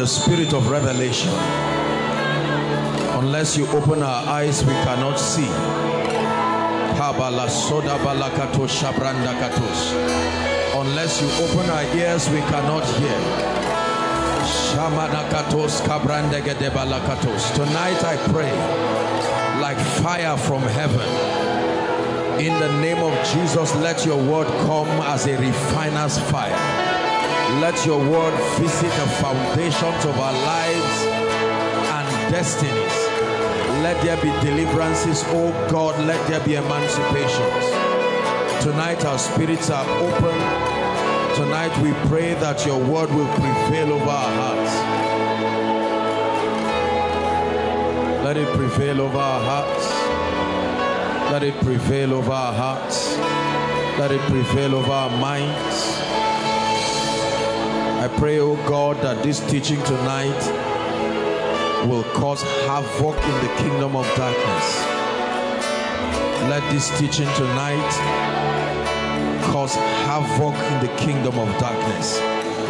the 0.00 0.06
spirit 0.06 0.54
of 0.54 0.70
revelation. 0.70 1.30
Unless 3.20 3.58
you 3.58 3.66
open 3.66 4.02
our 4.02 4.26
eyes, 4.28 4.64
we 4.64 4.72
cannot 4.72 5.18
see. 5.18 5.46
Unless 10.74 11.20
you 11.20 11.28
open 11.44 11.68
our 11.68 11.84
ears, 11.94 12.30
we 12.30 12.40
cannot 12.48 12.82
hear. 12.96 13.20
Tonight 17.54 18.02
I 18.02 18.16
pray 18.32 18.52
like 19.60 19.78
fire 20.02 20.36
from 20.38 20.62
heaven. 20.62 22.40
In 22.40 22.58
the 22.58 22.80
name 22.80 23.02
of 23.02 23.12
Jesus, 23.34 23.74
let 23.76 24.06
your 24.06 24.16
word 24.16 24.46
come 24.64 24.88
as 25.12 25.26
a 25.26 25.36
refiner's 25.36 26.18
fire 26.30 26.89
let 27.58 27.84
your 27.84 27.98
word 27.98 28.34
visit 28.58 28.92
the 29.00 29.06
foundations 29.18 30.04
of 30.04 30.18
our 30.18 30.32
lives 30.32 31.04
and 31.96 32.32
destinies. 32.32 32.96
Let 33.82 34.00
there 34.02 34.16
be 34.16 34.30
deliverances, 34.46 35.24
oh 35.26 35.50
God. 35.70 35.98
Let 36.06 36.24
there 36.28 36.40
be 36.44 36.54
emancipations. 36.54 37.64
Tonight 38.62 39.04
our 39.04 39.18
spirits 39.18 39.68
are 39.70 39.84
open. 39.98 40.38
Tonight 41.34 41.76
we 41.82 41.92
pray 42.08 42.34
that 42.34 42.64
your 42.64 42.78
word 42.78 43.10
will 43.10 43.28
prevail 43.34 43.92
over 43.94 44.10
our 44.10 44.32
hearts. 44.40 44.74
Let 48.24 48.36
it 48.36 48.48
prevail 48.56 49.00
over 49.00 49.18
our 49.18 49.40
hearts. 49.40 49.90
Let 51.32 51.42
it 51.42 51.54
prevail 51.64 52.14
over 52.14 52.32
our 52.32 52.52
hearts. 52.52 53.16
Let 53.98 54.12
it 54.12 54.20
prevail 54.30 54.76
over 54.76 54.92
our 54.92 55.10
minds. 55.10 55.89
I 58.00 58.08
pray, 58.08 58.38
oh 58.40 58.56
God, 58.66 58.96
that 59.02 59.22
this 59.22 59.40
teaching 59.50 59.76
tonight 59.84 60.40
will 61.86 62.02
cause 62.14 62.40
havoc 62.64 63.14
in 63.14 63.46
the 63.46 63.54
kingdom 63.58 63.94
of 63.94 64.06
darkness. 64.16 64.80
Let 66.48 66.62
this 66.72 66.88
teaching 66.98 67.28
tonight 67.36 67.90
cause 69.52 69.74
havoc 69.74 70.54
in 70.72 70.80
the 70.80 70.96
kingdom 70.96 71.38
of 71.38 71.48
darkness. 71.60 72.18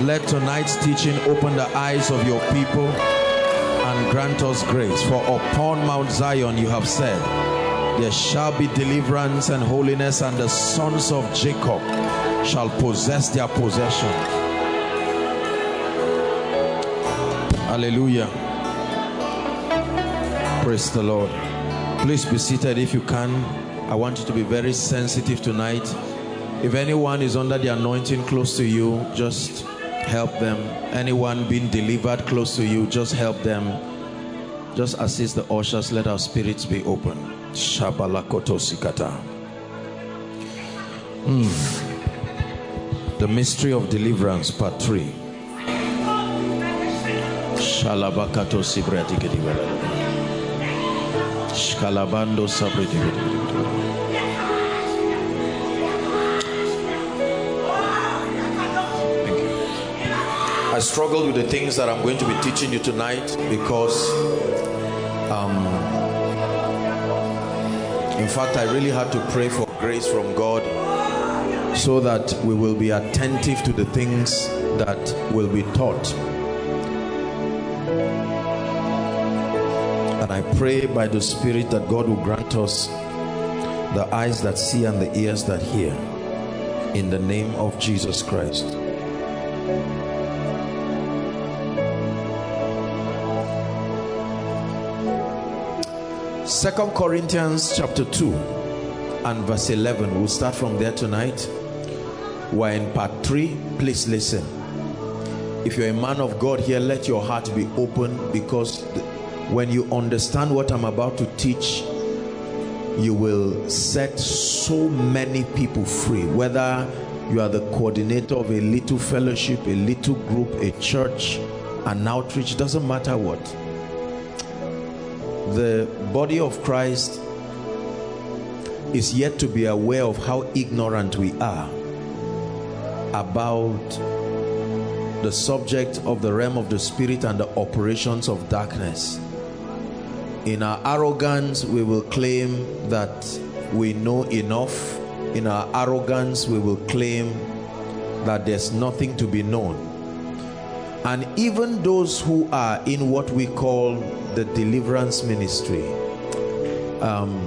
Let 0.00 0.26
tonight's 0.26 0.74
teaching 0.84 1.16
open 1.20 1.54
the 1.54 1.68
eyes 1.76 2.10
of 2.10 2.26
your 2.26 2.40
people 2.52 2.88
and 2.88 4.10
grant 4.10 4.42
us 4.42 4.64
grace. 4.64 5.00
For 5.04 5.22
upon 5.22 5.86
Mount 5.86 6.10
Zion 6.10 6.58
you 6.58 6.66
have 6.70 6.88
said, 6.88 7.20
there 8.00 8.10
shall 8.10 8.58
be 8.58 8.66
deliverance 8.74 9.48
and 9.48 9.62
holiness, 9.62 10.22
and 10.22 10.36
the 10.36 10.48
sons 10.48 11.12
of 11.12 11.32
Jacob 11.32 11.80
shall 12.44 12.68
possess 12.80 13.28
their 13.28 13.46
possession. 13.46 14.39
Hallelujah. 17.70 18.26
Praise 20.64 20.90
the 20.90 21.04
Lord. 21.04 21.30
Please 22.00 22.24
be 22.24 22.36
seated 22.36 22.78
if 22.78 22.92
you 22.92 23.00
can. 23.02 23.32
I 23.88 23.94
want 23.94 24.18
you 24.18 24.24
to 24.24 24.32
be 24.32 24.42
very 24.42 24.72
sensitive 24.72 25.40
tonight. 25.40 25.84
If 26.64 26.74
anyone 26.74 27.22
is 27.22 27.36
under 27.36 27.58
the 27.58 27.68
anointing 27.68 28.24
close 28.24 28.56
to 28.56 28.64
you, 28.64 29.06
just 29.14 29.64
help 30.02 30.32
them. 30.40 30.56
Anyone 30.92 31.48
being 31.48 31.68
delivered 31.68 32.26
close 32.26 32.56
to 32.56 32.66
you, 32.66 32.88
just 32.88 33.14
help 33.14 33.40
them. 33.44 33.64
Just 34.74 34.96
assist 34.98 35.36
the 35.36 35.44
ushers. 35.44 35.92
Let 35.92 36.08
our 36.08 36.18
spirits 36.18 36.64
be 36.64 36.82
open. 36.82 37.16
Shabalakoto 37.52 38.58
sikata. 38.58 39.16
Mm. 41.24 43.18
The 43.20 43.28
mystery 43.28 43.72
of 43.72 43.88
deliverance, 43.90 44.50
part 44.50 44.82
3. 44.82 45.19
Shalabakato 47.80 48.62
sibratikediwala. 48.62 49.64
Shkalabando 51.54 52.46
I 60.74 60.78
struggled 60.80 61.28
with 61.28 61.36
the 61.36 61.44
things 61.44 61.76
that 61.76 61.88
I'm 61.88 62.02
going 62.02 62.18
to 62.18 62.26
be 62.26 62.38
teaching 62.42 62.70
you 62.70 62.80
tonight 62.80 63.34
because 63.48 64.10
um, 65.30 65.56
in 68.20 68.28
fact 68.28 68.58
I 68.58 68.64
really 68.64 68.90
had 68.90 69.10
to 69.12 69.26
pray 69.30 69.48
for 69.48 69.64
grace 69.78 70.06
from 70.06 70.34
God 70.34 70.62
so 71.74 71.98
that 72.00 72.30
we 72.44 72.52
will 72.52 72.74
be 72.74 72.90
attentive 72.90 73.62
to 73.62 73.72
the 73.72 73.86
things 73.86 74.48
that 74.76 75.32
will 75.32 75.48
be 75.48 75.62
taught 75.72 76.29
pray 80.56 80.86
by 80.86 81.08
the 81.08 81.20
Spirit 81.20 81.70
that 81.70 81.88
God 81.88 82.08
will 82.08 82.22
grant 82.22 82.56
us 82.56 82.86
the 83.94 84.08
eyes 84.12 84.40
that 84.42 84.56
see 84.56 84.84
and 84.84 85.00
the 85.00 85.18
ears 85.18 85.44
that 85.44 85.60
hear. 85.60 85.92
In 86.94 87.10
the 87.10 87.18
name 87.18 87.54
of 87.56 87.78
Jesus 87.78 88.22
Christ. 88.22 88.64
Second 96.48 96.90
Corinthians 96.94 97.76
chapter 97.76 98.04
2 98.04 98.32
and 99.24 99.44
verse 99.44 99.70
11. 99.70 100.14
We'll 100.14 100.28
start 100.28 100.54
from 100.54 100.78
there 100.78 100.92
tonight. 100.92 101.48
We're 102.52 102.72
in 102.72 102.92
part 102.92 103.24
3. 103.24 103.56
Please 103.78 104.08
listen. 104.08 104.44
If 105.64 105.76
you're 105.76 105.90
a 105.90 105.92
man 105.92 106.20
of 106.20 106.38
God 106.38 106.58
here, 106.60 106.80
let 106.80 107.06
your 107.06 107.22
heart 107.22 107.50
be 107.54 107.68
open 107.76 108.32
because 108.32 108.82
when 109.52 109.68
you 109.70 109.84
understand 109.92 110.54
what 110.54 110.70
I'm 110.70 110.84
about 110.84 111.18
to 111.18 111.26
teach 111.36 111.82
you 112.98 113.14
will 113.14 113.68
set 113.68 114.18
so 114.18 114.88
many 114.88 115.44
people 115.56 115.84
free. 115.84 116.24
Whether 116.24 116.86
you 117.30 117.40
are 117.40 117.48
the 117.48 117.60
coordinator 117.70 118.34
of 118.34 118.50
a 118.50 118.60
little 118.60 118.98
fellowship 118.98 119.60
a 119.66 119.74
little 119.74 120.14
group 120.14 120.52
a 120.60 120.70
church 120.80 121.38
an 121.86 122.06
outreach 122.06 122.56
doesn't 122.56 122.86
matter 122.86 123.16
what. 123.16 123.42
The 125.54 125.88
body 126.12 126.38
of 126.38 126.62
Christ 126.62 127.20
is 128.94 129.14
yet 129.14 129.38
to 129.40 129.48
be 129.48 129.64
aware 129.64 130.04
of 130.04 130.16
how 130.24 130.48
ignorant 130.54 131.16
we 131.16 131.32
are 131.40 131.68
about 133.14 133.88
the 135.22 135.32
subject 135.32 135.98
of 136.04 136.22
the 136.22 136.32
realm 136.32 136.56
of 136.56 136.70
the 136.70 136.78
spirit 136.78 137.24
and 137.24 137.38
the 137.38 137.48
operations 137.58 138.28
of 138.28 138.48
darkness 138.48 139.18
in 140.46 140.62
our 140.62 140.80
arrogance, 140.84 141.64
we 141.64 141.82
will 141.82 142.02
claim 142.02 142.88
that 142.88 143.38
we 143.72 143.92
know 143.92 144.24
enough. 144.24 144.98
In 145.34 145.46
our 145.46 145.68
arrogance, 145.74 146.48
we 146.48 146.58
will 146.58 146.76
claim 146.88 147.32
that 148.24 148.46
there's 148.46 148.72
nothing 148.72 149.16
to 149.18 149.26
be 149.26 149.42
known. 149.42 149.76
And 151.04 151.26
even 151.38 151.82
those 151.82 152.20
who 152.20 152.48
are 152.52 152.82
in 152.86 153.10
what 153.10 153.30
we 153.30 153.46
call 153.46 153.96
the 154.34 154.44
deliverance 154.44 155.22
ministry, 155.22 155.86
um, 157.00 157.38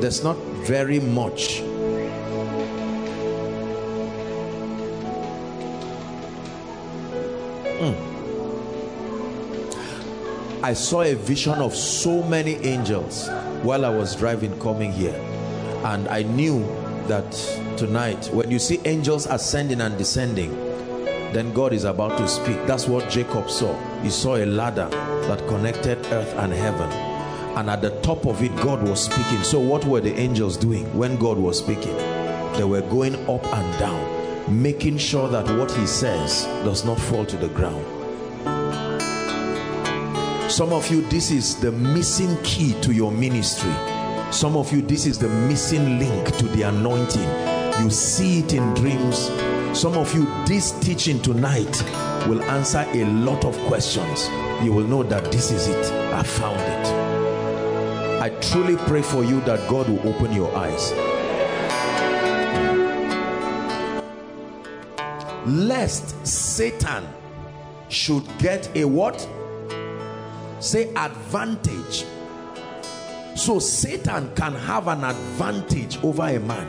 there's 0.00 0.24
not 0.24 0.36
very 0.66 1.00
much 1.00 1.62
I 10.64 10.74
saw 10.74 11.02
a 11.02 11.14
vision 11.14 11.54
of 11.54 11.74
so 11.74 12.22
many 12.22 12.54
angels 12.54 13.28
while 13.62 13.84
I 13.84 13.88
was 13.88 14.14
driving 14.14 14.56
coming 14.60 14.92
here. 14.92 15.16
And 15.84 16.06
I 16.06 16.22
knew 16.22 16.60
that 17.08 17.32
tonight 17.76 18.30
when 18.32 18.48
you 18.48 18.60
see 18.60 18.78
angels 18.84 19.26
ascending 19.26 19.80
and 19.80 19.98
descending 19.98 20.54
then 21.32 21.52
God 21.52 21.72
is 21.72 21.82
about 21.82 22.16
to 22.18 22.28
speak. 22.28 22.64
That's 22.66 22.86
what 22.86 23.10
Jacob 23.10 23.50
saw. 23.50 23.76
He 24.02 24.10
saw 24.10 24.36
a 24.36 24.46
ladder 24.46 24.88
that 25.26 25.44
connected 25.48 25.98
earth 26.12 26.32
and 26.36 26.52
heaven. 26.52 26.88
And 27.58 27.68
at 27.68 27.82
the 27.82 27.98
top 28.02 28.24
of 28.24 28.40
it 28.40 28.54
God 28.56 28.86
was 28.86 29.02
speaking. 29.02 29.42
So 29.42 29.58
what 29.58 29.84
were 29.84 30.00
the 30.00 30.14
angels 30.14 30.56
doing 30.56 30.84
when 30.96 31.16
God 31.16 31.38
was 31.38 31.58
speaking? 31.58 31.96
They 32.52 32.64
were 32.64 32.82
going 32.82 33.16
up 33.28 33.44
and 33.46 33.78
down 33.80 34.62
making 34.62 34.98
sure 34.98 35.28
that 35.28 35.46
what 35.58 35.72
he 35.72 35.86
says 35.86 36.44
does 36.64 36.84
not 36.84 37.00
fall 37.00 37.24
to 37.26 37.36
the 37.36 37.48
ground 37.48 38.01
some 40.52 40.74
of 40.74 40.90
you, 40.90 41.00
this 41.08 41.30
is 41.30 41.56
the 41.56 41.72
missing 41.72 42.36
key 42.42 42.78
to 42.82 42.92
your 42.92 43.10
ministry. 43.10 43.72
Some 44.30 44.54
of 44.54 44.70
you, 44.70 44.82
this 44.82 45.06
is 45.06 45.18
the 45.18 45.28
missing 45.28 45.98
link 45.98 46.36
to 46.36 46.44
the 46.48 46.62
anointing. 46.62 47.26
You 47.82 47.88
see 47.88 48.40
it 48.40 48.52
in 48.52 48.74
dreams. 48.74 49.30
Some 49.72 49.94
of 49.94 50.14
you, 50.14 50.26
this 50.44 50.72
teaching 50.80 51.22
tonight 51.22 51.82
will 52.28 52.42
answer 52.42 52.84
a 52.92 53.04
lot 53.06 53.46
of 53.46 53.56
questions. 53.60 54.28
You 54.62 54.74
will 54.74 54.86
know 54.86 55.02
that 55.04 55.32
this 55.32 55.50
is 55.50 55.68
it. 55.68 55.90
I 56.12 56.22
found 56.22 56.60
it. 56.60 58.20
I 58.20 58.28
truly 58.42 58.76
pray 58.76 59.00
for 59.00 59.24
you 59.24 59.40
that 59.42 59.66
God 59.70 59.88
will 59.88 60.06
open 60.06 60.34
your 60.34 60.54
eyes. 60.54 60.92
Lest 65.46 66.26
Satan 66.26 67.08
should 67.88 68.26
get 68.38 68.70
a 68.76 68.84
what? 68.84 69.26
Say 70.62 70.92
advantage. 70.94 72.04
So 73.34 73.58
satan 73.58 74.34
can 74.34 74.54
have 74.54 74.88
an 74.88 75.04
advantage 75.04 75.98
over 76.04 76.22
a 76.28 76.38
man. 76.38 76.66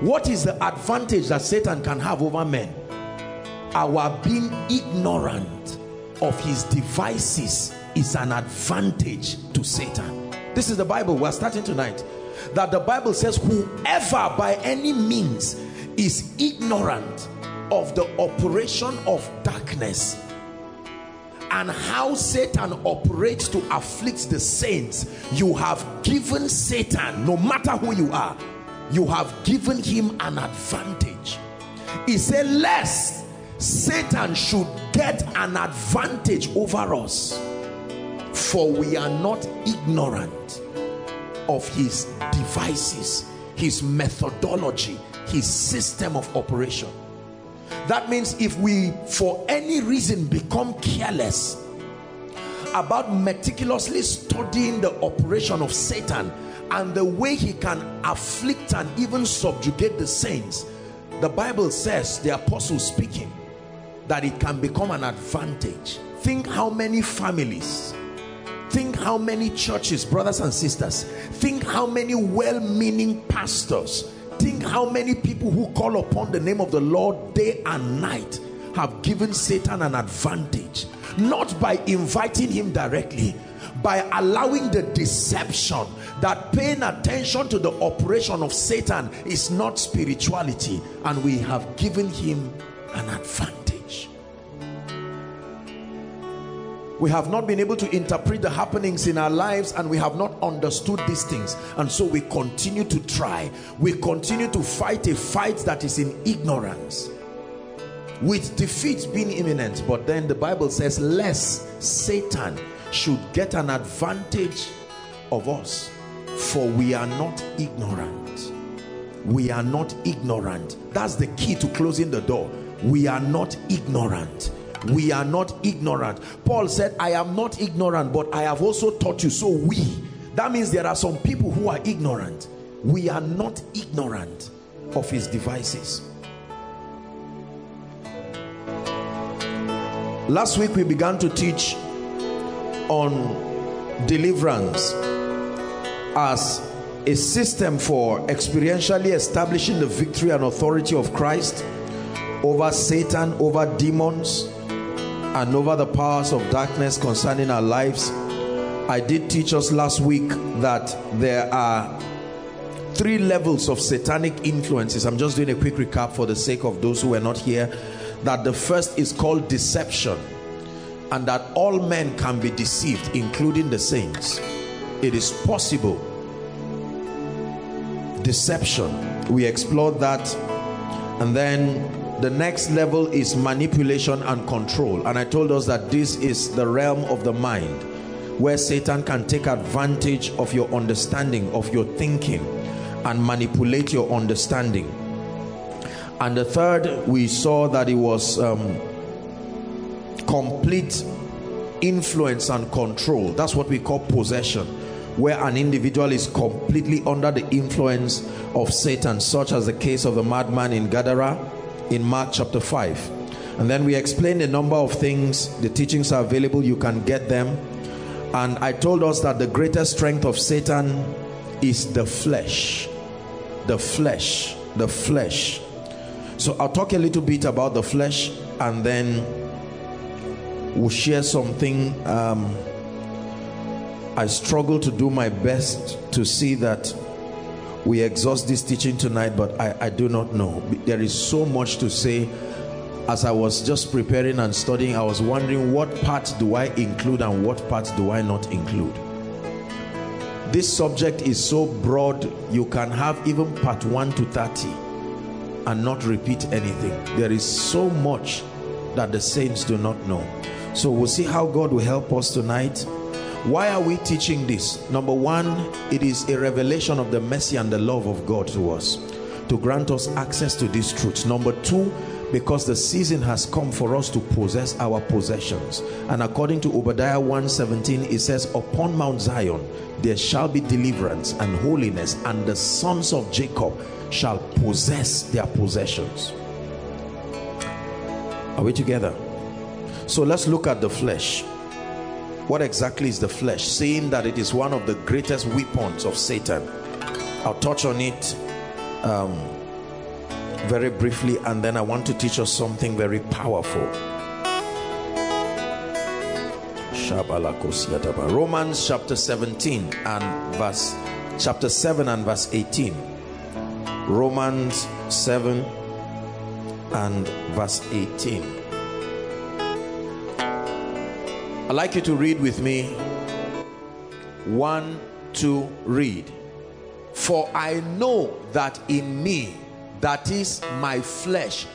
What 0.00 0.28
is 0.28 0.44
the 0.44 0.62
advantage 0.64 1.28
that 1.28 1.42
satan 1.42 1.82
can 1.82 2.00
have 2.00 2.22
over 2.22 2.44
men? 2.44 2.74
Our 3.74 4.18
being 4.24 4.50
ignorant 4.70 5.78
of 6.20 6.38
his 6.40 6.64
devices 6.64 7.74
is 7.94 8.16
an 8.16 8.32
advantage 8.32 9.36
to 9.52 9.62
satan. 9.62 10.30
This 10.54 10.70
is 10.70 10.76
the 10.76 10.84
bible 10.84 11.16
we're 11.16 11.32
starting 11.32 11.62
tonight. 11.62 12.02
That 12.54 12.70
the 12.70 12.80
bible 12.80 13.14
says 13.14 13.36
whoever 13.36 14.34
by 14.36 14.58
any 14.62 14.92
means 14.92 15.54
is 15.96 16.34
ignorant 16.38 17.28
of 17.70 17.94
the 17.94 18.08
operation 18.18 18.96
of 19.06 19.30
darkness 19.44 20.16
and 21.50 21.70
how 21.70 22.14
Satan 22.14 22.72
operates 22.84 23.48
to 23.48 23.58
afflict 23.74 24.30
the 24.30 24.38
saints, 24.38 25.06
you 25.32 25.54
have 25.54 25.84
given 26.02 26.48
Satan, 26.48 27.26
no 27.26 27.36
matter 27.36 27.72
who 27.72 27.94
you 27.94 28.12
are, 28.12 28.36
you 28.92 29.06
have 29.06 29.32
given 29.44 29.82
him 29.82 30.16
an 30.20 30.38
advantage. 30.38 31.38
He 32.06 32.18
said, 32.18 32.46
lest 32.46 33.24
Satan 33.58 34.34
should 34.34 34.66
get 34.92 35.22
an 35.36 35.56
advantage 35.56 36.54
over 36.56 36.94
us, 36.94 37.38
for 38.32 38.70
we 38.70 38.96
are 38.96 39.10
not 39.20 39.44
ignorant 39.66 40.60
of 41.48 41.68
his 41.74 42.04
devices, 42.32 43.26
his 43.56 43.82
methodology, 43.82 44.98
his 45.26 45.46
system 45.46 46.16
of 46.16 46.36
operation. 46.36 46.88
That 47.88 48.08
means 48.08 48.34
if 48.40 48.58
we, 48.58 48.92
for 49.08 49.44
any 49.48 49.80
reason, 49.80 50.26
become 50.26 50.74
careless 50.74 51.56
about 52.74 53.12
meticulously 53.12 54.02
studying 54.02 54.80
the 54.80 54.94
operation 55.02 55.60
of 55.62 55.72
Satan 55.72 56.32
and 56.70 56.94
the 56.94 57.04
way 57.04 57.34
he 57.34 57.52
can 57.52 57.80
afflict 58.04 58.74
and 58.74 58.88
even 58.98 59.26
subjugate 59.26 59.98
the 59.98 60.06
saints, 60.06 60.66
the 61.20 61.28
Bible 61.28 61.70
says, 61.70 62.20
the 62.20 62.34
apostle 62.34 62.78
speaking, 62.78 63.32
that 64.06 64.24
it 64.24 64.38
can 64.38 64.60
become 64.60 64.90
an 64.92 65.04
advantage. 65.04 65.98
Think 66.18 66.46
how 66.46 66.70
many 66.70 67.02
families, 67.02 67.92
think 68.70 68.96
how 68.96 69.18
many 69.18 69.50
churches, 69.50 70.04
brothers 70.04 70.40
and 70.40 70.54
sisters, 70.54 71.04
think 71.32 71.64
how 71.64 71.86
many 71.86 72.14
well-meaning 72.14 73.22
pastors 73.22 74.12
think 74.40 74.62
how 74.62 74.88
many 74.88 75.14
people 75.14 75.50
who 75.50 75.68
call 75.74 76.00
upon 76.00 76.32
the 76.32 76.40
name 76.40 76.60
of 76.60 76.70
the 76.70 76.80
Lord 76.80 77.34
day 77.34 77.62
and 77.66 78.00
night 78.00 78.40
have 78.74 79.02
given 79.02 79.34
Satan 79.34 79.82
an 79.82 79.94
advantage. 79.94 80.86
Not 81.18 81.58
by 81.60 81.74
inviting 81.86 82.50
him 82.50 82.72
directly 82.72 83.34
by 83.82 84.08
allowing 84.12 84.70
the 84.70 84.82
deception 84.82 85.86
that 86.20 86.52
paying 86.52 86.82
attention 86.82 87.48
to 87.48 87.58
the 87.58 87.72
operation 87.82 88.42
of 88.42 88.52
Satan 88.52 89.10
is 89.26 89.50
not 89.50 89.78
spirituality. 89.78 90.80
And 91.04 91.22
we 91.24 91.38
have 91.38 91.76
given 91.76 92.08
him 92.08 92.52
an 92.94 93.08
advantage 93.08 93.59
we 97.00 97.08
have 97.08 97.30
not 97.30 97.46
been 97.46 97.58
able 97.58 97.76
to 97.76 97.96
interpret 97.96 98.42
the 98.42 98.50
happenings 98.50 99.06
in 99.06 99.16
our 99.16 99.30
lives 99.30 99.72
and 99.72 99.88
we 99.88 99.96
have 99.96 100.16
not 100.16 100.34
understood 100.42 101.00
these 101.08 101.24
things. 101.24 101.56
And 101.78 101.90
so 101.90 102.04
we 102.04 102.20
continue 102.20 102.84
to 102.84 103.00
try. 103.06 103.50
We 103.78 103.94
continue 103.94 104.48
to 104.50 104.62
fight 104.62 105.06
a 105.06 105.14
fight 105.14 105.56
that 105.60 105.82
is 105.82 105.98
in 105.98 106.14
ignorance 106.26 107.08
with 108.20 108.54
defeat 108.56 109.08
being 109.14 109.32
imminent. 109.32 109.82
But 109.88 110.06
then 110.06 110.28
the 110.28 110.34
bible 110.34 110.68
says 110.68 111.00
lest 111.00 111.82
satan 111.82 112.58
should 112.92 113.18
get 113.32 113.54
an 113.54 113.70
advantage 113.70 114.68
of 115.32 115.48
us 115.48 115.90
for 116.36 116.68
we 116.68 116.92
are 116.92 117.06
not 117.06 117.42
ignorant. 117.58 118.52
We 119.24 119.50
are 119.50 119.62
not 119.62 119.94
ignorant. 120.04 120.76
That's 120.92 121.14
the 121.14 121.28
key 121.28 121.54
to 121.56 121.68
closing 121.68 122.10
the 122.10 122.20
door. 122.20 122.50
We 122.82 123.06
are 123.06 123.20
not 123.20 123.56
ignorant 123.70 124.50
we 124.88 125.12
are 125.12 125.24
not 125.24 125.54
ignorant. 125.64 126.20
Paul 126.44 126.68
said 126.68 126.96
i 126.98 127.10
am 127.10 127.36
not 127.36 127.60
ignorant 127.60 128.12
but 128.12 128.32
i 128.34 128.42
have 128.42 128.62
also 128.62 128.90
taught 128.98 129.22
you. 129.22 129.30
So 129.30 129.48
we 129.48 129.76
that 130.34 130.52
means 130.52 130.70
there 130.70 130.86
are 130.86 130.96
some 130.96 131.18
people 131.18 131.50
who 131.50 131.68
are 131.68 131.78
ignorant. 131.84 132.48
We 132.82 133.08
are 133.08 133.20
not 133.20 133.62
ignorant 133.74 134.50
of 134.94 135.10
his 135.10 135.26
devices. 135.26 136.02
Last 140.28 140.58
week 140.58 140.74
we 140.76 140.84
began 140.84 141.18
to 141.18 141.28
teach 141.28 141.74
on 142.88 144.06
deliverance 144.06 144.92
as 146.16 146.66
a 147.06 147.14
system 147.14 147.78
for 147.78 148.20
experientially 148.28 149.12
establishing 149.12 149.80
the 149.80 149.86
victory 149.86 150.30
and 150.30 150.44
authority 150.44 150.94
of 150.94 151.12
Christ 151.14 151.64
over 152.42 152.70
Satan, 152.70 153.32
over 153.34 153.66
demons, 153.76 154.48
and 155.36 155.54
over 155.54 155.76
the 155.76 155.86
powers 155.86 156.32
of 156.32 156.48
darkness 156.50 156.98
concerning 156.98 157.50
our 157.50 157.62
lives 157.62 158.10
I 158.90 158.98
did 158.98 159.30
teach 159.30 159.54
us 159.54 159.70
last 159.70 160.00
week 160.00 160.28
that 160.60 160.96
there 161.20 161.48
are 161.54 161.96
three 162.94 163.18
levels 163.18 163.68
of 163.68 163.78
satanic 163.78 164.44
influences. 164.44 165.06
I'm 165.06 165.16
just 165.16 165.36
doing 165.36 165.50
a 165.50 165.54
quick 165.54 165.74
recap 165.74 166.10
for 166.10 166.26
the 166.26 166.34
sake 166.34 166.64
of 166.64 166.82
those 166.82 167.00
who 167.00 167.10
were 167.10 167.20
not 167.20 167.38
here. 167.38 167.72
That 168.24 168.42
the 168.42 168.52
first 168.52 168.98
is 168.98 169.12
called 169.12 169.46
deception 169.46 170.18
and 171.12 171.24
that 171.26 171.52
all 171.54 171.78
men 171.78 172.18
can 172.18 172.40
be 172.40 172.50
deceived 172.50 173.14
including 173.14 173.70
the 173.70 173.78
saints. 173.78 174.38
It 175.02 175.14
is 175.14 175.30
possible. 175.46 175.94
Deception. 178.22 179.28
We 179.28 179.44
explored 179.44 180.00
that. 180.00 180.34
And 181.20 181.36
then 181.36 181.99
the 182.20 182.30
next 182.30 182.70
level 182.70 183.06
is 183.08 183.34
manipulation 183.36 184.22
and 184.22 184.46
control. 184.46 185.06
And 185.06 185.18
i 185.18 185.24
told 185.24 185.50
us 185.52 185.66
that 185.66 185.90
this 185.90 186.16
is 186.16 186.54
the 186.54 186.66
realm 186.66 187.04
of 187.04 187.24
the 187.24 187.32
mind 187.32 187.82
where 188.40 188.56
satan 188.56 189.02
can 189.02 189.26
take 189.26 189.46
advantage 189.46 190.30
of 190.32 190.52
your 190.54 190.68
understanding 190.72 191.52
of 191.52 191.72
your 191.72 191.84
thinking 191.96 192.44
and 193.04 193.22
manipulate 193.24 193.92
your 193.92 194.10
understanding. 194.10 194.88
And 196.20 196.36
the 196.36 196.44
third 196.44 197.06
we 197.08 197.28
saw 197.28 197.68
that 197.68 197.88
it 197.88 197.94
was 197.94 198.38
um, 198.38 198.78
complete 200.26 201.02
influence 201.80 202.50
and 202.50 202.70
control. 202.72 203.32
That's 203.32 203.54
what 203.54 203.68
we 203.68 203.78
call 203.78 204.00
possession 204.00 204.66
where 205.16 205.42
an 205.44 205.56
individual 205.56 206.12
is 206.12 206.28
completely 206.28 207.02
under 207.04 207.30
the 207.30 207.46
influence 207.50 208.26
of 208.54 208.72
Satan 208.72 209.20
such 209.20 209.52
as 209.52 209.66
the 209.66 209.72
case 209.72 210.04
of 210.04 210.14
the 210.14 210.22
madman 210.22 210.72
in 210.72 210.88
Gadara 210.88 211.36
in 211.90 212.02
Mark 212.02 212.30
chapter 212.32 212.60
5 212.60 213.20
and 213.60 213.68
then 213.68 213.84
we 213.84 213.94
explained 213.94 214.40
a 214.40 214.46
number 214.46 214.76
of 214.76 214.90
things. 214.90 215.54
The 215.60 215.68
teachings 215.68 216.12
are 216.12 216.22
available. 216.24 216.64
You 216.64 216.76
can 216.76 217.04
get 217.04 217.28
them. 217.28 217.58
And 218.32 218.56
I 218.60 218.72
told 218.72 219.02
us 219.02 219.20
that 219.20 219.38
the 219.38 219.46
greatest 219.46 219.96
strength 219.96 220.24
of 220.24 220.38
Satan 220.38 221.04
is 221.60 221.92
the 221.92 222.06
flesh. 222.06 222.88
The 223.66 223.78
flesh. 223.78 224.56
The 224.76 224.88
flesh. 224.88 225.60
So 226.38 226.56
I'll 226.58 226.72
talk 226.72 226.94
a 226.94 226.98
little 226.98 227.20
bit 227.20 227.44
about 227.44 227.74
the 227.74 227.82
flesh 227.82 228.30
and 228.60 228.82
then 228.82 229.26
we'll 230.74 230.88
share 230.88 231.22
something 231.22 231.94
um, 232.06 232.56
I 234.16 234.26
struggle 234.26 234.80
to 234.80 234.90
do 234.90 235.10
my 235.10 235.28
best 235.28 235.98
to 236.12 236.24
see 236.24 236.54
that 236.56 236.94
we 237.84 238.00
exhaust 238.00 238.48
this 238.48 238.62
teaching 238.62 238.96
tonight 238.96 239.36
but 239.36 239.58
I, 239.60 239.76
I 239.80 239.90
do 239.90 240.08
not 240.08 240.34
know. 240.34 240.60
There 240.84 241.00
is 241.00 241.12
so 241.12 241.44
much 241.44 241.78
to 241.78 241.90
say. 241.90 242.28
As 243.08 243.24
I 243.24 243.32
was 243.32 243.62
just 243.62 243.90
preparing 243.90 244.38
and 244.38 244.54
studying 244.54 244.94
I 244.94 245.02
was 245.02 245.20
wondering 245.20 245.72
what 245.72 245.92
part 246.02 246.32
do 246.38 246.54
I 246.54 246.66
include 246.76 247.22
and 247.22 247.44
what 247.44 247.66
part 247.68 247.90
do 247.96 248.12
I 248.12 248.22
not 248.22 248.52
include? 248.52 248.94
This 250.52 250.76
subject 250.76 251.22
is 251.22 251.42
so 251.42 251.66
broad 251.66 252.30
you 252.52 252.66
can 252.66 252.90
have 252.90 253.26
even 253.26 253.52
part 253.56 253.84
1 253.84 254.12
to 254.12 254.24
30 254.26 254.68
and 255.66 255.84
not 255.84 256.04
repeat 256.04 256.44
anything. 256.52 256.90
There 257.16 257.32
is 257.32 257.44
so 257.44 257.90
much 257.90 258.42
that 258.94 259.12
the 259.12 259.20
saints 259.20 259.64
do 259.64 259.78
not 259.78 259.96
know. 260.06 260.24
So 260.74 260.90
we'll 260.90 261.08
see 261.08 261.24
how 261.24 261.46
God 261.46 261.72
will 261.72 261.84
help 261.84 262.12
us 262.12 262.32
tonight 262.32 262.84
why 263.44 263.68
are 263.68 263.80
we 263.80 263.96
teaching 263.98 264.46
this? 264.46 264.88
Number 264.90 265.14
one 265.14 265.46
it 265.90 266.02
is 266.02 266.28
a 266.28 266.38
revelation 266.38 266.98
of 266.98 267.10
the 267.10 267.20
mercy 267.20 267.56
and 267.56 267.72
the 267.72 267.78
love 267.78 268.06
of 268.06 268.26
God 268.26 268.48
to 268.48 268.70
us 268.70 268.98
to 269.50 269.58
grant 269.58 269.90
us 269.90 270.06
access 270.14 270.54
to 270.54 270.68
these 270.68 270.92
truths 270.92 271.24
number 271.24 271.50
two 271.62 271.92
because 272.30 272.64
the 272.64 272.76
season 272.76 273.20
has 273.20 273.46
come 273.46 273.72
for 273.72 273.96
us 273.96 274.08
to 274.08 274.20
possess 274.20 274.78
our 274.78 275.00
possessions. 275.00 275.80
And 276.08 276.22
according 276.22 276.60
to 276.60 276.68
Obadiah 276.72 277.18
1:17 277.18 278.04
it 278.12 278.20
says 278.20 278.44
upon 278.54 278.96
Mount 278.96 279.20
Zion 279.20 279.66
there 280.02 280.16
shall 280.16 280.46
be 280.46 280.60
deliverance 280.60 281.32
and 281.40 281.56
holiness 281.60 282.16
and 282.26 282.46
the 282.46 282.54
sons 282.54 283.12
of 283.12 283.32
Jacob 283.32 283.72
shall 284.10 284.38
possess 284.62 285.22
their 285.22 285.46
possessions. 285.46 286.32
Are 288.56 288.62
we 288.62 288.72
together? 288.72 289.14
So 290.06 290.22
let's 290.22 290.46
look 290.46 290.68
at 290.68 290.80
the 290.80 290.90
flesh 290.90 291.42
what 292.50 292.62
exactly 292.62 293.08
is 293.08 293.20
the 293.20 293.28
flesh? 293.28 293.64
Saying 293.64 294.10
that 294.10 294.26
it 294.26 294.36
is 294.36 294.52
one 294.52 294.72
of 294.72 294.84
the 294.84 294.94
greatest 295.06 295.46
weapons 295.46 296.04
of 296.04 296.16
Satan. 296.16 296.68
I'll 297.44 297.54
touch 297.60 297.84
on 297.84 298.00
it 298.00 298.34
um, 299.04 299.32
very 300.66 300.90
briefly 300.90 301.36
and 301.46 301.62
then 301.62 301.76
I 301.76 301.80
want 301.80 302.04
to 302.06 302.14
teach 302.14 302.40
us 302.40 302.52
something 302.52 302.96
very 302.96 303.20
powerful. 303.20 303.86
Romans 308.26 308.84
chapter 308.84 309.14
17 309.14 309.94
and 310.04 310.54
verse 310.56 310.96
chapter 311.38 311.68
7 311.68 312.08
and 312.08 312.24
verse 312.24 312.52
18 312.52 312.92
Romans 314.08 314.88
7 315.08 315.64
and 316.92 317.28
verse 317.54 317.80
18 317.92 318.59
I'd 321.70 321.76
like 321.76 321.94
you 321.94 322.00
to 322.00 322.16
read 322.16 322.40
with 322.40 322.60
me. 322.60 322.86
One, 324.44 324.98
two, 325.32 325.68
read. 325.84 326.28
For 327.12 327.48
I 327.54 327.78
know 327.96 328.36
that 328.50 328.80
in 328.88 329.22
me, 329.22 329.54
that 330.00 330.32
is 330.32 330.62
my 330.80 331.00
flesh, 331.00 331.68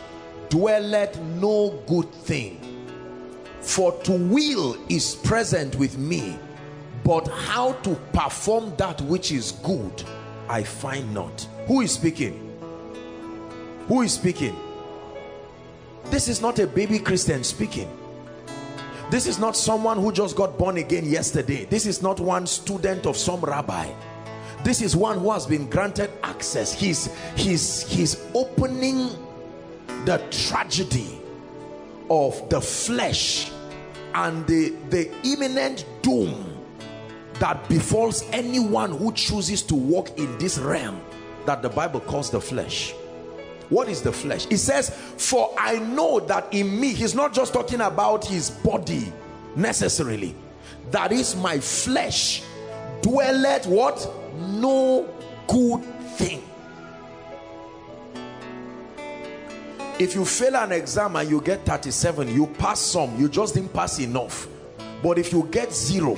dwelleth 0.50 1.18
no 1.40 1.82
good 1.88 2.12
thing. 2.12 2.60
For 3.62 3.94
to 4.02 4.12
will 4.12 4.76
is 4.90 5.16
present 5.16 5.78
with 5.78 5.98
me, 5.98 6.38
but 7.06 7.26
how 7.30 7.72
to 7.84 7.96
perform 8.12 8.76
that 8.76 9.00
which 9.00 9.32
is 9.32 9.54
good, 9.64 10.04
I 10.50 10.64
find 10.64 11.14
not. 11.14 11.48
Who 11.68 11.80
is 11.80 11.94
speaking? 11.94 12.60
Who 13.88 14.02
is 14.02 14.12
speaking? 14.12 14.58
This 16.08 16.28
is 16.28 16.42
not 16.42 16.60
a 16.60 16.68
baby 16.68 17.00
Christian 17.00 17.46
speaking. 17.46 17.90
This 19.12 19.28
is 19.28 19.38
not 19.38 19.56
someone 19.56 19.98
who 19.98 20.12
just 20.12 20.36
got 20.36 20.58
born 20.58 20.78
again 20.78 21.06
yesterday. 21.06 21.66
This 21.66 21.86
is 21.86 22.02
not 22.02 22.20
one 22.20 22.48
student 22.48 23.06
of 23.06 23.16
some 23.16 23.40
rabbi. 23.42 23.92
This 24.64 24.82
is 24.82 24.96
one 24.96 25.20
who 25.20 25.32
has 25.32 25.46
been 25.46 25.70
granted 25.70 26.10
access. 26.24 26.74
He's, 26.74 27.10
he's, 27.36 27.88
he's 27.88 28.26
opening 28.34 29.10
the 30.06 30.18
tragedy 30.32 31.22
of 32.10 32.50
the 32.50 32.60
flesh 32.60 33.52
and 34.16 34.46
the, 34.48 34.70
the 34.90 35.12
imminent 35.24 35.86
doom 36.02 36.58
that 37.36 37.68
befalls 37.70 38.24
anyone 38.32 38.92
who 38.92 39.12
chooses 39.12 39.62
to 39.64 39.76
walk 39.76 40.18
in 40.18 40.36
this 40.40 40.58
realm 40.58 41.00
that 41.46 41.62
the 41.62 41.70
Bible 41.70 42.00
calls 42.00 42.32
the 42.32 42.42
flesh. 42.42 42.96
What 43.70 43.90
is 43.90 44.02
the 44.02 44.12
flesh? 44.12 44.46
It 44.50 44.58
says, 44.58 44.90
for 44.90 45.54
I 45.58 45.80
know 45.80 46.20
that 46.22 46.54
in 46.54 46.80
me, 46.80 46.94
he's 46.94 47.16
not 47.16 47.34
just 47.34 47.54
talking 47.54 47.82
about 47.82 48.26
his 48.26 48.50
body 48.50 49.12
necessarily. 49.56 50.36
That 50.92 51.12
is 51.12 51.36
my 51.36 51.60
flesh 51.60 52.44
dwelleth 53.02 53.66
what? 53.66 54.08
No 54.38 55.08
good 55.48 55.84
thing. 56.18 56.44
If 59.98 60.14
you 60.14 60.26
fail 60.26 60.58
an 60.58 60.74
exam 60.74 61.16
and 61.16 61.30
you 61.30 61.40
get 61.40 61.66
37, 61.66 62.34
you 62.34 62.48
pass 62.48 62.82
some, 62.82 63.18
you 63.18 63.30
just 63.30 63.54
didn't 63.54 63.74
pass 63.74 64.00
enough. 64.00 64.48
But 65.02 65.18
if 65.18 65.32
you 65.32 65.48
get 65.52 65.74
zero, 65.74 66.18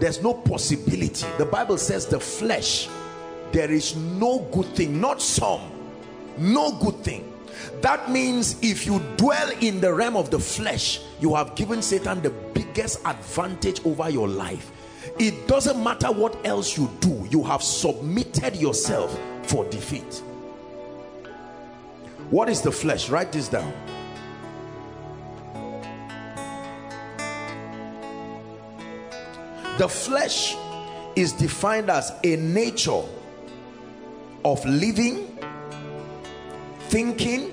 there's 0.00 0.22
no 0.22 0.32
possibility. 0.34 1.26
The 1.36 1.44
Bible 1.44 1.76
says 1.76 2.06
the 2.06 2.18
flesh, 2.18 2.88
there 3.52 3.70
is 3.70 3.94
no 3.94 4.40
good 4.52 4.66
thing, 4.74 5.00
not 5.00 5.20
some 5.20 5.73
no 6.38 6.72
good 6.72 6.96
thing. 7.04 7.32
That 7.80 8.10
means 8.10 8.56
if 8.62 8.86
you 8.86 9.00
dwell 9.16 9.50
in 9.60 9.80
the 9.80 9.92
realm 9.92 10.16
of 10.16 10.30
the 10.30 10.38
flesh 10.38 11.00
you 11.20 11.34
have 11.34 11.54
given 11.54 11.80
satan 11.82 12.20
the 12.22 12.30
biggest 12.30 13.00
advantage 13.06 13.84
over 13.84 14.10
your 14.10 14.28
life. 14.28 14.70
It 15.18 15.46
doesn't 15.46 15.82
matter 15.82 16.08
what 16.08 16.34
else 16.46 16.76
you 16.76 16.90
do 17.00 17.26
you 17.30 17.42
have 17.44 17.62
submitted 17.62 18.56
yourself 18.56 19.18
for 19.42 19.64
defeat. 19.66 20.22
What 22.30 22.48
is 22.48 22.62
the 22.62 22.72
flesh? 22.72 23.10
Write 23.10 23.32
this 23.32 23.48
down. 23.48 23.72
The 29.78 29.88
flesh 29.88 30.56
is 31.16 31.32
defined 31.32 31.90
as 31.90 32.12
a 32.22 32.36
nature 32.36 33.02
of 34.44 34.64
living 34.64 35.33
thinking 36.88 37.50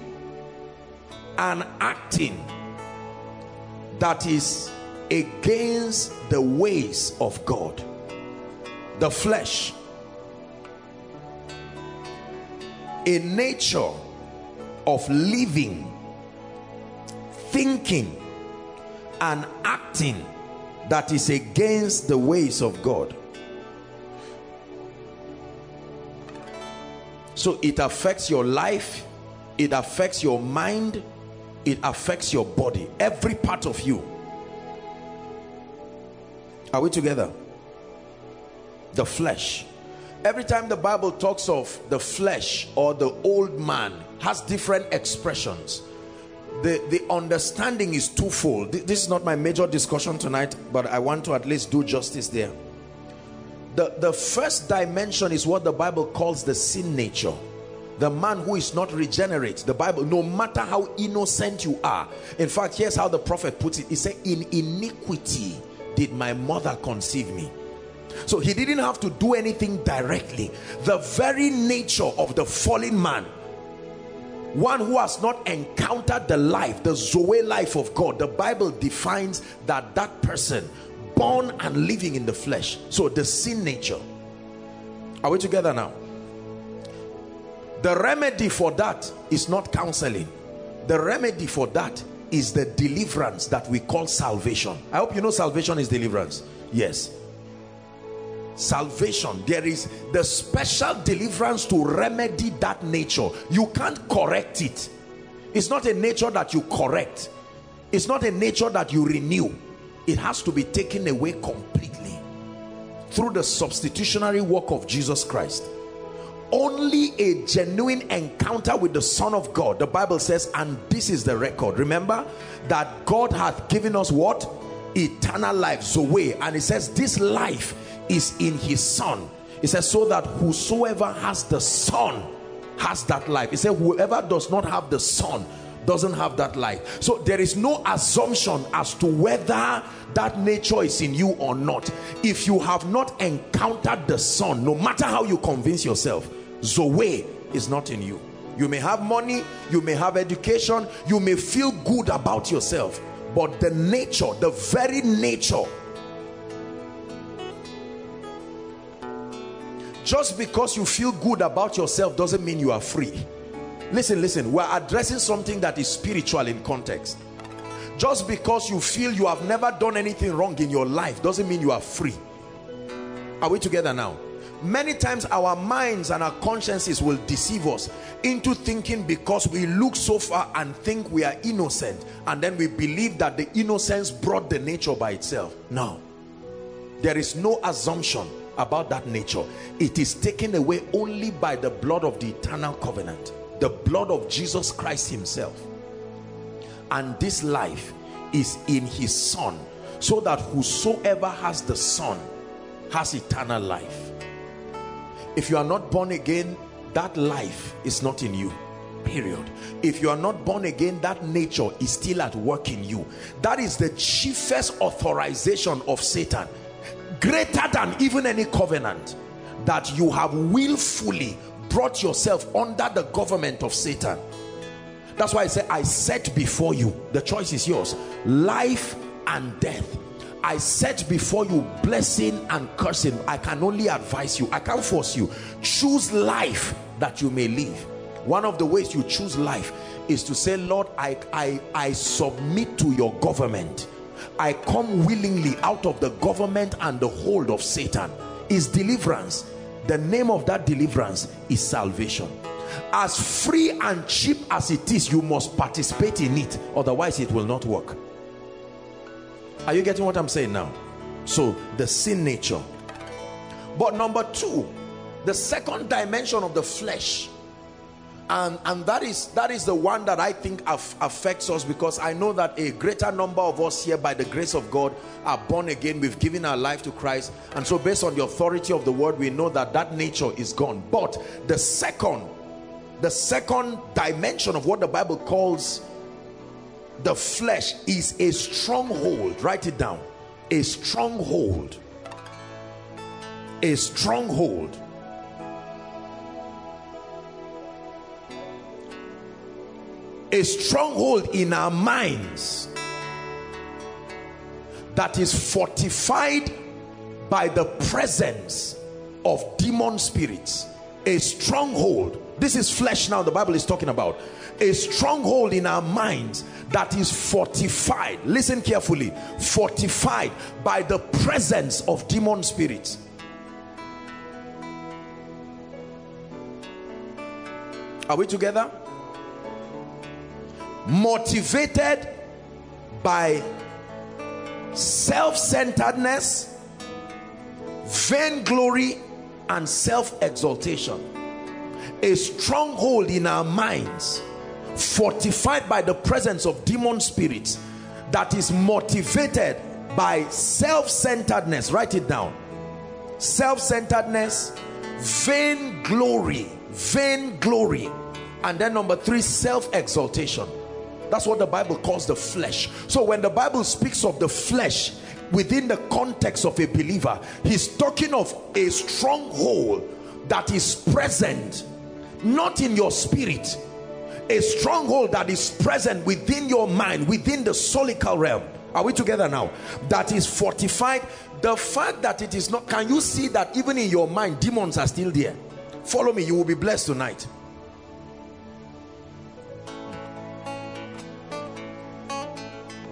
and 1.37 1.63
acting 1.79 2.43
that 3.99 4.25
is 4.25 4.71
against 5.09 6.11
the 6.29 6.41
ways 6.41 7.15
of 7.19 7.43
God. 7.45 7.83
The 8.99 9.11
flesh. 9.11 9.73
A 13.05 13.19
nature 13.19 13.91
of 14.87 15.07
living 15.09 15.91
thinking 17.49 18.17
and 19.19 19.45
acting 19.63 20.25
that 20.89 21.11
is 21.11 21.29
against 21.29 22.07
the 22.07 22.17
ways 22.17 22.61
of 22.61 22.81
God. 22.81 23.15
So 27.35 27.59
it 27.61 27.79
affects 27.79 28.29
your 28.29 28.45
life 28.45 29.05
it 29.63 29.73
affects 29.73 30.23
your 30.23 30.39
mind. 30.39 31.03
It 31.65 31.77
affects 31.83 32.33
your 32.33 32.45
body. 32.45 32.89
Every 32.99 33.35
part 33.35 33.67
of 33.67 33.79
you. 33.81 34.03
Are 36.73 36.81
we 36.81 36.89
together? 36.89 37.31
The 38.93 39.05
flesh. 39.05 39.65
Every 40.25 40.43
time 40.43 40.67
the 40.67 40.75
bible 40.75 41.11
talks 41.11 41.47
of 41.47 41.79
the 41.89 41.99
flesh 41.99 42.67
or 42.75 42.93
the 42.95 43.11
old 43.23 43.59
man 43.59 43.93
has 44.19 44.41
different 44.41 44.91
expressions. 44.91 45.83
The 46.63 46.83
the 46.89 47.03
understanding 47.11 47.93
is 47.93 48.07
twofold. 48.07 48.71
This 48.71 49.03
is 49.03 49.09
not 49.09 49.23
my 49.23 49.35
major 49.35 49.67
discussion 49.67 50.17
tonight 50.17 50.55
but 50.73 50.85
i 50.87 50.99
want 50.99 51.23
to 51.25 51.33
at 51.33 51.45
least 51.45 51.71
do 51.71 51.83
justice 51.83 52.27
there. 52.27 52.51
The 53.75 53.93
the 53.99 54.13
first 54.13 54.67
dimension 54.69 55.31
is 55.31 55.45
what 55.45 55.63
the 55.63 55.71
bible 55.71 56.05
calls 56.07 56.43
the 56.43 56.55
sin 56.55 56.95
nature 56.95 57.33
the 58.01 58.09
man 58.09 58.39
who 58.39 58.55
is 58.55 58.73
not 58.73 58.91
regenerate 58.91 59.57
the 59.57 59.73
bible 59.73 60.03
no 60.03 60.23
matter 60.23 60.61
how 60.61 60.89
innocent 60.97 61.63
you 61.63 61.79
are. 61.83 62.07
In 62.39 62.49
fact 62.49 62.75
here's 62.75 62.95
how 62.95 63.07
the 63.07 63.19
prophet 63.19 63.59
puts 63.59 63.77
it. 63.77 63.87
He 63.87 63.95
said 63.95 64.15
in 64.25 64.43
iniquity 64.51 65.55
did 65.95 66.11
my 66.11 66.33
mother 66.33 66.75
conceive 66.81 67.29
me. 67.29 67.51
So 68.25 68.39
he 68.39 68.55
didn't 68.55 68.79
have 68.79 68.99
to 69.01 69.11
do 69.11 69.35
anything 69.35 69.83
directly. 69.83 70.49
The 70.83 70.97
very 70.97 71.51
nature 71.51 72.11
of 72.17 72.33
the 72.35 72.43
fallen 72.43 72.99
man 72.99 73.23
one 74.53 74.79
who 74.81 74.97
has 74.97 75.21
not 75.21 75.47
encountered 75.47 76.27
the 76.27 76.35
life 76.35 76.83
the 76.83 76.93
zoe 76.93 77.41
life 77.41 77.77
of 77.77 77.93
god 77.95 78.19
the 78.19 78.27
bible 78.27 78.69
defines 78.69 79.41
that 79.65 79.95
that 79.95 80.21
person 80.21 80.67
born 81.15 81.53
and 81.59 81.85
living 81.85 82.15
in 82.15 82.25
the 82.25 82.33
flesh. 82.33 82.79
So 82.89 83.07
the 83.07 83.23
sin 83.23 83.63
nature. 83.63 83.99
Are 85.23 85.29
we 85.29 85.37
together 85.37 85.71
now 85.71 85.93
the 87.81 87.95
remedy 87.99 88.49
for 88.49 88.71
that 88.71 89.11
is 89.31 89.49
not 89.49 89.71
counseling. 89.71 90.27
The 90.87 91.01
remedy 91.01 91.47
for 91.47 91.67
that 91.67 92.03
is 92.29 92.53
the 92.53 92.65
deliverance 92.65 93.47
that 93.47 93.67
we 93.69 93.79
call 93.79 94.07
salvation. 94.07 94.77
I 94.91 94.97
hope 94.97 95.15
you 95.15 95.21
know 95.21 95.31
salvation 95.31 95.79
is 95.79 95.87
deliverance. 95.87 96.43
Yes. 96.71 97.11
Salvation, 98.55 99.43
there 99.47 99.65
is 99.65 99.89
the 100.13 100.23
special 100.23 100.93
deliverance 101.03 101.65
to 101.65 101.83
remedy 101.83 102.51
that 102.59 102.83
nature. 102.83 103.29
You 103.49 103.67
can't 103.67 104.07
correct 104.07 104.61
it. 104.61 104.89
It's 105.53 105.69
not 105.69 105.85
a 105.85 105.93
nature 105.93 106.29
that 106.29 106.53
you 106.53 106.61
correct. 106.61 107.29
It's 107.91 108.07
not 108.07 108.23
a 108.23 108.31
nature 108.31 108.69
that 108.69 108.93
you 108.93 109.05
renew. 109.05 109.53
It 110.05 110.19
has 110.19 110.41
to 110.43 110.51
be 110.51 110.63
taken 110.63 111.07
away 111.07 111.33
completely 111.33 112.19
through 113.09 113.31
the 113.31 113.43
substitutionary 113.43 114.41
work 114.41 114.71
of 114.71 114.87
Jesus 114.87 115.23
Christ 115.23 115.63
only 116.51 117.13
a 117.19 117.45
genuine 117.45 118.01
encounter 118.11 118.75
with 118.75 118.93
the 118.93 119.01
son 119.01 119.33
of 119.33 119.53
god. 119.53 119.79
The 119.79 119.87
bible 119.87 120.19
says 120.19 120.51
and 120.55 120.77
this 120.89 121.09
is 121.09 121.23
the 121.23 121.37
record. 121.37 121.79
Remember 121.79 122.25
that 122.67 123.05
god 123.05 123.31
hath 123.31 123.67
given 123.69 123.95
us 123.95 124.11
what? 124.11 124.49
Eternal 124.95 125.55
life 125.55 125.81
zoe. 125.83 126.33
And 126.35 126.55
it 126.55 126.61
says 126.61 126.89
this 126.93 127.19
life 127.19 127.75
is 128.09 128.35
in 128.39 128.57
his 128.57 128.81
son. 128.81 129.29
It 129.61 129.67
says 129.67 129.89
so 129.89 130.05
that 130.09 130.25
whosoever 130.25 131.11
has 131.13 131.43
the 131.43 131.61
son 131.61 132.23
has 132.77 133.03
that 133.05 133.29
life. 133.29 133.51
He 133.51 133.57
says, 133.57 133.77
whoever 133.77 134.25
does 134.27 134.49
not 134.49 134.65
have 134.65 134.89
the 134.89 134.99
son 134.99 135.45
doesn't 135.85 136.13
have 136.13 136.35
that 136.37 136.55
life. 136.55 137.01
So 137.01 137.19
there 137.19 137.39
is 137.39 137.55
no 137.55 137.83
assumption 137.85 138.65
as 138.73 138.93
to 138.95 139.05
whether 139.05 139.83
that 140.13 140.39
nature 140.39 140.83
is 140.83 141.01
in 141.01 141.13
you 141.13 141.29
or 141.33 141.55
not. 141.55 141.89
If 142.23 142.47
you 142.47 142.59
have 142.59 142.89
not 142.89 143.19
encountered 143.21 144.07
the 144.07 144.17
son 144.17 144.63
no 144.63 144.75
matter 144.75 145.05
how 145.05 145.23
you 145.23 145.37
convince 145.37 145.85
yourself 145.85 146.29
Zoe 146.63 147.25
is 147.53 147.69
not 147.69 147.89
in 147.89 148.01
you. 148.01 148.19
You 148.57 148.67
may 148.67 148.77
have 148.77 149.01
money, 149.01 149.43
you 149.71 149.81
may 149.81 149.93
have 149.93 150.17
education, 150.17 150.87
you 151.07 151.19
may 151.19 151.35
feel 151.35 151.71
good 151.71 152.09
about 152.09 152.51
yourself, 152.51 153.01
but 153.33 153.59
the 153.59 153.71
nature, 153.71 154.33
the 154.39 154.51
very 154.51 155.01
nature, 155.01 155.63
just 160.03 160.37
because 160.37 160.75
you 160.75 160.85
feel 160.85 161.11
good 161.13 161.41
about 161.41 161.77
yourself 161.77 162.17
doesn't 162.17 162.43
mean 162.43 162.59
you 162.59 162.71
are 162.71 162.81
free. 162.81 163.25
Listen, 163.91 164.21
listen, 164.21 164.51
we're 164.51 164.67
addressing 164.69 165.19
something 165.19 165.59
that 165.61 165.77
is 165.77 165.87
spiritual 165.87 166.47
in 166.47 166.61
context. 166.63 167.17
Just 167.97 168.27
because 168.27 168.69
you 168.69 168.79
feel 168.79 169.11
you 169.11 169.27
have 169.27 169.45
never 169.45 169.75
done 169.79 169.95
anything 169.95 170.33
wrong 170.33 170.57
in 170.59 170.69
your 170.69 170.85
life 170.85 171.21
doesn't 171.21 171.47
mean 171.47 171.61
you 171.61 171.71
are 171.71 171.81
free. 171.81 172.15
Are 173.41 173.49
we 173.49 173.59
together 173.59 173.93
now? 173.93 174.17
Many 174.63 174.93
times 174.93 175.25
our 175.25 175.55
minds 175.55 176.11
and 176.11 176.21
our 176.21 176.33
consciences 176.41 177.01
will 177.01 177.17
deceive 177.25 177.67
us 177.67 177.89
into 178.23 178.53
thinking 178.53 179.03
because 179.03 179.47
we 179.47 179.65
look 179.65 179.95
so 179.95 180.19
far 180.19 180.51
and 180.55 180.75
think 180.77 181.09
we 181.11 181.23
are 181.23 181.35
innocent 181.43 182.05
and 182.27 182.41
then 182.41 182.57
we 182.57 182.67
believe 182.67 183.17
that 183.17 183.37
the 183.37 183.51
innocence 183.53 184.11
brought 184.11 184.49
the 184.49 184.59
nature 184.59 184.95
by 184.95 185.11
itself. 185.11 185.55
No 185.69 185.99
there 187.01 187.17
is 187.17 187.35
no 187.35 187.59
assumption 187.63 188.27
about 188.57 188.89
that 188.89 189.07
nature. 189.07 189.43
It 189.79 189.97
is 189.97 190.13
taken 190.13 190.53
away 190.55 190.83
only 190.93 191.31
by 191.31 191.55
the 191.55 191.69
blood 191.69 192.03
of 192.03 192.19
the 192.19 192.29
eternal 192.29 192.73
covenant 192.75 193.33
the 193.59 193.69
blood 193.69 194.09
of 194.09 194.27
jesus 194.27 194.71
christ 194.71 195.09
himself. 195.09 195.61
And 196.89 197.17
this 197.19 197.43
life 197.43 197.93
is 198.33 198.57
in 198.67 198.85
his 198.85 199.13
son 199.15 199.59
so 199.99 200.19
that 200.21 200.39
whosoever 200.39 201.29
has 201.29 201.61
the 201.61 201.75
son 201.75 202.19
has 202.91 203.13
eternal 203.13 203.61
life 203.61 204.10
if 205.35 205.49
you 205.49 205.57
are 205.57 205.63
not 205.63 205.91
born 205.91 206.11
again 206.11 206.57
that 206.93 207.15
life 207.17 207.73
is 207.83 208.01
not 208.03 208.23
in 208.23 208.33
you 208.33 208.51
period. 209.03 209.49
If 209.81 210.01
you 210.01 210.09
are 210.09 210.17
not 210.17 210.45
born 210.45 210.65
again 210.65 210.99
that 211.01 211.25
nature 211.25 211.69
is 211.79 211.91
still 211.91 212.21
at 212.21 212.35
work 212.35 212.69
in 212.69 212.83
you. 212.83 213.05
That 213.41 213.59
is 213.59 213.77
the 213.77 213.89
chiefest 213.89 214.79
authorization 214.79 215.81
of 215.87 216.01
satan 216.01 216.47
greater 217.19 217.67
than 217.71 217.95
even 217.99 218.25
any 218.25 218.45
covenant 218.45 219.15
that 219.65 219.95
you 219.97 220.09
have 220.11 220.33
willfully 220.33 221.37
brought 221.69 222.01
yourself 222.01 222.53
under 222.55 222.89
the 222.93 223.03
government 223.13 223.63
of 223.63 223.73
satan. 223.73 224.17
That's 225.17 225.33
why 225.33 225.43
i 225.43 225.47
say 225.47 225.65
i 225.69 225.81
set 225.83 226.33
before 226.35 226.73
you 226.73 226.99
the 227.11 227.21
choice 227.21 227.53
is 227.53 227.67
yours 227.67 227.95
life 228.25 228.95
and 229.27 229.57
death 229.59 229.97
I 230.43 230.57
set 230.57 231.07
before 231.07 231.45
you 231.45 231.61
blessing 231.83 232.45
and 232.49 232.67
cursing. 232.77 233.19
I 233.27 233.37
can 233.37 233.63
only 233.63 233.87
advise 233.87 234.39
you. 234.39 234.49
I 234.51 234.59
can't 234.59 234.83
force 234.83 235.15
you. 235.15 235.31
Choose 235.61 236.11
life 236.11 236.75
that 236.99 237.21
you 237.21 237.29
may 237.29 237.47
live. 237.47 237.77
One 238.25 238.45
of 238.45 238.57
the 238.57 238.65
ways 238.65 238.93
you 238.93 239.03
choose 239.03 239.37
life 239.37 239.71
is 240.07 240.23
to 240.23 240.35
say, 240.35 240.57
Lord, 240.57 240.87
I, 240.97 241.17
I, 241.33 241.59
I 241.73 241.91
submit 241.91 242.77
to 242.79 242.91
your 242.91 243.13
government. 243.15 243.87
I 244.37 244.53
come 244.53 245.05
willingly 245.05 245.57
out 245.61 245.85
of 245.85 245.99
the 245.99 246.09
government 246.09 246.75
and 246.81 246.99
the 246.99 247.07
hold 247.07 247.49
of 247.49 247.61
Satan. 247.61 248.11
Is 248.49 248.67
deliverance. 248.67 249.49
The 249.87 249.97
name 249.97 250.29
of 250.29 250.45
that 250.45 250.65
deliverance 250.65 251.33
is 251.49 251.65
salvation. 251.65 252.29
As 252.93 253.45
free 253.45 253.71
and 253.71 254.05
cheap 254.07 254.37
as 254.49 254.71
it 254.71 254.91
is, 254.91 255.11
you 255.11 255.21
must 255.21 255.55
participate 255.57 256.21
in 256.21 256.37
it. 256.37 256.59
Otherwise, 256.75 257.19
it 257.19 257.31
will 257.31 257.45
not 257.45 257.65
work. 257.65 257.97
Are 259.67 259.73
you 259.73 259.83
getting 259.83 260.05
what 260.05 260.17
I'm 260.17 260.29
saying 260.29 260.53
now? 260.53 260.71
So 261.25 261.55
the 261.77 261.87
sin 261.87 262.23
nature. 262.23 262.61
But 263.77 263.95
number 263.95 264.23
two, 264.33 264.67
the 265.25 265.33
second 265.33 265.89
dimension 265.89 266.43
of 266.43 266.53
the 266.53 266.63
flesh 266.63 267.29
and 268.31 268.57
and 268.65 268.85
that 268.85 269.03
is 269.03 269.27
that 269.27 269.51
is 269.51 269.65
the 269.65 269.75
one 269.75 270.05
that 270.05 270.19
i 270.19 270.31
think 270.31 270.61
af 270.65 270.95
affects 271.01 271.49
us 271.49 271.65
because 271.65 271.99
i 271.99 272.13
know 272.13 272.31
that 272.31 272.57
a 272.57 272.71
greater 272.71 273.11
number 273.11 273.41
of 273.41 273.59
us 273.59 273.83
here 273.83 273.97
by 273.97 274.13
the 274.13 274.23
grace 274.25 274.53
of 274.53 274.71
god 274.71 274.95
are 275.25 275.37
born 275.49 275.67
again 275.67 275.99
we've 275.99 276.17
given 276.17 276.45
our 276.45 276.55
life 276.55 276.81
to 276.81 276.91
christ 276.91 277.33
and 277.55 277.67
so 277.67 277.77
based 277.77 278.05
on 278.05 278.15
the 278.15 278.23
authority 278.23 278.71
of 278.71 278.85
the 278.85 278.91
word 278.91 279.19
we 279.19 279.29
know 279.29 279.49
that 279.49 279.73
that 279.73 279.95
nature 279.97 280.31
is 280.37 280.53
gone 280.53 280.81
but 280.89 281.17
the 281.47 281.57
second 281.57 282.23
the 283.01 283.11
second 283.11 283.77
dimension 283.93 284.55
of 284.55 284.65
what 284.65 284.79
the 284.79 284.87
bible 284.87 285.17
calls 285.17 285.81
the 287.03 287.15
flesh 287.15 287.73
is 287.87 288.19
a 288.19 288.31
stronghold. 288.31 289.41
Write 289.41 289.67
it 289.67 289.77
down. 289.77 289.99
A 290.51 290.61
stronghold. 290.61 291.77
A 293.63 293.75
stronghold. 293.75 294.77
A 300.31 300.43
stronghold 300.43 301.29
in 301.33 301.51
our 301.53 301.71
minds 301.71 302.69
that 304.95 305.17
is 305.17 305.53
fortified 305.53 306.51
by 307.29 307.47
the 307.47 307.65
presence 307.89 308.75
of 309.25 309.43
demon 309.57 309.99
spirits. 309.99 310.67
A 311.05 311.17
stronghold. 311.17 312.21
This 312.39 312.55
is 312.55 312.69
flesh 312.71 313.09
now 313.09 313.21
the 313.21 313.31
bible 313.31 313.55
is 313.55 313.65
talking 313.65 313.89
about 313.89 314.19
a 314.61 314.73
stronghold 314.73 315.53
in 315.53 315.65
our 315.65 315.81
minds 315.81 316.45
that 316.69 316.95
is 316.95 317.11
fortified. 317.11 318.19
Listen 318.25 318.61
carefully. 318.61 319.11
Fortified 319.39 320.31
by 320.63 320.83
the 320.83 320.99
presence 320.99 321.81
of 321.81 322.07
demon 322.07 322.43
spirits. 322.43 322.99
Are 328.07 328.15
we 328.15 328.27
together? 328.27 328.69
Motivated 330.85 332.07
by 333.01 333.43
self-centeredness 334.73 336.55
vainglory 337.85 338.97
and 339.49 339.67
self-exaltation. 339.67 341.07
A 342.03 342.15
stronghold 342.15 343.09
in 343.09 343.27
our 343.27 343.43
minds 343.43 344.21
fortified 344.81 345.67
by 345.69 345.81
the 345.81 345.93
presence 345.93 346.45
of 346.45 346.63
demon 346.65 346.99
spirits 346.99 347.59
that 348.11 348.33
is 348.33 348.51
motivated 348.51 349.57
by 349.95 350.27
self-centeredness. 350.29 351.71
Write 351.71 351.95
it 351.95 352.07
down. 352.07 352.33
Self-centeredness 353.17 354.57
vain 355.25 355.83
glory 355.83 356.47
vain 356.71 357.37
glory. 357.39 357.89
And 358.43 358.57
then 358.57 358.73
number 358.73 358.95
three 358.95 359.21
self-exaltation. 359.21 360.47
That's 361.09 361.27
what 361.27 361.39
the 361.39 361.45
bible 361.45 361.77
calls 361.77 362.07
the 362.07 362.15
flesh. 362.15 362.69
So 362.87 363.03
when 363.03 363.21
the 363.21 363.29
bible 363.29 363.63
speaks 363.63 364.05
of 364.05 364.19
the 364.19 364.29
flesh 364.29 364.93
within 365.31 365.67
the 365.67 365.77
context 365.89 366.45
of 366.45 366.59
a 366.59 366.65
believer 366.65 367.17
he's 367.43 367.77
talking 367.77 368.13
of 368.13 368.35
a 368.53 368.69
stronghold 368.69 369.81
that 370.27 370.51
is 370.51 370.75
present 370.91 371.63
not 372.21 372.59
in 372.59 372.75
your 372.75 372.91
spirit 372.91 373.57
a 374.37 374.41
stronghold 374.41 375.11
that 375.11 375.29
is 375.29 375.51
present 375.51 376.05
within 376.05 376.49
your 376.49 376.67
mind 376.67 377.07
within 377.07 377.43
the 377.43 377.51
soulical 377.51 378.17
realm. 378.17 378.43
Are 378.73 378.83
we 378.83 378.93
together 378.93 379.27
now? 379.27 379.51
That 379.89 380.11
is 380.11 380.25
fortified. 380.25 381.05
The 381.41 381.55
fact 381.55 382.01
that 382.03 382.21
it 382.21 382.35
is 382.35 382.49
not 382.49 382.67
can 382.67 382.87
you 382.89 383.01
see 383.01 383.27
that 383.29 383.55
even 383.57 383.77
in 383.77 383.89
your 383.89 384.07
mind 384.07 384.39
demons 384.39 384.77
are 384.77 384.87
still 384.87 385.11
there? 385.11 385.35
Follow 385.83 386.13
me 386.13 386.23
you 386.23 386.35
will 386.35 386.45
be 386.45 386.53
blessed 386.53 386.87
tonight. 386.87 387.27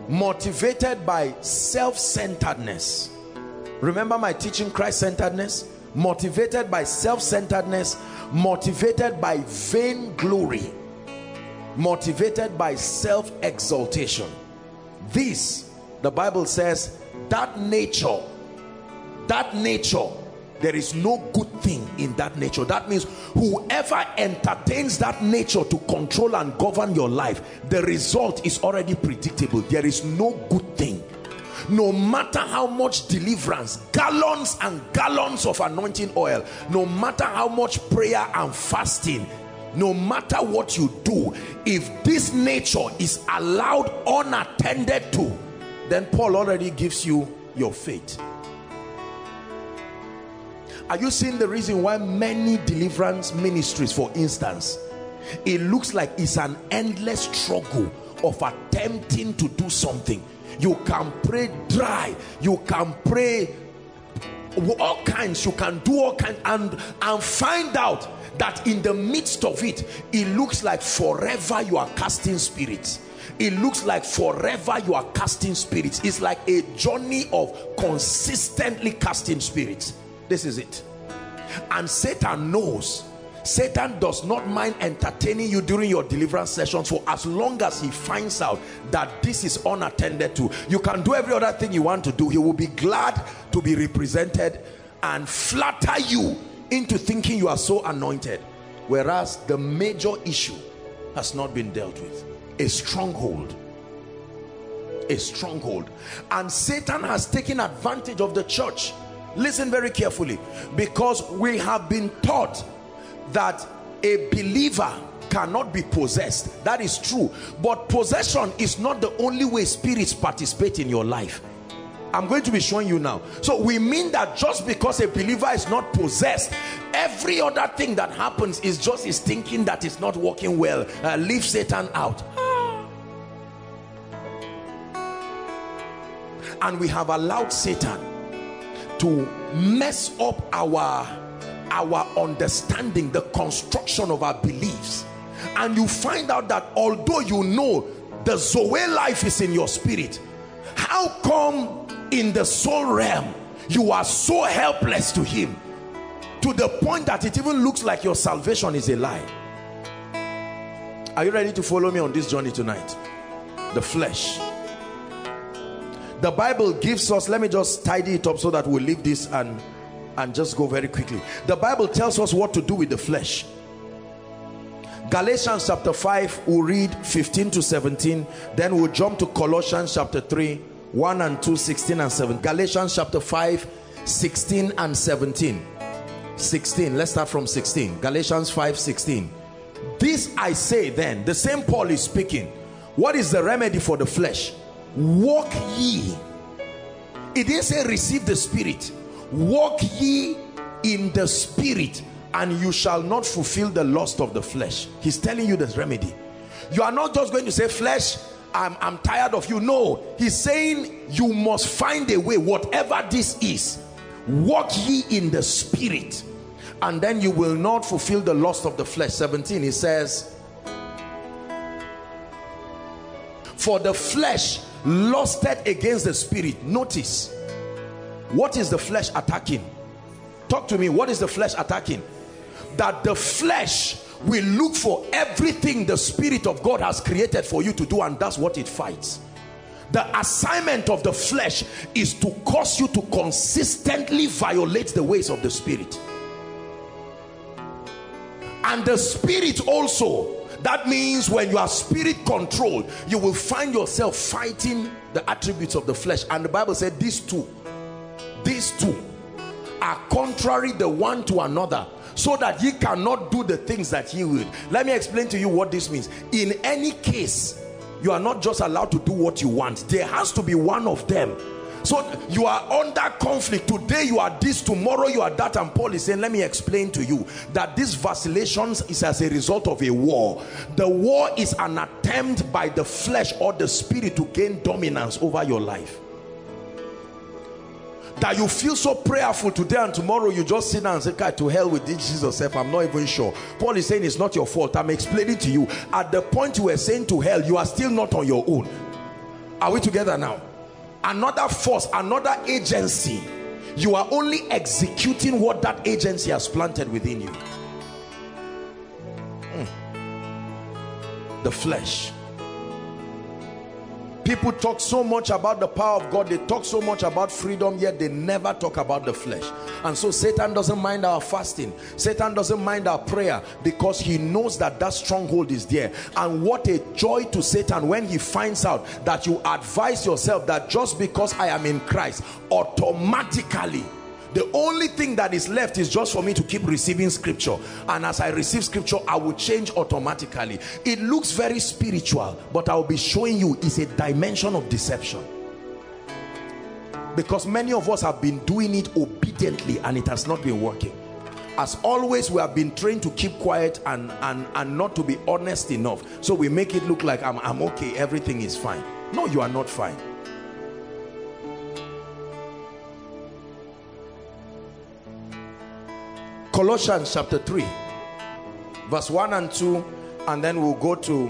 Motivated 0.07 1.05
by 1.05 1.35
self-centeredness. 1.41 3.11
Remember 3.79 4.17
my 4.17 4.33
teaching 4.33 4.71
christ-centeredness? 4.71 5.69
Motivated 5.93 6.69
by 6.69 6.83
self-centeredness 6.83 7.95
motivated 8.31 9.19
by 9.19 9.37
vain 9.37 10.15
glory 10.15 10.71
motivated 11.79 12.57
by 12.57 12.75
self-exaltation. 12.75 14.29
This 15.11 15.71
the 16.01 16.11
bible 16.11 16.45
says 16.45 16.99
that 17.29 17.57
nature 17.59 18.19
that 19.27 19.55
nature 19.55 20.07
there 20.59 20.75
is 20.75 20.93
no 20.93 21.19
good 21.33 21.49
thing 21.61 21.89
in 21.97 22.13
that 22.17 22.37
nature. 22.37 22.65
That 22.65 22.89
means 22.89 23.05
whoever 23.33 24.05
entertains 24.17 24.97
that 24.97 25.23
nature 25.23 25.63
to 25.63 25.77
control 25.77 26.35
and 26.35 26.57
govern 26.57 26.93
your 26.93 27.07
life 27.07 27.41
the 27.69 27.81
result 27.83 28.45
is 28.45 28.61
already 28.61 28.95
predictable. 28.95 29.61
There 29.61 29.85
is 29.85 30.03
no 30.03 30.31
good 30.49 30.75
thing. 30.77 31.01
No 31.69 31.93
matter 31.93 32.39
how 32.39 32.67
much 32.67 33.07
deliverance 33.07 33.77
gallons 33.93 34.57
and 34.61 34.81
gallons 34.91 35.45
of 35.45 35.59
anointing 35.61 36.11
oil 36.17 36.45
no 36.69 36.85
matter 36.85 37.25
how 37.25 37.47
much 37.47 37.79
prayer 37.89 38.25
and 38.33 38.53
fasting 38.53 39.25
no 39.75 39.93
matter 39.93 40.37
what 40.37 40.77
you 40.77 40.91
do 41.03 41.33
if 41.65 42.03
this 42.03 42.33
nature 42.33 42.87
is 42.99 43.23
allowed 43.29 43.91
unattended 44.07 45.11
to 45.13 45.37
then 45.89 46.05
Paul 46.07 46.35
already 46.35 46.71
gives 46.71 47.05
you 47.05 47.27
your 47.55 47.73
fate 47.73 48.17
are 50.89 50.97
you 50.97 51.11
seeing 51.11 51.37
the 51.37 51.47
reason 51.47 51.83
why 51.83 51.97
many 51.97 52.57
deliverance 52.65 53.33
ministries 53.33 53.91
for 53.91 54.11
instance 54.15 54.77
it 55.45 55.61
looks 55.61 55.93
like 55.93 56.11
it's 56.17 56.37
an 56.37 56.57
endless 56.71 57.21
struggle 57.25 57.91
of 58.23 58.41
attempting 58.41 59.33
to 59.35 59.47
do 59.49 59.69
something? 59.69 60.23
You 60.59 60.75
can 60.85 61.11
pray 61.23 61.49
dry 61.69 62.15
you 62.41 62.57
can 62.67 62.93
pray 63.05 63.55
all 64.79 65.01
kinds 65.03 65.45
you 65.45 65.51
can 65.53 65.79
do 65.79 65.99
all 65.99 66.15
kinds 66.15 66.39
and 66.45 66.77
and 67.01 67.23
find 67.23 67.75
out 67.77 68.07
that 68.37 68.65
in 68.65 68.81
the 68.81 68.93
midst 68.93 69.43
of 69.43 69.63
it 69.63 69.83
it 70.11 70.27
looks 70.35 70.63
like 70.63 70.81
forever 70.81 71.61
you 71.61 71.77
are 71.77 71.89
casting 71.95 72.37
spirits. 72.37 72.99
It 73.39 73.53
looks 73.59 73.85
like 73.85 74.03
forever 74.03 74.79
you 74.85 74.95
are 74.95 75.05
casting 75.13 75.55
spirits. 75.55 76.01
It's 76.03 76.19
like 76.19 76.39
a 76.47 76.61
journey 76.75 77.29
of 77.31 77.57
consistently 77.77 78.91
casting 78.91 79.39
spirits. 79.39 79.93
This 80.27 80.43
is 80.45 80.57
it. 80.57 80.83
And 81.71 81.89
Satan 81.89 82.51
knows 82.51 83.08
Satan 83.43 83.99
does 83.99 84.23
not 84.25 84.47
mind 84.47 84.75
entertaining 84.79 85.49
you 85.49 85.61
during 85.61 85.89
your 85.89 86.03
deliverance 86.03 86.49
sessions 86.49 86.89
for 86.89 87.01
as 87.07 87.25
long 87.25 87.61
as 87.61 87.81
he 87.81 87.89
finds 87.89 88.41
out 88.41 88.59
that 88.91 89.21
this 89.23 89.43
is 89.43 89.63
unattended 89.65 90.35
to. 90.35 90.49
You 90.67 90.79
can 90.79 91.03
do 91.03 91.15
every 91.15 91.33
other 91.33 91.51
thing 91.53 91.71
you 91.71 91.83
want 91.83 92.03
to 92.05 92.11
do. 92.11 92.29
He 92.29 92.37
will 92.37 92.53
be 92.53 92.67
glad 92.67 93.21
to 93.51 93.61
be 93.61 93.75
represented 93.75 94.59
and 95.03 95.27
flatter 95.27 95.99
you 96.07 96.37
into 96.71 96.97
thinking 96.97 97.37
you 97.37 97.47
are 97.47 97.57
so 97.57 97.83
anointed. 97.85 98.39
Whereas 98.87 99.37
the 99.47 99.57
major 99.57 100.13
issue 100.25 100.55
has 101.15 101.35
not 101.35 101.53
been 101.53 101.71
dealt 101.71 101.99
with. 102.01 102.23
A 102.59 102.67
stronghold. 102.67 103.55
A 105.09 105.17
stronghold. 105.17 105.89
And 106.31 106.51
Satan 106.51 107.03
has 107.03 107.25
taken 107.29 107.59
advantage 107.59 108.21
of 108.21 108.35
the 108.35 108.43
church. 108.43 108.93
Listen 109.35 109.71
very 109.71 109.89
carefully. 109.89 110.39
Because 110.75 111.29
we 111.31 111.57
have 111.59 111.87
been 111.87 112.09
taught 112.21 112.63
that 113.33 113.65
a 114.03 114.27
believer 114.29 114.93
cannot 115.29 115.73
be 115.73 115.83
possessed. 115.83 116.63
That 116.63 116.81
is 116.81 116.97
true. 116.97 117.31
But 117.61 117.89
possession 117.89 118.51
is 118.57 118.79
not 118.79 119.01
the 119.01 119.15
only 119.17 119.45
way 119.45 119.65
spirits 119.65 120.13
participate 120.13 120.79
in 120.79 120.89
your 120.89 121.05
life. 121.05 121.41
I'm 122.13 122.27
going 122.27 122.41
to 122.43 122.51
be 122.51 122.59
showing 122.59 122.87
you 122.87 122.97
now. 122.97 123.21
So 123.41 123.61
we 123.61 123.77
mean 123.77 124.11
that 124.13 124.35
just 124.35 124.65
because 124.65 124.99
a 124.99 125.07
believer 125.07 125.49
is 125.53 125.69
not 125.69 125.93
possessed 125.93 126.51
every 126.93 127.39
other 127.39 127.71
thing 127.77 127.95
that 127.95 128.11
happens 128.11 128.59
is 128.61 128.77
just 128.79 129.05
his 129.05 129.19
thinking 129.19 129.63
that 129.65 129.85
is 129.85 129.99
not 129.99 130.17
working 130.17 130.57
well 130.57 130.87
uh, 131.03 131.15
leave 131.17 131.43
Satan 131.45 131.87
out. 131.93 132.23
And 136.61 136.79
we 136.79 136.87
have 136.87 137.09
allowed 137.09 137.53
Satan 137.53 137.99
to 138.97 139.25
mess 139.53 140.19
up 140.19 140.43
our 140.51 141.07
our 141.71 142.05
understanding, 142.17 143.11
the 143.11 143.21
construction 143.21 144.11
of 144.11 144.23
our 144.23 144.33
beliefs. 144.35 145.05
And 145.55 145.75
you 145.75 145.87
find 145.87 146.29
out 146.31 146.47
that 146.49 146.65
although 146.75 147.19
you 147.19 147.43
know 147.43 147.87
the 148.25 148.37
Zoe 148.37 148.87
life 148.87 149.23
is 149.23 149.41
in 149.41 149.53
your 149.53 149.67
spirit, 149.67 150.19
how 150.75 151.09
come 151.23 151.87
in 152.11 152.33
the 152.33 152.45
soul 152.45 152.93
realm 152.93 153.33
you 153.69 153.91
are 153.91 154.03
so 154.03 154.43
helpless 154.43 155.11
to 155.13 155.23
him 155.23 155.55
to 156.41 156.53
the 156.53 156.69
point 156.81 157.05
that 157.05 157.25
it 157.25 157.37
even 157.37 157.63
looks 157.63 157.83
like 157.83 158.03
your 158.03 158.15
salvation 158.15 158.75
is 158.75 158.89
a 158.89 158.95
lie? 158.95 159.23
Are 161.15 161.25
you 161.25 161.31
ready 161.31 161.51
to 161.51 161.63
follow 161.63 161.91
me 161.91 161.99
on 161.99 162.13
this 162.13 162.29
journey 162.29 162.51
tonight? 162.51 162.95
The 163.73 163.81
flesh. 163.81 164.39
The 166.21 166.31
Bible 166.31 166.73
gives 166.73 167.11
us, 167.11 167.29
let 167.29 167.39
me 167.41 167.47
just 167.47 167.85
tidy 167.85 168.15
it 168.15 168.27
up 168.27 168.39
so 168.39 168.51
that 168.51 168.67
we'll 168.67 168.83
leave 168.83 169.03
this 169.03 169.27
and 169.31 169.61
and 170.19 170.33
just 170.35 170.55
go 170.55 170.67
very 170.67 170.87
quickly. 170.87 171.21
The 171.47 171.55
bible 171.55 171.87
tells 171.87 172.19
us 172.19 172.33
what 172.33 172.53
to 172.53 172.61
do 172.61 172.75
with 172.75 172.89
the 172.89 172.97
flesh. 172.97 173.45
Galatians 175.09 175.65
chapter 175.65 175.91
5 175.91 176.41
we'll 176.45 176.61
read 176.61 176.93
15 177.05 177.49
to 177.51 177.61
17 177.63 178.27
then 178.55 178.75
we'll 178.75 178.91
jump 178.91 179.17
to 179.17 179.25
colossians 179.27 179.95
chapter 179.95 180.21
3 180.21 180.55
1 180.91 181.21
and 181.21 181.41
2 181.41 181.55
16 181.55 181.99
and 181.99 182.11
7 182.11 182.37
galatians 182.41 182.95
chapter 182.95 183.19
5 183.19 183.67
16 184.05 184.71
and 184.77 184.95
17 184.95 185.65
16 186.35 186.95
let's 186.95 187.09
start 187.09 187.27
from 187.27 187.47
16 187.47 187.99
galatians 188.01 188.51
5 188.51 188.77
16 188.77 189.31
this 189.97 190.31
i 190.37 190.53
say 190.53 190.91
then 190.91 191.25
the 191.25 191.33
same 191.33 191.63
paul 191.63 191.89
is 191.89 192.03
speaking 192.03 192.51
what 192.99 193.15
is 193.15 193.31
the 193.31 193.41
remedy 193.41 193.79
for 193.79 193.95
the 193.95 194.05
flesh? 194.05 194.51
Walk 194.93 195.49
ye. 195.77 196.17
It 197.33 197.47
didn't 197.47 197.63
say 197.63 197.85
receive 197.85 198.25
the 198.25 198.35
spirit 198.35 198.91
walk 199.31 199.79
ye 199.99 200.37
in 200.83 201.11
the 201.13 201.27
spirit 201.27 202.01
and 202.33 202.53
you 202.59 202.71
shall 202.71 203.01
not 203.01 203.25
fulfill 203.25 203.69
the 203.69 203.83
lust 203.83 204.21
of 204.21 204.33
the 204.33 204.41
flesh. 204.41 204.87
He's 205.01 205.17
telling 205.17 205.47
you 205.47 205.55
this 205.55 205.77
remedy. 205.77 206.13
You 206.71 206.83
are 206.83 206.91
not 206.91 207.13
just 207.13 207.31
going 207.31 207.45
to 207.45 207.51
say 207.51 207.67
flesh 207.67 208.17
I'm, 208.53 208.75
I'm 208.81 208.97
tired 208.99 209.33
of 209.33 209.49
you. 209.49 209.59
No 209.59 210.03
he's 210.17 210.37
saying 210.37 211.07
you 211.09 211.27
must 211.33 211.67
find 211.67 212.09
a 212.11 212.17
way 212.17 212.37
whatever 212.37 213.05
this 213.09 213.37
is 213.41 213.83
walk 214.27 214.71
ye 214.87 215.03
in 215.09 215.29
the 215.29 215.41
spirit 215.41 216.23
and 216.81 217.01
then 217.01 217.21
you 217.21 217.31
will 217.31 217.55
not 217.55 217.85
fulfill 217.85 218.21
the 218.21 218.33
lust 218.33 218.65
of 218.65 218.77
the 218.77 218.85
flesh. 218.85 219.11
17 219.11 219.61
he 219.63 219.71
says 219.71 220.35
for 223.55 223.79
the 223.79 223.93
flesh 223.93 224.61
lusted 224.85 225.57
against 225.67 226.05
the 226.05 226.13
spirit. 226.13 226.63
Notice 226.63 227.35
what 228.31 228.57
is 228.57 228.69
the 228.69 228.77
flesh 228.77 229.09
attacking? 229.15 229.65
Talk 230.47 230.67
to 230.69 230.77
me 230.77 230.89
what 230.89 231.09
is 231.09 231.19
the 231.19 231.27
flesh 231.27 231.53
attacking? 231.57 232.03
That 232.77 233.03
the 233.03 233.15
flesh 233.15 234.01
will 234.23 234.43
look 234.43 234.75
for 234.75 235.05
everything 235.13 235.85
the 235.85 235.97
spirit 235.97 236.45
of 236.45 236.61
God 236.61 236.81
has 236.81 236.99
created 236.99 237.45
for 237.45 237.63
you 237.63 237.73
to 237.73 237.85
do 237.85 238.01
and 238.01 238.19
that's 238.19 238.37
what 238.37 238.57
it 238.57 238.67
fights. 238.67 239.19
The 239.91 240.19
assignment 240.19 240.89
of 240.89 241.01
the 241.01 241.13
flesh 241.13 241.63
is 241.95 242.13
to 242.15 242.29
cause 242.45 242.79
you 242.79 242.87
to 242.89 243.01
consistently 243.03 244.27
violate 244.27 244.89
the 244.89 245.01
ways 245.01 245.29
of 245.29 245.41
the 245.41 245.49
spirit. 245.49 245.99
And 248.63 248.85
the 248.85 248.97
spirit 248.97 249.67
also 249.67 250.35
that 250.61 250.89
means 250.89 251.29
when 251.29 251.49
you 251.49 251.57
are 251.57 251.69
spirit 251.69 252.17
controlled 252.25 252.91
you 253.07 253.17
will 253.17 253.33
find 253.33 253.73
yourself 253.73 254.15
fighting 254.15 254.91
the 255.13 255.27
attributes 255.29 255.73
of 255.73 255.87
the 255.87 255.93
flesh. 255.95 256.25
And 256.29 256.43
the 256.43 256.49
bible 256.49 256.75
said 256.75 256.99
these 256.99 257.19
two 257.19 257.47
these 258.43 258.71
two 258.71 258.95
are 259.81 259.95
contrary 260.09 260.71
the 260.73 260.87
one 260.87 261.23
to 261.25 261.41
another 261.41 261.85
so 262.15 262.35
that 262.37 262.61
ye 262.61 262.73
cannot 262.73 263.31
do 263.31 263.43
the 263.43 263.57
things 263.57 263.89
that 263.89 264.13
ye 264.13 264.25
would. 264.25 264.47
Let 264.71 264.85
me 264.85 264.93
explain 264.93 265.27
to 265.29 265.39
you 265.39 265.47
what 265.47 265.71
this 265.71 265.89
means. 265.89 266.09
In 266.31 266.53
any 266.63 266.91
case 266.91 267.65
you 268.01 268.11
are 268.11 268.19
not 268.19 268.41
just 268.41 268.61
allowed 268.61 268.91
to 268.91 268.99
do 268.99 269.11
what 269.11 269.41
you 269.41 269.49
want. 269.49 269.87
There 269.89 270.05
has 270.05 270.31
to 270.33 270.43
be 270.43 270.55
one 270.55 270.87
of 270.87 271.07
them. 271.07 271.35
So 271.83 272.05
you 272.29 272.45
are 272.45 272.69
under 272.71 273.09
conflict. 273.21 273.67
Today 273.67 274.03
you 274.03 274.19
are 274.19 274.37
this 274.41 274.61
tomorrow 274.61 275.07
you 275.07 275.21
are 275.21 275.29
that. 275.31 275.55
And 275.55 275.73
paul 275.73 275.93
is 275.93 276.05
saying 276.05 276.19
let 276.19 276.31
me 276.31 276.43
explain 276.43 276.91
to 276.91 277.03
you 277.03 277.25
that 277.53 277.75
this 277.75 277.93
vacillations 277.93 278.81
is 278.83 279.01
as 279.03 279.21
a 279.21 279.29
result 279.29 279.67
of 279.67 279.81
a 279.81 279.89
war. 279.89 280.43
The 280.75 280.87
war 280.87 281.29
is 281.37 281.53
an 281.57 281.77
attempt 281.77 282.51
by 282.51 282.69
the 282.69 282.83
flesh 282.83 283.33
or 283.39 283.53
the 283.53 283.67
spirit 283.67 284.15
to 284.17 284.25
gain 284.25 284.61
dominance 284.61 285.17
over 285.21 285.43
your 285.43 285.61
life 285.61 285.99
that 288.19 288.37
you 288.37 288.47
feel 288.47 288.75
so 288.75 288.93
prayerful 288.95 289.51
today 289.51 289.77
and 289.77 289.93
tomorrow 289.93 290.29
you 290.29 290.43
just 290.43 290.71
sit 290.71 290.83
down 290.83 290.95
and 290.95 291.03
say 291.03 291.11
God 291.13 291.37
to 291.37 291.47
hell 291.47 291.69
with 291.69 291.85
this 291.85 292.09
Jesus 292.09 292.37
self 292.37 292.55
I'm 292.55 292.71
not 292.71 292.83
even 292.83 293.05
sure. 293.05 293.33
Paul 293.59 293.77
is 293.77 293.87
saying 293.87 294.03
it's 294.03 294.19
not 294.19 294.35
your 294.35 294.45
fault. 294.45 294.75
I'm 294.75 294.89
explaining 294.89 295.37
to 295.39 295.49
you. 295.49 295.67
At 295.93 296.11
the 296.11 296.21
point 296.21 296.57
you 296.57 296.65
were 296.65 296.77
saying 296.77 297.07
to 297.07 297.19
hell 297.19 297.43
you 297.43 297.57
are 297.57 297.65
still 297.65 297.89
not 297.89 298.13
on 298.13 298.27
your 298.27 298.43
own. 298.47 298.67
Are 299.61 299.71
we 299.71 299.79
together 299.79 300.17
now? 300.17 300.41
Another 301.03 301.47
force 301.47 301.87
another 301.93 302.35
agency. 302.45 303.23
You 303.77 303.95
are 303.95 304.07
only 304.11 304.49
executing 304.51 305.39
what 305.39 305.61
that 305.61 305.87
agency 305.87 306.31
has 306.31 306.47
planted 306.47 306.91
within 306.91 307.21
you. 307.21 307.29
Mm. 309.49 309.67
the 311.43 311.51
flesh 311.51 312.11
People 314.29 314.51
talk 314.51 314.79
so 314.79 315.03
much 315.03 315.31
about 315.31 315.59
the 315.59 315.67
power 315.67 315.99
of 315.99 316.11
God. 316.11 316.27
They 316.27 316.37
talk 316.45 316.63
so 316.63 316.79
much 316.79 317.01
about 317.01 317.31
freedom, 317.31 317.79
yet 317.79 317.97
they 317.97 318.09
never 318.09 318.53
talk 318.53 318.77
about 318.77 319.03
the 319.03 319.11
flesh. 319.11 319.43
And 319.83 319.97
so 319.97 320.11
Satan 320.11 320.53
doesn't 320.53 320.77
mind 320.77 321.03
our 321.03 321.19
fasting. 321.19 321.73
Satan 321.97 322.35
doesn't 322.35 322.63
mind 322.63 322.87
our 322.87 322.99
prayer 322.99 323.41
because 323.63 323.99
he 323.99 324.19
knows 324.19 324.55
that 324.59 324.79
that 324.81 324.93
stronghold 324.93 325.51
is 325.51 325.65
there. 325.65 325.91
And 326.15 326.43
what 326.43 326.67
a 326.67 326.77
joy 326.93 327.23
to 327.23 327.41
Satan 327.41 327.87
when 327.87 328.07
he 328.07 328.19
finds 328.19 328.65
out 328.65 328.85
that 329.03 329.25
you 329.25 329.41
advise 329.45 330.05
yourself 330.05 330.45
that 330.45 330.69
just 330.69 330.99
because 330.99 331.33
I 331.39 331.47
am 331.47 331.65
in 331.65 331.79
Christ, 331.79 332.23
automatically 332.51 333.83
the 334.33 334.49
only 334.53 334.87
thing 334.87 335.15
that 335.15 335.33
is 335.33 335.49
left 335.49 335.77
is 335.77 335.89
just 335.89 336.13
for 336.13 336.21
me 336.21 336.33
to 336.33 336.43
keep 336.43 336.65
receiving 336.65 337.09
scripture. 337.09 337.57
And 337.87 338.05
as 338.05 338.19
I 338.19 338.29
receive 338.29 338.63
scripture 338.63 338.97
I 339.07 339.15
will 339.15 339.33
change 339.33 339.71
automatically. 339.71 340.59
It 340.85 340.99
looks 340.99 341.31
very 341.31 341.59
spiritual 341.59 342.39
but 342.53 342.69
I'll 342.69 342.83
be 342.83 342.97
showing 342.97 343.37
you 343.37 343.57
is 343.61 343.79
a 343.79 343.85
dimension 343.85 344.55
of 344.55 344.69
deception. 344.69 345.25
Because 347.15 347.47
many 347.47 347.73
of 347.73 347.89
us 347.89 348.01
have 348.01 348.21
been 348.21 348.37
doing 348.45 348.75
it 348.75 348.95
obediently 348.95 349.79
and 349.79 349.97
it 349.97 350.07
has 350.07 350.27
not 350.27 350.41
been 350.43 350.61
working. 350.61 350.95
As 351.57 351.77
always 351.83 352.31
we 352.31 352.39
have 352.39 352.55
been 352.55 352.73
trained 352.75 353.03
to 353.03 353.09
keep 353.11 353.37
quiet 353.39 353.79
and 353.85 354.11
and 354.21 354.47
and 354.55 354.77
not 354.77 354.95
to 354.95 355.03
be 355.03 355.17
honest 355.27 355.71
enough. 355.71 356.03
So 356.23 356.33
we 356.33 356.47
make 356.49 356.75
it 356.75 356.83
look 356.83 357.03
like 357.03 357.23
I'm, 357.23 357.39
I'm 357.39 357.61
okay. 357.63 357.97
Everything 357.97 358.41
is 358.41 358.55
fine. 358.55 358.83
No 359.11 359.25
you 359.25 359.41
are 359.41 359.49
not 359.49 359.69
fine 359.69 360.08
Colossians 366.59 367.13
chapter 367.13 367.37
3 367.37 367.63
verse 368.89 369.09
1 369.09 369.31
and 369.31 369.49
2 369.49 369.85
and 370.27 370.43
then 370.43 370.61
we'll 370.61 370.73
go 370.73 370.93
to 370.93 371.27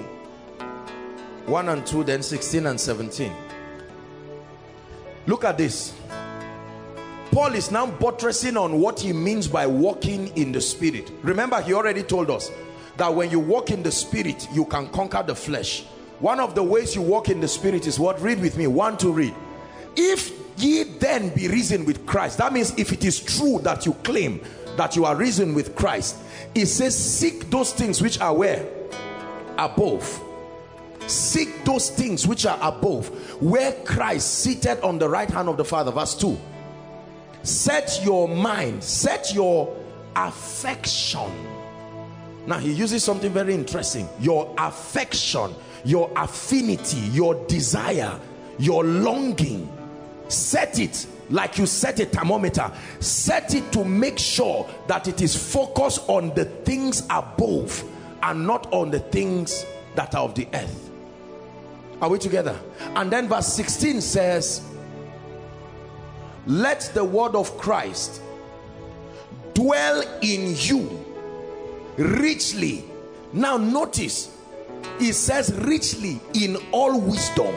1 1.45 1.69
and 1.69 1.85
2 1.85 2.03
then 2.03 2.23
16 2.23 2.65
and 2.65 2.81
17 2.81 3.31
look 5.27 5.43
at 5.43 5.55
this 5.55 5.93
Paul 7.31 7.53
is 7.53 7.69
now 7.69 7.85
buttressing 7.85 8.57
on 8.57 8.79
what 8.79 8.99
he 8.99 9.13
means 9.13 9.47
by 9.47 9.67
walking 9.67 10.35
in 10.35 10.51
the 10.51 10.59
spirit. 10.59 11.11
Remember, 11.21 11.61
he 11.61 11.75
already 11.75 12.01
told 12.01 12.31
us 12.31 12.49
that 12.97 13.13
when 13.13 13.29
you 13.29 13.39
walk 13.39 13.69
in 13.69 13.83
the 13.83 13.91
spirit, 13.91 14.47
you 14.51 14.65
can 14.65 14.87
conquer 14.87 15.21
the 15.21 15.35
flesh. 15.35 15.83
One 16.17 16.39
of 16.39 16.55
the 16.55 16.63
ways 16.63 16.95
you 16.95 17.03
walk 17.03 17.29
in 17.29 17.39
the 17.39 17.47
spirit 17.47 17.85
is 17.85 17.99
what? 17.99 18.19
Read 18.19 18.41
with 18.41 18.57
me. 18.57 18.65
One 18.65 18.97
to 18.97 19.11
read. 19.11 19.35
If 19.95 20.31
ye 20.57 20.85
then 20.85 21.29
be 21.35 21.47
risen 21.47 21.85
with 21.85 22.05
Christ, 22.07 22.39
that 22.39 22.51
means 22.51 22.73
if 22.79 22.91
it 22.91 23.05
is 23.05 23.19
true 23.19 23.59
that 23.61 23.85
you 23.85 23.93
claim 24.03 24.41
that 24.77 24.95
you 24.95 25.05
are 25.05 25.15
risen 25.15 25.53
with 25.53 25.75
Christ, 25.75 26.17
it 26.55 26.67
says, 26.67 26.97
seek 26.97 27.49
those 27.49 27.73
things 27.73 28.01
which 28.01 28.19
are 28.19 28.33
where? 28.33 28.65
Above. 29.57 30.21
Seek 31.07 31.65
those 31.65 31.89
things 31.89 32.27
which 32.27 32.45
are 32.45 32.59
above, 32.61 33.07
where 33.41 33.71
Christ 33.83 34.39
seated 34.39 34.79
on 34.81 34.99
the 34.99 35.09
right 35.09 35.29
hand 35.29 35.49
of 35.49 35.57
the 35.57 35.65
Father. 35.65 35.91
Verse 35.91 36.15
2. 36.15 36.37
Set 37.41 37.99
your 38.03 38.27
mind, 38.27 38.83
set 38.83 39.33
your 39.33 39.75
affection. 40.15 41.31
Now 42.45 42.59
he 42.59 42.71
uses 42.71 43.03
something 43.03 43.31
very 43.31 43.53
interesting. 43.53 44.07
Your 44.19 44.53
affection 44.57 45.53
your 45.83 46.11
affinity, 46.15 46.97
your 47.11 47.35
desire, 47.47 48.19
your 48.57 48.83
longing. 48.83 49.71
Set 50.27 50.79
it 50.79 51.07
like 51.29 51.57
you 51.57 51.65
set 51.65 51.99
a 51.99 52.05
thermometer. 52.05 52.71
Set 52.99 53.53
it 53.53 53.71
to 53.73 53.85
make 53.85 54.17
sure 54.17 54.69
that 54.87 55.07
it 55.07 55.21
is 55.21 55.35
focused 55.35 56.01
on 56.07 56.33
the 56.35 56.45
things 56.45 57.05
above 57.09 57.83
and 58.23 58.45
not 58.45 58.71
on 58.73 58.91
the 58.91 58.99
things 58.99 59.65
that 59.95 60.15
are 60.15 60.23
of 60.23 60.35
the 60.35 60.47
earth. 60.53 60.89
Are 62.01 62.09
we 62.09 62.17
together? 62.17 62.57
And 62.95 63.11
then 63.11 63.27
verse 63.27 63.47
16 63.53 64.01
says, 64.01 64.65
Let 66.45 66.91
the 66.93 67.03
word 67.03 67.35
of 67.35 67.57
Christ 67.57 68.21
dwell 69.53 70.03
in 70.21 70.55
you 70.57 71.05
richly. 71.97 72.85
Now 73.33 73.57
notice 73.57 74.35
he 74.97 75.11
says 75.11 75.53
richly 75.53 76.19
in 76.33 76.57
all 76.71 76.99
wisdom 76.99 77.53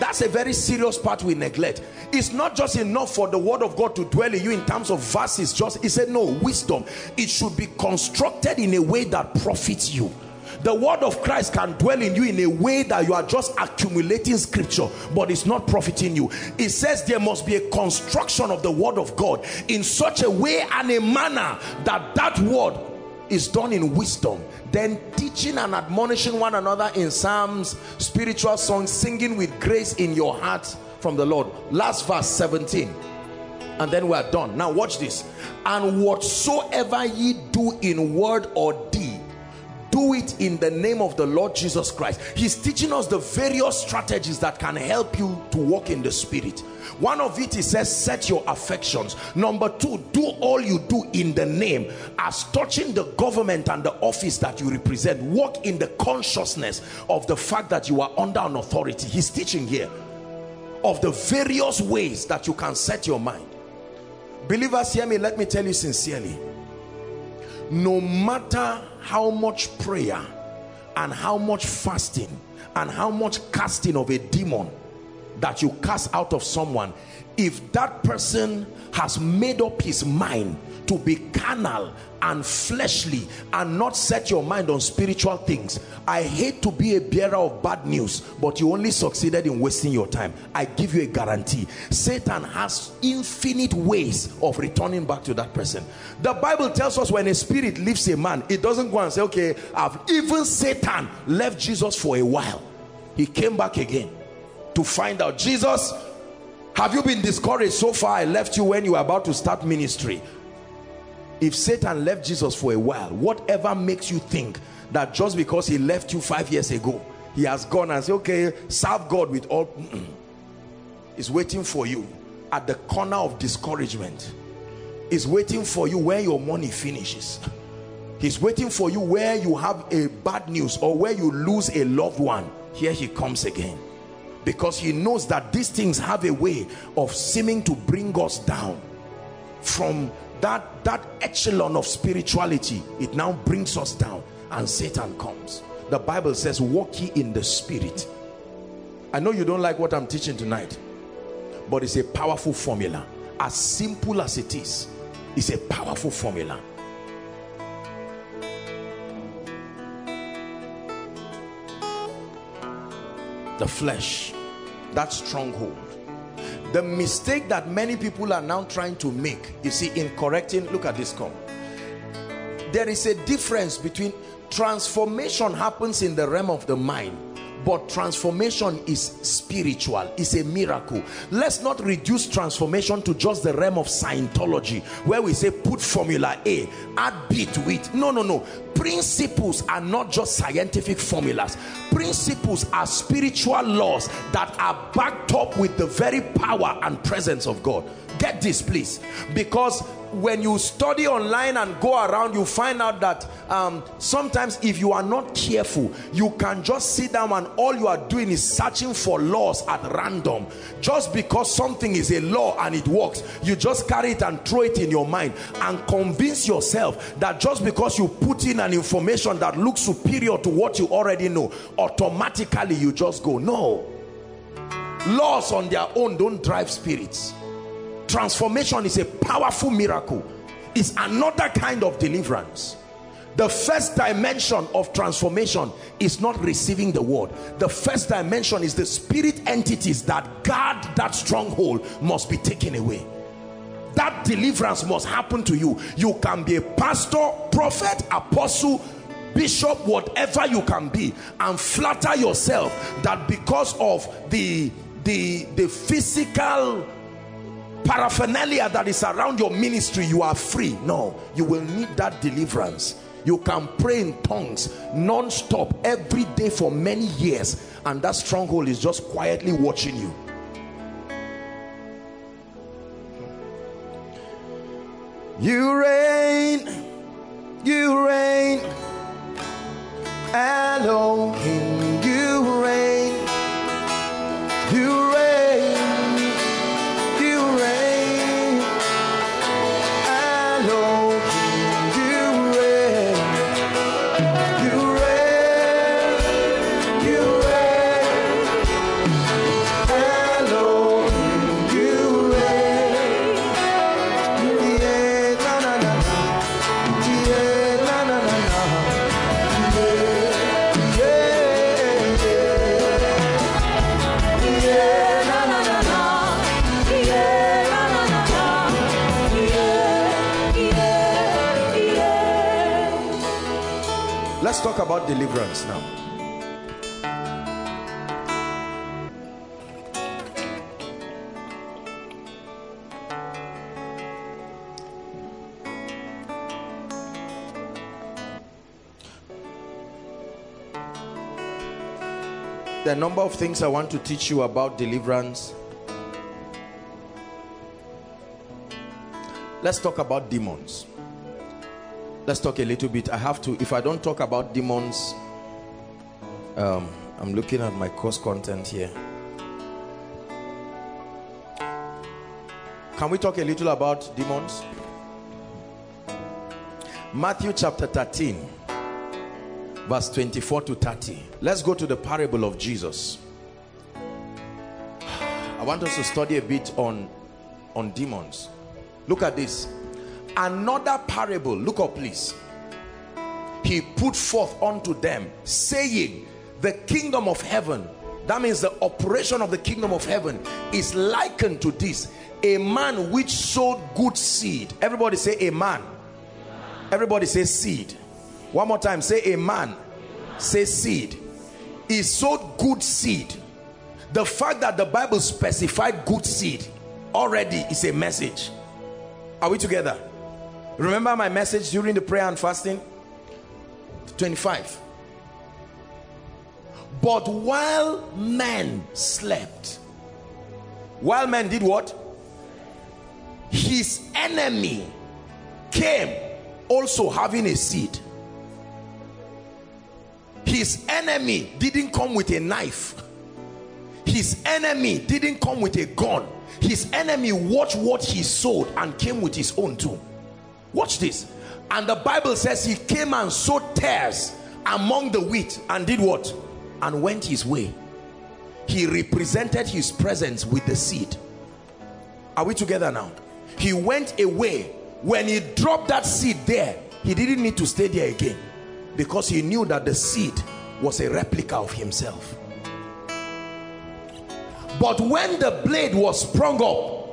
that's 0.00 0.20
a 0.22 0.28
very 0.28 0.52
serious 0.52 0.98
part 0.98 1.22
we 1.22 1.34
neglect. 1.34 1.82
It's 2.12 2.32
not 2.32 2.54
just 2.54 2.76
enough 2.76 3.14
for 3.14 3.28
the 3.28 3.38
word 3.38 3.62
of 3.62 3.76
God 3.76 3.96
to 3.96 4.04
dwell 4.06 4.32
in 4.32 4.42
you 4.42 4.50
in 4.50 4.64
terms 4.66 4.90
of 4.90 5.00
verses 5.00 5.52
just 5.52 5.82
he 5.82 5.88
said 5.88 6.08
no 6.08 6.24
wisdom. 6.24 6.84
It 7.16 7.28
should 7.28 7.56
be 7.56 7.68
constructed 7.78 8.58
in 8.58 8.74
a 8.74 8.80
way 8.80 9.04
that 9.04 9.34
profits 9.42 9.94
you. 9.94 10.12
The 10.62 10.74
word 10.74 11.00
of 11.00 11.20
Christ 11.20 11.52
can 11.52 11.72
dwell 11.72 12.00
in 12.00 12.14
you 12.14 12.24
in 12.24 12.40
a 12.40 12.46
way 12.46 12.84
that 12.84 13.06
you 13.06 13.12
are 13.12 13.22
just 13.22 13.52
accumulating 13.58 14.38
scripture 14.38 14.88
but 15.14 15.30
it's 15.30 15.44
not 15.44 15.66
profiting 15.66 16.16
you. 16.16 16.30
It 16.56 16.70
says 16.70 17.04
there 17.04 17.20
must 17.20 17.44
be 17.44 17.56
a 17.56 17.70
construction 17.70 18.50
of 18.50 18.62
the 18.62 18.70
word 18.70 18.96
of 18.96 19.14
God 19.16 19.44
in 19.68 19.82
such 19.82 20.22
a 20.22 20.30
way 20.30 20.64
and 20.72 20.90
a 20.90 21.00
manner 21.00 21.58
that 21.84 22.14
that 22.14 22.38
word 22.38 22.78
is 23.30 23.48
done 23.48 23.72
in 23.72 23.94
wisdom 23.94 24.42
then 24.70 25.00
teaching 25.16 25.58
and 25.58 25.74
admonishing 25.74 26.38
one 26.38 26.54
another 26.54 26.90
in 26.94 27.10
psalms 27.10 27.76
spiritual 27.98 28.56
songs 28.56 28.90
singing 28.90 29.36
with 29.36 29.58
grace 29.60 29.94
in 29.94 30.14
your 30.14 30.34
heart 30.34 30.76
from 31.00 31.16
the 31.16 31.26
lord. 31.26 31.46
Last 31.70 32.06
verse 32.06 32.26
17 32.26 32.94
and 33.78 33.90
then 33.90 34.08
we 34.08 34.16
are 34.16 34.30
done. 34.30 34.56
Now 34.56 34.70
watch 34.70 34.98
this. 34.98 35.24
And 35.66 36.02
whatsoever 36.02 37.04
ye 37.04 37.34
do 37.50 37.78
in 37.80 38.14
word 38.14 38.48
or 38.54 38.88
deed 38.90 39.13
do 39.94 40.12
it 40.14 40.40
in 40.40 40.56
the 40.56 40.70
name 40.72 41.00
of 41.00 41.16
the 41.16 41.24
Lord 41.24 41.54
Jesus 41.54 41.92
Christ. 41.92 42.20
He's 42.34 42.56
teaching 42.56 42.92
us 42.92 43.06
the 43.06 43.18
various 43.18 43.80
strategies 43.80 44.40
that 44.40 44.58
can 44.58 44.74
help 44.74 45.16
you 45.20 45.40
to 45.52 45.58
walk 45.58 45.88
in 45.88 46.02
the 46.02 46.10
spirit. 46.10 46.58
One 46.98 47.20
of 47.20 47.38
it, 47.38 47.54
he 47.54 47.62
says, 47.62 47.94
set 47.96 48.28
your 48.28 48.42
affections. 48.48 49.14
Number 49.36 49.68
two, 49.68 50.04
do 50.10 50.30
all 50.40 50.60
you 50.60 50.80
do 50.80 51.04
in 51.12 51.32
the 51.32 51.46
name 51.46 51.92
as 52.18 52.42
touching 52.50 52.92
the 52.92 53.04
government 53.12 53.68
and 53.68 53.84
the 53.84 53.92
office 54.00 54.36
that 54.38 54.60
you 54.60 54.68
represent. 54.68 55.22
Walk 55.22 55.64
in 55.64 55.78
the 55.78 55.86
consciousness 55.86 56.82
of 57.08 57.24
the 57.28 57.36
fact 57.36 57.70
that 57.70 57.88
you 57.88 58.00
are 58.00 58.10
under 58.18 58.40
an 58.40 58.56
authority. 58.56 59.06
He's 59.06 59.30
teaching 59.30 59.64
here 59.64 59.88
of 60.82 61.00
the 61.02 61.12
various 61.12 61.80
ways 61.80 62.26
that 62.26 62.48
you 62.48 62.54
can 62.54 62.74
set 62.74 63.06
your 63.06 63.20
mind. 63.20 63.46
Believers, 64.48 64.92
hear 64.92 65.06
me, 65.06 65.18
let 65.18 65.38
me 65.38 65.44
tell 65.44 65.64
you 65.64 65.72
sincerely. 65.72 66.36
No 67.70 68.00
matter 68.00 68.82
how 69.04 69.30
much 69.30 69.76
prayer 69.78 70.20
and 70.96 71.12
how 71.12 71.36
much 71.36 71.66
fasting 71.66 72.28
and 72.76 72.90
how 72.90 73.10
much 73.10 73.38
casting 73.52 73.96
of 73.96 74.08
a 74.10 74.18
demon 74.18 74.68
that 75.40 75.60
you 75.60 75.70
cast 75.82 76.12
out 76.14 76.32
of 76.32 76.42
someone 76.42 76.92
if 77.36 77.70
that 77.72 78.02
person 78.02 78.66
has 78.92 79.20
made 79.20 79.60
up 79.60 79.80
his 79.82 80.04
mind 80.04 80.56
to 80.86 80.98
be 80.98 81.16
carnal 81.32 81.92
and 82.22 82.44
fleshly 82.44 83.28
and 83.52 83.78
not 83.78 83.96
set 83.96 84.30
your 84.30 84.42
mind 84.42 84.70
on 84.70 84.80
spiritual 84.80 85.36
things. 85.36 85.78
I 86.06 86.22
hate 86.22 86.62
to 86.62 86.70
be 86.70 86.96
a 86.96 87.00
bearer 87.00 87.36
of 87.36 87.62
bad 87.62 87.86
news 87.86 88.20
but 88.40 88.60
you 88.60 88.72
only 88.72 88.90
succeeded 88.90 89.46
in 89.46 89.60
wasting 89.60 89.92
your 89.92 90.06
time. 90.06 90.32
I 90.54 90.64
give 90.64 90.94
you 90.94 91.02
a 91.02 91.06
guarantee. 91.06 91.66
Satan 91.90 92.44
has 92.44 92.92
infinite 93.02 93.74
ways 93.74 94.34
of 94.42 94.58
returning 94.58 95.04
back 95.04 95.22
to 95.24 95.34
that 95.34 95.52
person. 95.52 95.84
The 96.22 96.32
bible 96.32 96.70
tells 96.70 96.98
us 96.98 97.10
when 97.10 97.26
a 97.26 97.34
spirit 97.34 97.78
leaves 97.78 98.08
a 98.08 98.16
man 98.16 98.42
it 98.48 98.62
doesn't 98.62 98.90
go 98.90 98.98
and 98.98 99.12
say 99.12 99.20
okay 99.22 99.54
i've 99.74 99.98
even 100.10 100.44
satan 100.44 101.08
left 101.26 101.58
jesus 101.58 102.00
for 102.00 102.16
a 102.16 102.22
while. 102.22 102.62
He 103.16 103.26
came 103.26 103.56
back 103.56 103.76
again 103.76 104.10
to 104.74 104.82
find 104.84 105.22
out 105.22 105.38
jesus 105.38 105.92
have 106.74 106.92
you 106.94 107.02
been 107.02 107.20
discouraged 107.20 107.72
so 107.74 107.92
far 107.92 108.16
i 108.16 108.24
left 108.24 108.56
you 108.56 108.64
when 108.64 108.84
you 108.84 108.92
were 108.92 108.98
about 108.98 109.24
to 109.24 109.32
start 109.32 109.64
ministry 109.64 110.20
if 111.40 111.54
Satan 111.54 112.04
left 112.04 112.24
Jesus 112.24 112.54
for 112.54 112.72
a 112.72 112.78
while, 112.78 113.10
whatever 113.10 113.74
makes 113.74 114.10
you 114.10 114.18
think 114.18 114.58
that 114.92 115.14
just 115.14 115.36
because 115.36 115.66
he 115.66 115.78
left 115.78 116.12
you 116.12 116.20
five 116.20 116.50
years 116.50 116.70
ago, 116.70 117.04
he 117.34 117.44
has 117.44 117.64
gone 117.64 117.90
and 117.90 118.02
said, 118.02 118.12
okay, 118.14 118.52
serve 118.68 119.08
God 119.08 119.30
with 119.30 119.46
all, 119.46 119.68
is 121.16 121.30
waiting 121.30 121.64
for 121.64 121.86
you 121.86 122.06
at 122.52 122.66
the 122.66 122.74
corner 122.74 123.16
of 123.16 123.38
discouragement. 123.38 124.32
Is 125.10 125.26
waiting 125.26 125.64
for 125.64 125.86
you 125.86 125.98
where 125.98 126.20
your 126.20 126.40
money 126.40 126.68
finishes. 126.68 127.38
He's 128.18 128.40
waiting 128.40 128.70
for 128.70 128.90
you 128.90 129.00
where 129.00 129.36
you 129.36 129.54
have 129.56 129.84
a 129.92 130.06
bad 130.06 130.48
news 130.48 130.78
or 130.78 130.96
where 130.96 131.12
you 131.12 131.30
lose 131.30 131.68
a 131.76 131.84
loved 131.84 132.18
one. 132.18 132.50
Here 132.72 132.92
he 132.92 133.08
comes 133.08 133.44
again. 133.44 133.78
Because 134.44 134.78
he 134.78 134.92
knows 134.92 135.26
that 135.28 135.52
these 135.52 135.68
things 135.68 135.98
have 135.98 136.24
a 136.24 136.32
way 136.32 136.66
of 136.96 137.14
seeming 137.14 137.62
to 137.64 137.74
bring 137.74 138.18
us 138.18 138.38
down 138.38 138.80
from 139.60 140.10
that 140.44 140.84
that 140.84 141.02
echelon 141.22 141.74
of 141.74 141.86
spirituality 141.86 142.82
it 143.00 143.14
now 143.14 143.32
brings 143.32 143.78
us 143.78 143.94
down 143.94 144.22
and 144.50 144.68
satan 144.68 145.18
comes. 145.18 145.62
The 145.88 145.98
bible 145.98 146.34
says 146.34 146.60
walk 146.60 147.00
ye 147.00 147.10
in 147.14 147.32
the 147.32 147.42
spirit. 147.42 148.06
I 149.14 149.20
know 149.20 149.30
you 149.30 149.46
don't 149.46 149.62
like 149.62 149.78
what 149.78 149.94
i'm 149.94 150.06
teaching 150.06 150.36
tonight 150.36 150.76
but 151.70 151.82
it's 151.82 151.96
a 151.96 152.04
powerful 152.04 152.52
formula. 152.52 153.06
As 153.40 153.54
simple 153.54 154.20
as 154.20 154.36
it 154.36 154.54
is 154.54 154.88
it's 155.34 155.48
a 155.48 155.56
powerful 155.56 156.10
formula. 156.10 156.60
The 163.58 163.66
flesh 163.66 164.34
that 164.92 165.10
stronghold 165.10 165.83
the 166.74 166.82
mistake 166.82 167.48
that 167.48 167.70
many 167.70 167.96
people 167.96 168.32
are 168.32 168.42
now 168.42 168.64
trying 168.64 168.96
to 168.96 169.12
make 169.12 169.52
you 169.62 169.70
see 169.70 169.90
in 169.94 170.08
correcting 170.16 170.68
look 170.72 170.84
at 170.84 170.96
this 170.96 171.12
come 171.12 171.30
there 172.72 172.88
is 172.88 173.06
a 173.06 173.14
difference 173.26 173.78
between 173.78 174.12
transformation 174.50 175.54
happens 175.54 176.02
in 176.02 176.16
the 176.16 176.28
realm 176.28 176.50
of 176.50 176.66
the 176.66 176.74
mind 176.74 177.16
but 177.64 177.88
transformation 177.88 178.80
is 178.86 179.00
spiritual. 179.00 180.12
It's 180.16 180.34
a 180.34 180.44
miracle. 180.44 181.02
Let's 181.30 181.62
not 181.62 181.82
reduce 181.82 182.26
transformation 182.28 183.02
to 183.02 183.14
just 183.14 183.42
the 183.42 183.52
realm 183.54 183.78
of 183.78 183.86
Scientology 183.86 184.82
where 185.06 185.22
we 185.22 185.32
say 185.32 185.50
put 185.50 185.80
formula 185.80 186.38
A 186.46 186.68
add 186.96 187.14
B 187.28 187.46
to 187.46 187.70
it. 187.70 187.92
No 187.94 188.10
no 188.10 188.22
no. 188.22 188.40
Principles 188.74 189.66
are 189.68 189.80
not 189.80 190.10
just 190.10 190.36
scientific 190.36 190.98
formulas. 190.98 191.56
Principles 191.90 192.68
are 192.72 192.86
spiritual 192.86 193.62
laws 193.62 194.08
that 194.32 194.54
are 194.58 194.90
backed 194.92 195.32
up 195.32 195.56
with 195.56 195.76
the 195.78 195.86
very 195.86 196.20
power 196.20 196.78
and 196.82 197.02
presence 197.04 197.46
of 197.46 197.62
God 197.62 197.84
get 198.18 198.40
this 198.40 198.62
please. 198.62 199.00
Because 199.34 199.82
when 200.14 200.42
you 200.42 200.58
study 200.58 201.06
online 201.06 201.56
and 201.56 201.78
go 201.80 202.04
around 202.04 202.34
you 202.34 202.44
find 202.44 202.80
out 202.80 203.00
that 203.00 203.26
um, 203.50 203.82
sometimes 203.98 204.58
if 204.62 204.78
you 204.78 204.92
are 204.92 205.02
not 205.02 205.34
careful 205.34 205.92
you 206.12 206.30
can 206.38 206.62
just 206.62 206.94
sit 206.94 207.12
down 207.12 207.32
and 207.32 207.46
all 207.56 207.74
you 207.74 207.88
are 207.88 207.96
doing 208.08 208.30
is 208.30 208.42
searching 208.42 208.94
for 208.94 209.20
laws 209.20 209.66
at 209.66 209.82
random. 209.92 210.46
Just 210.80 211.12
because 211.12 211.54
something 211.54 211.96
is 211.96 212.12
a 212.12 212.20
law 212.20 212.56
and 212.64 212.74
it 212.74 212.86
works 212.86 213.22
you 213.42 213.56
just 213.56 213.88
carry 213.88 214.12
it 214.12 214.22
and 214.22 214.44
throw 214.44 214.62
it 214.62 214.78
in 214.78 214.90
your 214.90 215.06
mind 215.06 215.32
and 215.62 215.84
convince 215.86 216.46
yourself 216.46 217.18
that 217.18 217.40
just 217.40 217.64
because 217.64 217.98
you 217.98 218.08
put 218.08 218.46
in 218.46 218.60
an 218.60 218.72
information 218.72 219.38
that 219.38 219.58
looks 219.58 219.80
superior 219.80 220.38
to 220.38 220.48
what 220.48 220.78
you 220.78 220.86
already 220.88 221.28
know 221.28 221.52
automatically 221.78 222.74
you 222.76 222.92
just 222.92 223.22
go. 223.22 223.38
No. 223.38 223.90
Laws 225.08 225.52
on 225.52 225.68
their 225.68 225.86
own 225.96 226.16
don't 226.16 226.42
drive 226.42 226.70
spirits 226.70 227.34
transformation 228.08 228.86
is 228.86 228.98
a 228.98 229.04
powerful 229.04 229.70
miracle. 229.70 230.24
It's 230.74 230.94
another 230.96 231.48
kind 231.50 231.84
of 231.84 231.98
deliverance. 231.98 232.76
The 233.36 233.48
first 233.48 233.96
dimension 233.96 234.66
of 234.74 234.92
transformation 234.92 235.72
is 235.98 236.20
not 236.20 236.38
receiving 236.40 236.92
the 236.92 237.02
word. 237.02 237.30
The 237.58 237.68
first 237.68 238.08
dimension 238.08 238.62
is 238.62 238.74
the 238.74 238.86
spirit 238.86 239.42
entities 239.48 240.02
that 240.04 240.44
guard 240.44 240.84
that 240.96 241.14
stronghold 241.14 241.84
must 242.00 242.30
be 242.30 242.36
taken 242.36 242.76
away. 242.76 243.04
That 243.94 244.24
deliverance 244.24 244.84
must 244.84 245.06
happen 245.06 245.42
to 245.44 245.56
you. 245.56 245.80
You 245.96 246.14
can 246.22 246.44
be 246.44 246.56
a 246.56 246.62
pastor 246.62 247.30
prophet 247.50 248.06
apostle 248.10 248.80
bishop 249.34 249.84
whatever 249.84 250.46
you 250.46 250.62
can 250.62 250.88
be 250.88 251.12
and 251.40 251.58
flatter 251.58 252.14
yourself 252.16 252.72
that 253.02 253.26
because 253.26 253.76
of 253.80 254.06
the 254.30 254.70
the 255.02 255.44
the 255.56 255.66
physical 255.66 256.86
paraphernalia 257.84 258.68
that 258.70 258.88
is 258.88 259.02
around 259.02 259.38
your 259.38 259.50
ministry 259.50 260.04
you 260.04 260.22
are 260.22 260.34
free. 260.34 260.78
No 260.82 261.18
you 261.34 261.44
will 261.44 261.62
need 261.62 261.88
that 261.96 262.20
deliverance. 262.20 263.00
You 263.24 263.38
can 263.38 263.68
pray 263.78 264.00
in 264.00 264.20
tongues 264.22 264.74
non-stop 264.94 265.74
every 265.84 266.24
day 266.36 266.50
for 266.50 266.70
many 266.70 267.06
years 267.06 267.70
and 267.86 268.02
that 268.02 268.14
stronghold 268.16 268.68
is 268.68 268.78
just 268.78 269.04
quietly 269.04 269.52
watching 269.52 269.96
you. 269.96 270.14
You 275.40 275.74
reign 275.74 276.84
you 277.64 278.06
reign 278.06 278.60
Elohim. 280.34 282.02
You 282.02 282.62
reign 282.62 282.93
talk 324.64 324.78
about 324.78 325.06
deliverance 325.06 325.66
now. 325.66 325.78
There 342.84 342.88
are 342.88 342.96
a 342.96 342.98
number 342.98 343.20
of 343.20 343.34
things 343.34 343.62
I 343.62 343.68
want 343.68 343.90
to 343.90 343.98
teach 343.98 344.30
you 344.30 344.44
about 344.44 344.78
deliverance. 344.78 345.52
Let's 349.62 349.78
talk 349.78 349.98
about 349.98 350.30
demons 350.30 350.86
let's 352.26 352.40
talk 352.40 352.58
a 352.58 352.64
little 352.64 352.88
bit. 352.88 353.10
I 353.10 353.16
have 353.16 353.40
to 353.42 353.52
if 353.60 353.72
i 353.72 353.80
don't 353.80 354.02
talk 354.02 354.20
about 354.20 354.54
demons 354.54 355.14
um, 356.56 356.88
i'm 357.18 357.34
looking 357.34 357.60
at 357.60 357.72
my 357.74 357.88
course 357.88 358.18
content 358.18 358.66
here. 358.68 358.90
Can 362.96 363.10
we 363.10 363.18
talk 363.18 363.38
a 363.38 363.44
little 363.44 363.68
about 363.68 364.14
demons? 364.16 364.62
Matthew 367.12 367.52
chapter 367.52 367.86
13 367.86 368.48
verse 369.88 370.08
24 370.10 370.62
to 370.62 370.74
30 370.76 371.22
let's 371.42 371.60
go 371.62 371.74
to 371.74 371.86
the 371.86 371.96
parable 371.96 372.44
of 372.44 372.56
jesus. 372.58 373.18
I 373.94 375.62
want 375.62 375.82
us 375.82 375.96
to 375.96 376.04
study 376.04 376.38
a 376.38 376.42
bit 376.42 376.72
on 376.76 377.08
on 377.74 377.90
demons. 377.90 378.48
Look 379.08 379.22
at 379.22 379.36
this 379.36 379.68
another 380.36 381.00
parable. 381.06 381.56
Look 381.56 381.80
up 381.80 381.94
please. 381.94 382.34
He 383.64 383.80
put 383.80 384.14
forth 384.14 384.62
unto 384.62 384.98
them 385.00 385.30
saying 385.44 386.26
the 386.60 386.72
kingdom 386.72 387.28
of 387.28 387.40
heaven 387.40 387.88
that 388.26 388.40
means 388.40 388.60
the 388.60 388.72
operation 388.82 389.42
of 389.42 389.50
the 389.50 389.58
kingdom 389.58 389.92
of 389.92 390.04
heaven 390.04 390.40
is 390.72 390.94
likened 390.94 391.60
to 391.62 391.72
this 391.72 392.10
a 392.42 392.58
man 392.58 393.10
which 393.10 393.30
sowed 393.30 393.80
good 393.94 394.16
seed. 394.16 394.72
Everybody 394.80 395.16
say 395.16 395.36
a 395.46 395.52
man. 395.52 395.82
Everybody 396.92 397.26
say 397.26 397.44
seed. 397.44 397.92
One 398.52 398.68
more 398.68 398.78
time 398.78 399.02
say 399.02 399.32
a 399.32 399.36
man. 399.38 399.74
Say 400.38 400.64
seed. 400.64 401.18
He 401.88 402.02
sowed 402.02 402.58
good 402.58 402.82
seed. 402.82 403.34
The 404.12 404.24
fact 404.24 404.60
that 404.60 404.76
the 404.76 404.84
bible 404.84 405.20
specified 405.20 406.04
good 406.04 406.24
seed 406.24 406.64
already 407.14 407.58
is 407.70 407.84
a 407.84 407.92
message. 407.92 408.50
Are 409.42 409.50
we 409.50 409.58
together 409.58 409.98
Remember 410.78 411.14
my 411.16 411.28
message 411.28 411.70
during 411.70 411.94
the 411.94 412.00
prayer 412.00 412.28
and 412.28 412.38
fasting? 412.38 412.80
25. 414.16 414.78
But 417.00 417.28
while 417.28 418.10
men 418.16 418.84
slept, 418.92 419.78
while 421.00 421.26
men 421.26 421.48
did 421.48 421.62
what? 421.62 421.94
His 423.50 424.08
enemy 424.14 424.86
came 425.70 426.16
also 426.68 427.10
having 427.10 427.46
a 427.46 427.54
seed. 427.54 427.98
His 430.44 430.84
enemy 430.88 431.52
didn't 431.58 431.92
come 431.92 432.14
with 432.14 432.30
a 432.30 432.40
knife. 432.40 433.00
His 434.04 434.42
enemy 434.44 434.98
didn't 434.98 435.40
come 435.40 435.60
with 435.60 435.76
a 435.76 435.86
gun. 435.86 436.26
His 436.60 436.90
enemy 436.92 437.32
watched 437.32 437.76
what 437.76 438.04
he 438.04 438.22
sowed 438.22 438.68
and 438.76 438.96
came 438.98 439.20
with 439.20 439.34
his 439.34 439.56
own 439.58 439.76
too. 439.76 439.98
Watch 440.74 440.98
this. 440.98 441.32
And 441.70 441.88
the 441.88 441.94
Bible 441.94 442.36
says 442.36 442.64
he 442.64 442.74
came 442.74 443.14
and 443.14 443.32
sowed 443.32 443.74
tares 443.74 444.36
among 444.66 445.12
the 445.12 445.20
wheat 445.20 445.60
and 445.70 445.86
did 445.86 446.00
what? 446.00 446.34
And 446.82 447.00
went 447.00 447.24
his 447.24 447.46
way. 447.46 447.72
He 448.66 448.86
represented 448.86 449.66
his 449.66 449.90
presence 449.90 450.44
with 450.44 450.66
the 450.66 450.76
seed. 450.76 451.16
Are 452.36 452.44
we 452.44 452.54
together 452.54 452.90
now? 452.90 453.12
He 453.56 453.72
went 453.72 454.20
away. 454.20 454.74
When 455.02 455.28
he 455.28 455.40
dropped 455.54 455.88
that 455.88 456.04
seed 456.06 456.38
there, 456.46 456.76
he 457.02 457.14
didn't 457.14 457.42
need 457.42 457.56
to 457.58 457.66
stay 457.66 457.88
there 457.88 458.10
again 458.10 458.36
because 458.96 459.28
he 459.28 459.42
knew 459.42 459.64
that 459.66 459.84
the 459.84 459.94
seed 459.94 460.34
was 460.80 461.00
a 461.00 461.10
replica 461.10 461.56
of 461.56 461.72
himself. 461.72 462.36
But 464.80 465.00
when 465.00 465.38
the 465.38 465.62
blade 465.64 465.94
was 465.94 466.28
sprung 466.28 466.62
up, 466.62 467.03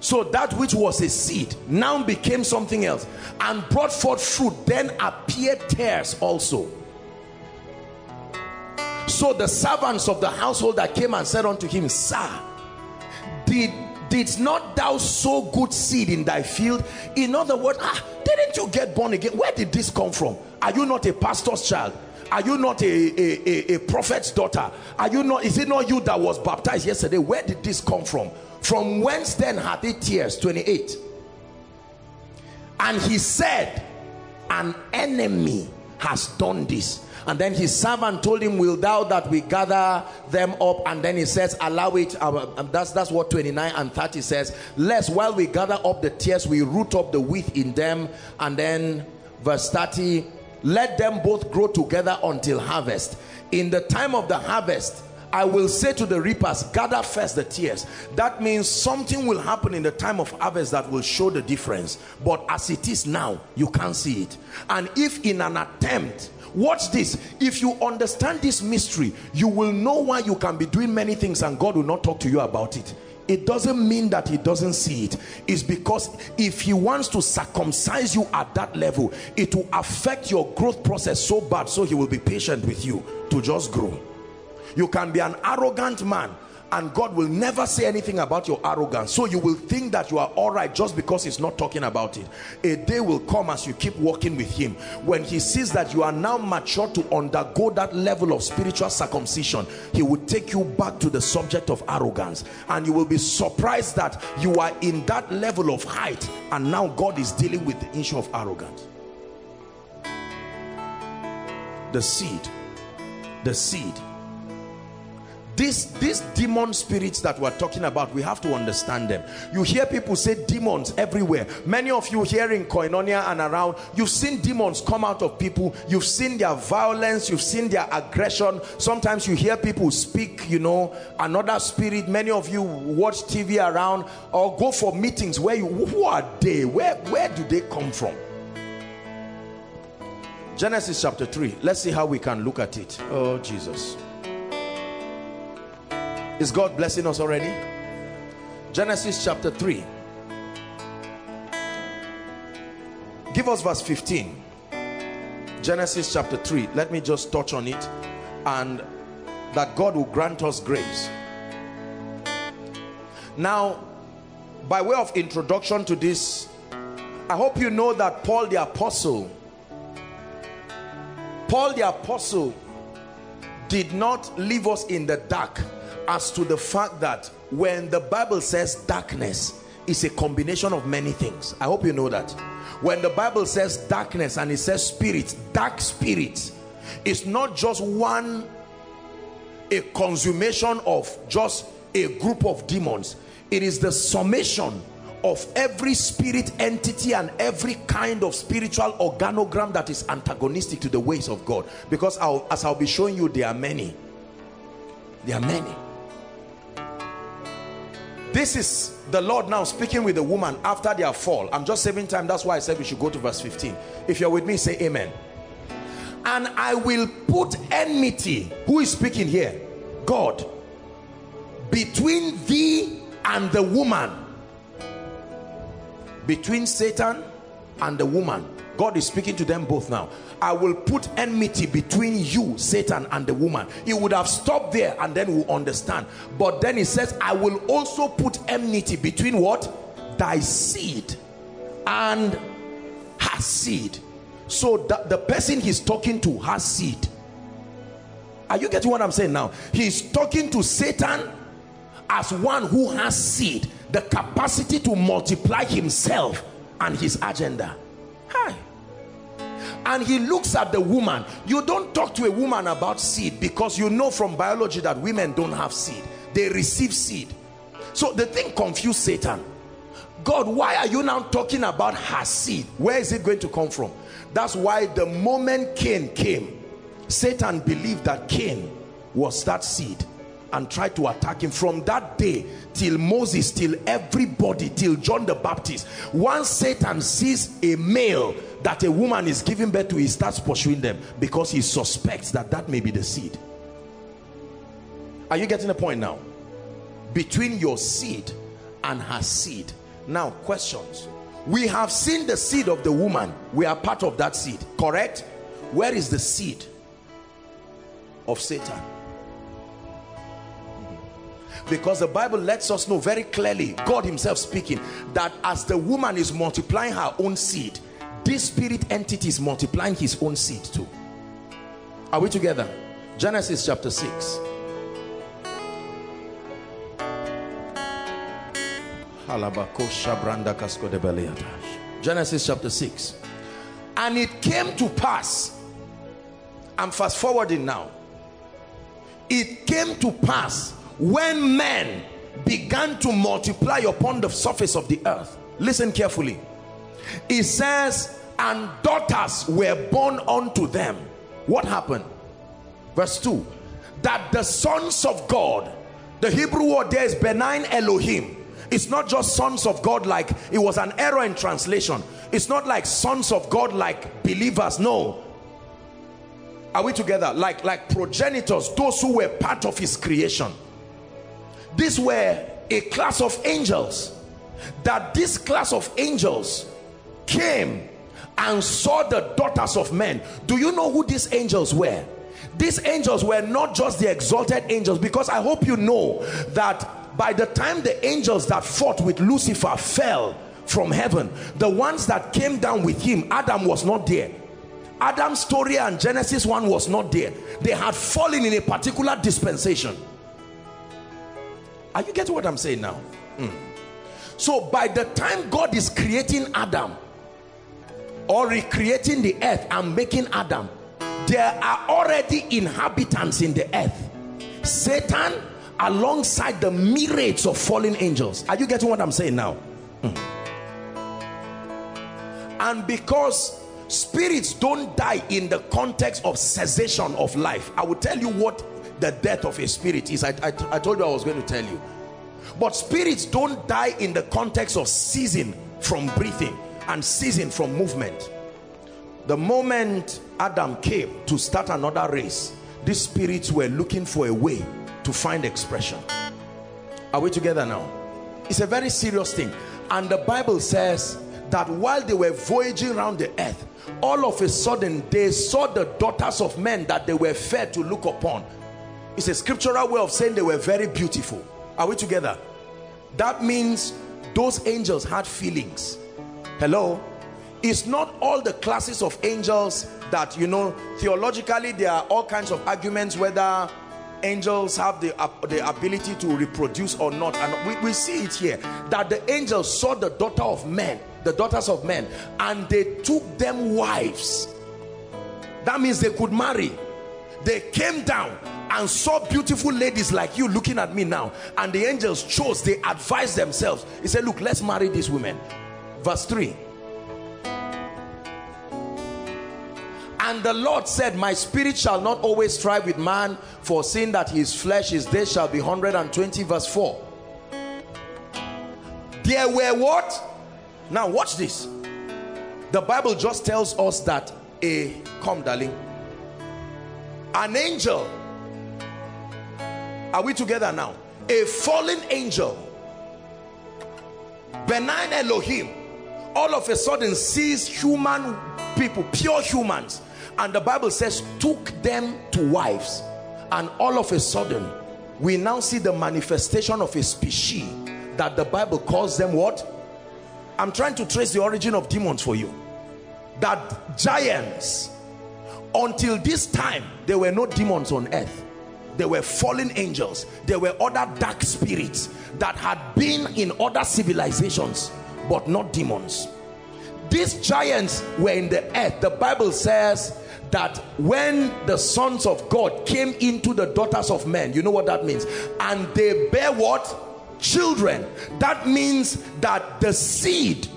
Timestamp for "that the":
354.02-354.42, 478.90-479.32, 538.16-538.44, 569.40-569.92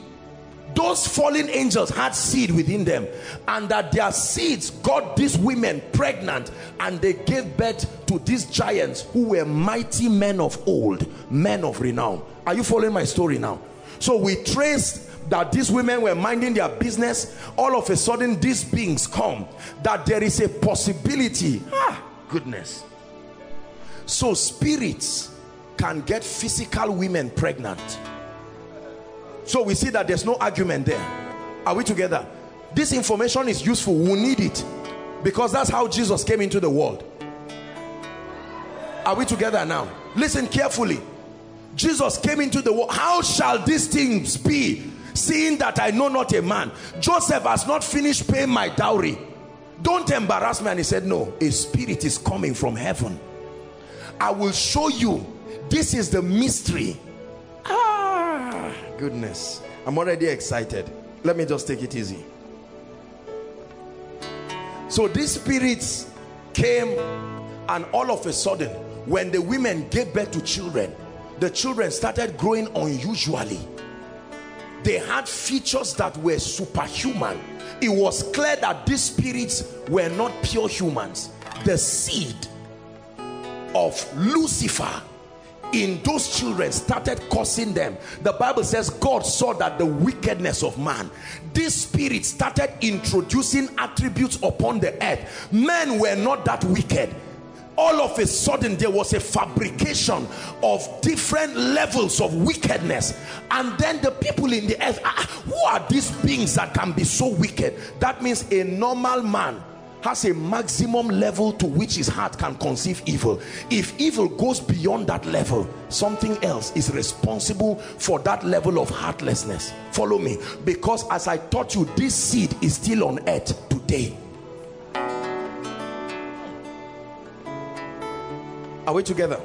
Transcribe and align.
those 0.75 1.05
fallen 1.05 1.49
angels 1.49 1.89
had 1.91 2.15
seed 2.15 2.49
within 2.49 2.83
them 2.83 3.07
and 3.47 3.69
that 3.69 3.91
their 3.91 4.11
seeds 4.11 4.71
got 4.71 5.15
these 5.15 5.37
women 5.37 5.81
pregnant 5.91 6.49
and 6.79 6.99
they 6.99 7.13
gave 7.13 7.55
birth 7.57 8.05
to 8.07 8.17
these 8.19 8.45
giants 8.45 9.01
who 9.11 9.27
were 9.29 9.45
mighty 9.45 10.09
men 10.09 10.39
of 10.39 10.57
old 10.67 11.05
men 11.31 11.63
of 11.63 11.79
renown 11.79 12.23
are 12.47 12.55
you 12.55 12.63
following 12.63 12.93
my 12.93 13.03
story 13.03 13.37
now 13.37 13.59
so 14.03 14.17
we 14.17 14.35
traced 14.35 15.29
that 15.29 15.53
these 15.53 15.71
women 15.71 16.01
were 16.01 16.13
minding 16.13 16.53
their 16.53 16.67
business. 16.67 17.39
All 17.57 17.77
of 17.77 17.89
a 17.89 17.95
sudden 17.95 18.37
these 18.37 18.61
beings 18.61 19.07
come. 19.07 19.47
That 19.81 20.05
there 20.05 20.21
is 20.21 20.41
a 20.41 20.49
possibility. 20.49 21.61
Ah 21.71 22.03
goodness. 22.27 22.83
So 24.05 24.33
spirits 24.33 25.33
can 25.77 26.01
get 26.01 26.21
physical 26.21 26.93
women 26.93 27.29
pregnant. 27.29 27.79
So 29.45 29.63
we 29.63 29.73
see 29.73 29.89
that 29.91 30.05
there's 30.05 30.25
no 30.25 30.35
argument 30.35 30.85
there. 30.85 31.05
Are 31.65 31.73
we 31.73 31.85
together? 31.85 32.27
This 32.75 32.91
information 32.91 33.47
is 33.47 33.65
useful. 33.65 33.95
We 33.95 34.15
need 34.15 34.41
it. 34.41 34.65
Because 35.23 35.53
that's 35.53 35.69
how 35.69 35.87
jesus 35.87 36.25
came 36.25 36.41
into 36.41 36.59
the 36.59 36.69
world. 36.69 37.05
Are 39.05 39.15
we 39.15 39.23
together 39.23 39.63
now? 39.63 39.87
Listen 40.13 40.45
carefully 40.45 40.99
jesus 41.75 42.17
came 42.17 42.39
into 42.39 42.61
the 42.61 42.71
world 42.71 42.91
how 42.91 43.21
shall 43.21 43.57
these 43.59 43.87
things 43.87 44.37
be 44.37 44.91
seeing 45.13 45.57
that 45.57 45.79
i 45.79 45.91
know 45.91 46.07
not 46.07 46.33
a 46.33 46.41
man? 46.41 46.71
Joseph 46.99 47.43
has 47.43 47.67
not 47.67 47.83
finished 47.83 48.31
paying 48.31 48.49
my 48.49 48.69
dowry. 48.69 49.17
Don't 49.81 50.09
embarrass 50.09 50.61
me. 50.61 50.69
And 50.69 50.79
he 50.79 50.83
said 50.83 51.05
no 51.05 51.33
a 51.41 51.51
spirit 51.51 52.03
is 52.05 52.17
coming 52.17 52.53
from 52.53 52.75
heaven. 52.75 53.19
I 54.19 54.31
will 54.31 54.51
show 54.51 54.87
you. 54.87 55.25
This 55.69 55.93
is 55.93 56.09
the 56.09 56.21
mystery. 56.21 56.97
Ah 57.65 58.73
goodness. 58.97 59.61
I'm 59.85 59.97
already 59.97 60.27
excited. 60.27 60.89
Let 61.23 61.35
me 61.35 61.45
just 61.45 61.67
take 61.67 61.81
it 61.81 61.95
easy. 61.95 62.23
So 64.87 65.07
these 65.07 65.31
spirits 65.31 66.11
came 66.53 66.97
and 67.67 67.85
all 67.91 68.11
of 68.11 68.25
a 68.25 68.33
sudden 68.33 68.69
when 69.05 69.31
the 69.31 69.41
women 69.41 69.89
gave 69.89 70.13
birth 70.13 70.31
to 70.31 70.41
children 70.41 70.95
the 71.39 71.49
children 71.49 71.91
started 71.91 72.37
growing 72.37 72.67
unusually. 72.75 73.59
They 74.83 74.97
had 74.99 75.27
features 75.27 75.93
that 75.95 76.15
were 76.17 76.39
superhuman. 76.39 77.39
It 77.81 77.89
was 77.89 78.23
clear 78.33 78.55
that 78.57 78.85
these 78.85 79.03
spirits 79.03 79.73
were 79.89 80.09
not 80.09 80.31
pure 80.43 80.67
humans. 80.67 81.29
The 81.63 81.77
seed 81.77 82.35
of 83.73 84.17
Lucifer 84.17 85.01
in 85.73 86.01
those 86.03 86.37
children 86.37 86.71
started 86.71 87.19
causing 87.29 87.73
them. 87.73 87.97
The 88.21 88.33
bible 88.33 88.63
says 88.63 88.89
god 88.89 89.25
saw 89.25 89.53
that 89.55 89.79
the 89.79 89.85
wickedness 89.85 90.63
of 90.63 90.77
man. 90.77 91.09
This 91.53 91.83
spirit 91.83 92.25
started 92.25 92.71
introducing 92.81 93.69
attributes 93.77 94.37
upon 94.43 94.79
the 94.79 94.93
earth. 95.03 95.51
Men 95.51 95.99
were 95.99 96.15
not 96.15 96.45
that 96.45 96.63
wicked 96.65 97.15
all 97.77 98.01
of 98.01 98.17
a 98.19 98.25
sudden 98.27 98.75
there 98.77 98.89
was 98.89 99.13
a 99.13 99.19
fabrication 99.19 100.27
of 100.61 101.01
different 101.01 101.55
levels 101.55 102.21
of 102.21 102.33
wickedness. 102.33 103.19
And 103.51 103.77
then 103.77 104.01
the 104.01 104.11
people 104.11 104.53
in 104.53 104.67
the 104.67 104.81
earth 104.85 104.99
ah, 105.03 105.41
who 105.45 105.55
are 105.55 105.85
these 105.89 106.11
beings 106.23 106.55
that 106.55 106.73
can 106.73 106.91
be 106.91 107.03
so 107.03 107.27
wicked? 107.27 107.79
That 107.99 108.21
means 108.21 108.49
a 108.51 108.63
normal 108.63 109.23
man 109.23 109.61
has 110.03 110.25
a 110.25 110.33
maximum 110.33 111.07
level 111.07 111.53
to 111.53 111.65
which 111.65 111.95
his 111.95 112.09
heart 112.09 112.37
can 112.37 112.55
conceive 112.55 113.01
evil. 113.05 113.41
If 113.69 113.97
evil 113.99 114.27
goes 114.27 114.59
beyond 114.59 115.07
that 115.07 115.25
level 115.25 115.67
something 115.87 116.43
else 116.43 116.75
is 116.75 116.93
responsible 116.93 117.77
for 117.77 118.19
that 118.19 118.43
level 118.43 118.79
of 118.79 118.89
heartlessness. 118.89 119.73
Follow 119.91 120.17
me. 120.17 120.37
Because 120.65 121.07
as 121.09 121.27
i 121.27 121.37
taught 121.37 121.75
you 121.75 121.85
this 121.95 122.13
seed 122.15 122.53
is 122.61 122.75
still 122.75 123.05
on 123.05 123.27
earth 123.29 123.69
today 123.69 124.17
are 128.87 128.93
we 128.93 129.03
together? 129.03 129.39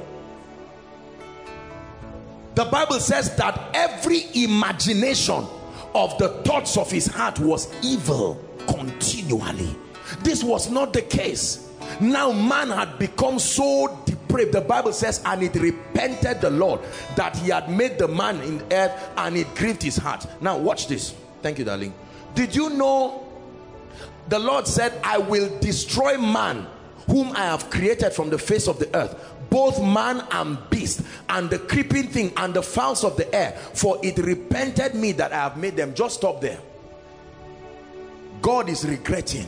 The 2.55 2.65
bible 2.65 2.99
says 2.99 3.35
that 3.37 3.69
every 3.73 4.25
imagination 4.33 5.45
of 5.95 6.17
the 6.17 6.29
thoughts 6.43 6.77
of 6.77 6.91
his 6.91 7.07
heart 7.07 7.39
was 7.39 7.73
evil 7.83 8.43
continually. 8.67 9.75
This 10.19 10.43
was 10.43 10.69
not 10.69 10.93
the 10.93 11.01
case. 11.01 11.71
Now 11.99 12.31
man 12.31 12.69
had 12.69 12.99
become 12.99 13.39
so 13.39 13.97
depraved. 14.05 14.53
The 14.53 14.61
bible 14.61 14.93
says 14.93 15.21
and 15.25 15.41
it 15.41 15.55
repented 15.55 16.41
the 16.41 16.49
lord 16.49 16.81
that 17.15 17.37
he 17.37 17.49
had 17.49 17.69
made 17.69 17.97
the 17.97 18.07
man 18.07 18.41
in 18.41 18.61
earth 18.71 19.09
and 19.17 19.37
it 19.37 19.53
grieved 19.55 19.81
his 19.81 19.97
heart. 19.97 20.25
Now 20.41 20.57
watch 20.57 20.87
this. 20.87 21.15
Thank 21.41 21.59
you 21.59 21.65
darling. 21.65 21.93
Did 22.35 22.55
you 22.55 22.69
know 22.71 23.25
the 24.29 24.37
lord 24.39 24.67
said 24.67 24.93
i 25.03 25.17
will 25.17 25.49
destroy 25.59 26.17
man 26.17 26.67
whom 27.09 27.31
i 27.35 27.41
have 27.41 27.69
created 27.69 28.11
from 28.13 28.29
the 28.29 28.37
face 28.37 28.67
of 28.67 28.79
the 28.79 28.95
earth 28.95 29.15
both 29.49 29.81
man 29.81 30.23
and 30.31 30.57
beast 30.69 31.01
and 31.29 31.49
the 31.49 31.59
creeping 31.59 32.07
thing 32.07 32.31
and 32.37 32.53
the 32.53 32.61
fowls 32.61 33.03
of 33.03 33.17
the 33.17 33.33
air 33.33 33.51
for 33.73 33.97
it 34.03 34.17
repented 34.17 34.95
me 34.95 35.11
that 35.11 35.31
i 35.33 35.37
have 35.37 35.57
made 35.57 35.75
them 35.75 35.93
just 35.93 36.15
stop 36.15 36.39
there 36.39 36.59
god 38.41 38.69
is 38.69 38.87
regretting 38.87 39.47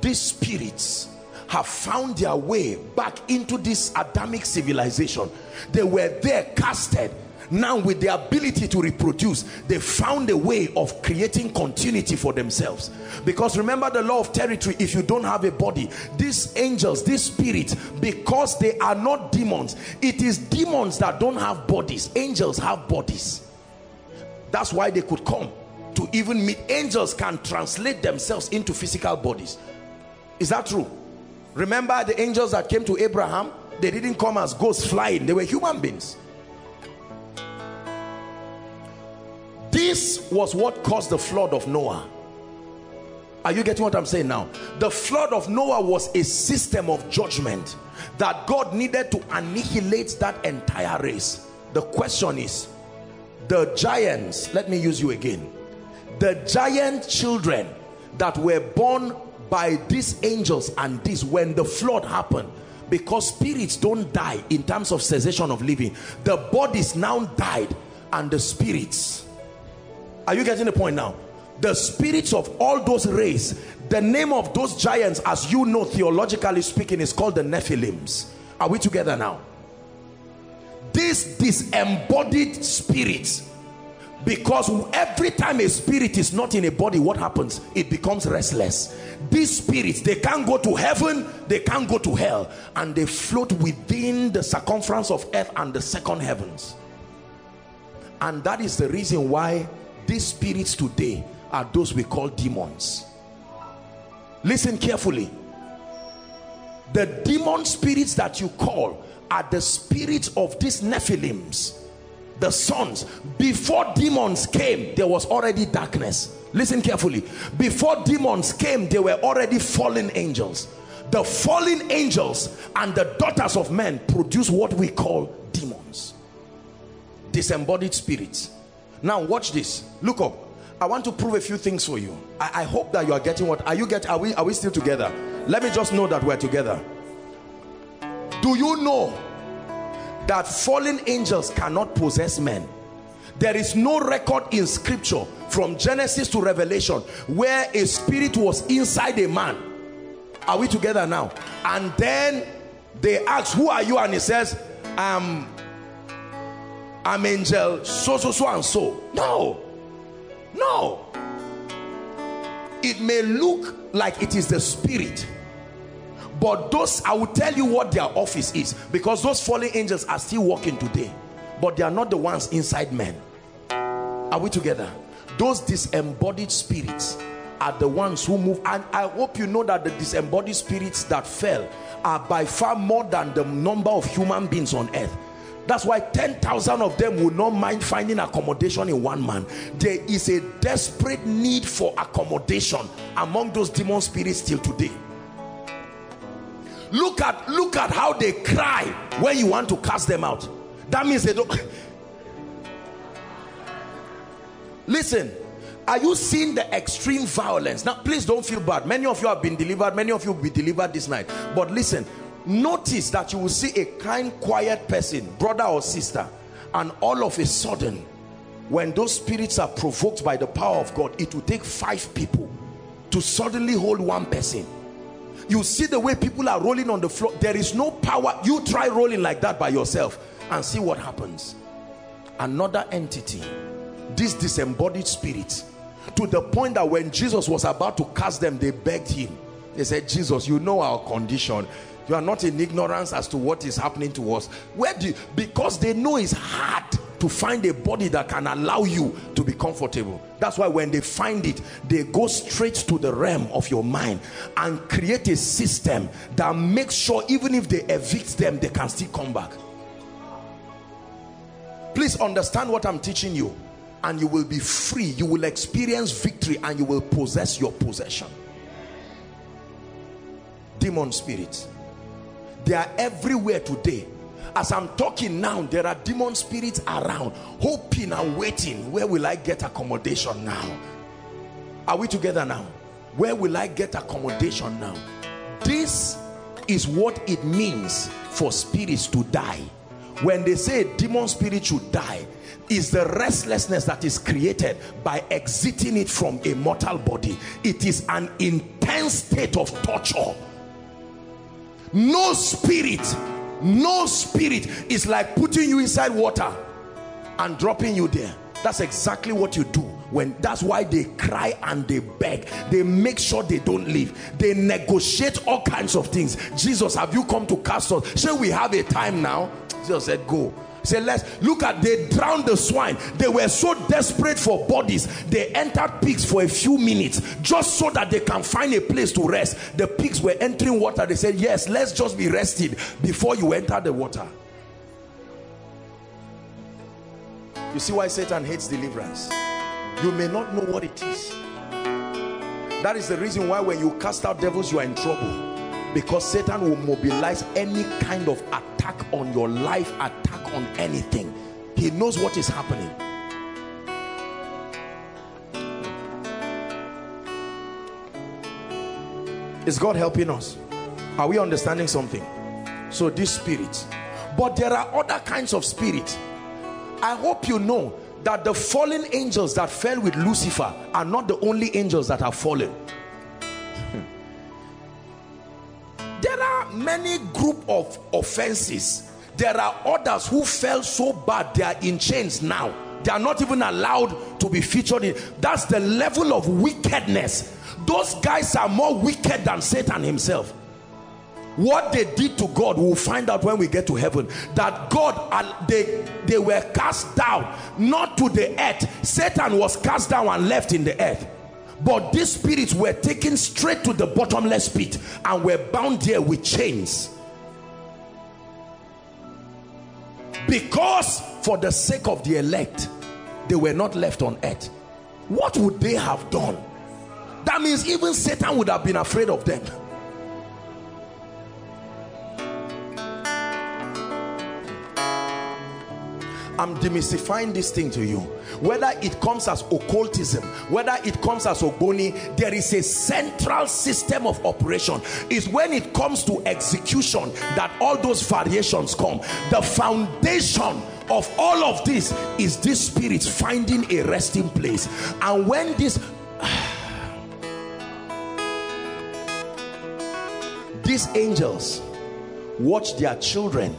these 0.00 0.18
spirits 0.18 1.08
have 1.50 1.66
found 1.66 2.16
their 2.16 2.36
way 2.36 2.76
back 2.76 3.28
into 3.28 3.58
this 3.58 3.92
Adamic 3.96 4.46
civilization. 4.46 5.28
They 5.72 5.82
were 5.82 6.08
there 6.22 6.44
casted. 6.54 7.10
Now 7.50 7.76
with 7.76 8.00
the 8.00 8.14
ability 8.14 8.68
to 8.68 8.80
reproduce, 8.80 9.42
they 9.66 9.78
found 9.78 10.30
a 10.30 10.36
way 10.36 10.68
of 10.76 11.02
creating 11.02 11.52
continuity 11.52 12.16
for 12.16 12.32
themselves. 12.32 12.90
Because 13.24 13.58
remember 13.58 13.90
the 13.90 14.02
law 14.02 14.20
of 14.20 14.32
territory, 14.32 14.76
if 14.78 14.94
you 14.94 15.02
don't 15.02 15.24
have 15.24 15.44
a 15.44 15.50
body, 15.50 15.90
these 16.16 16.56
angels, 16.56 17.02
these 17.04 17.24
spirits, 17.24 17.74
because 18.00 18.58
they 18.58 18.78
are 18.78 18.94
not 18.94 19.32
demons, 19.32 19.76
it 20.00 20.22
is 20.22 20.38
demons 20.38 20.98
that 20.98 21.18
don't 21.18 21.36
have 21.36 21.66
bodies. 21.66 22.10
Angels 22.14 22.58
have 22.58 22.86
bodies. 22.88 23.46
That's 24.50 24.72
why 24.72 24.90
they 24.90 25.02
could 25.02 25.24
come 25.24 25.50
to 25.94 26.08
even 26.12 26.44
meet. 26.44 26.58
Angels 26.68 27.14
can 27.14 27.38
translate 27.38 28.02
themselves 28.02 28.48
into 28.50 28.72
physical 28.72 29.16
bodies 29.16 29.58
is 30.40 30.48
that 30.48 30.66
true? 30.66 30.90
Remember 31.54 32.02
the 32.02 32.18
angels 32.18 32.52
that 32.52 32.68
came 32.68 32.84
to 32.86 32.96
Abraham? 32.96 33.52
They 33.80 33.90
didn't 33.90 34.14
come 34.14 34.38
as 34.38 34.54
ghosts 34.54 34.86
flying. 34.86 35.26
They 35.26 35.34
were 35.34 35.42
human 35.42 35.80
beings. 35.80 36.16
This 39.70 40.30
was 40.30 40.54
what 40.54 40.82
caused 40.82 41.10
the 41.10 41.18
flood 41.18 41.52
of 41.52 41.68
Noah. 41.68 42.08
Are 43.44 43.52
you 43.52 43.62
getting 43.62 43.82
what 43.82 43.94
I'm 43.94 44.06
saying 44.06 44.28
now? 44.28 44.48
The 44.80 44.90
flood 44.90 45.32
of 45.32 45.48
Noah 45.48 45.80
was 45.80 46.14
a 46.14 46.22
system 46.22 46.90
of 46.90 47.08
judgment 47.08 47.76
that 48.18 48.46
God 48.46 48.74
needed 48.74 49.10
to 49.12 49.22
annihilate 49.30 50.16
that 50.20 50.44
entire 50.44 51.00
race. 51.02 51.46
The 51.72 51.82
question 51.82 52.38
is, 52.38 52.68
the 53.48 53.72
giants, 53.76 54.52
let 54.52 54.68
me 54.68 54.76
use 54.76 55.00
you 55.00 55.10
again. 55.10 55.50
The 56.18 56.34
giant 56.46 57.08
children 57.08 57.66
that 58.18 58.36
were 58.36 58.60
born 58.60 59.16
by 59.48 59.76
these 59.88 60.22
angels 60.22 60.70
and 60.78 61.02
this 61.02 61.24
when 61.24 61.54
the 61.54 61.64
flood 61.64 62.04
happened 62.04 62.50
because 62.88 63.34
spirits 63.34 63.76
don't 63.76 64.12
die 64.12 64.42
in 64.50 64.62
terms 64.62 64.92
of 64.92 65.02
cessation 65.02 65.50
of 65.50 65.62
living 65.62 65.94
the 66.24 66.36
bodies 66.52 66.94
now 66.94 67.24
died 67.24 67.74
and 68.12 68.30
the 68.30 68.38
spirits 68.38 69.26
are 70.30 70.34
you 70.34 70.44
getting 70.44 70.64
the 70.64 70.70
point 70.70 70.94
now? 70.94 71.16
The 71.60 71.74
spirits 71.74 72.32
of 72.32 72.48
all 72.60 72.84
those 72.84 73.04
rays 73.04 73.60
the 73.88 74.00
name 74.00 74.32
of 74.32 74.54
those 74.54 74.76
giants 74.76 75.20
as 75.26 75.50
you 75.50 75.66
know 75.66 75.84
theologically 75.84 76.62
speaking 76.62 77.00
is 77.00 77.12
called 77.12 77.34
the 77.34 77.42
nephilims. 77.42 78.30
Are 78.60 78.68
we 78.68 78.78
together 78.78 79.16
now? 79.16 79.40
This 80.92 81.36
disembodied 81.36 82.64
spirits 82.64 83.50
because 84.24 84.70
every 84.92 85.32
time 85.32 85.58
a 85.58 85.68
spirit 85.68 86.16
is 86.16 86.32
not 86.32 86.54
in 86.54 86.66
a 86.66 86.70
body 86.70 87.00
what 87.00 87.16
happens? 87.16 87.60
It 87.74 87.90
becomes 87.90 88.24
restless. 88.26 88.96
These 89.30 89.56
spirits 89.64 90.00
they 90.02 90.14
can't 90.14 90.46
go 90.46 90.58
to 90.58 90.76
heaven 90.76 91.26
they 91.48 91.58
can't 91.58 91.88
go 91.88 91.98
to 91.98 92.14
hell 92.14 92.52
and 92.76 92.94
they 92.94 93.06
float 93.06 93.50
within 93.54 94.30
the 94.30 94.44
circumference 94.44 95.10
of 95.10 95.26
earth 95.34 95.50
and 95.56 95.74
the 95.74 95.82
second 95.82 96.20
heavens. 96.20 96.76
And 98.20 98.44
that 98.44 98.60
is 98.60 98.76
the 98.76 98.88
reason 98.88 99.30
why 99.30 99.68
these 100.10 100.26
spirits 100.26 100.74
today 100.74 101.22
are 101.52 101.64
those 101.72 101.94
we 101.94 102.02
call 102.02 102.26
demons. 102.28 103.06
Listen 104.42 104.76
carefully. 104.76 105.30
The 106.92 107.06
demon 107.24 107.64
spirits 107.64 108.14
that 108.14 108.40
you 108.40 108.48
call 108.48 109.04
are 109.30 109.46
the 109.48 109.60
spirits 109.60 110.36
of 110.36 110.58
these 110.58 110.82
nephilims 110.82 111.76
the 112.40 112.50
sons. 112.50 113.04
Before 113.38 113.92
demons 113.94 114.46
came 114.46 114.94
there 114.96 115.06
was 115.06 115.26
already 115.26 115.66
darkness. 115.66 116.36
Listen 116.54 116.82
carefully. 116.82 117.22
Before 117.58 118.02
demons 118.04 118.52
came 118.52 118.88
they 118.88 118.98
were 118.98 119.20
already 119.22 119.60
fallen 119.60 120.10
angels. 120.14 120.66
The 121.12 121.22
fallen 121.22 121.88
angels 121.92 122.68
and 122.74 122.94
the 122.96 123.14
daughters 123.18 123.56
of 123.56 123.70
men 123.70 124.00
produce 124.08 124.50
what 124.50 124.72
we 124.72 124.88
call 124.88 125.26
demons. 125.52 126.14
Disembodied 127.30 127.94
spirits 127.94 128.50
now 129.02 129.20
watch 129.20 129.52
this. 129.52 129.84
Look 130.02 130.20
up. 130.20 130.34
I 130.80 130.86
want 130.86 131.04
to 131.04 131.12
prove 131.12 131.34
a 131.34 131.40
few 131.40 131.58
things 131.58 131.84
for 131.84 131.98
you. 131.98 132.16
I, 132.40 132.62
I 132.62 132.64
hope 132.64 132.92
that 132.92 133.06
you 133.06 133.12
are 133.12 133.20
getting 133.20 133.46
what 133.46 133.66
are 133.66 133.74
you 133.74 133.86
get 133.86 134.08
are 134.08 134.18
we 134.18 134.34
are 134.34 134.44
we 134.44 134.54
still 134.54 134.70
together? 134.70 135.12
Let 135.46 135.62
me 135.62 135.70
just 135.70 135.92
know 135.92 136.06
that 136.06 136.22
we're 136.24 136.36
together. 136.36 136.82
Do 138.42 138.56
you 138.56 138.76
know 138.76 139.12
that 140.26 140.46
fallen 140.46 141.00
angels 141.06 141.50
cannot 141.50 141.94
possess 141.94 142.38
men? 142.38 142.66
There 143.38 143.56
is 143.56 143.74
no 143.76 144.00
record 144.00 144.44
in 144.52 144.66
scripture 144.66 145.24
from 145.48 145.76
Genesis 145.76 146.28
to 146.28 146.40
Revelation 146.40 147.00
where 147.26 147.70
a 147.74 147.86
spirit 147.86 148.36
was 148.36 148.66
inside 148.66 149.18
a 149.18 149.28
man. 149.28 149.56
Are 150.46 150.58
we 150.58 150.68
together 150.68 151.06
now? 151.06 151.30
And 151.64 151.92
then 151.96 152.46
they 153.00 153.24
ask 153.26 153.54
who 153.54 153.68
are 153.68 153.82
you? 153.82 153.98
And 153.98 154.14
he 154.14 154.18
says 154.18 154.58
I'm 154.96 155.46
I'm 157.04 157.24
angel 157.26 157.84
so 157.84 158.16
so 158.16 158.32
so 158.32 158.48
and 158.48 158.64
so. 158.64 159.02
No. 159.14 159.60
No. 160.54 161.06
It 162.82 163.00
may 163.00 163.22
look 163.22 163.76
like 163.92 164.22
it 164.22 164.34
is 164.34 164.46
the 164.46 164.60
spirit 164.60 165.26
but 166.40 166.70
those 166.70 167.02
i 167.04 167.12
will 167.12 167.26
tell 167.26 167.52
you 167.52 167.64
what 167.64 167.90
their 167.92 168.04
office 168.04 168.54
is 168.54 168.72
because 168.92 169.22
those 169.22 169.44
fallen 169.44 169.68
angels 169.74 170.04
are 170.04 170.18
still 170.18 170.44
working 170.44 170.78
today 170.78 171.12
but 171.60 171.76
they 171.76 171.82
are 171.82 171.90
not 171.90 172.08
the 172.10 172.16
ones 172.16 172.48
inside 172.48 172.92
men. 172.92 173.14
Are 173.70 174.38
we 174.38 174.48
together? 174.48 174.90
Those 175.38 175.60
disembodied 175.60 176.50
spirits 176.50 177.18
are 177.60 177.76
the 177.78 177.88
ones 177.88 178.24
who 178.24 178.38
move 178.38 178.58
and 178.64 178.82
i 178.92 179.06
hope 179.06 179.38
you 179.38 179.46
know 179.46 179.62
that 179.62 179.84
the 179.84 179.90
disembodied 179.90 180.56
spirits 180.56 181.04
that 181.04 181.26
fell 181.26 181.68
are 182.04 182.18
by 182.18 182.44
far 182.44 182.74
more 182.74 183.04
than 183.04 183.34
the 183.34 183.44
number 183.44 183.90
of 183.90 184.04
human 184.06 184.46
beings 184.46 184.72
on 184.72 184.88
earth 184.96 185.14
that's 185.70 185.84
why 185.84 186.00
10,000 186.00 186.82
of 186.82 186.98
them 186.98 187.22
will 187.22 187.30
not 187.30 187.50
mind 187.50 187.84
finding 187.84 188.18
accommodation 188.18 188.88
in 188.88 189.00
one 189.04 189.24
man. 189.24 189.46
There 189.74 190.04
is 190.06 190.28
a 190.28 190.40
desperate 190.58 191.24
need 191.24 191.64
for 191.64 191.94
accommodation 191.96 192.80
among 193.16 193.52
those 193.52 193.70
demon 193.70 194.00
spirits 194.00 194.40
till 194.40 194.58
today. 194.58 194.90
Look 196.90 197.20
at 197.20 197.48
look 197.48 197.76
at 197.76 197.92
how 197.92 198.14
they 198.14 198.32
cry 198.32 198.82
when 199.20 199.38
you 199.38 199.46
want 199.46 199.68
to 199.68 199.76
cast 199.76 200.08
them 200.08 200.24
out. 200.24 200.48
That 200.90 201.06
means 201.06 201.22
they 201.22 201.34
don't 201.34 201.48
listen 204.88 205.30
are 205.86 205.98
you 205.98 206.14
seeing 206.14 206.54
the 206.54 206.72
extreme 206.74 207.26
violence? 207.26 207.84
Now 207.84 207.94
please 207.94 208.26
don't 208.26 208.44
feel 208.44 208.60
bad. 208.60 208.86
Many 208.86 209.06
of 209.06 209.22
you 209.22 209.28
have 209.28 209.40
been 209.40 209.54
delivered 209.54 209.94
many 209.94 210.10
of 210.10 210.24
you 210.24 210.32
will 210.32 210.42
be 210.42 210.50
delivered 210.50 210.92
this 210.92 211.06
night. 211.06 211.28
But 211.54 211.70
listen 211.70 212.04
notice 212.46 213.10
that 213.10 213.32
you 213.32 213.38
will 213.38 213.48
see 213.48 213.78
a 213.80 213.84
kind 213.98 214.32
quiet 214.40 214.86
person 214.88 215.28
brother 215.38 215.64
or 215.64 215.82
sister 215.82 216.26
and 216.74 216.92
all 217.00 217.24
of 217.24 217.38
a 217.38 217.46
sudden 217.46 217.96
when 218.68 218.92
those 218.92 219.16
spirits 219.16 219.58
are 219.58 219.68
provoked 219.68 220.24
by 220.24 220.36
the 220.36 220.46
power 220.46 220.76
of 220.76 220.94
God 220.94 221.20
it 221.20 221.34
will 221.34 221.42
take 221.42 221.64
five 221.64 222.12
people 222.14 222.50
to 223.10 223.20
suddenly 223.20 223.74
hold 223.74 224.00
one 224.00 224.24
person. 224.26 224.64
You 225.48 225.64
see 225.64 225.86
the 225.86 225.98
way 225.98 226.14
people 226.14 226.48
are 226.48 226.60
rolling 226.60 226.88
on 226.90 227.00
the 227.00 227.08
floor 227.08 227.32
there 227.40 227.56
is 227.56 227.74
no 227.74 227.90
power. 227.90 228.38
You 228.44 228.64
try 228.64 228.86
rolling 228.86 229.22
like 229.22 229.40
that 229.40 229.58
by 229.58 229.70
yourself 229.70 230.18
and 230.50 230.64
see 230.64 230.78
what 230.78 230.98
happens. 230.98 231.56
Another 232.38 232.86
entity 232.92 233.42
this 234.16 234.34
disembodied 234.34 235.06
spirit 235.06 235.64
to 236.16 236.26
the 236.26 236.40
point 236.40 236.74
that 236.74 236.88
when 236.88 237.10
Jesus 237.10 237.48
was 237.48 237.64
about 237.64 237.96
to 237.96 238.04
cast 238.14 238.40
them 238.40 238.58
they 238.58 238.70
begged 238.70 239.10
him. 239.10 239.36
They 239.74 239.84
said 239.84 240.08
Jesus 240.08 240.46
you 240.46 240.60
know 240.60 240.80
our 240.80 241.00
condition 241.04 241.66
you 242.10 242.16
are 242.16 242.20
not 242.20 242.42
in 242.42 242.58
ignorance 242.58 243.12
as 243.12 243.28
to 243.28 243.36
what 243.36 243.64
is 243.64 243.76
happening 243.76 244.10
to 244.10 244.34
us. 244.34 244.48
Where 244.74 244.92
do 244.94 245.06
you, 245.06 245.14
because 245.36 245.78
they 245.78 245.94
know 245.94 246.16
it's 246.16 246.32
hard 246.32 246.82
to 247.20 247.28
find 247.28 247.64
a 247.66 247.72
body 247.72 248.08
that 248.08 248.28
can 248.28 248.48
allow 248.48 248.82
you 248.82 249.16
to 249.36 249.44
be 249.44 249.52
comfortable. 249.52 250.20
That's 250.40 250.58
why 250.58 250.66
when 250.66 250.90
they 250.90 251.02
find 251.02 251.46
it 251.46 251.60
they 251.86 252.02
go 252.02 252.26
straight 252.26 252.74
to 252.74 252.98
the 252.98 253.14
realm 253.14 253.46
of 253.52 253.70
your 253.70 253.84
mind 253.84 254.18
and 254.56 254.80
create 254.88 255.28
a 255.28 255.36
system 255.36 256.08
that 256.34 256.56
makes 256.56 256.96
sure 256.96 257.22
even 257.28 257.54
if 257.54 257.68
they 257.68 257.82
evict 257.84 258.38
them 258.38 258.58
they 258.58 258.70
can 258.70 258.88
still 258.88 259.10
come 259.10 259.32
back. 259.32 259.52
Please 261.94 262.18
understand 262.20 262.70
what 262.70 262.86
i'm 262.86 262.98
teaching 262.98 263.34
you 263.34 263.54
and 264.02 264.18
you 264.18 264.26
will 264.26 264.44
be 264.44 264.58
free. 264.58 265.04
You 265.04 265.26
will 265.26 265.44
experience 265.44 266.10
victory 266.10 266.56
and 266.64 266.78
you 266.78 266.86
will 266.86 267.02
possess 267.02 267.60
your 267.60 267.70
possession. 267.70 268.28
Demon 270.78 271.12
spirits 271.12 271.68
they 272.64 272.74
are 272.74 272.90
everywhere 272.98 273.60
today. 273.60 274.06
As 274.56 274.72
i'm 274.72 274.88
talking 274.96 275.40
now 275.40 275.62
there 275.62 275.86
are 275.86 275.94
demon 275.94 276.34
spirits 276.34 276.80
around 276.86 277.32
hoping 277.60 278.12
and 278.12 278.36
waiting 278.36 278.90
where 278.90 279.06
will 279.06 279.26
i 279.26 279.36
get 279.36 279.62
accommodation 279.62 280.44
now? 280.44 280.78
Are 281.86 281.96
we 281.96 282.08
together 282.08 282.44
now? 282.44 282.66
Where 283.16 283.34
will 283.34 283.56
i 283.56 283.66
get 283.68 283.94
accommodation 283.94 284.78
now? 284.80 284.94
This 285.60 286.18
is 286.68 286.86
what 286.86 287.20
it 287.28 287.44
means 287.44 288.08
for 288.30 288.52
spirits 288.52 289.06
to 289.08 289.24
die. 289.24 289.60
When 290.22 290.44
they 290.44 290.54
say 290.54 290.82
a 290.82 290.96
demon 290.96 291.28
spirit 291.28 291.64
should 291.66 291.90
die 291.92 292.26
is 292.68 292.90
the 292.90 293.06
restlessness 293.06 293.84
that 293.84 294.04
is 294.04 294.18
created 294.18 294.76
by 295.02 295.24
exiting 295.30 295.96
it 295.96 296.08
from 296.08 296.40
a 296.44 296.54
mortal 296.54 296.98
body. 296.98 297.36
It 297.64 297.84
is 297.84 298.04
an 298.08 298.30
intense 298.38 299.14
state 299.14 299.56
of 299.56 299.70
torture 299.82 300.34
no 301.92 302.32
spirit 302.32 303.00
no 303.62 304.06
spirit 304.06 304.66
is 304.90 305.06
like 305.06 305.34
putting 305.36 305.68
you 305.68 305.80
inside 305.80 306.12
water 306.14 306.50
and 307.38 307.58
dropping 307.58 307.94
you 307.94 308.08
there. 308.08 308.34
That's 308.62 308.80
exactly 308.80 309.32
what 309.32 309.56
you 309.56 309.64
do 309.64 309.80
when 310.10 310.34
that's 310.40 310.62
why 310.62 310.84
they 310.84 311.04
cry 311.04 311.54
and 311.62 311.86
they 311.88 312.00
beg. 312.00 312.46
They 312.70 312.82
make 312.82 313.18
sure 313.18 313.42
they 313.42 313.58
don't 313.58 313.88
leave. 313.88 314.38
They 314.38 314.54
negotiate 314.54 315.46
all 315.46 315.62
kinds 315.62 315.96
of 315.96 316.08
things. 316.08 316.36
Jesus 316.62 316.94
have 316.94 317.14
you 317.14 317.24
come 317.24 317.46
to 317.46 317.56
cast 317.58 317.92
us? 317.92 318.20
Shall 318.20 318.38
we 318.38 318.50
have 318.50 318.74
a 318.74 318.82
time 318.82 319.22
now? 319.22 319.50
Jesus 319.82 320.06
said 320.06 320.26
go 320.26 320.52
say 320.82 321.00
let's 321.00 321.40
look 321.42 321.62
at 321.62 321.82
they 321.82 322.08
drowned 322.08 322.46
the 322.46 322.56
swine. 322.56 322.96
They 323.16 323.28
were 323.28 323.48
so 323.48 323.74
desperate 323.88 324.38
for 324.38 324.66
bodies 324.66 325.24
they 325.24 325.48
entered 325.48 326.00
pigs 326.02 326.24
for 326.24 326.42
a 326.42 326.48
few 326.48 326.78
minutes 326.78 327.36
just 327.42 327.74
so 327.74 327.90
that 327.90 328.10
they 328.10 328.20
can 328.20 328.42
find 328.42 328.72
a 328.74 328.80
place 328.80 329.12
to 329.12 329.26
rest. 329.26 329.76
The 329.76 329.86
pigs 329.86 330.20
were 330.20 330.36
entering 330.40 330.80
water. 330.80 331.06
They 331.06 331.16
said 331.16 331.36
yes 331.36 331.68
let's 331.68 331.92
just 331.92 332.16
be 332.16 332.28
rested 332.28 332.76
before 333.02 333.36
you 333.36 333.52
enter 333.52 333.80
the 333.80 333.92
water. 333.92 334.26
You 337.74 337.80
see 337.80 337.92
why 337.92 338.08
satan 338.08 338.44
hates 338.44 338.66
deliverance? 338.68 339.30
You 340.02 340.12
may 340.12 340.28
not 340.28 340.54
know 340.54 340.62
what 340.62 340.84
it 340.84 341.02
is. 341.02 341.30
That 342.82 342.96
is 342.96 343.08
the 343.08 343.16
reason 343.18 343.48
why 343.48 343.60
when 343.60 343.78
you 343.78 343.90
cast 343.98 344.24
out 344.24 344.40
devils 344.40 344.72
you 344.72 344.78
are 344.78 344.84
in 344.84 344.94
trouble 344.94 345.49
because 345.94 346.30
Satan 346.30 346.62
will 346.62 346.76
mobilize 346.76 347.44
any 347.56 347.84
kind 348.00 348.28
of 348.28 348.40
attack 348.48 349.04
on 349.12 349.32
your 349.32 349.48
life 349.48 349.92
attack 349.94 350.54
on 350.54 350.64
anything. 350.78 351.34
He 351.76 351.90
knows 351.90 352.18
what 352.18 352.36
is 352.36 352.48
happening. 352.48 352.90
Is 359.66 359.78
God 359.78 359.96
helping 359.96 360.30
us? 360.30 360.56
Are 361.18 361.28
we 361.28 361.38
understanding 361.38 361.86
something? 361.86 362.24
So 362.90 363.10
this 363.10 363.34
spirit. 363.36 363.86
But 364.36 364.56
there 364.56 364.72
are 364.72 364.92
other 364.94 365.18
kinds 365.20 365.52
of 365.52 365.64
spirits 365.64 366.16
I 367.02 367.14
hope 367.16 367.48
you 367.48 367.58
know 367.58 367.94
that 368.24 368.44
the 368.44 368.52
fallen 368.52 369.06
angels 369.12 369.54
that 369.54 369.70
fell 369.70 369.98
with 370.00 370.14
Lucifer 370.16 370.70
are 370.92 371.04
not 371.04 371.28
the 371.28 371.38
only 371.40 371.74
angels 371.74 372.08
that 372.08 372.20
have 372.20 372.34
fallen 372.34 372.74
there 376.22 376.42
are 376.42 376.72
many 376.72 377.18
group 377.32 377.64
of 377.68 377.98
offenses. 378.12 379.10
There 379.36 379.56
are 379.56 379.74
others 379.84 380.26
who 380.26 380.44
fell 380.44 380.82
so 380.82 381.12
bad 381.12 381.54
they 381.54 381.62
are 381.62 381.76
in 381.82 381.98
chains 381.98 382.42
now. 382.42 382.74
They 383.02 383.10
are 383.10 383.18
not 383.18 383.40
even 383.40 383.62
allowed 383.62 384.40
to 384.40 384.50
be 384.50 384.60
featured 384.60 385.04
in. 385.04 385.16
That's 385.40 385.64
the 385.64 385.80
level 385.80 386.34
of 386.34 386.48
wickedness. 386.48 387.56
Those 387.86 388.14
guys 388.16 388.54
are 388.56 388.68
more 388.68 388.98
wicked 388.98 389.44
than 389.44 389.62
satan 389.62 390.02
himself. 390.02 390.52
What 391.56 391.92
they 391.92 392.04
did 392.14 392.38
to 392.38 392.46
god 392.48 392.78
we'll 392.78 392.94
find 392.94 393.28
out 393.28 393.42
when 393.42 393.58
we 393.58 393.66
get 393.66 393.86
to 393.88 393.94
heaven. 393.94 394.28
That 394.54 394.90
god 394.90 395.68
they 395.68 396.06
they 396.26 396.38
were 396.38 396.60
cast 396.74 397.16
down 397.16 397.56
not 397.78 398.18
to 398.18 398.28
the 398.28 398.60
earth. 398.60 399.06
Satan 399.06 399.58
was 399.58 399.76
cast 399.76 400.10
down 400.10 400.28
and 400.28 400.48
left 400.48 400.72
in 400.72 400.84
the 400.84 401.00
earth 401.02 401.26
but 401.84 402.12
these 402.12 402.32
spirits 402.32 402.74
were 402.74 402.92
taken 402.92 403.36
straight 403.36 403.84
to 403.84 403.92
the 403.92 404.06
bottomless 404.06 404.68
pit 404.68 404.98
and 405.24 405.44
were 405.44 405.58
bound 405.72 406.02
there 406.02 406.20
with 406.20 406.42
chains. 406.42 407.10
Because 410.46 411.20
for 411.42 411.56
the 411.56 411.70
sake 411.70 412.06
of 412.06 412.22
the 412.24 412.36
elect 412.38 412.88
they 413.48 413.54
were 413.54 413.72
not 413.72 413.94
left 413.94 414.22
on 414.22 414.38
earth. 414.42 414.68
What 415.28 415.56
would 415.56 415.80
they 415.80 415.94
have 415.94 416.28
done? 416.30 416.56
That 417.44 417.62
means 417.62 417.88
even 417.88 418.14
satan 418.14 418.56
would 418.58 418.68
have 418.68 418.84
been 418.84 418.96
afraid 418.96 419.30
of 419.30 419.44
them 419.44 419.62
I'm 426.58 426.76
demystifying 426.76 427.54
this 427.54 427.70
thing 427.70 427.90
to 427.92 428.04
you. 428.04 428.18
Whether 428.60 428.92
it 429.02 429.20
comes 429.20 429.48
as 429.48 429.62
occultism 429.62 430.42
whether 430.68 430.96
it 431.04 431.20
comes 431.20 431.46
as 431.46 431.62
Ogboni 431.62 432.36
there 432.36 432.54
is 432.54 432.72
a 432.72 432.82
central 432.82 433.66
system 433.66 434.26
of 434.26 434.44
operation. 434.44 435.00
Is 435.28 435.48
when 435.48 435.72
it 435.72 435.92
comes 435.92 436.24
to 436.24 436.42
execution 436.46 437.32
that 437.56 437.70
all 437.80 437.96
those 437.96 438.22
variations 438.22 438.94
come. 438.94 439.18
The 439.50 439.62
foundation 439.62 440.82
of 441.10 441.28
all 441.38 441.64
of 441.64 441.84
this 441.84 442.12
is 442.38 442.56
this 442.58 442.86
spirit 442.86 443.22
finding 443.22 443.90
a 443.92 444.02
resting 444.04 444.48
place. 444.50 444.88
And 445.20 445.46
when 445.46 445.76
this 445.76 445.98
these 450.84 451.08
angels 451.16 451.82
watch 452.58 452.96
their 452.96 453.16
children 453.16 453.76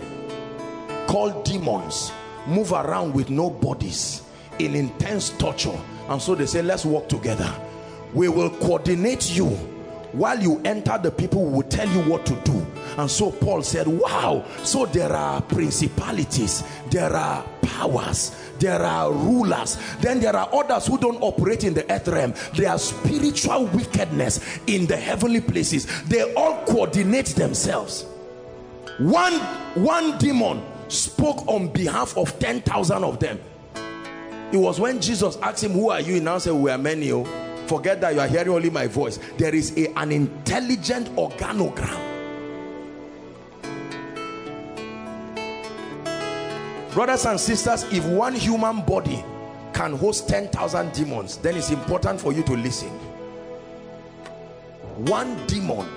called 1.08 1.44
demons 1.46 2.12
move 2.48 2.72
around 2.72 3.14
with 3.14 3.30
no 3.30 3.50
bodies 3.50 4.24
in 4.60 4.76
intense 4.76 5.30
torture. 5.32 5.78
And 6.10 6.22
so 6.22 6.36
they 6.36 6.46
say 6.46 6.62
let's 6.62 6.86
work 6.86 7.08
together. 7.10 7.54
We 8.14 8.28
will 8.30 8.50
coordinate 8.50 9.32
you. 9.32 9.48
While 10.12 10.42
you 10.42 10.60
enter 10.66 10.98
the 10.98 11.10
people 11.10 11.46
will 11.46 11.64
tell 11.64 11.88
you 11.88 12.02
what 12.02 12.26
to 12.26 12.36
do. 12.42 12.66
And 12.98 13.10
so 13.10 13.32
paul 13.32 13.62
said 13.64 13.88
wow. 13.88 14.46
So 14.64 14.86
there 14.86 15.14
are 15.14 15.42
principalities 15.42 16.64
there 16.90 17.14
are 17.14 17.46
powers 17.62 18.36
there 18.62 18.80
are 18.80 19.12
rulers. 19.12 19.80
Then 20.02 20.20
there 20.20 20.36
are 20.36 20.48
others 20.54 20.86
who 20.86 21.00
don't 21.00 21.20
operate 21.22 21.64
in 21.64 21.74
the 21.74 21.92
earth 21.92 22.08
realm. 22.08 22.36
There 22.56 22.70
are 22.70 22.78
spiritual 22.78 23.66
wickedness 23.66 24.60
in 24.68 24.86
the 24.86 24.96
heavenly 24.96 25.42
places. 25.42 25.88
They 26.04 26.32
all 26.36 26.64
coordinate 26.66 27.26
themselves. 27.28 28.06
One 29.00 29.34
one 29.74 30.20
demon 30.20 30.62
spoke 30.92 31.48
on 31.48 31.70
behalf 31.70 32.18
of 32.18 32.38
10,000 32.40 33.04
of 33.04 33.20
them. 33.20 33.40
It 34.52 34.58
was 34.58 34.80
when 34.80 35.00
Jesus 35.00 35.38
asked 35.38 35.64
him, 35.64 35.72
who 35.72 35.90
are 35.90 36.02
you? 36.02 36.16
He 36.16 36.20
now 36.20 36.38
said, 36.38 36.54
we 36.54 36.70
are 36.70 36.78
many. 36.78 37.12
Oh. 37.12 37.24
Forget 37.68 38.02
that 38.02 38.14
you 38.14 38.20
are 38.20 38.28
hearing 38.28 38.50
only 38.50 38.70
my 38.70 38.88
voice. 38.88 39.18
There 39.38 39.56
is 39.56 39.78
a, 39.78 39.98
an 39.98 40.12
intelligent 40.12 41.08
organogram. 41.16 42.10
Brothers 46.92 47.26
and 47.26 47.40
sisters, 47.40 47.84
if 47.94 48.04
one 48.06 48.36
human 48.36 48.82
body 48.82 49.24
can 49.74 49.94
host 49.94 50.28
10,000 50.28 50.92
demons, 50.92 51.38
then 51.38 51.56
it's 51.56 51.72
important 51.72 52.20
for 52.20 52.34
you 52.34 52.44
to 52.44 52.54
listen. 52.58 52.90
One 55.06 55.48
demon, 55.48 55.88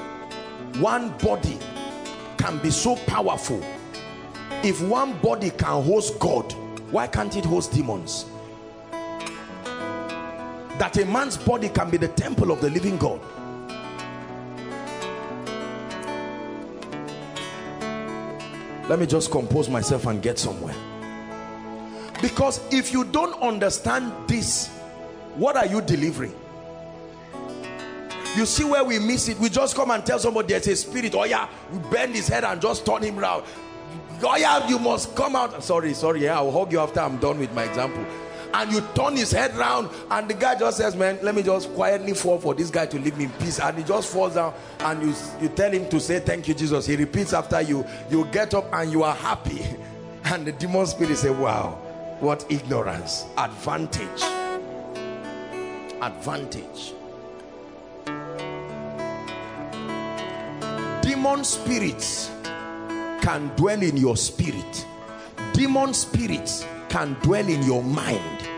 one 0.79 1.11
body 1.19 1.59
can 2.39 2.59
be 2.59 2.71
so 2.71 2.95
powerful 2.95 3.61
if 4.65 4.81
one 4.83 5.17
body 5.21 5.51
can 5.51 5.83
host 5.83 6.19
God 6.19 6.55
why 6.95 7.09
can't 7.09 7.35
it 7.35 7.45
host 7.45 7.73
demons? 7.73 8.27
That 10.79 10.97
a 10.97 11.05
man's 11.05 11.37
body 11.37 11.69
can 11.69 11.91
be 11.91 11.97
the 11.97 12.07
temple 12.07 12.53
of 12.53 12.61
the 12.61 12.71
living 12.71 12.97
God. 12.99 13.21
Let 18.89 19.01
me 19.01 19.07
just 19.07 19.33
compose 19.33 19.69
myself 19.69 20.07
and 20.07 20.23
get 20.23 20.39
somewhere. 20.39 20.77
Because 22.23 22.61
if 22.73 22.93
you 22.93 23.03
don't 23.03 23.35
understand 23.43 24.13
this 24.29 24.69
what 25.35 25.57
are 25.57 25.67
you 25.67 25.81
delivering? 25.81 26.35
You 28.37 28.47
see 28.47 28.63
where 28.63 28.85
we 28.85 29.01
miss 29.01 29.29
it? 29.29 29.37
We 29.41 29.49
just 29.49 29.75
come 29.75 29.91
and 29.91 30.07
tell 30.07 30.21
somebody 30.21 30.47
there's 30.47 30.69
a 30.69 30.77
spirit. 30.77 31.17
Oh 31.17 31.25
yeah 31.25 31.49
we 31.73 31.79
bend 31.91 32.15
his 32.15 32.29
head 32.29 32.45
and 32.45 32.61
just 32.63 32.87
turn 32.87 33.03
him 33.03 33.19
around 33.19 33.43
oh 34.27 34.37
yeah 34.37 34.67
you 34.69 34.79
must 34.79 35.15
come 35.15 35.37
out. 35.37 35.63
Sorry 35.63 35.95
sorry 35.95 36.25
yeah 36.25 36.37
i'll 36.39 36.51
hug 36.51 36.73
you 36.73 36.81
after 36.81 37.01
i'm 37.01 37.19
done 37.19 37.39
with 37.39 37.53
my 37.55 37.65
example. 37.65 38.05
And 38.53 38.71
you 38.71 38.83
turn 38.95 39.17
his 39.17 39.33
head 39.33 39.55
round 39.57 39.91
and 40.13 40.29
the 40.29 40.35
guy 40.35 40.57
just 40.57 40.77
says 40.77 40.95
man 40.95 41.19
let 41.23 41.35
me 41.35 41.43
just 41.43 41.73
quietly 41.75 42.15
fall 42.15 42.39
for 42.39 42.55
this 42.55 42.71
guy 42.71 42.87
to 42.87 42.99
leave 42.99 43.17
me 43.17 43.25
in 43.25 43.31
peace. 43.33 43.59
And 43.61 43.77
he 43.79 43.85
just 43.85 44.13
falls 44.13 44.35
down 44.35 44.55
and 44.81 45.03
you 45.03 45.15
you 45.41 45.49
tell 45.49 45.71
him 45.71 45.89
to 45.89 46.01
say 46.01 46.21
thank 46.21 46.49
you 46.49 46.55
jesus. 46.55 46.87
He 46.87 46.97
repeats 46.97 47.33
after 47.33 47.61
you. 47.61 47.85
You 48.11 48.27
get 48.27 48.55
up 48.55 48.67
and 48.73 48.91
you 48.93 49.03
are 49.03 49.15
happy. 49.15 49.65
And 50.27 50.47
the 50.47 50.53
demon 50.53 50.87
spirit 50.87 51.19
say 51.19 51.29
wow 51.29 51.79
what 52.21 52.47
ignorance. 52.49 53.27
Advantage. 53.37 54.23
Advantage. 56.01 56.95
Demon 61.03 61.45
spirits 61.45 62.31
can 63.21 63.49
dwell 63.57 63.83
in 63.83 63.97
your 63.97 64.17
spirit. 64.17 64.87
Demon 65.53 65.95
spirits 65.95 66.67
can 66.89 67.15
dwell 67.23 67.49
in 67.49 67.63
your 67.63 67.83
mind. 67.83 68.49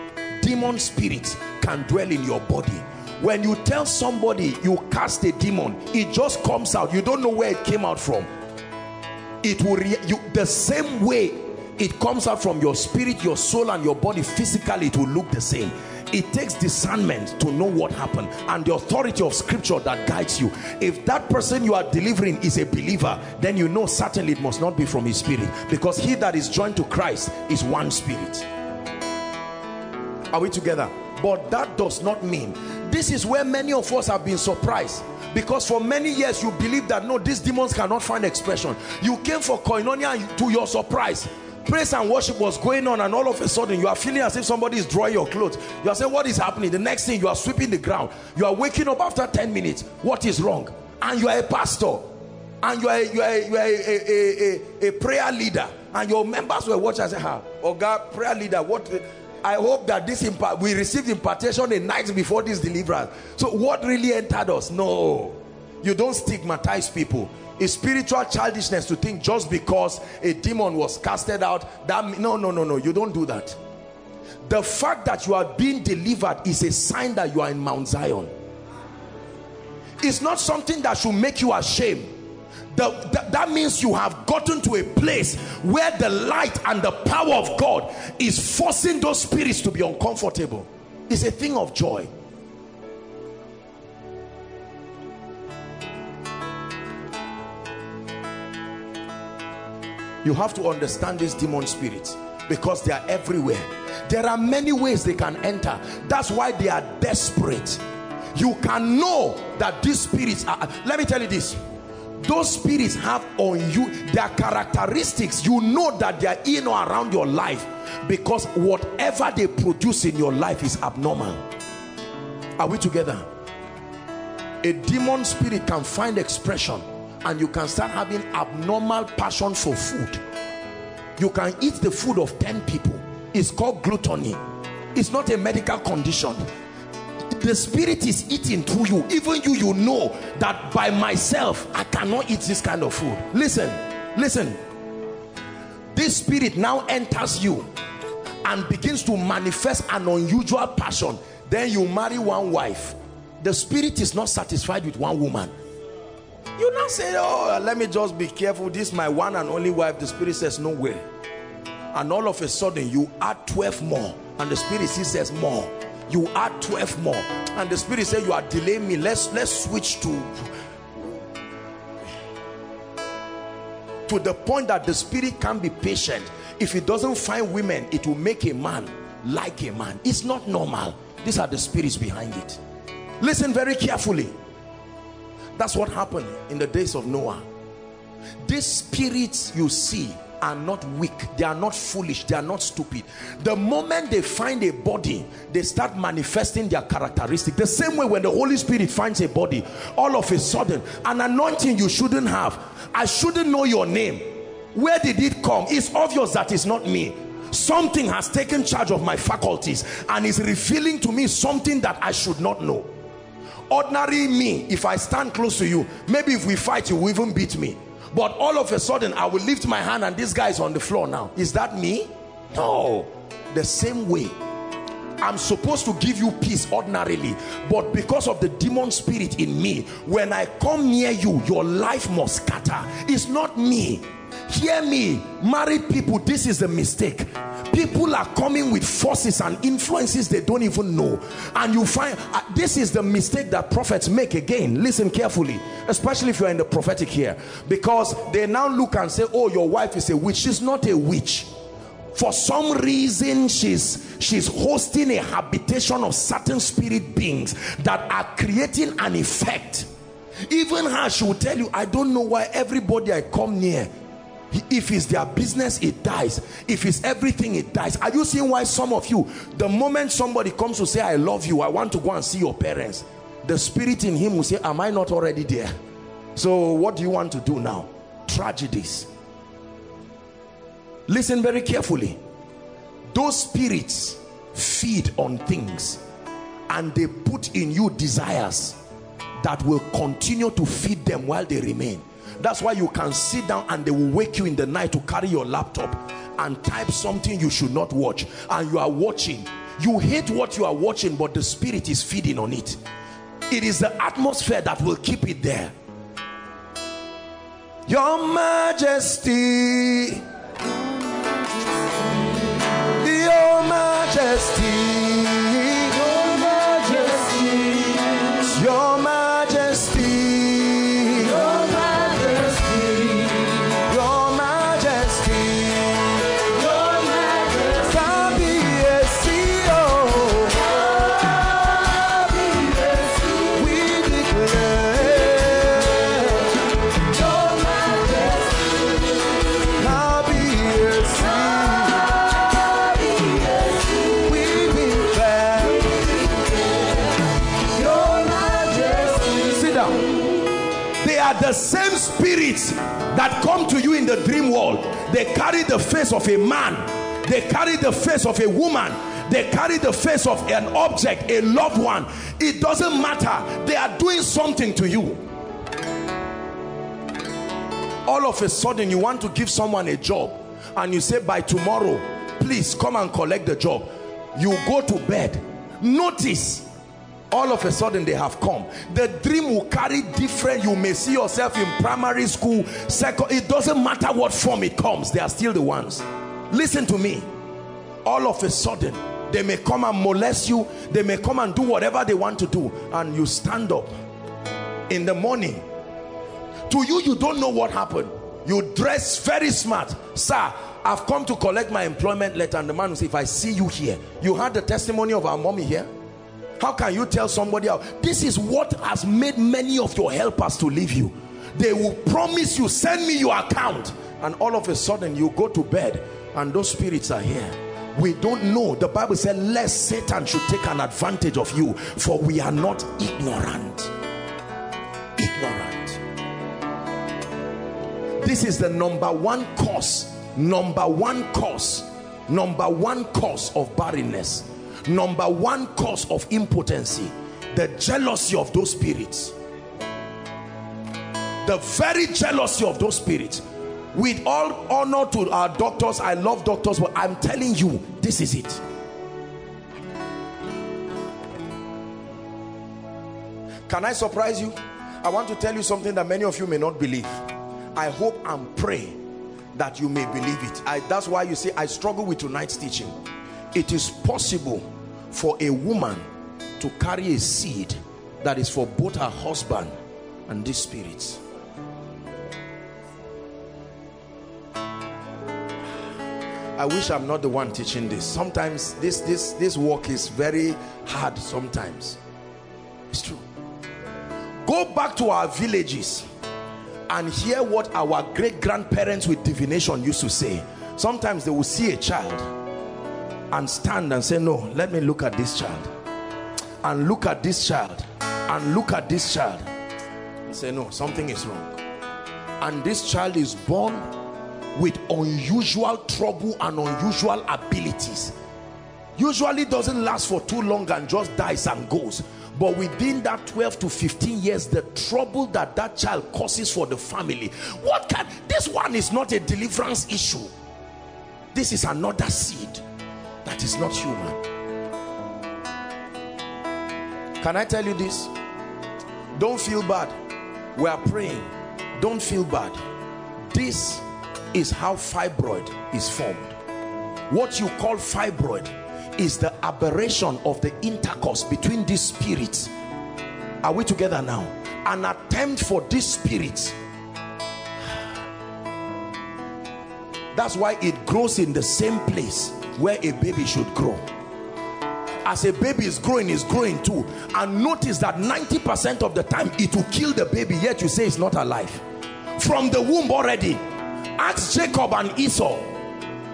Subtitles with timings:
[0.43, 2.73] Demon spirits can dwell in your body.
[3.23, 6.93] When you tell somebody you cast a demon it just comes out.
[6.93, 8.27] You don't know where it came out from.
[9.43, 11.33] It will you the same way
[11.79, 15.31] it comes out from your spirit your soul and your body physically it will look
[15.31, 15.71] the same
[16.17, 20.51] it takes discernment to know what happened and the authority of scripture that guides you.
[20.81, 24.61] If that person you are delivering is a believer then you know certainly it must
[24.61, 28.45] not be from his spirit because he that is joined to christ is one spirit.
[30.33, 30.89] Are we together?
[31.23, 32.55] But that does not mean
[32.91, 35.03] this is where many of us have been surprised
[35.35, 38.75] because for many years you believe that no these demons cannot find expression.
[39.03, 41.29] You came for koinonia to your surprise
[41.67, 44.37] praise and worship was going on and all of a sudden you are feeling as
[44.37, 45.59] if somebody is drawing your clothes.
[45.85, 46.71] You are saying what is happening?
[46.71, 48.11] The next thing you are sweeping the ground.
[48.37, 49.83] You are waking up after 10 minutes.
[50.03, 50.73] What is wrong?
[51.03, 51.99] And you are a pastor.
[52.63, 55.69] And you are a, you are you are a, a, a, a prayer leader.
[55.95, 58.91] And your members were watching and say ah oh god prayer leader what
[59.45, 63.11] I hope that this impact we received impartation a night before this deliverance.
[63.37, 64.71] So what really entered us?
[64.71, 65.35] No,
[65.83, 71.43] you don't stigmatize people is spiritual childishness to think just because a demon was casted
[71.43, 73.55] out that no no no no you don't do that.
[74.49, 77.89] The fact that you are being delivered is a sign that you are in Mount
[77.89, 78.29] Zion.
[80.03, 82.07] It's not something that should make you ashamed.
[82.77, 86.93] The, the, that means you have gotten to a place where the light and the
[86.93, 90.67] power of God is forcing those spirits to be uncomfortable.
[91.09, 92.07] It's a thing of joy
[100.27, 102.17] you have to understand these demon spirits
[102.49, 103.63] because they are everywhere.
[104.09, 105.81] There are many ways they can enter.
[106.09, 107.79] That's why they are desperate.
[108.35, 111.57] You can know that these spirits are let me tell you this.
[112.23, 117.13] Those spirits have on you their characteristics you know that they are in or around
[117.13, 117.65] your life
[118.09, 121.37] because whatever they produce in your life is abnormal.
[122.59, 123.25] Are we together?
[124.65, 126.83] A demon spirit can find expression
[127.27, 130.21] and you can start having abnormal passion for food.
[131.19, 132.99] You can eat the food of 10 people.
[133.35, 134.37] It's called gluttony.
[134.95, 136.37] It's not a medical condition.
[137.41, 139.07] The spirit is eating through you.
[139.11, 143.19] Even you you know that by myself i cannot eat this kind of food.
[143.35, 143.69] Listen
[144.17, 144.57] listen.
[145.97, 147.67] This spirit now enters you
[148.45, 151.19] and begins to manifest an unusual passion.
[151.51, 152.95] Then you marry one wife.
[153.43, 155.51] The spirit is not satisfied with one woman
[156.59, 158.71] you now say, oh, let me just be careful.
[158.71, 159.99] This my one and only wife.
[159.99, 160.99] The spirit says, no way.
[161.95, 164.15] And all of a sudden, you add 12 more.
[164.39, 165.69] And the spirit says more.
[166.11, 167.15] You add 12 more.
[167.15, 168.97] And the spirit says, you are delaying me.
[168.97, 170.23] Let's, let's switch to...
[174.09, 176.31] To the point that the spirit can be patient.
[176.61, 178.89] If it doesn't find women, it will make a man
[179.25, 179.99] like a man.
[180.05, 180.95] It's not normal.
[181.25, 182.59] These are the spirits behind it.
[183.21, 184.31] Listen very carefully
[185.59, 187.43] that's what happened in the days of Noah.
[188.47, 191.13] These spirits you see are not weak.
[191.37, 192.25] They are not foolish.
[192.25, 193.05] They are not stupid.
[193.43, 198.23] The moment they find a body they start manifesting their characteristic the same way when
[198.23, 199.65] the holy spirit finds a body
[199.97, 202.59] all of a sudden an anointing you shouldn't have.
[202.95, 204.21] I shouldn't know your name.
[204.75, 205.67] Where did it come?
[205.69, 207.15] It's obvious that it's not me.
[207.51, 212.11] Something has taken charge of my faculties and is revealing to me something that i
[212.11, 212.85] should not know
[213.71, 217.33] ordinary me if i stand close to you maybe if we fight you will even
[217.33, 217.77] beat me.
[218.15, 220.73] But all of a sudden i will lift my hand and this guy is on
[220.73, 221.31] the floor now.
[221.37, 222.07] Is that me?
[222.55, 223.07] No.
[223.55, 224.31] The same way.
[225.19, 227.35] I'm supposed to give you peace ordinarily
[227.71, 232.11] but because of the demon spirit in me when I come near you your life
[232.11, 232.81] must scatter.
[233.09, 234.01] It's not me
[234.51, 237.27] hear me married people this is a mistake.
[237.73, 241.21] People are coming with forces and influences they don't even know.
[241.55, 244.83] And you find uh, this is the mistake that prophets make again.
[244.83, 247.37] Listen carefully especially if you're in the prophetic here.
[247.69, 250.37] Because they now look and say oh your wife is a witch.
[250.37, 251.47] She's not a witch.
[252.15, 258.99] For some reason she's she's hosting a habitation of certain spirit beings that are creating
[259.01, 259.87] an effect.
[260.51, 263.89] Even her she will tell you i don't know why everybody i come near
[264.53, 266.41] if it's their business it dies.
[266.69, 267.97] If it's everything it dies.
[267.97, 271.47] Are you seeing why some of you the moment somebody comes to say i love
[271.47, 273.05] you i want to go and see your parents
[273.47, 275.73] the spirit in him will say am i not already there?
[276.35, 277.89] So what do you want to do now?
[278.27, 279.07] Tragedies.
[281.07, 282.19] Listen very carefully.
[283.15, 284.19] Those spirits
[284.53, 285.99] feed on things
[286.71, 288.75] and they put in you desires
[289.43, 292.03] that will continue to feed them while they remain
[292.41, 295.01] that's why you can sit down and they will wake you in the night to
[295.01, 295.95] carry your laptop
[296.39, 298.27] and type something you should not watch.
[298.51, 299.47] And you are watching.
[299.81, 302.77] You hate what you are watching but the spirit is feeding on it.
[303.53, 305.73] It is the atmosphere that will keep it there.
[307.89, 310.21] Your majesty.
[313.05, 315.06] Your majesty
[354.07, 354.83] the dream world.
[355.13, 356.75] They carry the face of a man.
[357.29, 358.93] They carry the face of a woman.
[359.31, 362.07] They carry the face of an object a loved one.
[362.39, 363.67] It doesn't matter.
[363.67, 365.17] They are doing something to you.
[368.07, 370.31] All of a sudden you want to give someone a job
[370.77, 372.01] and you say by tomorrow
[372.39, 373.89] please come and collect the job.
[374.39, 375.41] You go to bed.
[375.83, 376.66] Notice
[377.33, 378.65] all of a sudden they have come.
[378.95, 380.65] The dream will carry different.
[380.65, 385.11] You may see yourself in primary school second it doesn't matter what form it comes
[385.11, 386.03] they are still the ones.
[386.53, 387.23] Listen to me.
[388.05, 388.95] All of a sudden
[389.33, 392.47] they may come and molest you they may come and do whatever they want to
[392.47, 393.89] do and you stand up
[394.91, 395.63] in the morning.
[396.71, 398.09] To you you don't know what happened.
[398.47, 399.95] You dress very smart.
[400.15, 400.53] Sir
[400.85, 403.51] I've come to collect my employment letter and the man will say if I see
[403.51, 405.85] you here you had the testimony of our mommy here
[406.61, 410.57] how can you tell somebody else this is what has made many of your helpers
[410.59, 411.13] to leave you.
[411.57, 413.93] They will promise you send me your account.
[414.21, 416.03] And all of a sudden you go to bed
[416.35, 417.51] and those spirits are here.
[417.99, 418.75] We don't know.
[418.75, 422.85] The bible said lest satan should take an advantage of you for we are not
[423.01, 423.91] ignorant.
[425.19, 426.01] Ignorant.
[428.27, 431.83] This is the number one cause number one cause
[432.29, 434.51] number one cause of barrenness
[434.89, 437.11] number one cause of impotency
[437.57, 439.33] the jealousy of those spirits.
[441.47, 443.41] The very jealousy of those spirits.
[443.95, 448.35] With all honor to our doctors i love doctors but i'm telling you this is
[448.35, 448.61] it.
[453.69, 454.53] Can i surprise you?
[455.03, 457.07] I want to tell you something that many of you may not believe.
[457.75, 458.93] I hope and pray
[459.57, 460.63] that you may believe it.
[460.67, 462.93] I, that's why you see i struggle with tonight's teaching.
[463.55, 464.61] It is possible
[465.11, 466.01] for a woman
[466.61, 467.75] to carry a seed
[468.23, 469.71] that is for both her husband
[470.29, 471.21] and these spirits.
[476.59, 478.03] I wish I'm not the one teaching this.
[478.03, 480.57] Sometimes this this this work is very
[480.87, 481.99] hard sometimes.
[482.89, 483.19] It's true.
[484.47, 486.07] Go back to our villages
[486.89, 490.43] and hear what our great-grandparents with divination used to say.
[490.77, 492.13] Sometimes they will see a child
[493.33, 495.69] and stand and say no let me look at this child.
[496.65, 497.85] And look at this child.
[498.01, 499.41] And look at this child.
[499.47, 501.61] And say no something is wrong.
[502.41, 503.75] And this child is born
[504.59, 508.13] with unusual trouble and unusual abilities.
[508.97, 512.03] Usually doesn't last for too long and just dies and goes.
[512.39, 516.77] But within that 12 to 15 years the trouble that that child causes for the
[516.77, 517.29] family.
[517.63, 520.27] What can this one is not a deliverance issue.
[521.35, 522.61] This is another seed
[523.27, 524.37] that is not human
[527.27, 528.09] Can I tell you this?
[529.19, 529.93] Don't feel bad.
[530.57, 531.29] We are praying.
[531.81, 532.57] Don't feel bad.
[533.35, 533.81] This
[534.33, 536.17] is how fibroid is formed.
[537.11, 538.49] What you call fibroid
[539.01, 542.49] is the aberration of the intercourse between these spirits.
[543.43, 544.23] Are we together now?
[544.65, 546.55] An attempt for these spirits.
[550.15, 553.79] That's why it grows in the same place where a baby should grow.
[555.05, 556.85] As a baby is growing is growing too.
[557.15, 560.87] And notice that 90% of the time it will kill the baby yet you say
[560.87, 561.51] it's not alive.
[562.19, 563.35] From the womb already.
[563.99, 565.39] Ask Jacob and Esau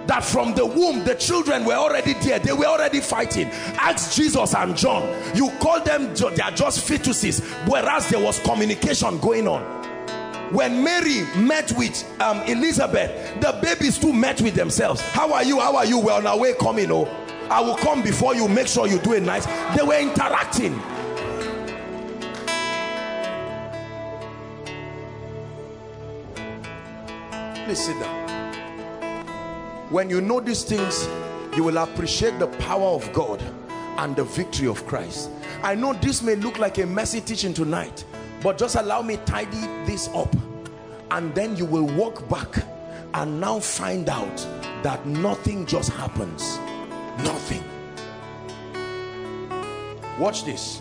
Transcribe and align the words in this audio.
that 0.06 0.24
from 0.24 0.54
the 0.54 0.66
womb 0.66 1.04
the 1.04 1.14
children 1.14 1.64
were 1.64 1.74
already 1.74 2.12
there. 2.14 2.38
They 2.38 2.52
were 2.52 2.66
already 2.66 3.00
fighting. 3.00 3.46
Ask 3.76 4.14
Jesus 4.14 4.54
and 4.54 4.76
John. 4.76 5.08
You 5.34 5.50
call 5.60 5.80
them 5.80 6.14
they 6.14 6.42
are 6.42 6.50
just 6.50 6.86
fetuses 6.86 7.40
whereas 7.66 8.08
there 8.08 8.20
was 8.22 8.38
communication 8.40 9.18
going 9.20 9.48
on 9.48 9.81
when 10.52 10.84
Mary 10.84 11.22
met 11.36 11.72
with 11.72 12.04
um, 12.20 12.40
Elizabeth 12.42 13.40
the 13.40 13.58
babies 13.62 13.98
too 13.98 14.12
met 14.12 14.40
with 14.42 14.54
themselves. 14.54 15.00
How 15.00 15.32
are 15.32 15.42
you? 15.42 15.58
How 15.58 15.76
are 15.76 15.86
you? 15.86 15.98
Well, 15.98 16.20
now 16.22 16.36
we're 16.38 16.54
coming 16.54 16.90
oh. 16.90 17.08
I 17.50 17.60
will 17.60 17.76
come 17.76 18.02
before 18.02 18.34
you 18.34 18.48
make 18.48 18.68
sure 18.68 18.86
you 18.86 18.98
do 18.98 19.14
it 19.14 19.22
nice. 19.22 19.46
They 19.76 19.82
were 19.82 19.98
interacting. 19.98 20.78
Please 27.64 27.84
sit 27.84 27.98
down. 27.98 28.22
When 29.90 30.10
you 30.10 30.20
know 30.20 30.40
these 30.40 30.64
things 30.64 31.08
you 31.56 31.64
will 31.64 31.78
appreciate 31.78 32.38
the 32.38 32.46
power 32.46 32.88
of 32.88 33.10
God 33.12 33.42
and 33.98 34.16
the 34.16 34.24
victory 34.24 34.68
of 34.68 34.86
Christ. 34.86 35.30
I 35.62 35.74
know 35.74 35.92
this 35.92 36.22
may 36.22 36.34
look 36.34 36.58
like 36.58 36.78
a 36.78 36.86
messy 36.86 37.20
teaching 37.20 37.52
tonight 37.52 38.04
but 38.42 38.58
just 38.58 38.76
allow 38.76 39.02
me 39.02 39.18
tidy 39.24 39.60
this 39.86 40.08
up 40.08 40.34
and 41.10 41.34
then 41.34 41.56
you 41.56 41.64
will 41.64 41.86
walk 41.96 42.28
back 42.28 42.64
and 43.14 43.40
now 43.40 43.60
find 43.60 44.08
out 44.08 44.36
that 44.82 45.04
nothing 45.06 45.66
just 45.66 45.90
happens. 45.90 46.58
Nothing. 47.18 47.62
Watch 50.18 50.44
this. 50.44 50.80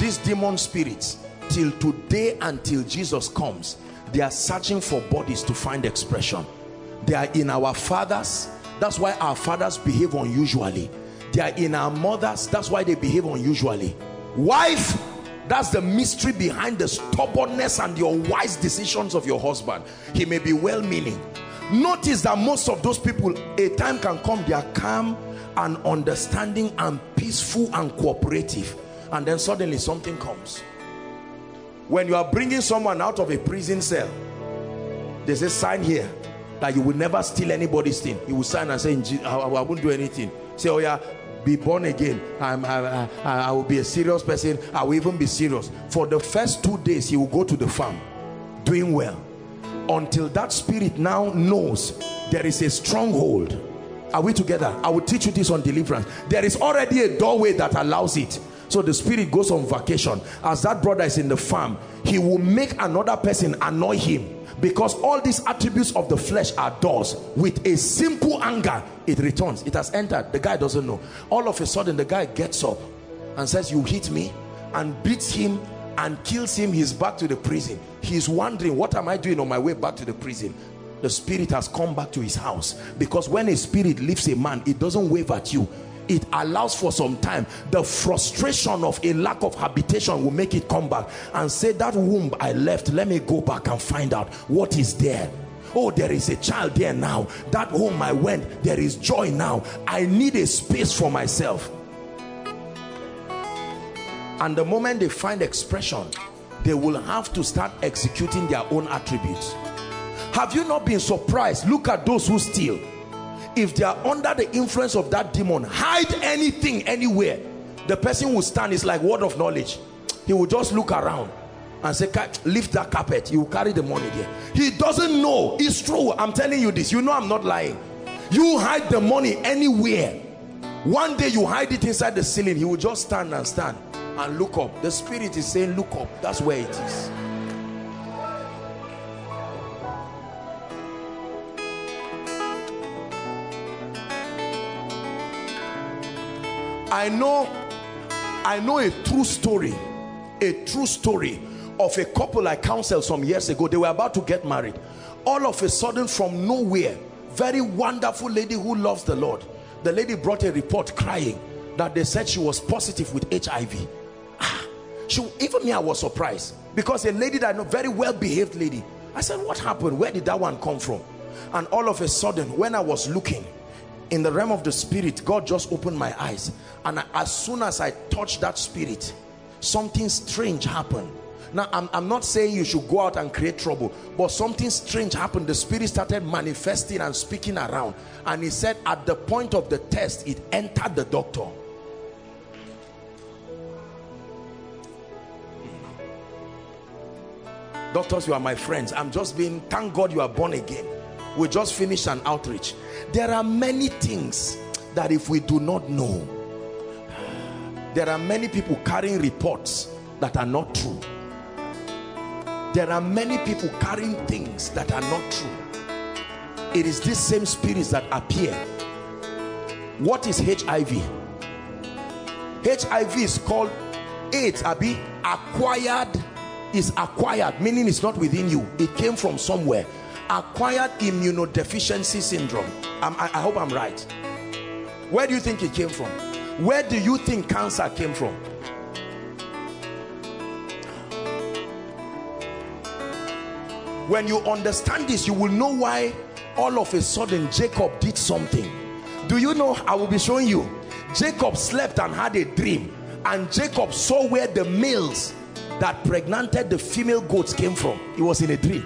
These 0.00 0.18
demon 0.18 0.58
spirits 0.58 1.24
till 1.48 1.70
today 1.78 2.36
until 2.40 2.82
Jesus 2.82 3.28
comes 3.28 3.76
they 4.12 4.20
are 4.20 4.30
searching 4.30 4.80
for 4.80 5.00
bodies 5.02 5.42
to 5.44 5.54
find 5.54 5.86
expression. 5.86 6.44
They 7.06 7.14
are 7.14 7.28
in 7.32 7.48
our 7.48 7.72
fathers. 7.72 8.50
That's 8.78 8.98
why 8.98 9.12
our 9.14 9.34
fathers 9.34 9.78
behave 9.78 10.14
unusually. 10.14 10.90
They 11.32 11.40
are 11.40 11.56
in 11.56 11.74
our 11.74 11.90
mothers. 11.90 12.46
That's 12.46 12.70
why 12.70 12.84
they 12.84 12.94
behave 12.94 13.24
unusually. 13.24 13.96
Wife 14.36 15.00
that's 15.52 15.68
the 15.68 15.82
mystery 15.82 16.32
behind 16.32 16.78
the 16.78 16.88
stubbornness 16.88 17.78
and 17.78 17.98
your 17.98 18.16
wise 18.16 18.56
decisions 18.56 19.14
of 19.14 19.26
your 19.26 19.38
husband. 19.38 19.84
He 20.14 20.24
may 20.24 20.38
be 20.38 20.54
well-meaning. 20.54 21.20
Notice 21.70 22.22
that 22.22 22.38
most 22.38 22.70
of 22.70 22.82
those 22.82 22.98
people 22.98 23.34
a 23.60 23.68
time 23.76 23.98
can 23.98 24.18
come 24.20 24.42
they 24.46 24.54
are 24.54 24.64
calm 24.72 25.14
and 25.58 25.76
understanding 25.84 26.72
and 26.78 26.98
peaceful 27.16 27.68
and 27.74 27.94
cooperative. 27.98 28.74
And 29.12 29.26
then 29.26 29.38
suddenly 29.38 29.76
something 29.76 30.16
comes. 30.16 30.60
When 31.88 32.08
you 32.08 32.16
are 32.16 32.32
bringing 32.32 32.62
someone 32.62 33.02
out 33.02 33.18
of 33.18 33.30
a 33.30 33.36
prison 33.36 33.82
cell 33.82 34.08
there's 35.26 35.42
a 35.42 35.50
sign 35.50 35.82
here 35.84 36.10
that 36.60 36.74
you 36.74 36.80
will 36.80 36.96
never 36.96 37.22
steal 37.22 37.52
anybody's 37.52 38.00
thing. 38.00 38.18
You 38.26 38.36
will 38.36 38.42
sign 38.42 38.70
and 38.70 38.80
say 38.80 38.98
I, 39.22 39.36
I 39.36 39.60
won't 39.60 39.82
do 39.82 39.90
anything. 39.90 40.32
Say 40.56 40.70
oh 40.70 40.78
yeah 40.78 40.98
be 41.44 41.56
born 41.56 41.86
again 41.86 42.20
I'm, 42.40 42.64
I, 42.64 43.08
I, 43.24 43.40
I 43.40 43.50
will 43.50 43.62
be 43.62 43.78
a 43.78 43.84
serious 43.84 44.22
person 44.22 44.58
I 44.74 44.84
will 44.84 44.94
even 44.94 45.16
be 45.16 45.26
serious. 45.26 45.70
For 45.90 46.06
the 46.06 46.20
first 46.20 46.62
two 46.64 46.78
days 46.78 47.08
he 47.08 47.16
will 47.16 47.26
go 47.26 47.44
to 47.44 47.56
the 47.56 47.68
farm 47.68 48.00
doing 48.64 48.92
well. 48.92 49.20
Until 49.88 50.28
that 50.28 50.52
spirit 50.52 50.98
now 50.98 51.32
knows 51.32 51.98
there 52.30 52.46
is 52.46 52.62
a 52.62 52.70
stronghold. 52.70 53.60
Are 54.14 54.22
we 54.22 54.32
together? 54.32 54.78
I 54.82 54.90
will 54.90 55.00
teach 55.00 55.26
you 55.26 55.32
this 55.32 55.50
on 55.50 55.62
deliverance. 55.62 56.06
There 56.28 56.44
is 56.44 56.56
already 56.60 57.00
a 57.00 57.18
doorway 57.18 57.52
that 57.54 57.74
allows 57.74 58.16
it. 58.16 58.38
So 58.68 58.80
the 58.82 58.94
spirit 58.94 59.30
goes 59.30 59.50
on 59.50 59.66
vacation. 59.66 60.20
As 60.44 60.62
that 60.62 60.82
brother 60.82 61.04
is 61.04 61.18
in 61.18 61.28
the 61.28 61.36
farm 61.36 61.78
he 62.04 62.18
will 62.18 62.38
make 62.38 62.72
another 62.80 63.16
person 63.16 63.56
annoy 63.62 63.96
him 63.96 64.41
because 64.62 64.94
all 65.00 65.20
these 65.20 65.44
attributes 65.44 65.94
of 65.96 66.08
the 66.08 66.16
flesh 66.16 66.56
are 66.56 66.70
doors. 66.80 67.16
With 67.36 67.66
a 67.66 67.76
simple 67.76 68.42
anger 68.42 68.82
it 69.08 69.18
returns. 69.18 69.64
It 69.64 69.74
has 69.74 69.92
entered. 69.92 70.32
The 70.32 70.38
guy 70.38 70.56
doesn't 70.56 70.86
know. 70.86 71.00
All 71.28 71.48
of 71.48 71.60
a 71.60 71.66
sudden 71.66 71.96
the 71.96 72.04
guy 72.04 72.26
gets 72.26 72.62
up 72.62 72.78
and 73.36 73.48
says 73.48 73.72
you 73.72 73.82
hit 73.82 74.08
me 74.10 74.32
and 74.72 75.00
beats 75.02 75.32
him 75.32 75.60
and 75.98 76.22
kills 76.24 76.56
him. 76.56 76.72
He's 76.72 76.92
back 76.92 77.18
to 77.18 77.28
the 77.28 77.34
prison. 77.36 77.78
He's 78.00 78.28
wondering 78.28 78.76
what 78.76 78.94
am 78.94 79.08
i 79.08 79.16
doing 79.16 79.40
on 79.40 79.48
my 79.48 79.58
way 79.58 79.74
back 79.74 79.96
to 79.96 80.04
the 80.04 80.14
prison? 80.14 80.54
The 81.02 81.10
spirit 81.10 81.50
has 81.50 81.66
come 81.66 81.96
back 81.96 82.12
to 82.12 82.20
his 82.20 82.36
house. 82.36 82.74
Because 82.98 83.28
when 83.28 83.48
a 83.48 83.56
spirit 83.56 83.98
leaves 83.98 84.28
a 84.28 84.36
man 84.36 84.62
it 84.64 84.78
doesn't 84.78 85.10
wave 85.10 85.32
at 85.32 85.52
you 85.52 85.68
it 86.12 86.24
allows 86.32 86.78
for 86.78 86.92
some 86.92 87.16
time 87.18 87.46
the 87.70 87.82
frustration 87.82 88.84
of 88.84 89.00
a 89.04 89.12
lack 89.14 89.42
of 89.42 89.54
habitation 89.54 90.22
will 90.22 90.30
make 90.30 90.54
it 90.54 90.68
come 90.68 90.88
back 90.88 91.08
and 91.34 91.50
say 91.50 91.72
that 91.72 91.94
womb 91.94 92.32
i 92.40 92.52
left 92.52 92.92
let 92.92 93.08
me 93.08 93.18
go 93.18 93.40
back 93.40 93.68
and 93.68 93.80
find 93.80 94.14
out 94.14 94.32
what 94.48 94.76
is 94.78 94.94
there. 94.94 95.30
Oh 95.74 95.90
there 95.90 96.12
is 96.12 96.28
a 96.28 96.36
child 96.36 96.74
there 96.74 96.92
now. 96.92 97.26
That 97.50 97.68
home 97.68 98.02
i 98.02 98.12
went 98.12 98.62
there 98.62 98.78
is 98.78 98.96
joy 98.96 99.30
now. 99.30 99.64
I 99.86 100.06
need 100.06 100.36
a 100.36 100.46
space 100.46 100.96
for 100.96 101.10
myself. 101.10 101.70
And 104.40 104.56
the 104.56 104.64
moment 104.64 105.00
they 105.00 105.08
find 105.08 105.40
expression 105.42 106.06
they 106.64 106.74
will 106.74 107.00
have 107.00 107.32
to 107.32 107.42
start 107.42 107.72
executing 107.82 108.46
their 108.46 108.64
own 108.70 108.86
attributes. 108.88 109.52
Have 110.32 110.54
you 110.54 110.64
not 110.64 110.86
been 110.86 111.00
surprised? 111.00 111.68
Look 111.68 111.88
at 111.88 112.06
those 112.06 112.28
who 112.28 112.38
steal 112.38 112.78
if 113.56 113.74
they 113.74 113.84
are 113.84 113.96
under 114.06 114.34
the 114.34 114.50
influence 114.54 114.94
of 114.94 115.10
that 115.10 115.32
demon 115.32 115.62
hide 115.62 116.12
anything 116.22 116.82
anywhere 116.88 117.38
the 117.86 117.96
person 117.96 118.32
will 118.32 118.42
stand. 118.42 118.72
It's 118.72 118.84
like 118.84 119.02
word 119.02 119.22
of 119.22 119.36
knowledge. 119.38 119.78
He 120.26 120.32
will 120.32 120.46
just 120.46 120.72
look 120.72 120.92
around 120.92 121.30
and 121.82 121.96
say 121.96 122.10
lift 122.44 122.72
that 122.72 122.90
carpet. 122.90 123.32
You 123.32 123.44
carry 123.46 123.72
the 123.72 123.82
money 123.82 124.08
there. 124.10 124.28
He 124.54 124.70
doesn't 124.70 125.20
know. 125.20 125.56
It's 125.58 125.82
true. 125.82 126.12
I'm 126.12 126.32
telling 126.32 126.60
you 126.60 126.70
this. 126.70 126.92
You 126.92 127.02
know 127.02 127.12
i'm 127.12 127.28
not 127.28 127.44
lying. 127.44 127.78
You 128.30 128.58
hide 128.58 128.88
the 128.88 129.00
money 129.00 129.36
anywhere. 129.38 130.20
One 130.84 131.16
day 131.16 131.28
you 131.28 131.44
hide 131.46 131.72
it 131.72 131.84
inside 131.84 132.14
the 132.14 132.24
ceiling. 132.24 132.56
He 132.56 132.64
will 132.64 132.76
just 132.76 133.06
stand 133.06 133.34
and 133.34 133.46
stand 133.46 133.76
and 133.94 134.38
look 134.38 134.56
up. 134.58 134.80
The 134.82 134.90
spirit 134.90 135.36
is 135.36 135.46
saying 135.46 135.72
look 135.72 135.92
up. 135.94 136.08
That's 136.22 136.40
where 136.40 136.58
it 136.58 136.70
is 136.70 137.10
I 146.92 147.08
know 147.08 147.48
I 148.44 148.60
know 148.60 148.78
a 148.78 148.90
true 149.02 149.24
story 149.24 149.72
a 150.42 150.52
true 150.66 150.84
story 150.84 151.40
of 151.80 151.96
a 151.96 152.04
couple 152.04 152.46
I 152.46 152.56
counseled 152.56 153.04
some 153.04 153.24
years 153.24 153.48
ago. 153.48 153.66
They 153.66 153.78
were 153.78 153.88
about 153.88 154.12
to 154.14 154.20
get 154.20 154.44
married. 154.44 154.78
All 155.24 155.46
of 155.46 155.62
a 155.62 155.70
sudden 155.70 156.06
from 156.06 156.46
nowhere 156.46 156.98
very 157.30 157.62
wonderful 157.62 158.30
lady 158.30 158.56
who 158.56 158.74
loves 158.74 159.04
the 159.04 159.16
Lord 159.16 159.42
the 159.84 159.90
lady 159.90 160.14
brought 160.16 160.44
a 160.44 160.52
report 160.52 160.94
crying 160.94 161.40
that 161.78 161.94
they 161.94 162.04
said 162.04 162.28
she 162.28 162.40
was 162.40 162.60
positive 162.60 163.12
with 163.14 163.24
HIV 163.46 163.88
ah, 164.38 164.66
she, 165.08 165.26
even 165.40 165.64
me 165.64 165.72
I 165.72 165.78
was 165.78 165.98
surprised 165.98 166.56
because 166.74 167.06
a 167.06 167.12
lady 167.12 167.38
that 167.38 167.54
I 167.54 167.56
know 167.56 167.64
very 167.64 167.88
well 167.88 168.12
behaved 168.12 168.54
lady. 168.54 168.84
I 169.14 169.22
said 169.22 169.36
what 169.36 169.58
happened? 169.58 169.98
Where 169.98 170.12
did 170.12 170.26
that 170.26 170.38
one 170.38 170.60
come 170.60 170.78
from? 170.78 171.00
And 171.54 171.66
all 171.68 171.88
of 171.88 172.02
a 172.02 172.08
sudden 172.08 172.54
when 172.54 172.74
I 172.74 172.80
was 172.80 173.08
looking 173.08 173.46
in 174.12 174.22
the 174.22 174.30
realm 174.30 174.52
of 174.52 174.62
the 174.62 174.70
spirit 174.70 175.22
God 175.24 175.46
just 175.46 175.72
opened 175.72 175.98
my 175.98 176.14
eyes. 176.22 176.52
And 176.84 177.02
as 177.14 177.34
soon 177.34 177.62
as 177.62 177.80
I 177.80 177.90
touched 178.10 178.42
that 178.42 178.58
spirit 178.58 179.12
something 179.60 180.08
strange 180.08 180.64
happened. 180.64 181.10
Now 181.54 181.68
I'm, 181.72 181.88
I'm 181.94 182.08
not 182.08 182.24
saying 182.24 182.54
you 182.54 182.64
should 182.64 182.86
go 182.88 183.00
out 183.00 183.16
and 183.16 183.32
create 183.32 183.58
trouble 183.58 183.90
but 184.18 184.28
something 184.28 184.68
strange 184.68 185.14
happened. 185.14 185.46
The 185.46 185.54
spirit 185.54 185.88
started 185.88 186.24
manifesting 186.24 187.00
and 187.00 187.16
speaking 187.16 187.56
around. 187.56 187.94
And 188.26 188.42
he 188.42 188.50
said 188.50 188.76
at 188.84 189.06
the 189.06 189.14
point 189.14 189.54
of 189.54 189.70
the 189.70 189.78
test 189.78 190.28
it 190.28 190.40
entered 190.52 190.94
the 190.94 191.06
doctor. 191.06 191.46
Doctors 197.94 198.26
you 198.26 198.34
are 198.34 198.40
my 198.40 198.54
friends. 198.54 198.92
I'm 198.92 199.10
just 199.10 199.38
being 199.38 199.62
thank 199.70 199.94
god 199.94 200.12
you 200.12 200.20
are 200.20 200.28
born 200.28 200.52
again 200.52 201.01
we 201.36 201.48
just 201.48 201.74
finished 201.74 202.06
an 202.06 202.20
outreach. 202.24 202.74
There 203.12 203.30
are 203.30 203.44
many 203.44 203.88
things 203.88 204.56
that 204.94 205.10
if 205.10 205.28
we 205.28 205.40
do 205.40 205.60
not 205.60 205.88
know 205.88 206.26
there 207.94 208.08
are 208.08 208.18
many 208.18 208.48
people 208.48 208.76
carrying 208.86 209.18
reports 209.18 209.88
that 210.20 210.36
are 210.38 210.46
not 210.46 210.74
true. 210.74 210.98
There 212.72 212.90
are 212.90 213.02
many 213.02 213.36
people 213.38 213.68
carrying 213.80 214.14
things 214.26 214.70
that 214.70 214.90
are 214.92 215.02
not 215.02 215.30
true. 215.30 215.50
It 216.74 216.86
is 216.86 217.00
these 217.02 217.18
same 217.18 217.44
spirits 217.44 217.90
that 217.90 218.04
appear. 218.10 218.54
What 219.98 220.26
is 220.26 220.38
hiv 220.38 220.88
hiv 222.64 223.16
is 223.16 223.38
called 223.38 223.70
aids 224.32 224.62
abi. 224.62 224.98
Acquired 225.24 226.08
is 226.72 226.90
acquired 226.96 227.60
meaning 227.60 227.86
it's 227.86 228.02
not 228.02 228.16
within 228.16 228.48
you. 228.48 228.66
It 228.78 228.96
came 228.96 229.16
from 229.16 229.36
somewhere 229.36 229.84
acquired 230.30 230.90
immunodeficiency 230.98 232.20
syndrome. 232.20 232.70
I, 233.02 233.30
I 233.34 233.40
hope 233.40 233.56
i'm 233.56 233.68
right. 233.70 234.00
Where 235.10 235.26
do 235.26 235.34
you 235.34 235.40
think 235.40 235.62
it 235.62 235.72
came 235.74 235.88
from? 235.88 236.08
Where 236.64 236.82
do 236.82 236.98
you 236.98 237.18
think 237.18 237.48
cancer 237.48 237.90
came 237.94 238.14
from? 238.14 238.34
When 244.08 244.26
you 244.28 244.38
understand 244.38 245.08
this 245.08 245.26
you 245.26 245.32
will 245.32 245.52
know 245.52 245.74
why 245.74 246.12
all 246.56 246.78
of 246.78 246.92
a 246.94 247.02
sudden 247.02 247.50
Jacob 247.50 247.98
did 248.00 248.16
something. 248.16 248.70
Do 249.28 249.38
you 249.38 249.54
know 249.54 249.74
I 249.86 249.94
will 249.94 250.06
be 250.06 250.18
showing 250.18 250.48
you. 250.48 250.68
Jacob 251.14 251.56
slept 251.56 251.98
and 251.98 252.14
had 252.14 252.36
a 252.36 252.44
dream. 252.44 252.94
And 253.24 253.50
Jacob 253.52 253.94
saw 253.94 254.26
where 254.26 254.48
the 254.48 254.64
males 254.64 255.34
that 255.78 256.02
pregnanted 256.04 256.68
the 256.70 256.78
female 256.78 257.20
goats 257.20 257.52
came 257.52 257.74
from. 257.74 257.98
He 258.16 258.22
was 258.22 258.42
in 258.42 258.50
a 258.50 258.56
dream 258.56 258.84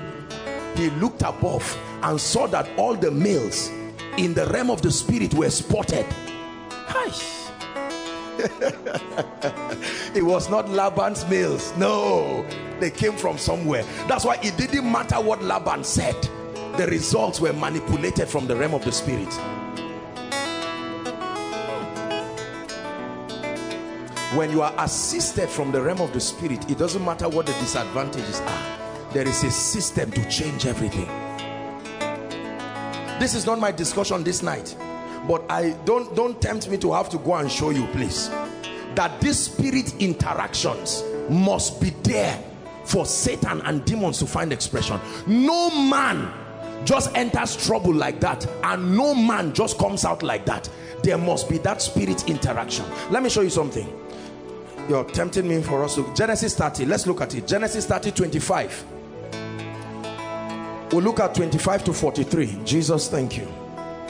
he 0.78 0.90
looked 0.90 1.22
above 1.22 1.78
and 2.02 2.20
saw 2.20 2.46
that 2.48 2.68
all 2.78 2.94
the 2.94 3.10
males 3.10 3.70
in 4.16 4.34
the 4.34 4.46
realm 4.46 4.70
of 4.70 4.82
the 4.82 4.90
spirit 4.90 5.34
were 5.34 5.50
spotted. 5.50 6.06
It 10.14 10.24
was 10.24 10.48
not 10.48 10.68
Laban's 10.70 11.28
males. 11.28 11.74
No 11.76 12.46
they 12.80 12.90
came 12.90 13.12
from 13.12 13.38
somewhere. 13.38 13.84
That's 14.06 14.24
why 14.24 14.38
it 14.42 14.56
didn't 14.56 14.90
matter 14.90 15.16
what 15.16 15.42
Laban 15.42 15.84
said. 15.84 16.16
The 16.76 16.86
results 16.86 17.40
were 17.40 17.52
manipulated 17.52 18.28
from 18.28 18.46
the 18.46 18.54
realm 18.56 18.74
of 18.74 18.84
the 18.84 18.92
spirit. 18.92 19.32
When 24.34 24.50
you 24.50 24.60
are 24.60 24.74
assisted 24.78 25.48
from 25.48 25.72
the 25.72 25.80
realm 25.80 26.00
of 26.00 26.12
the 26.12 26.20
spirit 26.20 26.70
it 26.70 26.76
doesn't 26.76 27.02
matter 27.02 27.28
what 27.28 27.46
the 27.46 27.52
disadvantages 27.52 28.40
are 28.40 28.75
there 29.12 29.26
is 29.26 29.44
a 29.44 29.50
system 29.50 30.10
to 30.10 30.28
change 30.28 30.66
everything 30.66 31.06
this 33.18 33.34
is 33.34 33.46
not 33.46 33.58
my 33.58 33.72
discussion 33.72 34.22
this 34.24 34.42
night 34.42 34.76
but 35.28 35.44
i 35.50 35.70
don't 35.84 36.14
don't 36.14 36.40
tempt 36.40 36.68
me 36.68 36.76
to 36.76 36.92
have 36.92 37.08
to 37.08 37.18
go 37.18 37.34
and 37.34 37.50
show 37.50 37.70
you 37.70 37.86
please 37.88 38.28
that 38.96 39.20
these 39.20 39.38
spirit 39.38 39.94
interactions 40.00 41.04
must 41.28 41.80
be 41.80 41.90
there 42.02 42.42
for 42.84 43.04
Satan 43.04 43.60
and 43.62 43.84
demons 43.84 44.18
to 44.18 44.26
find 44.26 44.52
expression. 44.52 45.00
No 45.26 45.70
man 45.70 46.32
just 46.84 47.14
enters 47.16 47.56
trouble 47.56 47.92
like 47.92 48.20
that 48.20 48.46
and 48.62 48.96
no 48.96 49.14
man 49.14 49.52
just 49.52 49.78
comes 49.78 50.04
out 50.04 50.22
like 50.22 50.46
that. 50.46 50.68
There 51.02 51.18
must 51.18 51.48
be 51.48 51.58
that 51.58 51.82
spirit 51.82 52.28
interaction. 52.28 52.84
Let 53.10 53.22
me 53.22 53.28
show 53.28 53.42
you 53.42 53.50
something. 53.50 53.92
You're 54.88 55.04
tempting 55.04 55.48
me 55.48 55.62
for 55.62 55.82
us 55.82 55.96
to 55.96 56.14
Genesis 56.14 56.54
30. 56.54 56.86
Let's 56.86 57.06
look 57.06 57.20
at 57.20 57.34
it. 57.34 57.46
Genesis 57.46 57.86
30 57.86 58.12
25. 58.12 58.95
We'll 60.92 61.02
look 61.02 61.18
at 61.20 61.34
25 61.34 61.84
to 61.84 61.92
43. 61.92 62.60
Jesus, 62.64 63.08
thank 63.08 63.36
you. 63.36 63.48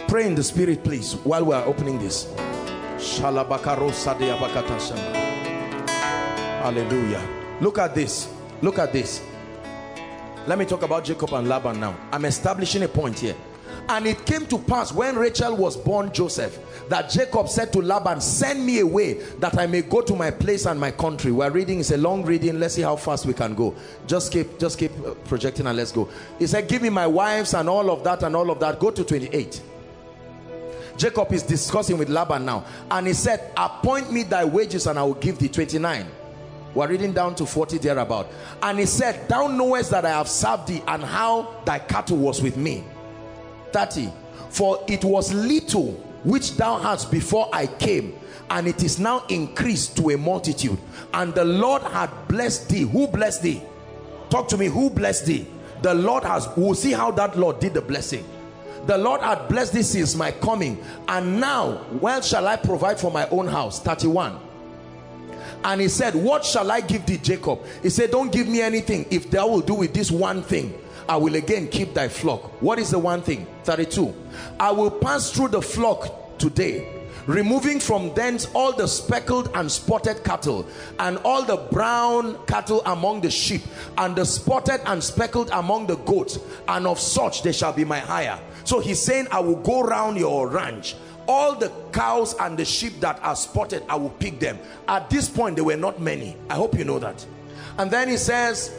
Pray 0.08 0.26
in 0.26 0.34
the 0.34 0.42
spirit, 0.42 0.84
please, 0.84 1.14
while 1.24 1.44
we 1.44 1.54
are 1.54 1.64
opening 1.64 1.98
this. 1.98 2.30
Hallelujah. 6.62 7.26
Look 7.60 7.78
at 7.78 7.94
this. 7.94 8.28
Look 8.60 8.78
at 8.78 8.92
this. 8.92 9.22
Let 10.46 10.58
me 10.58 10.64
talk 10.64 10.82
about 10.82 11.04
Jacob 11.04 11.32
and 11.32 11.48
Laban 11.48 11.80
now. 11.80 11.96
I'm 12.12 12.24
establishing 12.24 12.82
a 12.82 12.88
point 12.88 13.18
here. 13.18 13.34
And 13.88 14.06
it 14.06 14.26
came 14.26 14.46
to 14.46 14.58
pass 14.58 14.92
when 14.92 15.16
Rachel 15.16 15.56
was 15.56 15.76
born 15.76 16.12
Joseph 16.12 16.58
that 16.88 17.10
Jacob 17.10 17.48
said 17.48 17.72
to 17.72 17.80
Laban, 17.80 18.20
send 18.20 18.64
me 18.64 18.80
away 18.80 19.14
that 19.38 19.58
I 19.58 19.66
may 19.66 19.82
go 19.82 20.00
to 20.00 20.14
my 20.14 20.30
place 20.30 20.66
and 20.66 20.78
my 20.78 20.90
country. 20.90 21.30
We're 21.30 21.50
reading, 21.50 21.80
it's 21.80 21.92
a 21.92 21.96
long 21.96 22.24
reading. 22.24 22.58
Let's 22.58 22.74
see 22.74 22.82
how 22.82 22.96
fast 22.96 23.26
we 23.26 23.34
can 23.34 23.54
go. 23.54 23.74
Just 24.06 24.32
keep, 24.32 24.58
just 24.58 24.78
keep 24.78 24.92
uh, 25.04 25.14
projecting 25.26 25.66
and 25.66 25.76
let's 25.76 25.92
go. 25.92 26.08
He 26.38 26.46
said, 26.46 26.68
give 26.68 26.82
me 26.82 26.88
my 26.88 27.06
wives 27.06 27.54
and 27.54 27.68
all 27.68 27.90
of 27.90 28.02
that 28.04 28.22
and 28.22 28.34
all 28.34 28.50
of 28.50 28.58
that. 28.60 28.78
Go 28.80 28.90
to 28.90 29.04
28. 29.04 29.62
Jacob 30.96 31.32
is 31.32 31.42
discussing 31.42 31.98
with 31.98 32.08
Laban 32.08 32.44
now. 32.44 32.64
And 32.90 33.06
he 33.06 33.12
said, 33.12 33.52
appoint 33.56 34.10
me 34.10 34.22
thy 34.24 34.44
wages 34.44 34.86
and 34.86 34.98
I 34.98 35.02
will 35.04 35.14
give 35.14 35.38
thee 35.38 35.48
29 35.48 36.06
we're 36.76 36.88
reading 36.88 37.14
down 37.14 37.34
to 37.36 37.46
40 37.46 37.78
thereabout. 37.78 38.30
And 38.62 38.78
he 38.78 38.84
said, 38.84 39.28
Thou 39.30 39.46
knowest 39.48 39.90
that 39.92 40.04
I 40.04 40.10
have 40.10 40.28
served 40.28 40.68
thee 40.68 40.82
and 40.86 41.02
how 41.02 41.62
thy 41.64 41.78
cattle 41.78 42.18
was 42.18 42.42
with 42.42 42.58
me. 42.58 42.84
30. 43.76 44.10
For 44.48 44.82
it 44.88 45.04
was 45.04 45.34
little 45.34 45.92
which 46.24 46.56
thou 46.56 46.78
hadst 46.78 47.10
before 47.10 47.50
I 47.52 47.66
came, 47.66 48.18
and 48.48 48.66
it 48.66 48.82
is 48.82 48.98
now 48.98 49.26
increased 49.28 49.98
to 49.98 50.10
a 50.12 50.16
multitude. 50.16 50.78
And 51.12 51.34
the 51.34 51.44
Lord 51.44 51.82
had 51.82 52.08
blessed 52.26 52.70
thee. 52.70 52.84
Who 52.84 53.06
blessed 53.06 53.42
thee? 53.42 53.60
Talk 54.30 54.48
to 54.48 54.56
me. 54.56 54.68
Who 54.68 54.88
blessed 54.88 55.26
thee? 55.26 55.46
The 55.82 55.92
Lord 55.92 56.24
has, 56.24 56.48
we'll 56.56 56.74
see 56.74 56.92
how 56.92 57.10
that 57.12 57.38
Lord 57.38 57.60
did 57.60 57.74
the 57.74 57.82
blessing. 57.82 58.24
The 58.86 58.96
Lord 58.96 59.20
had 59.20 59.46
blessed 59.46 59.74
thee 59.74 59.82
since 59.82 60.14
my 60.14 60.30
coming. 60.30 60.82
And 61.06 61.38
now, 61.38 61.84
well 62.00 62.22
shall 62.22 62.48
I 62.48 62.56
provide 62.56 62.98
for 62.98 63.10
my 63.10 63.28
own 63.28 63.46
house? 63.46 63.78
31 63.80 64.40
and 65.64 65.80
he 65.80 65.88
said 65.88 66.14
what 66.14 66.44
shall 66.44 66.70
i 66.70 66.82
give 66.82 67.06
thee 67.06 67.16
jacob 67.16 67.58
he 67.82 67.88
said 67.88 68.10
don't 68.10 68.30
give 68.30 68.46
me 68.46 68.60
anything 68.60 69.06
if 69.10 69.30
thou 69.30 69.48
will 69.48 69.62
do 69.62 69.72
with 69.72 69.94
this 69.94 70.10
one 70.10 70.42
thing 70.42 70.78
i 71.08 71.16
will 71.16 71.34
again 71.36 71.68
keep 71.68 71.94
thy 71.94 72.08
flock. 72.08 72.62
What 72.62 72.78
is 72.78 72.90
the 72.90 72.98
one 72.98 73.22
thing? 73.22 73.46
32 73.64 74.14
i 74.60 74.70
will 74.70 74.90
pass 74.90 75.30
through 75.30 75.48
the 75.48 75.62
flock 75.62 76.38
today 76.38 76.96
removing 77.26 77.80
from 77.80 78.14
thence 78.14 78.46
all 78.54 78.72
the 78.72 78.86
speckled 78.86 79.50
and 79.54 79.70
spotted 79.70 80.22
cattle 80.24 80.66
and 81.00 81.18
all 81.18 81.42
the 81.42 81.56
brown 81.72 82.38
cattle 82.46 82.82
among 82.86 83.20
the 83.20 83.30
sheep 83.30 83.62
and 83.98 84.16
the 84.16 84.24
spotted 84.24 84.80
and 84.86 85.02
speckled 85.02 85.50
among 85.50 85.86
the 85.86 85.96
goats 85.96 86.38
and 86.68 86.86
of 86.86 86.98
such 86.98 87.42
they 87.42 87.52
shall 87.52 87.72
be 87.72 87.84
my 87.84 87.98
hire. 87.98 88.38
So 88.64 88.80
he's 88.80 89.00
saying 89.00 89.26
i 89.30 89.40
will 89.40 89.56
go 89.56 89.82
round 89.82 90.16
your 90.16 90.48
ranch. 90.48 90.96
All 91.28 91.56
the 91.56 91.72
cows 91.92 92.36
and 92.38 92.56
the 92.56 92.64
sheep 92.64 93.00
that 93.00 93.18
are 93.22 93.36
spotted 93.36 93.82
i 93.88 93.96
will 93.96 94.10
pick 94.10 94.38
them. 94.38 94.58
At 94.86 95.10
this 95.10 95.28
point 95.28 95.56
there 95.56 95.64
were 95.64 95.76
not 95.76 96.00
many. 96.00 96.36
I 96.48 96.54
hope 96.54 96.78
you 96.78 96.84
know 96.84 96.98
that. 97.00 97.24
And 97.78 97.90
then 97.90 98.08
he 98.08 98.16
says 98.16 98.72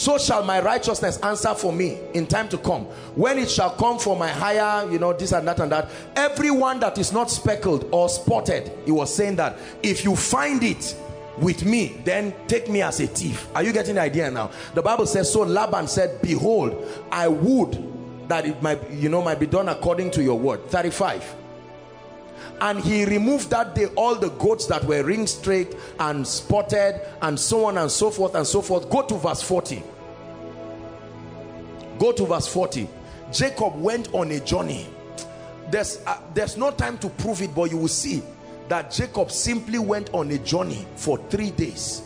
so 0.00 0.16
shall 0.16 0.42
my 0.42 0.62
righteousness 0.62 1.18
answer 1.18 1.54
for 1.54 1.74
me 1.74 1.98
in 2.14 2.26
time 2.26 2.48
to 2.48 2.56
come. 2.56 2.84
When 3.14 3.36
it 3.38 3.50
shall 3.50 3.68
come 3.72 3.98
for 3.98 4.16
my 4.16 4.28
hire 4.28 4.90
you 4.90 4.98
know 4.98 5.12
this 5.12 5.32
and 5.32 5.46
that 5.46 5.60
and 5.60 5.70
that 5.70 5.90
everyone 6.16 6.80
that 6.80 6.96
is 6.96 7.12
not 7.12 7.30
speckled 7.30 7.86
or 7.92 8.08
spotted 8.08 8.72
he 8.86 8.92
was 8.92 9.14
saying 9.14 9.36
that 9.36 9.58
if 9.82 10.02
you 10.02 10.16
find 10.16 10.62
it 10.62 10.96
with 11.36 11.66
me 11.66 12.00
then 12.06 12.34
take 12.46 12.70
me 12.70 12.80
as 12.80 12.98
a 13.00 13.06
thief. 13.06 13.46
Are 13.54 13.62
you 13.62 13.74
getting 13.74 13.96
the 13.96 14.00
idea 14.00 14.30
now? 14.30 14.50
The 14.72 14.80
bible 14.80 15.04
says 15.04 15.30
so 15.30 15.42
laban 15.42 15.86
said 15.86 16.22
behold 16.22 16.82
i 17.12 17.28
would 17.28 18.26
that 18.26 18.46
it 18.46 18.62
might 18.62 18.90
you 18.90 19.10
know 19.10 19.20
might 19.20 19.38
be 19.38 19.46
done 19.46 19.68
according 19.68 20.12
to 20.12 20.22
your 20.22 20.38
word. 20.38 20.66
35 20.70 21.36
and 22.60 22.78
he 22.80 23.04
removed 23.04 23.50
that 23.50 23.74
day 23.74 23.86
all 23.96 24.14
the 24.14 24.30
goats 24.30 24.66
that 24.66 24.84
were 24.84 25.02
ringstraked 25.02 25.78
and 25.98 26.26
spotted 26.26 27.00
and 27.22 27.38
so 27.38 27.64
on 27.64 27.78
and 27.78 27.90
so 27.90 28.10
forth 28.10 28.34
and 28.34 28.46
so 28.46 28.60
forth. 28.60 28.88
Go 28.90 29.02
to 29.02 29.14
verse 29.16 29.42
40 29.42 29.82
go 32.00 32.10
to 32.12 32.24
verse 32.24 32.48
40 32.48 32.88
jacob 33.30 33.78
went 33.80 34.12
on 34.14 34.32
a 34.32 34.40
journey. 34.40 34.88
There's 35.70 36.00
uh, 36.06 36.18
there's 36.34 36.56
no 36.56 36.72
time 36.72 36.98
to 36.98 37.08
prove 37.10 37.42
it 37.42 37.54
but 37.54 37.70
you 37.70 37.76
will 37.76 37.88
see 37.88 38.22
that 38.68 38.90
jacob 38.90 39.30
simply 39.30 39.78
went 39.78 40.10
on 40.12 40.30
a 40.32 40.38
journey 40.38 40.86
for 40.96 41.18
three 41.28 41.50
days. 41.52 42.02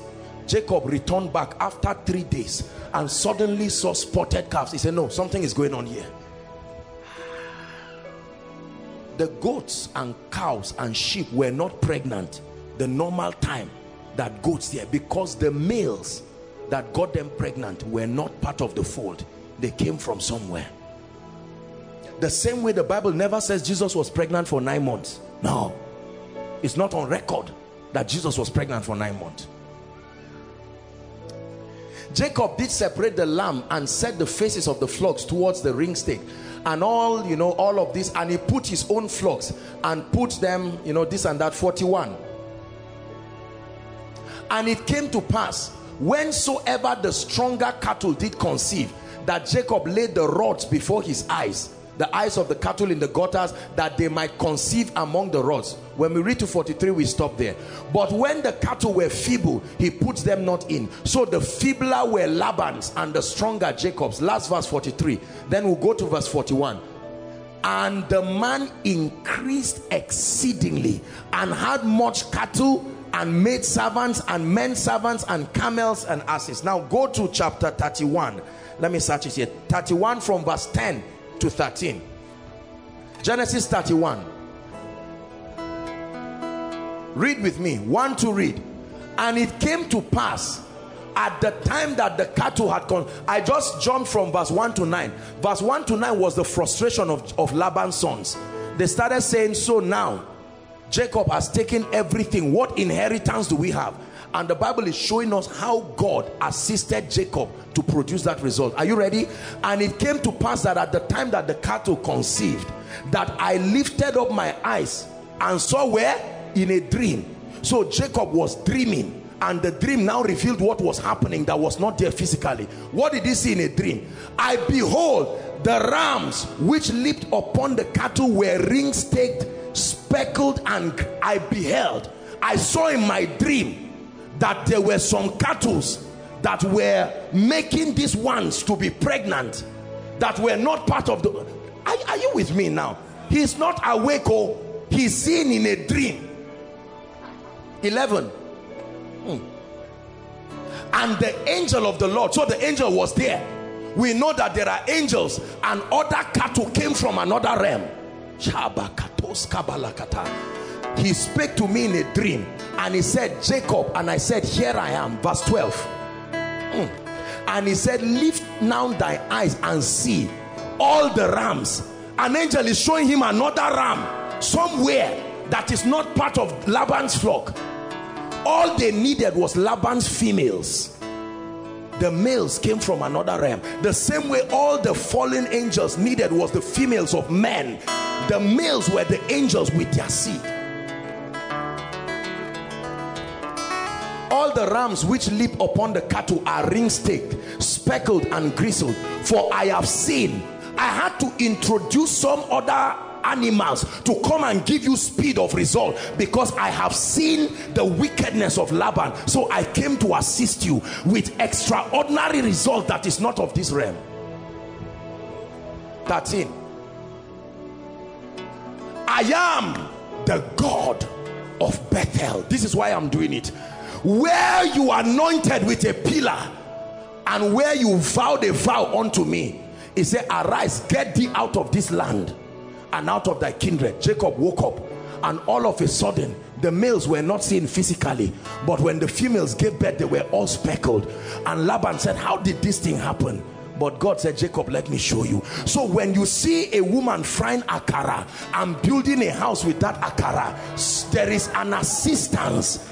Jacob 0.47 0.85
returned 0.85 1.33
back 1.33 1.55
after 1.61 1.95
three 2.05 2.25
days 2.25 2.71
and 2.93 3.11
suddenly 3.11 3.71
saw 3.71 3.95
spotted 3.95 4.51
calves. 4.51 4.73
He 4.73 4.79
said 4.79 4.93
no 4.93 5.09
something 5.09 5.43
is 5.43 5.55
going 5.55 5.73
on 5.73 5.87
here 5.87 6.05
the 9.17 9.29
goats 9.41 9.89
and 9.95 10.15
cows 10.31 10.75
and 10.79 10.97
sheep 10.97 11.31
were 11.33 11.51
not 11.51 11.81
pregnant 11.81 12.41
the 12.79 12.87
normal 12.87 13.33
time 13.33 13.71
that 14.17 14.43
goats 14.43 14.71
there 14.71 14.87
because 14.87 15.37
the 15.37 15.51
males 15.51 16.23
that 16.71 16.93
got 16.93 17.13
them 17.13 17.31
pregnant 17.37 17.87
were 17.89 18.07
not 18.07 18.39
part 18.41 18.61
of 18.61 18.75
the 18.75 18.83
fold. 18.83 19.25
They 19.61 19.71
came 19.71 19.99
from 19.99 20.21
somewhere. 20.21 20.67
The 22.21 22.31
same 22.31 22.63
way 22.63 22.73
the 22.73 22.85
bible 22.85 23.13
never 23.13 23.41
says 23.41 23.63
jesus 23.63 23.95
was 23.95 24.09
pregnant 24.09 24.49
for 24.49 24.61
nine 24.61 24.85
months. 24.85 25.21
No. 25.43 25.75
It's 26.63 26.77
not 26.77 26.95
on 26.95 27.09
record 27.09 27.51
that 27.93 28.09
jesus 28.09 28.39
was 28.39 28.51
pregnant 28.51 28.85
for 28.85 28.97
nine 28.97 29.19
months. 29.21 29.47
Jacob 32.13 32.57
did 32.57 32.71
separate 32.71 33.17
the 33.17 33.27
lamb 33.27 33.65
and 33.71 33.89
set 33.89 34.19
the 34.19 34.27
faces 34.27 34.69
of 34.69 34.79
the 34.79 34.87
flocks 34.87 35.25
towards 35.25 35.63
the 35.63 35.73
ringstraked 35.73 36.23
and 36.67 36.83
all 36.83 37.27
you 37.27 37.37
know 37.37 37.53
all 37.53 37.79
of 37.79 37.93
this 37.93 38.13
and 38.15 38.31
he 38.31 38.39
put 38.39 38.67
his 38.67 38.89
own 38.91 39.09
flocks 39.09 39.53
and 39.85 40.11
put 40.13 40.33
them 40.41 40.79
you 40.85 40.93
know 40.93 41.05
this 41.05 41.25
and 41.25 41.41
that 41.41 41.55
41 41.55 42.17
and 44.51 44.69
it 44.69 44.87
came 44.87 45.11
to 45.11 45.21
pass 45.21 45.71
whensoever 46.01 47.01
the 47.03 47.13
stronger 47.13 47.75
cattle 47.81 48.13
did 48.13 48.39
conceive 48.39 48.93
that 49.27 49.47
Jacob 49.47 49.87
laid 49.87 50.15
the 50.15 50.27
rods 50.27 50.65
before 50.65 51.03
his 51.03 51.27
eyes 51.29 51.75
the 51.99 52.15
eyes 52.15 52.37
of 52.37 52.49
the 52.49 52.55
cattle 52.55 52.91
in 52.91 52.99
the 52.99 53.09
gutters 53.09 53.55
that 53.77 53.97
they 53.97 54.09
might 54.09 54.39
conceive 54.39 54.91
among 54.97 55.31
the 55.31 55.43
rods. 55.43 55.75
When 55.97 56.13
we 56.15 56.21
read 56.21 56.39
to 56.41 56.47
43 56.47 56.91
we 56.91 57.05
stop 57.05 57.37
there. 57.37 57.55
But 57.93 58.13
when 58.13 58.43
the 58.43 58.53
cattle 58.53 58.93
were 58.93 59.09
feeble 59.09 59.63
he 59.79 59.91
puts 59.91 60.23
them 60.23 60.45
not 60.45 60.71
in. 60.71 60.89
So 61.05 61.25
the 61.25 61.41
feebler 61.41 62.11
were 62.11 62.27
Laban's 62.27 62.93
and 62.97 63.15
the 63.15 63.23
stronger 63.23 63.73
Jacob's. 63.73 64.21
Last 64.21 64.49
verse 64.49 64.67
43 64.67 65.21
then 65.49 65.65
we'll 65.65 65.77
go 65.77 65.95
to 65.95 66.07
verse 66.07 66.27
41 66.29 66.81
and 67.65 68.07
the 68.11 68.21
man 68.21 68.71
increased 68.85 69.83
exceedingly 69.91 71.01
and 71.33 71.53
had 71.53 71.83
much 71.85 72.31
cattle 72.31 72.85
and 73.15 73.43
maid 73.43 73.65
servants 73.65 74.21
and 74.29 74.47
men 74.47 74.75
servants 74.75 75.25
and 75.29 75.51
camels 75.55 76.05
and 76.05 76.21
asses. 76.23 76.65
Now 76.65 76.81
go 76.81 77.07
to 77.07 77.29
chapter 77.29 77.71
31 77.71 78.43
let 78.81 78.91
me 78.91 78.99
search 78.99 79.27
it 79.27 79.35
here. 79.35 79.47
31 79.69 80.21
from 80.21 80.45
verse 80.45 80.67
10 80.67 81.03
to 81.41 81.51
13 81.51 82.01
Genesis 83.23 83.67
31 83.67 84.25
read 87.15 87.41
with 87.43 87.59
me. 87.59 87.79
One 87.79 88.17
to 88.17 88.33
read. 88.33 88.61
And 89.19 89.39
it 89.39 89.59
came 89.61 89.89
to 89.91 90.01
pass 90.03 90.63
at 91.17 91.41
the 91.41 91.53
time 91.65 91.95
that 91.95 92.17
the 92.19 92.27
cattle 92.27 92.69
had 92.69 92.89
gone 92.89 93.09
i 93.29 93.41
just 93.41 93.81
jumped 93.81 94.09
from 94.09 94.33
verse 94.33 94.51
1 94.51 94.75
to 94.75 94.85
9 94.85 95.13
verse 95.41 95.63
1 95.63 95.85
to 95.85 95.97
9 95.97 96.19
was 96.19 96.35
the 96.35 96.43
frustration 96.43 97.09
of, 97.09 97.39
of 97.39 97.53
laban's 97.53 97.95
sons. 97.95 98.37
They 98.77 98.89
started 98.89 99.21
saying 99.21 99.55
so 99.55 99.79
now 99.79 100.27
jacob 100.91 101.31
has 101.31 101.49
taken 101.49 101.87
everything. 101.93 102.53
What 102.53 102.77
inheritance 102.79 103.47
do 103.47 103.55
we 103.55 103.71
have 103.71 103.95
and 104.35 104.49
the 104.49 104.55
bible 104.55 104.87
is 104.87 104.95
showing 104.97 105.33
us 105.33 105.47
how 105.59 105.81
god 105.97 106.31
assisted 106.43 107.11
jacob 107.11 107.49
to 107.75 107.83
produce 107.83 108.23
that 108.23 108.41
result. 108.41 108.75
Are 108.77 108.85
you 108.85 108.95
ready? 108.95 109.27
And 109.63 109.83
it 109.83 109.99
came 109.99 110.21
to 110.21 110.33
pass 110.33 110.63
that 110.63 110.77
at 110.77 110.93
the 110.93 111.01
time 111.01 111.31
that 111.31 111.47
the 111.47 111.55
cattle 111.55 111.97
conceived 111.97 112.71
that 113.11 113.31
i 113.39 113.57
lifted 113.57 114.17
up 114.17 114.31
my 114.31 114.55
eyes 114.65 115.09
and 115.41 115.61
saw 115.61 115.87
where? 115.87 116.51
In 116.55 116.71
a 116.71 116.81
dream. 116.81 117.25
So 117.63 117.91
jacob 117.91 118.33
was 118.33 118.63
dreaming. 118.65 119.23
And 119.43 119.61
the 119.61 119.73
dream 119.73 120.07
now 120.07 120.23
revealed 120.23 120.61
what 120.61 120.81
was 120.81 120.99
happening 120.99 121.45
that 121.47 121.59
was 121.59 121.79
not 121.79 121.99
there 121.99 122.13
physically. 122.13 122.65
What 122.93 123.13
did 123.13 123.27
he 123.27 123.35
see 123.35 123.53
in 123.53 123.61
a 123.61 123.69
dream? 123.69 124.11
I 124.39 124.57
behold 124.57 125.39
the 125.65 125.87
rams 125.91 126.45
which 126.61 126.91
leaped 126.93 127.25
upon 127.33 127.77
the 127.77 127.85
cattle 127.87 128.31
were 128.31 128.59
ringstraked 128.59 129.77
speckled 129.77 130.63
and 130.67 131.07
i 131.21 131.39
beheld. 131.39 132.11
I 132.41 132.57
saw 132.57 132.89
in 132.89 133.07
my 133.07 133.25
dream 133.27 133.84
that 134.39 134.67
there 134.67 134.81
were 134.81 134.99
some 134.99 135.37
cattle 135.39 135.83
that 136.43 136.63
were 136.65 137.13
making 137.33 137.95
these 137.95 138.17
ones 138.17 138.63
to 138.63 138.77
be 138.77 138.91
pregnant 138.91 139.65
that 140.19 140.39
were 140.39 140.57
not 140.57 140.87
part 140.87 141.09
of 141.09 141.23
the 141.23 141.31
are, 141.87 141.97
are 142.09 142.17
you 142.17 142.31
with 142.35 142.55
me 142.55 142.69
now? 142.69 142.99
He's 143.29 143.59
not 143.59 143.81
awake 143.85 144.23
oh. 144.27 144.59
he's 144.91 145.15
seen 145.15 145.53
in 145.53 145.67
a 145.67 145.87
dream. 145.87 146.31
11 147.83 148.25
hmm. 148.25 149.39
and 150.95 151.19
the 151.19 151.49
angel 151.51 151.87
of 151.87 151.99
the 151.99 152.09
lord 152.09 152.33
so 152.33 152.47
the 152.47 152.63
angel 152.65 152.91
was 152.93 153.15
there. 153.15 153.47
We 153.95 154.15
know 154.15 154.33
that 154.33 154.55
there 154.55 154.69
are 154.69 154.81
angels 154.89 155.39
and 155.63 155.83
other 155.93 156.23
cattle 156.33 156.71
came 156.71 156.95
from 156.95 157.19
another 157.19 157.61
realm 157.63 157.87
he 160.97 161.13
spake 161.13 161.57
to 161.57 161.67
me 161.69 161.87
in 161.87 161.95
a 161.95 162.15
dream 162.15 162.47
and 162.79 162.95
he 162.95 163.03
said 163.03 163.43
jacob 163.43 163.91
and 163.95 164.11
i 164.11 164.17
said 164.17 164.45
here 164.45 164.75
i 164.77 164.91
am. 164.91 165.19
Verse 165.19 165.41
12 165.43 165.75
mm. 166.33 166.91
and 167.49 167.67
he 167.67 167.75
said 167.75 168.03
lift 168.03 168.43
now 168.63 168.89
thy 168.89 169.21
eyes 169.31 169.59
and 169.63 169.83
see 169.83 170.29
all 170.79 171.13
the 171.15 171.29
rams. 171.31 171.89
An 172.19 172.37
angel 172.37 172.67
is 172.67 172.81
showing 172.81 173.09
him 173.09 173.23
another 173.23 173.63
ram 173.63 174.43
somewhere 174.43 175.23
that 175.51 175.71
is 175.73 175.85
not 175.85 176.15
part 176.15 176.39
of 176.39 176.69
laban's 176.69 177.17
flock. 177.17 177.55
All 178.47 178.77
they 178.77 178.93
needed 178.93 179.35
was 179.35 179.57
laban's 179.57 180.07
females. 180.09 180.99
The 182.01 182.11
males 182.11 182.59
came 182.59 182.79
from 182.79 183.03
another 183.03 183.41
realm. 183.41 183.61
The 183.83 183.93
same 183.93 184.29
way 184.29 184.41
all 184.51 184.79
the 184.81 184.95
fallen 184.95 185.47
angels 185.49 185.97
needed 185.97 186.33
was 186.33 186.51
the 186.51 186.61
females 186.61 187.15
of 187.15 187.31
men. 187.31 187.79
The 188.29 188.41
males 188.41 188.89
were 188.91 189.05
the 189.05 189.21
angels 189.33 189.71
with 189.73 189.93
their 189.93 190.09
seed 190.09 190.41
all 194.35 194.53
the 194.53 194.67
rams 194.67 195.05
which 195.05 195.31
leap 195.31 195.53
upon 195.61 195.93
the 195.93 196.01
cattle 196.01 196.43
are 196.45 196.65
ringstraked 196.71 197.63
speckled 197.63 198.27
and 198.27 198.57
grizzled. 198.57 198.97
For 199.23 199.49
i 199.55 199.67
have 199.67 199.89
seen 199.89 200.43
i 200.77 200.89
had 200.89 201.17
to 201.21 201.33
introduce 201.39 202.11
some 202.11 202.43
other 202.51 202.97
animals 203.23 203.85
to 204.03 204.21
come 204.25 204.43
and 204.43 204.67
give 204.67 204.83
you 204.83 204.97
speed 204.97 205.39
of 205.39 205.55
result 205.55 205.97
because 206.19 206.55
I 206.59 206.69
have 206.69 206.95
seen 206.95 207.57
the 207.73 207.83
wickedness 207.83 208.59
of 208.59 208.71
Laban. 208.71 209.15
So 209.27 209.51
I 209.51 209.65
came 209.65 209.97
to 210.01 210.17
assist 210.17 210.63
you 210.63 210.83
with 211.07 211.35
extraordinary 211.41 212.43
result 212.43 212.87
that 212.89 213.07
is 213.07 213.21
not 213.21 213.41
of 213.41 213.55
this 213.55 213.71
realm. 213.73 213.97
13 216.05 216.53
I 219.09 219.23
am 219.23 220.25
the 220.27 220.45
God 220.57 221.09
of 221.63 221.81
Bethel. 221.89 222.43
This 222.43 222.63
is 222.63 222.77
why 222.77 222.91
I'm 222.91 223.09
doing 223.09 223.33
it 223.33 223.53
where 224.05 224.67
you 224.67 224.93
anointed 224.93 225.67
with 225.67 225.85
a 225.87 225.95
pillar 225.95 226.51
and 227.27 227.55
where 227.55 227.75
you 227.75 227.97
vowed 227.97 228.45
a 228.45 228.53
vow 228.53 228.97
unto 228.97 229.25
me. 229.25 229.61
He 229.97 230.05
said 230.05 230.27
arise 230.31 230.81
get 230.89 231.15
thee 231.15 231.31
out 231.35 231.57
of 231.57 231.73
this 231.73 231.91
land 231.91 232.35
and 232.93 233.09
out 233.09 233.29
of 233.29 233.41
thy 233.41 233.53
kindred. 233.53 234.01
Jacob 234.03 234.37
woke 234.39 234.63
up 234.63 234.81
and 235.25 235.41
all 235.47 235.67
of 235.67 235.81
a 235.81 235.89
sudden 235.89 236.37
the 236.61 236.71
males 236.71 237.09
were 237.09 237.23
not 237.23 237.43
seen 237.43 237.67
physically 237.67 238.33
but 238.67 238.79
when 238.81 238.99
the 238.99 239.09
females 239.09 239.55
gave 239.55 239.79
birth 239.79 239.97
they 239.97 240.05
were 240.05 240.27
all 240.33 240.47
speckled. 240.47 241.11
And 241.47 241.67
laban 241.67 241.99
said 241.99 242.17
how 242.17 242.37
did 242.37 242.61
this 242.61 242.79
thing 242.79 242.97
happen? 242.97 243.43
But 243.79 243.99
God 243.99 244.21
said 244.21 244.37
Jacob 244.37 244.69
let 244.69 244.91
me 244.91 244.99
show 244.99 245.25
you. 245.25 245.43
So 245.65 245.87
when 245.87 246.13
you 246.13 246.27
see 246.27 246.77
a 246.77 246.83
woman 246.83 247.23
frying 247.23 247.63
akara 247.63 248.29
and 248.53 248.81
building 248.83 249.23
a 249.23 249.33
house 249.33 249.65
with 249.65 249.81
that 249.81 249.99
akara 250.03 251.11
there 251.11 251.31
is 251.31 251.49
an 251.55 251.73
assistance 251.73 252.87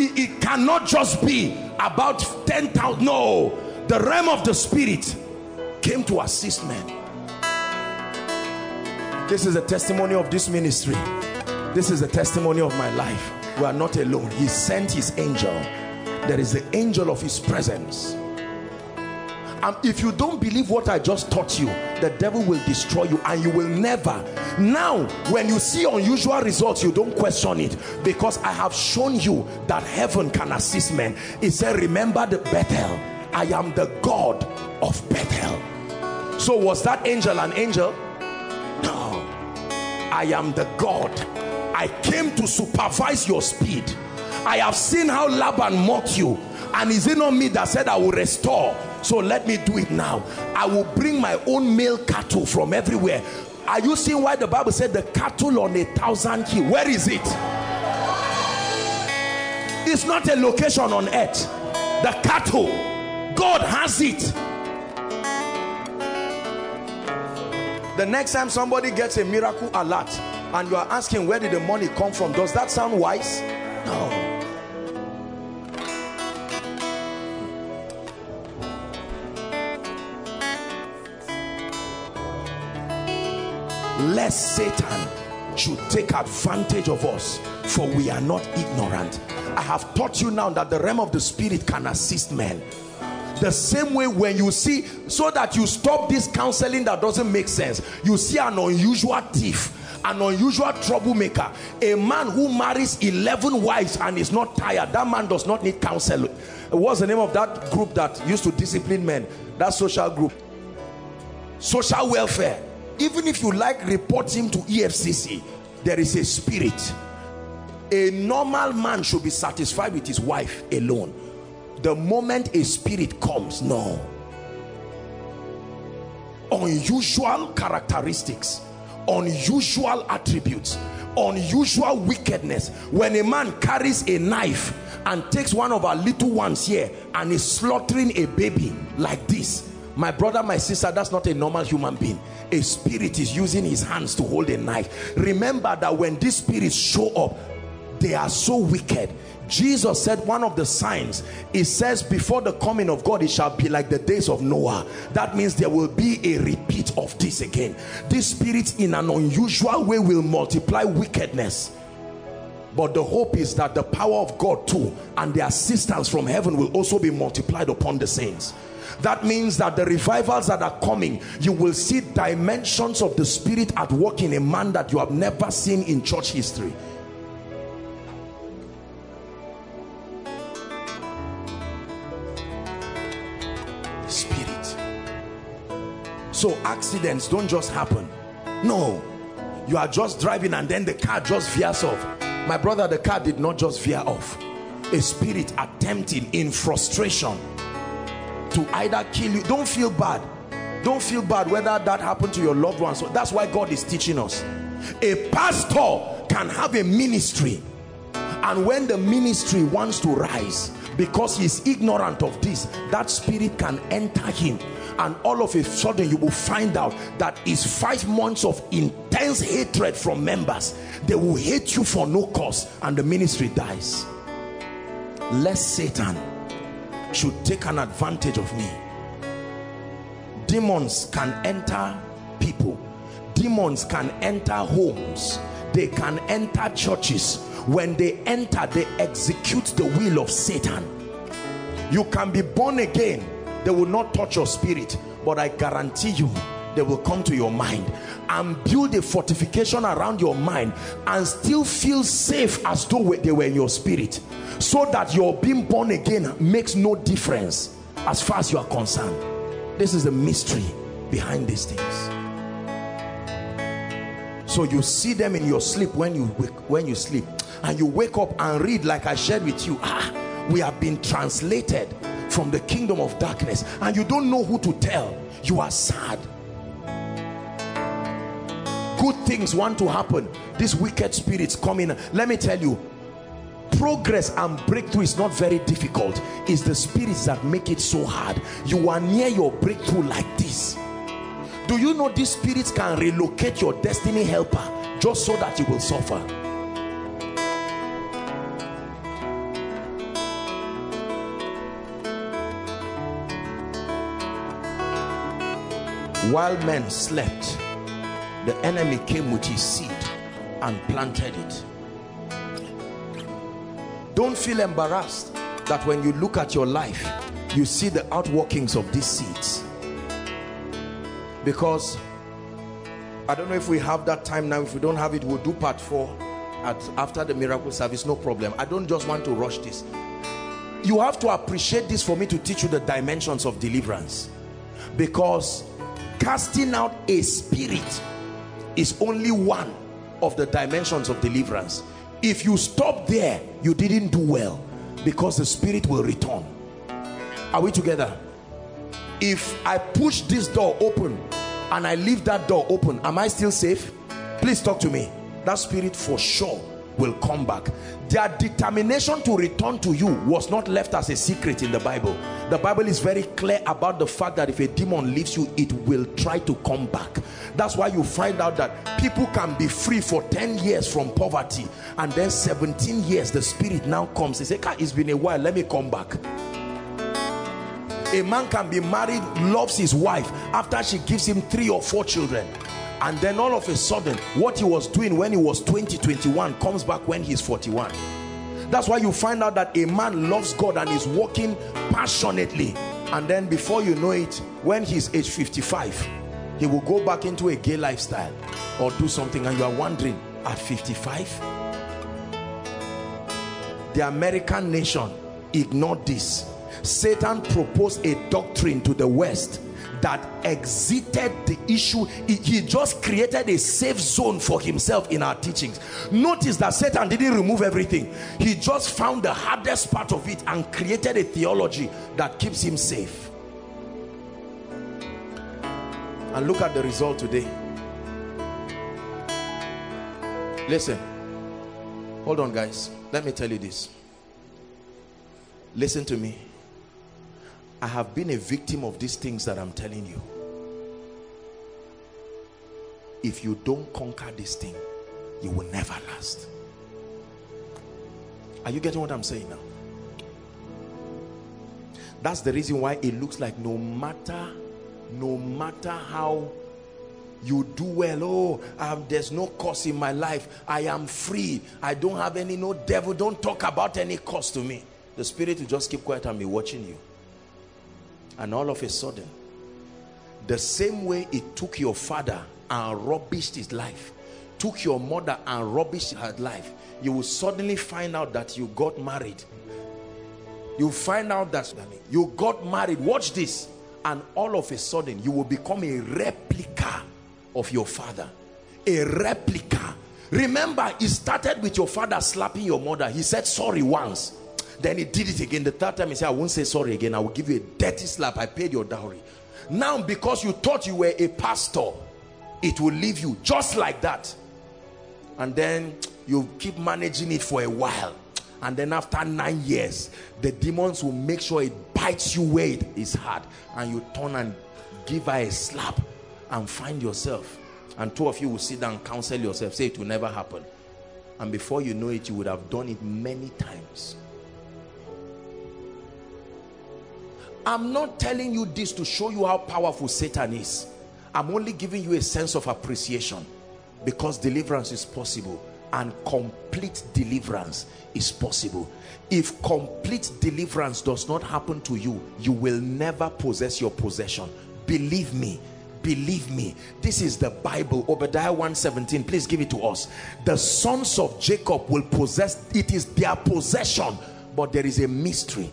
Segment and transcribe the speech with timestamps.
[0.00, 3.58] it, it cannot just be about 10,000 no
[3.88, 5.14] the realm of the spirit
[5.82, 6.86] came to assist men.
[9.28, 10.94] This is a testimony of this ministry.
[11.74, 13.32] This is a testimony of my life.
[13.58, 14.30] We are not alone.
[14.32, 15.52] He sent his angel.
[16.26, 18.16] There is the angel of his presence
[19.82, 21.66] if you don't believe what I just taught you
[22.00, 24.22] the devil will destroy you and you will never.
[24.58, 27.76] Now when you see unusual results you don't question it.
[28.02, 31.16] Because I have shown you that heaven can assist men.
[31.40, 32.98] He said remember the Bethel.
[33.32, 34.44] I am the God
[34.82, 35.60] of Bethel.
[36.38, 37.92] So was that angel an angel?
[38.82, 39.26] No.
[40.12, 41.10] I am the God.
[41.74, 43.84] I came to supervise your speed.
[44.44, 46.38] I have seen how Laban mocked you.
[46.74, 49.90] And is it not me that said I will restore so let me do it
[49.90, 50.24] now.
[50.56, 53.22] I will bring my own male cattle from everywhere.
[53.66, 56.70] Are you seeing why the bible said the cattle on a thousand hill?
[56.70, 57.22] Where is it?
[59.86, 61.46] It's not a location on earth.
[62.02, 62.66] The cattle
[63.34, 64.20] god has it.
[67.96, 71.60] The next time somebody gets a miracle alert and you are asking where did the
[71.60, 72.32] money come from?
[72.32, 73.40] Does that sound wise?
[73.86, 74.23] No
[84.14, 85.08] lest Satan
[85.56, 89.20] should take advantage of us for we are not ignorant.
[89.56, 92.62] I have taught you now that the realm of the spirit can assist men.
[93.40, 97.48] The same way when you see so that you stop this counseling that doesn't make
[97.48, 99.72] sense you see an unusual thief
[100.04, 101.50] an unusual troublemaker
[101.82, 104.92] a man who marries 11 wives and is not tired.
[104.92, 106.28] That man does not need counsel
[106.70, 109.26] what's the name of that group that used to discipline men?
[109.58, 110.32] That social group.
[111.58, 112.62] Social welfare
[112.98, 115.42] even if you like report him to EFCC
[115.84, 116.94] there is a spirit.
[117.92, 121.12] A normal man should be satisfied with his wife alone.
[121.82, 124.00] The moment a spirit comes no.
[126.50, 128.62] Unusual characteristics
[129.06, 130.78] unusual attributes
[131.16, 132.70] unusual wickedness.
[132.90, 134.72] When a man carries a knife
[135.06, 139.73] and takes one of our little ones here and is slaughtering a baby like this
[139.96, 142.20] my brother my sister that's not a normal human being.
[142.50, 145.16] A spirit is using his hands to hold a knife.
[145.16, 147.36] Remember that when these spirits show up
[148.00, 149.10] they are so wicked.
[149.46, 151.22] Jesus said one of the signs
[151.52, 154.86] it says before the coming of God it shall be like the days of Noah.
[155.12, 157.76] That means there will be a repeat of this again.
[158.08, 161.72] These spirits in an unusual way will multiply wickedness.
[162.74, 166.56] But the hope is that the power of God too and the assistance from heaven
[166.56, 168.54] will also be multiplied upon the saints
[169.02, 173.72] that means that the revivals that are coming you will see dimensions of the spirit
[173.76, 176.72] at work in a man that you have never seen in church history.
[184.06, 184.76] Spirit.
[186.32, 188.08] So accidents don't just happen.
[188.62, 189.02] No.
[189.66, 192.20] You are just driving and then the car just veers off.
[192.46, 194.38] My brother the car did not just veer off.
[194.92, 197.38] A spirit attempting in frustration
[198.54, 199.42] to either kill you.
[199.42, 200.22] Don't feel bad.
[200.84, 202.98] Don't feel bad whether that happened to your loved ones.
[202.98, 204.44] So that's why God is teaching us.
[205.02, 207.62] A pastor can have a ministry
[208.14, 213.78] and when the ministry wants to rise because he's ignorant of this that spirit can
[213.90, 214.58] enter him
[214.98, 219.40] and all of a sudden you will find out that is five months of intense
[219.40, 220.78] hatred from members.
[221.06, 224.04] They will hate you for no cause and the ministry dies.
[225.32, 226.16] Lest satan
[227.14, 228.70] should take an advantage of me.
[230.46, 231.98] Demons can enter
[232.40, 232.78] people.
[233.34, 235.38] Demons can enter homes.
[235.72, 237.38] They can enter churches.
[237.66, 240.84] When they enter they execute the will of satan.
[241.90, 243.26] You can be born again.
[243.64, 246.30] They will not touch your spirit but i guarantee you
[246.74, 247.90] they will come to your mind
[248.28, 250.72] and build a fortification around your mind
[251.06, 254.20] and still feel safe as though they were in your spirit.
[254.58, 259.16] So that your being born again makes no difference as far as you are concerned.
[259.78, 260.64] This is the mystery
[261.10, 262.10] behind these things.
[264.50, 267.24] So you see them in your sleep when you wake, when you sleep.
[267.62, 270.12] And you wake up and read like I shared with you ah
[270.50, 271.88] we have been translated
[272.28, 273.64] from the kingdom of darkness.
[273.80, 275.16] And you don't know who to tell.
[275.42, 276.18] You are sad
[279.00, 280.28] good things want to happen.
[280.58, 281.96] These wicked spirits come in.
[282.12, 282.78] Let me tell you
[283.78, 286.20] progress and breakthrough is not very difficult.
[286.46, 288.40] It's the spirits that make it so hard.
[288.66, 290.76] You are near your breakthrough like this.
[291.66, 294.62] Do you know these spirits can relocate your destiny helper
[295.00, 296.20] just so that you will suffer?
[306.30, 307.58] While men slept
[308.46, 309.90] the enemy came with his seed
[310.60, 311.64] and planted it.
[314.14, 315.34] Don't feel embarrassed
[315.66, 317.08] that when you look at your life
[317.54, 319.64] you see the outworkings of these seeds.
[321.44, 321.96] Because
[323.28, 324.60] I don't know if we have that time now.
[324.60, 326.14] If we don't have it we'll do part four
[326.64, 328.04] at after the miracle service.
[328.04, 328.52] No problem.
[328.58, 329.84] I don't just want to rush this.
[330.82, 334.28] You have to appreciate this for me to teach you the dimensions of deliverance.
[334.98, 335.64] Because
[336.18, 338.02] casting out a spirit
[338.76, 339.74] is only one
[340.22, 341.82] of the dimensions of deliverance.
[342.22, 344.64] If you stop there you didn't do well
[345.04, 346.44] because the spirit will return.
[347.52, 348.16] Are we together?
[349.20, 351.18] If i push this door open
[351.70, 353.92] and i leave that door open am i still safe?
[354.38, 355.10] Please talk to me.
[355.44, 356.60] That spirit for sure
[356.98, 357.68] will come back.
[358.08, 362.16] Their determination to return to you was not left as a secret in the bible.
[362.50, 365.72] The bible is very clear about the fact that if a demon leaves you it
[365.72, 367.18] will try to come back.
[367.56, 371.66] That's why you find out that people can be free for 10 years from poverty
[371.98, 375.54] and then 17 years the spirit now comes they say it's been a while let
[375.54, 376.16] me come back.
[378.12, 382.04] A man can be married loves his wife after she gives him three or four
[382.04, 382.46] children
[383.04, 386.54] and then all of a sudden what he was doing when he was 20 21
[386.60, 387.92] comes back when he's 41
[388.70, 391.56] that's why you find out that a man loves God and is walking
[391.90, 392.74] passionately.
[393.12, 396.08] And then before you know it when he's age 55
[396.58, 398.32] he will go back into a gay lifestyle
[398.80, 399.46] or do something.
[399.46, 401.40] And you are wondering at 55
[403.94, 405.08] the American nation
[405.52, 406.52] ignored this.
[406.82, 409.60] Satan proposed a doctrine to the West
[410.04, 412.04] that exited the issue.
[412.04, 415.80] He just created a safe zone for himself in our teachings.
[416.12, 418.12] Notice that Satan didn't remove everything.
[418.38, 422.76] He just found the hardest part of it and created a theology that keeps him
[422.76, 423.30] safe.
[426.34, 427.48] And look at the result today.
[430.68, 430.98] Listen.
[432.26, 432.90] Hold on guys.
[433.10, 433.88] Let me tell you this.
[435.74, 436.36] Listen to me
[437.84, 440.18] I have been a victim of these things that I'm telling you.
[443.22, 444.74] If you don't conquer this thing,
[445.42, 446.46] you will never last.
[448.64, 449.58] Are you getting what I'm saying now?
[452.22, 454.48] That's the reason why it looks like no matter,
[455.12, 456.48] no matter how
[457.42, 461.92] you do well oh um, there's no curse in my life i am free i
[461.92, 464.82] don't have any no devil don't talk about any curse to me
[465.16, 466.96] the spirit will just keep quiet and be watching you
[468.38, 469.28] and all of a sudden
[470.46, 472.40] the same way it took your father
[472.70, 474.12] and rubbished his life
[474.58, 478.98] took your mother and rubbished her life you will suddenly find out that you got
[478.98, 479.42] married.
[480.78, 481.72] You find out that
[482.10, 482.98] you got married.
[482.98, 483.68] Watch this.
[484.04, 487.02] And all of a sudden you will become a replica
[487.54, 488.28] of your father.
[488.86, 489.94] A replica.
[490.30, 493.08] Remember it started with your father slapping your mother.
[493.10, 494.32] He said sorry once
[494.80, 495.64] then he did it again.
[495.64, 497.14] The third time he said, I won't say sorry again.
[497.14, 498.38] I will give you a dirty slap.
[498.38, 499.22] I paid your dowry.
[499.70, 501.90] Now, because you thought you were a pastor,
[502.62, 504.34] it will leave you just like that.
[505.38, 505.96] And then
[506.26, 508.14] you keep managing it for a while.
[508.62, 510.10] And then after nine years,
[510.40, 513.42] the demons will make sure it bites you where it is hard.
[513.76, 514.54] And you turn and
[515.06, 516.00] give her a slap
[516.50, 517.58] and find yourself.
[517.98, 519.74] And two of you will sit down and counsel yourself.
[519.74, 520.64] Say it will never happen.
[521.38, 524.16] And before you know it, you would have done it many times.
[527.66, 530.86] I'm not telling you this to show you how powerful Satan is.
[531.34, 533.44] I'm only giving you a sense of appreciation
[534.04, 535.64] because deliverance is possible
[535.94, 538.90] and complete deliverance is possible.
[539.30, 544.50] If complete deliverance does not happen to you, you will never possess your possession.
[544.86, 545.58] Believe me,
[546.02, 550.08] believe me this is the bible obadiah 117 please give it to us
[550.44, 554.14] the sons of jacob will possess it is their possession
[554.54, 555.70] but there is a mystery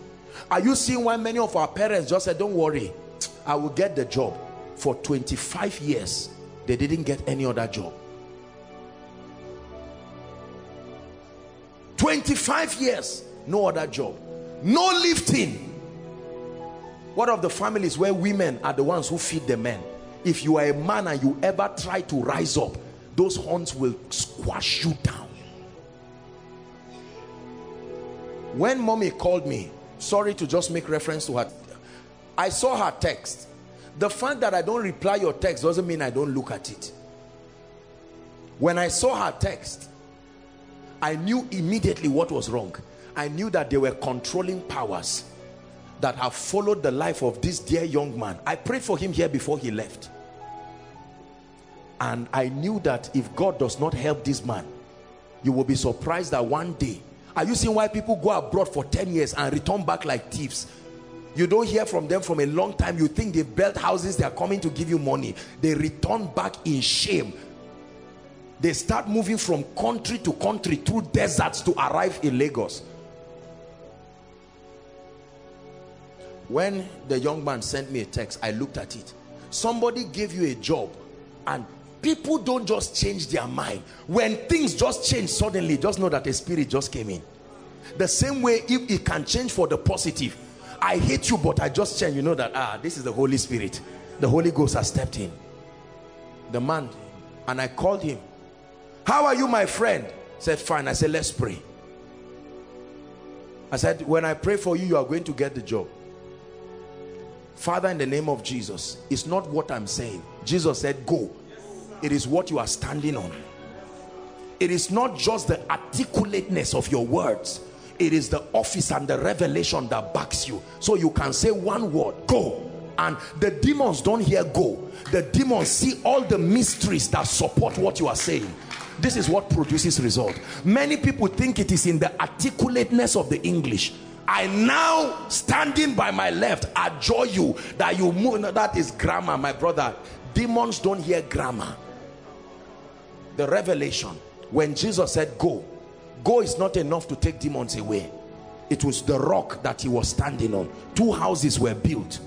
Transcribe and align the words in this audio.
are 0.51 0.59
you 0.59 0.75
seeing 0.75 1.05
why 1.05 1.15
many 1.15 1.39
of 1.39 1.55
our 1.55 1.67
parents 1.69 2.09
just 2.09 2.25
said, 2.25 2.37
don't 2.37 2.53
worry, 2.53 2.91
I 3.45 3.55
will 3.55 3.69
get 3.69 3.95
the 3.95 4.03
job. 4.03 4.37
For 4.75 4.95
25 4.95 5.79
years, 5.79 6.29
they 6.65 6.75
didn't 6.75 7.03
get 7.03 7.25
any 7.25 7.45
other 7.45 7.67
job. 7.67 7.93
25 11.95 12.81
years, 12.81 13.23
no 13.47 13.67
other 13.67 13.87
job. 13.87 14.15
No 14.61 14.87
lifting. 14.87 15.53
What 17.15 17.29
of 17.29 17.41
the 17.41 17.49
families 17.49 17.97
where 17.97 18.13
women 18.13 18.59
are 18.61 18.73
the 18.73 18.83
ones 18.83 19.07
who 19.07 19.17
feed 19.17 19.47
the 19.47 19.55
men? 19.55 19.81
If 20.25 20.43
you 20.43 20.57
are 20.57 20.65
a 20.65 20.73
man 20.73 21.07
and 21.07 21.23
you 21.23 21.37
ever 21.41 21.71
try 21.77 22.01
to 22.01 22.15
rise 22.17 22.57
up, 22.57 22.75
those 23.15 23.37
horns 23.37 23.73
will 23.73 23.95
squash 24.09 24.83
you 24.83 24.97
down. 25.03 25.27
When 28.53 28.81
mommy 28.81 29.11
called 29.11 29.47
me, 29.47 29.71
sorry 30.01 30.33
to 30.33 30.47
just 30.47 30.71
make 30.71 30.89
reference 30.89 31.25
to 31.27 31.37
her. 31.37 31.51
I 32.37 32.49
saw 32.49 32.75
her 32.75 32.93
text. 32.99 33.47
The 33.99 34.09
fact 34.09 34.39
that 34.39 34.53
i 34.53 34.61
don't 34.61 34.83
reply 34.83 35.15
your 35.15 35.33
text 35.33 35.63
doesn't 35.63 35.85
mean 35.85 36.01
i 36.01 36.09
don't 36.09 36.33
look 36.33 36.51
at 36.51 36.71
it. 36.71 36.91
When 38.59 38.77
i 38.77 38.87
saw 38.87 39.25
her 39.25 39.37
text 39.37 39.89
i 41.01 41.15
knew 41.15 41.47
immediately 41.51 42.09
what 42.09 42.31
was 42.31 42.49
wrong. 42.49 42.75
I 43.15 43.27
knew 43.27 43.49
that 43.49 43.69
there 43.69 43.79
were 43.79 43.91
controlling 43.91 44.61
powers 44.61 45.25
that 45.99 46.15
have 46.15 46.33
followed 46.33 46.81
the 46.81 46.91
life 46.91 47.21
of 47.21 47.41
this 47.41 47.59
dear 47.59 47.83
young 47.83 48.17
man. 48.17 48.39
I 48.45 48.55
prayed 48.55 48.81
for 48.81 48.97
him 48.97 49.11
here 49.11 49.29
before 49.29 49.59
he 49.59 49.71
left. 49.71 50.09
And 51.99 52.27
i 52.33 52.49
knew 52.49 52.79
that 52.79 53.15
if 53.15 53.35
god 53.35 53.59
does 53.59 53.79
not 53.79 53.93
help 53.93 54.23
this 54.23 54.43
man 54.43 54.65
you 55.43 55.51
will 55.51 55.63
be 55.63 55.75
surprised 55.75 56.31
that 56.31 56.45
one 56.45 56.73
day 56.73 57.01
are 57.35 57.45
you 57.45 57.55
seeing 57.55 57.73
why 57.73 57.87
people 57.87 58.15
go 58.15 58.31
abroad 58.31 58.71
for 58.71 58.83
10 58.83 59.13
years 59.13 59.33
and 59.33 59.53
return 59.53 59.83
back 59.83 60.05
like 60.05 60.31
thieves? 60.31 60.67
You 61.35 61.47
don't 61.47 61.67
hear 61.67 61.85
from 61.85 62.07
them 62.07 62.21
from 62.21 62.41
a 62.41 62.45
long 62.45 62.73
time. 62.73 62.97
You 62.97 63.07
think 63.07 63.35
they've 63.35 63.55
built 63.55 63.77
houses, 63.77 64.17
they 64.17 64.25
are 64.25 64.31
coming 64.31 64.59
to 64.59 64.69
give 64.69 64.89
you 64.89 64.99
money. 64.99 65.35
They 65.61 65.73
return 65.73 66.27
back 66.27 66.55
in 66.65 66.81
shame. 66.81 67.33
They 68.59 68.73
start 68.73 69.07
moving 69.07 69.37
from 69.37 69.63
country 69.75 70.17
to 70.19 70.33
country 70.33 70.75
through 70.75 71.09
deserts 71.13 71.61
to 71.61 71.71
arrive 71.73 72.19
in 72.21 72.37
Lagos. 72.37 72.83
When 76.47 76.87
the 77.07 77.17
young 77.17 77.43
man 77.43 77.61
sent 77.61 77.91
me 77.91 78.01
a 78.01 78.05
text, 78.05 78.39
I 78.43 78.51
looked 78.51 78.77
at 78.77 78.95
it. 78.95 79.13
Somebody 79.51 80.03
gave 80.03 80.33
you 80.33 80.45
a 80.47 80.55
job 80.55 80.89
and 81.47 81.65
people 82.01 82.37
don't 82.37 82.65
just 82.65 82.95
change 82.95 83.27
their 83.27 83.47
mind. 83.47 83.81
When 84.07 84.35
things 84.47 84.73
just 84.73 85.09
change 85.09 85.29
suddenly 85.29 85.77
just 85.77 85.99
know 85.99 86.09
that 86.09 86.25
a 86.27 86.33
spirit 86.33 86.69
just 86.69 86.91
came 86.91 87.09
in. 87.09 87.21
The 87.97 88.07
same 88.07 88.41
way 88.41 88.61
if 88.67 88.89
it 88.89 89.05
can 89.05 89.25
change 89.25 89.51
for 89.51 89.67
the 89.67 89.77
positive 89.77 90.37
i 90.81 90.97
hate 90.97 91.29
you 91.29 91.37
but 91.37 91.59
i 91.59 91.69
just 91.69 91.99
change. 91.99 92.15
You 92.15 92.21
know 92.21 92.35
that 92.35 92.51
ah 92.55 92.79
this 92.81 92.97
is 92.97 93.03
the 93.03 93.11
holy 93.11 93.37
spirit. 93.37 93.79
The 94.19 94.27
holy 94.27 94.51
ghost 94.51 94.73
has 94.75 94.87
stepped 94.87 95.17
in. 95.19 95.31
The 96.51 96.59
man 96.59 96.89
and 97.47 97.61
i 97.61 97.67
called 97.67 98.01
him. 98.01 98.19
How 99.05 99.25
are 99.25 99.35
you 99.35 99.47
my 99.47 99.65
friend? 99.65 100.05
Said 100.39 100.59
fine. 100.59 100.87
I 100.87 100.93
said 100.93 101.11
let's 101.11 101.31
pray. 101.31 101.57
I 103.71 103.77
said 103.77 104.05
when 104.07 104.25
i 104.25 104.33
pray 104.33 104.57
for 104.57 104.75
you 104.75 104.85
you 104.85 104.97
are 104.97 105.05
going 105.05 105.23
to 105.25 105.33
get 105.33 105.53
the 105.53 105.61
job. 105.61 105.87
Father 107.55 107.89
in 107.89 107.99
the 107.99 108.07
name 108.07 108.27
of 108.27 108.43
jesus 108.43 108.97
it's 109.11 109.27
not 109.27 109.47
what 109.49 109.69
i'm 109.69 109.85
saying. 109.85 110.23
Jesus 110.45 110.79
said 110.81 111.05
go 111.05 111.29
it 112.01 112.11
is 112.11 112.27
what 112.27 112.49
you 112.49 112.59
are 112.59 112.67
standing 112.67 113.15
on. 113.15 113.31
It 114.61 114.69
is 114.69 114.91
not 114.91 115.17
just 115.17 115.47
the 115.47 115.59
articulateness 115.71 116.75
of 116.75 116.91
your 116.91 117.03
words. 117.03 117.61
It 117.97 118.13
is 118.13 118.29
the 118.29 118.43
office 118.53 118.91
and 118.91 119.07
the 119.07 119.17
revelation 119.19 119.87
that 119.87 120.13
backs 120.13 120.47
you. 120.47 120.61
So 120.79 120.95
you 120.95 121.09
can 121.09 121.33
say 121.33 121.49
one 121.49 121.91
word 121.91 122.15
go. 122.27 122.69
And 122.97 123.17
the 123.39 123.49
demons 123.49 124.01
don't 124.01 124.19
hear 124.19 124.43
go. 124.43 124.87
The 125.11 125.23
demons 125.23 125.67
see 125.67 125.99
all 126.03 126.21
the 126.21 126.37
mysteries 126.37 127.09
that 127.09 127.23
support 127.23 127.77
what 127.79 127.99
you 127.99 128.07
are 128.07 128.15
saying. 128.15 128.53
This 128.99 129.17
is 129.17 129.29
what 129.29 129.49
produces 129.49 129.99
result. 129.99 130.39
Many 130.63 130.97
people 130.97 131.25
think 131.25 131.57
it 131.57 131.71
is 131.71 131.87
in 131.87 131.97
the 131.97 132.11
articulateness 132.21 133.15
of 133.15 133.29
the 133.29 133.41
english. 133.41 133.93
I 134.27 134.45
now 134.45 135.27
standing 135.29 135.95
by 135.95 136.11
my 136.11 136.29
left 136.29 136.65
adjure 136.75 137.25
you 137.25 137.57
that 137.79 137.97
you 137.97 138.11
move. 138.11 138.41
No, 138.41 138.51
that 138.51 138.77
is 138.77 138.91
grammar 138.91 139.37
my 139.39 139.53
brother. 139.53 139.95
Demons 140.35 140.77
don't 140.77 141.01
hear 141.01 141.23
grammar 141.23 141.75
the 143.37 143.47
revelation 143.47 144.09
when 144.49 144.75
Jesus 144.75 145.13
said 145.13 145.37
go 145.37 145.63
go 146.23 146.41
is 146.41 146.57
not 146.57 146.77
enough 146.77 147.07
to 147.07 147.15
take 147.15 147.39
demons 147.39 147.75
away. 147.75 148.11
It 148.69 148.83
was 148.83 149.01
the 149.01 149.19
rock 149.19 149.61
that 149.63 149.81
he 149.81 149.89
was 149.89 150.09
standing 150.09 150.53
on. 150.53 150.69
Two 150.95 151.11
houses 151.11 151.59
were 151.59 151.73
built. 151.73 152.19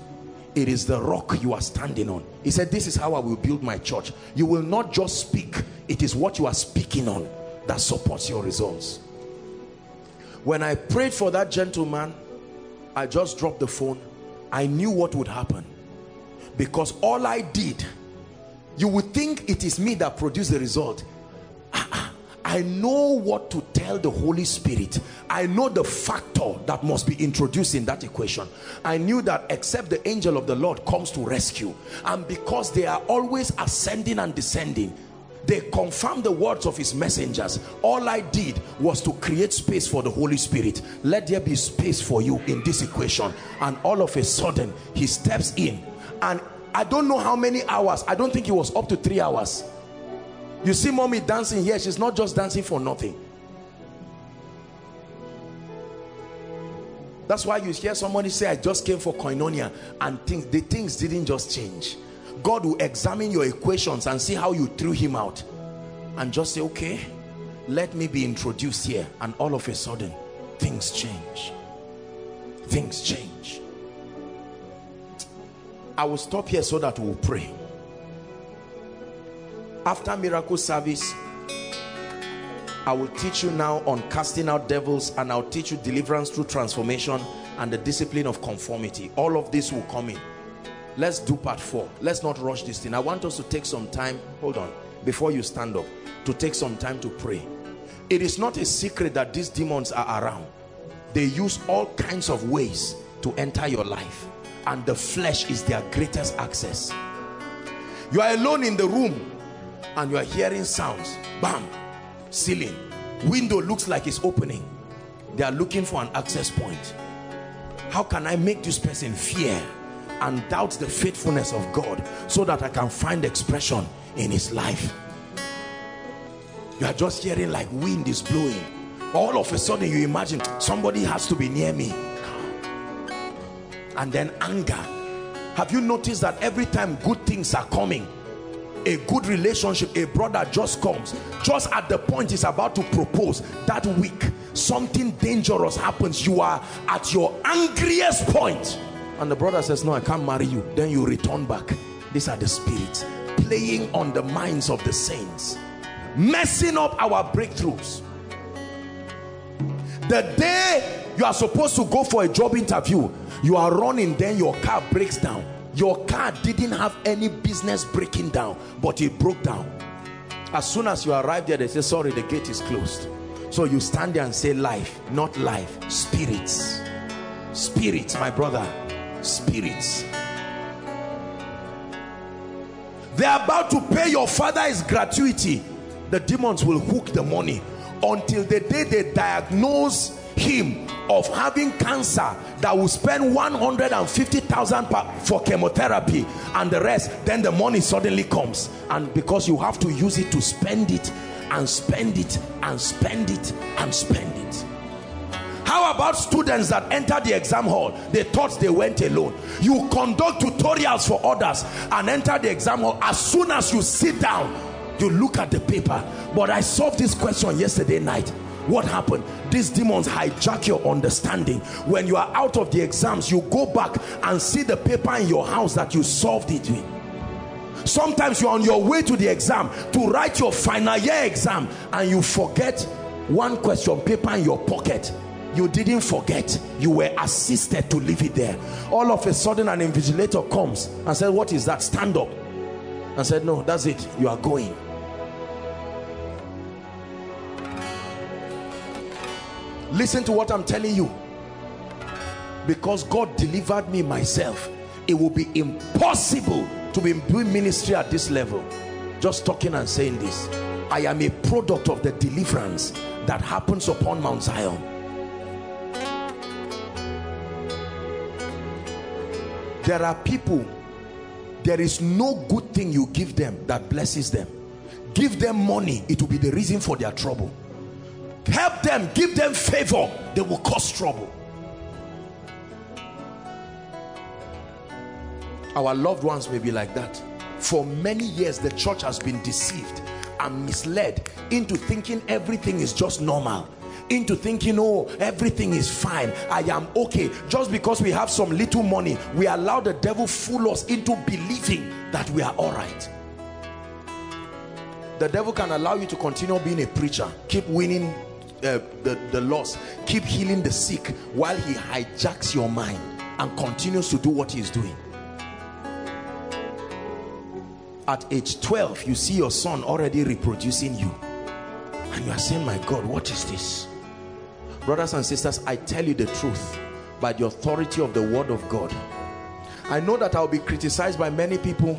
It 0.53 0.69
is 0.69 0.85
the 0.85 1.01
rock 1.01 1.41
you 1.41 1.53
are 1.53 1.61
standing 1.61 2.09
on. 2.09 2.23
He 2.43 2.51
said 2.51 2.71
this 2.71 2.87
is 2.87 2.95
how 2.95 3.13
i 3.13 3.19
will 3.19 3.35
build 3.35 3.63
my 3.63 3.77
church. 3.77 4.13
You 4.35 4.45
will 4.45 4.61
not 4.61 4.93
just 4.93 5.19
speak 5.19 5.55
it 5.87 6.01
is 6.01 6.15
what 6.15 6.39
you 6.39 6.45
are 6.45 6.53
speaking 6.53 7.07
on 7.07 7.27
that 7.67 7.81
supports 7.81 8.29
your 8.29 8.43
results. 8.43 8.99
When 10.43 10.61
i 10.63 10.75
prayed 10.75 11.13
for 11.13 11.31
that 11.31 11.51
gentleman 11.51 12.13
i 12.95 13.05
just 13.05 13.37
dropped 13.37 13.59
the 13.59 13.67
phone. 13.67 13.99
I 14.51 14.67
knew 14.67 14.91
what 14.91 15.15
would 15.15 15.27
happen 15.27 15.65
because 16.57 16.93
all 17.01 17.25
i 17.27 17.41
did 17.41 17.83
you 18.77 18.87
would 18.87 19.13
think 19.13 19.49
it 19.49 19.63
is 19.63 19.79
me 19.79 19.95
that 19.95 20.17
produced 20.17 20.51
the 20.51 20.59
result 20.59 21.03
ah, 21.73 21.87
ah. 21.91 22.11
I 22.45 22.61
know 22.61 23.17
what 23.17 23.49
to 23.51 23.61
tell 23.73 23.97
the 23.97 24.11
Holy 24.11 24.45
Spirit. 24.45 24.99
I 25.31 25.47
know 25.47 25.67
the 25.67 25.83
factor 25.83 26.53
that 26.67 26.83
must 26.83 27.07
be 27.07 27.15
introduced 27.15 27.73
in 27.73 27.85
that 27.85 28.03
equation. 28.03 28.47
I 28.83 28.99
knew 28.99 29.23
that 29.23 29.47
except 29.49 29.89
the 29.89 30.07
angel 30.07 30.37
of 30.37 30.45
the 30.45 30.55
Lord 30.55 30.85
comes 30.85 31.09
to 31.11 31.21
rescue. 31.21 31.73
And 32.05 32.27
because 32.27 32.71
they 32.71 32.85
are 32.85 33.01
always 33.07 33.51
ascending 33.57 34.19
and 34.19 34.35
descending, 34.35 34.95
they 35.47 35.61
confirm 35.61 36.21
the 36.21 36.31
words 36.31 36.67
of 36.67 36.77
his 36.77 36.93
messengers. 36.93 37.59
All 37.81 38.07
I 38.07 38.21
did 38.21 38.61
was 38.79 39.01
to 39.01 39.13
create 39.13 39.51
space 39.51 39.87
for 39.87 40.03
the 40.03 40.11
Holy 40.11 40.37
Spirit. 40.37 40.83
Let 41.01 41.25
there 41.25 41.39
be 41.39 41.55
space 41.55 41.99
for 41.99 42.21
you 42.21 42.37
in 42.45 42.63
this 42.63 42.83
equation. 42.83 43.33
And 43.59 43.75
all 43.81 44.03
of 44.03 44.15
a 44.15 44.23
sudden, 44.23 44.71
he 44.93 45.07
steps 45.07 45.53
in. 45.55 45.83
And 46.21 46.39
I 46.75 46.83
don't 46.83 47.07
know 47.07 47.17
how 47.17 47.35
many 47.35 47.63
hours. 47.63 48.03
I 48.07 48.15
don't 48.15 48.31
think 48.31 48.47
it 48.47 48.51
was 48.51 48.75
up 48.75 48.89
to 48.89 48.95
three 48.95 49.21
hours 49.21 49.63
you 50.65 50.73
see 50.73 50.89
mommy 50.89 51.19
dancing 51.19 51.63
here. 51.63 51.77
She's 51.77 51.99
not 51.99 52.15
just 52.15 52.35
dancing 52.35 52.63
for 52.63 52.79
nothing. 52.79 53.15
That's 57.27 57.45
why 57.45 57.57
you 57.57 57.71
hear 57.71 57.93
somebody 57.93 58.29
say, 58.29 58.47
I 58.47 58.55
just 58.55 58.83
came 58.83 58.97
for 58.97 59.13
koinonia 59.13 59.71
and 60.01 60.19
things, 60.25 60.47
the 60.47 60.61
things 60.61 60.95
didn't 60.95 61.25
just 61.25 61.51
change. 61.55 61.97
God 62.41 62.65
will 62.65 62.77
examine 62.77 63.31
your 63.31 63.45
equations 63.45 64.07
and 64.07 64.19
see 64.19 64.33
how 64.33 64.53
you 64.53 64.67
threw 64.67 64.91
him 64.91 65.15
out 65.15 65.43
and 66.17 66.33
just 66.33 66.55
say, 66.55 66.61
okay, 66.61 66.99
let 67.67 67.93
me 67.93 68.07
be 68.07 68.25
introduced 68.25 68.87
here. 68.87 69.07
And 69.21 69.35
all 69.37 69.53
of 69.53 69.67
a 69.67 69.75
sudden, 69.75 70.11
things 70.57 70.91
change. 70.91 71.51
Things 72.67 73.01
change. 73.01 73.61
I 75.97 76.03
will 76.03 76.17
stop 76.17 76.49
here 76.49 76.63
so 76.63 76.77
that 76.79 76.99
we'll 76.99 77.15
pray. 77.15 77.53
After 79.85 80.17
miracle 80.17 80.57
service 80.57 81.13
I 82.87 82.93
will 82.93 83.07
teach 83.07 83.43
you 83.43 83.49
now 83.51 83.77
on 83.85 84.07
casting 84.09 84.47
out 84.47 84.67
devils 84.67 85.15
and 85.17 85.31
I'll 85.31 85.49
teach 85.49 85.71
you 85.71 85.77
deliverance 85.77 86.29
through 86.29 86.45
transformation 86.45 87.19
and 87.57 87.71
the 87.71 87.79
discipline 87.79 88.27
of 88.27 88.41
conformity. 88.41 89.09
All 89.15 89.37
of 89.37 89.51
this 89.51 89.71
will 89.71 89.81
come 89.83 90.09
in. 90.09 90.19
Let's 90.97 91.19
do 91.19 91.35
part 91.35 91.59
four. 91.59 91.89
Let's 92.01 92.21
not 92.23 92.37
rush 92.39 92.63
this 92.63 92.79
thing. 92.79 92.93
I 92.93 92.99
want 92.99 93.25
us 93.25 93.37
to 93.37 93.43
take 93.43 93.65
some 93.65 93.87
time 93.89 94.19
hold 94.39 94.57
on 94.57 94.71
before 95.03 95.31
you 95.31 95.41
stand 95.41 95.75
up 95.75 95.85
to 96.25 96.33
take 96.33 96.53
some 96.53 96.77
time 96.77 96.99
to 96.99 97.09
pray. 97.09 97.41
It 98.09 98.21
is 98.21 98.37
not 98.37 98.57
a 98.57 98.65
secret 98.65 99.13
that 99.15 99.33
these 99.33 99.49
demons 99.49 99.91
are 99.91 100.23
around. 100.23 100.45
They 101.13 101.25
use 101.25 101.59
all 101.67 101.87
kinds 101.95 102.29
of 102.29 102.49
ways 102.49 102.95
to 103.21 103.33
enter 103.33 103.67
your 103.67 103.83
life 103.83 104.27
and 104.67 104.85
the 104.85 104.95
flesh 104.95 105.49
is 105.49 105.63
their 105.63 105.81
greatest 105.91 106.35
access. 106.37 106.91
You 108.11 108.21
are 108.21 108.33
alone 108.33 108.63
in 108.63 108.77
the 108.77 108.87
room 108.87 109.31
and 109.95 110.11
you 110.11 110.17
are 110.17 110.23
hearing 110.23 110.63
sounds. 110.63 111.17
Bam! 111.41 111.67
Ceiling. 112.29 112.75
Window 113.25 113.61
looks 113.61 113.87
like 113.87 114.07
it's 114.07 114.23
opening. 114.23 114.67
They 115.35 115.43
are 115.43 115.51
looking 115.51 115.85
for 115.85 116.01
an 116.01 116.09
access 116.13 116.49
point. 116.49 116.95
How 117.89 118.03
can 118.03 118.27
I 118.27 118.35
make 118.35 118.63
this 118.63 118.79
person 118.79 119.13
fear 119.13 119.61
and 120.21 120.47
doubt 120.49 120.71
the 120.71 120.87
faithfulness 120.87 121.53
of 121.53 121.71
God 121.73 122.07
so 122.27 122.45
that 122.45 122.63
I 122.63 122.69
can 122.69 122.89
find 122.89 123.25
expression 123.25 123.85
in 124.17 124.31
his 124.31 124.51
life? 124.51 124.93
You 126.79 126.87
are 126.87 126.93
just 126.93 127.23
hearing 127.23 127.51
like 127.51 127.67
wind 127.71 128.07
is 128.07 128.21
blowing. 128.21 128.63
All 129.13 129.37
of 129.37 129.51
a 129.53 129.57
sudden 129.57 129.89
you 129.89 130.03
imagine 130.03 130.41
somebody 130.59 131.03
has 131.03 131.25
to 131.27 131.35
be 131.35 131.47
near 131.47 131.71
me 131.71 131.93
and 133.97 134.11
then 134.11 134.31
anger. 134.41 134.73
Have 135.55 135.71
you 135.71 135.81
noticed 135.81 136.21
that 136.21 136.41
every 136.41 136.65
time 136.65 136.95
good 136.97 137.25
things 137.25 137.53
are 137.53 137.65
coming 137.67 138.07
a 138.85 138.97
good 139.07 139.25
relationship 139.25 139.95
a 139.97 140.05
brother 140.05 140.47
just 140.51 140.79
comes 140.79 141.15
just 141.41 141.71
at 141.71 141.89
the 141.89 141.97
point 141.97 142.29
he's 142.29 142.43
about 142.43 142.75
to 142.75 142.83
propose 142.83 143.41
that 143.65 143.83
week 143.97 144.29
something 144.53 145.11
dangerous 145.11 145.75
happens. 145.75 146.25
You 146.25 146.41
are 146.41 146.63
at 146.87 147.13
your 147.13 147.35
angriest 147.45 148.27
point. 148.27 148.79
And 149.19 149.29
the 149.31 149.35
brother 149.35 149.61
says 149.61 149.83
no 149.83 149.93
i 149.93 149.99
can't 149.99 150.23
marry 150.23 150.45
you. 150.45 150.63
Then 150.75 150.89
you 150.89 151.05
return 151.05 151.45
back. 151.45 151.73
These 152.13 152.27
are 152.27 152.37
the 152.37 152.47
spirits 152.47 153.05
playing 153.37 153.93
on 153.93 154.13
the 154.13 154.23
minds 154.23 154.69
of 154.69 154.83
the 154.83 154.93
saints 154.93 155.57
messing 156.15 156.77
up 156.77 156.95
our 157.01 157.29
breakthroughs. 157.33 158.01
The 160.07 160.21
day 160.37 161.04
you 161.17 161.23
are 161.23 161.33
supposed 161.33 161.75
to 161.77 161.85
go 161.85 162.03
for 162.03 162.23
a 162.23 162.27
job 162.27 162.55
interview. 162.55 163.09
You 163.41 163.55
are 163.55 163.73
running 163.73 164.15
then 164.15 164.37
your 164.37 164.53
car 164.55 164.83
breaks 164.91 165.17
down. 165.17 165.45
Your 165.73 166.03
car 166.05 166.31
didn't 166.43 166.71
have 166.71 166.95
any 167.05 167.29
business 167.29 167.85
breaking 167.85 168.29
down 168.29 168.57
but 168.81 169.01
it 169.01 169.17
broke 169.17 169.41
down. 169.41 169.69
As 170.53 170.69
soon 170.69 170.87
as 170.87 171.05
you 171.05 171.13
arrive 171.13 171.47
there 171.47 171.57
they 171.57 171.67
say 171.67 171.81
sorry 171.81 172.11
the 172.11 172.23
gate 172.23 172.49
is 172.49 172.61
closed. 172.61 173.07
So 173.49 173.63
you 173.63 173.79
stand 173.79 174.15
there 174.15 174.25
and 174.25 174.35
say 174.35 174.53
life 174.53 174.99
not 175.11 175.37
life 175.37 175.77
spirits. 175.89 176.81
Spirits 177.53 178.15
my 178.15 178.29
brother. 178.29 178.65
Spirits. 179.21 180.03
They're 183.15 183.41
about 183.41 183.71
to 183.71 183.79
pay 183.95 184.09
your 184.09 184.27
father's 184.27 184.81
gratuity. 184.83 185.63
The 186.11 186.19
demons 186.19 186.65
will 186.65 186.79
hook 186.79 187.07
the 187.07 187.23
money 187.23 187.61
until 188.03 188.43
the 188.43 188.59
day 188.59 188.83
they 188.83 189.13
diagnose 189.13 190.17
him 190.35 190.87
of 191.09 191.27
having 191.35 191.71
cancer 191.77 192.35
that 192.59 192.75
will 192.77 192.87
spend 192.87 193.33
150,000 193.33 194.87
for 195.23 195.41
chemotherapy 195.43 196.25
and 196.55 196.71
the 196.71 196.81
rest 196.81 197.11
then 197.25 197.41
the 197.41 197.51
money 197.51 197.79
suddenly 197.79 198.23
comes. 198.23 198.69
And 198.89 199.13
because 199.13 199.47
you 199.47 199.57
have 199.57 199.79
to 199.79 199.91
use 199.91 200.17
it 200.17 200.31
to 200.31 200.41
spend 200.41 200.91
it 200.91 201.11
and 201.51 201.69
spend 201.69 202.17
it 202.17 202.39
and 202.63 202.79
spend 202.79 203.29
it 203.29 203.53
and 203.77 203.93
spend 203.93 204.35
it. 204.47 204.65
How 205.65 205.91
about 205.93 206.15
students 206.15 206.69
that 206.69 206.91
enter 206.91 207.19
the 207.19 207.35
exam 207.35 207.65
hall? 207.65 207.91
They 208.11 208.23
thought 208.23 208.59
they 208.59 208.69
went 208.69 209.01
alone. 209.01 209.37
You 209.61 209.87
conduct 209.91 210.41
tutorials 210.41 211.07
for 211.07 211.19
others 211.25 211.65
and 211.91 212.07
enter 212.07 212.37
the 212.37 212.51
exam 212.51 212.79
hall. 212.79 212.99
As 213.01 213.19
soon 213.19 213.51
as 213.51 213.73
you 213.73 213.81
sit 213.81 214.19
down 214.19 214.53
you 214.99 215.09
look 215.09 215.37
at 215.37 215.51
the 215.51 215.59
paper. 215.59 216.03
But 216.35 216.49
i 216.49 216.61
solved 216.61 216.99
this 216.99 217.13
question 217.15 217.57
yesterday 217.59 217.99
night. 217.99 218.29
What 218.67 218.85
happened? 218.85 219.23
These 219.51 219.69
demons 219.69 220.07
hijack 220.07 220.65
your 220.65 220.81
understanding. 220.87 221.59
When 221.85 222.07
you 222.07 222.15
are 222.15 222.31
out 222.35 222.57
of 222.57 222.71
the 222.71 222.81
exams 222.81 223.29
you 223.29 223.41
go 223.41 223.67
back 223.67 223.95
and 224.23 224.41
see 224.41 224.63
the 224.63 224.75
paper 224.75 225.15
in 225.15 225.27
your 225.27 225.45
house 225.45 225.75
that 225.75 225.93
you 225.93 226.01
solved 226.01 226.49
it 226.49 226.67
with. 226.69 227.87
Sometimes 227.87 228.41
you're 228.41 228.49
on 228.51 228.63
your 228.63 228.83
way 228.83 229.03
to 229.03 229.15
the 229.15 229.27
exam 229.27 229.69
to 229.91 230.07
write 230.07 230.39
your 230.39 230.51
final 230.51 230.97
year 230.97 231.23
exam 231.25 231.67
and 231.93 232.09
you 232.09 232.21
forget 232.23 232.81
one 233.27 233.57
question 233.57 233.99
paper 234.01 234.33
in 234.33 234.43
your 234.43 234.57
pocket. 234.57 235.13
You 235.53 235.67
didn't 235.67 236.01
forget. 236.01 236.59
You 236.79 236.89
were 236.89 237.13
assisted 237.19 237.89
to 237.91 237.97
leave 237.97 238.23
it 238.23 238.33
there. 238.33 238.57
All 238.91 239.11
of 239.11 239.25
a 239.27 239.33
sudden 239.33 239.69
an 239.69 239.79
invigilator 239.79 240.49
comes 240.49 240.87
and 241.05 241.15
said 241.15 241.29
what 241.29 241.53
is 241.53 241.65
that? 241.65 241.83
Stand 241.83 242.17
up. 242.17 242.29
And 243.15 243.25
said 243.25 243.45
no 243.45 243.61
that's 243.61 243.85
it. 243.85 244.07
You 244.19 244.27
are 244.27 244.37
going 244.37 244.75
listen 249.95 250.23
to 250.25 250.31
what 250.31 250.51
I'm 250.51 250.63
telling 250.63 250.95
you. 250.95 251.11
Because 252.67 253.03
God 253.03 253.35
delivered 253.35 253.89
me 253.89 254.01
myself 254.01 254.69
it 255.07 255.13
will 255.13 255.29
be 255.29 255.47
impossible 255.55 256.67
to 256.93 257.01
be 257.01 257.13
doing 257.13 257.51
ministry 257.51 257.95
at 257.95 258.09
this 258.09 258.31
level. 258.31 258.63
Just 259.19 259.45
talking 259.45 259.73
and 259.75 259.87
saying 259.87 260.19
this. 260.19 260.47
I 260.89 261.01
am 261.01 261.21
a 261.21 261.29
product 261.29 261.89
of 261.89 262.01
the 262.03 262.11
deliverance 262.13 262.91
that 263.25 263.41
happens 263.41 263.87
upon 263.87 264.21
Mount 264.21 264.43
Zion. 264.43 264.81
There 269.83 270.01
are 270.01 270.15
people 270.15 270.65
there 271.63 271.81
is 271.81 271.99
no 271.99 272.35
good 272.47 272.71
thing 272.73 272.93
you 272.93 273.07
give 273.07 273.35
them 273.35 273.57
that 273.65 273.89
blesses 273.89 274.29
them. 274.29 274.47
Give 275.13 275.39
them 275.39 275.55
money 275.55 276.03
it 276.07 276.21
will 276.21 276.27
be 276.27 276.37
the 276.37 276.51
reason 276.51 276.79
for 276.79 276.95
their 276.97 277.11
trouble 277.11 277.51
help 278.47 278.81
them 278.81 279.09
give 279.13 279.35
them 279.35 279.53
favor. 279.53 280.09
They 280.33 280.41
will 280.41 280.59
cause 280.59 280.91
trouble. 280.91 281.31
Our 285.75 285.93
loved 285.93 286.23
ones 286.23 286.49
may 286.49 286.59
be 286.59 286.71
like 286.71 286.93
that. 286.95 287.21
For 287.59 287.85
many 287.85 288.25
years 288.25 288.59
the 288.59 288.71
church 288.71 289.01
has 289.01 289.19
been 289.19 289.41
deceived 289.43 290.01
and 290.39 290.65
misled 290.65 291.29
into 291.51 291.75
thinking 291.75 292.21
everything 292.27 292.79
is 292.79 292.93
just 292.93 293.21
normal 293.21 293.67
into 294.09 294.35
thinking 294.35 294.77
oh 294.77 295.05
everything 295.19 295.73
is 295.73 295.89
fine. 295.89 296.31
I 296.51 296.59
am 296.61 296.87
okay. 296.95 297.31
Just 297.49 297.71
because 297.71 298.01
we 298.01 298.11
have 298.11 298.29
some 298.29 298.51
little 298.51 298.83
money 298.83 299.17
we 299.35 299.47
allow 299.47 299.79
the 299.79 299.93
devil 299.93 300.27
fool 300.27 300.69
us 300.69 300.85
into 300.85 301.15
believing 301.25 301.89
that 302.11 302.29
we 302.29 302.41
are 302.41 302.53
all 302.53 302.71
right 302.71 303.09
the 305.19 305.29
devil 305.29 305.53
can 305.53 305.71
allow 305.71 305.95
you 305.95 306.05
to 306.05 306.15
continue 306.17 306.59
being 306.59 306.83
a 306.83 306.87
preacher 306.87 307.27
keep 307.47 307.65
winning 307.67 308.13
uh, 308.65 308.79
the 309.03 309.15
the 309.31 309.41
loss 309.41 309.77
keep 310.05 310.23
healing 310.23 310.61
the 310.61 310.71
sick 310.71 311.07
while 311.33 311.55
he 311.57 311.73
hijacks 311.73 312.53
your 312.53 312.69
mind 312.69 312.99
and 313.39 313.55
continues 313.57 314.09
to 314.09 314.17
do 314.17 314.29
what 314.29 314.51
he's 314.51 314.69
doing. 314.69 314.95
At 318.07 318.25
age 318.31 318.61
12 318.61 319.03
you 319.03 319.15
see 319.15 319.33
your 319.35 319.51
son 319.51 319.83
already 319.83 320.23
reproducing 320.23 320.95
you. 320.95 321.13
And 321.93 322.25
you 322.25 322.31
are 322.31 322.39
saying 322.39 322.65
my 322.65 322.77
god 322.79 323.05
what 323.05 323.29
is 323.31 323.45
this? 323.45 323.87
Brothers 324.85 325.13
and 325.13 325.25
sisters 325.25 325.61
i 325.65 325.75
tell 325.75 326.05
you 326.05 326.13
the 326.13 326.27
truth 326.27 326.79
by 327.19 327.33
the 327.33 327.45
authority 327.45 328.01
of 328.01 328.13
the 328.13 328.21
word 328.21 328.49
of 328.49 328.67
god. 328.69 328.93
I 329.85 329.99
know 329.99 330.17
that 330.17 330.35
i'll 330.35 330.47
be 330.47 330.59
criticized 330.59 331.19
by 331.19 331.29
many 331.29 331.57
people 331.57 331.95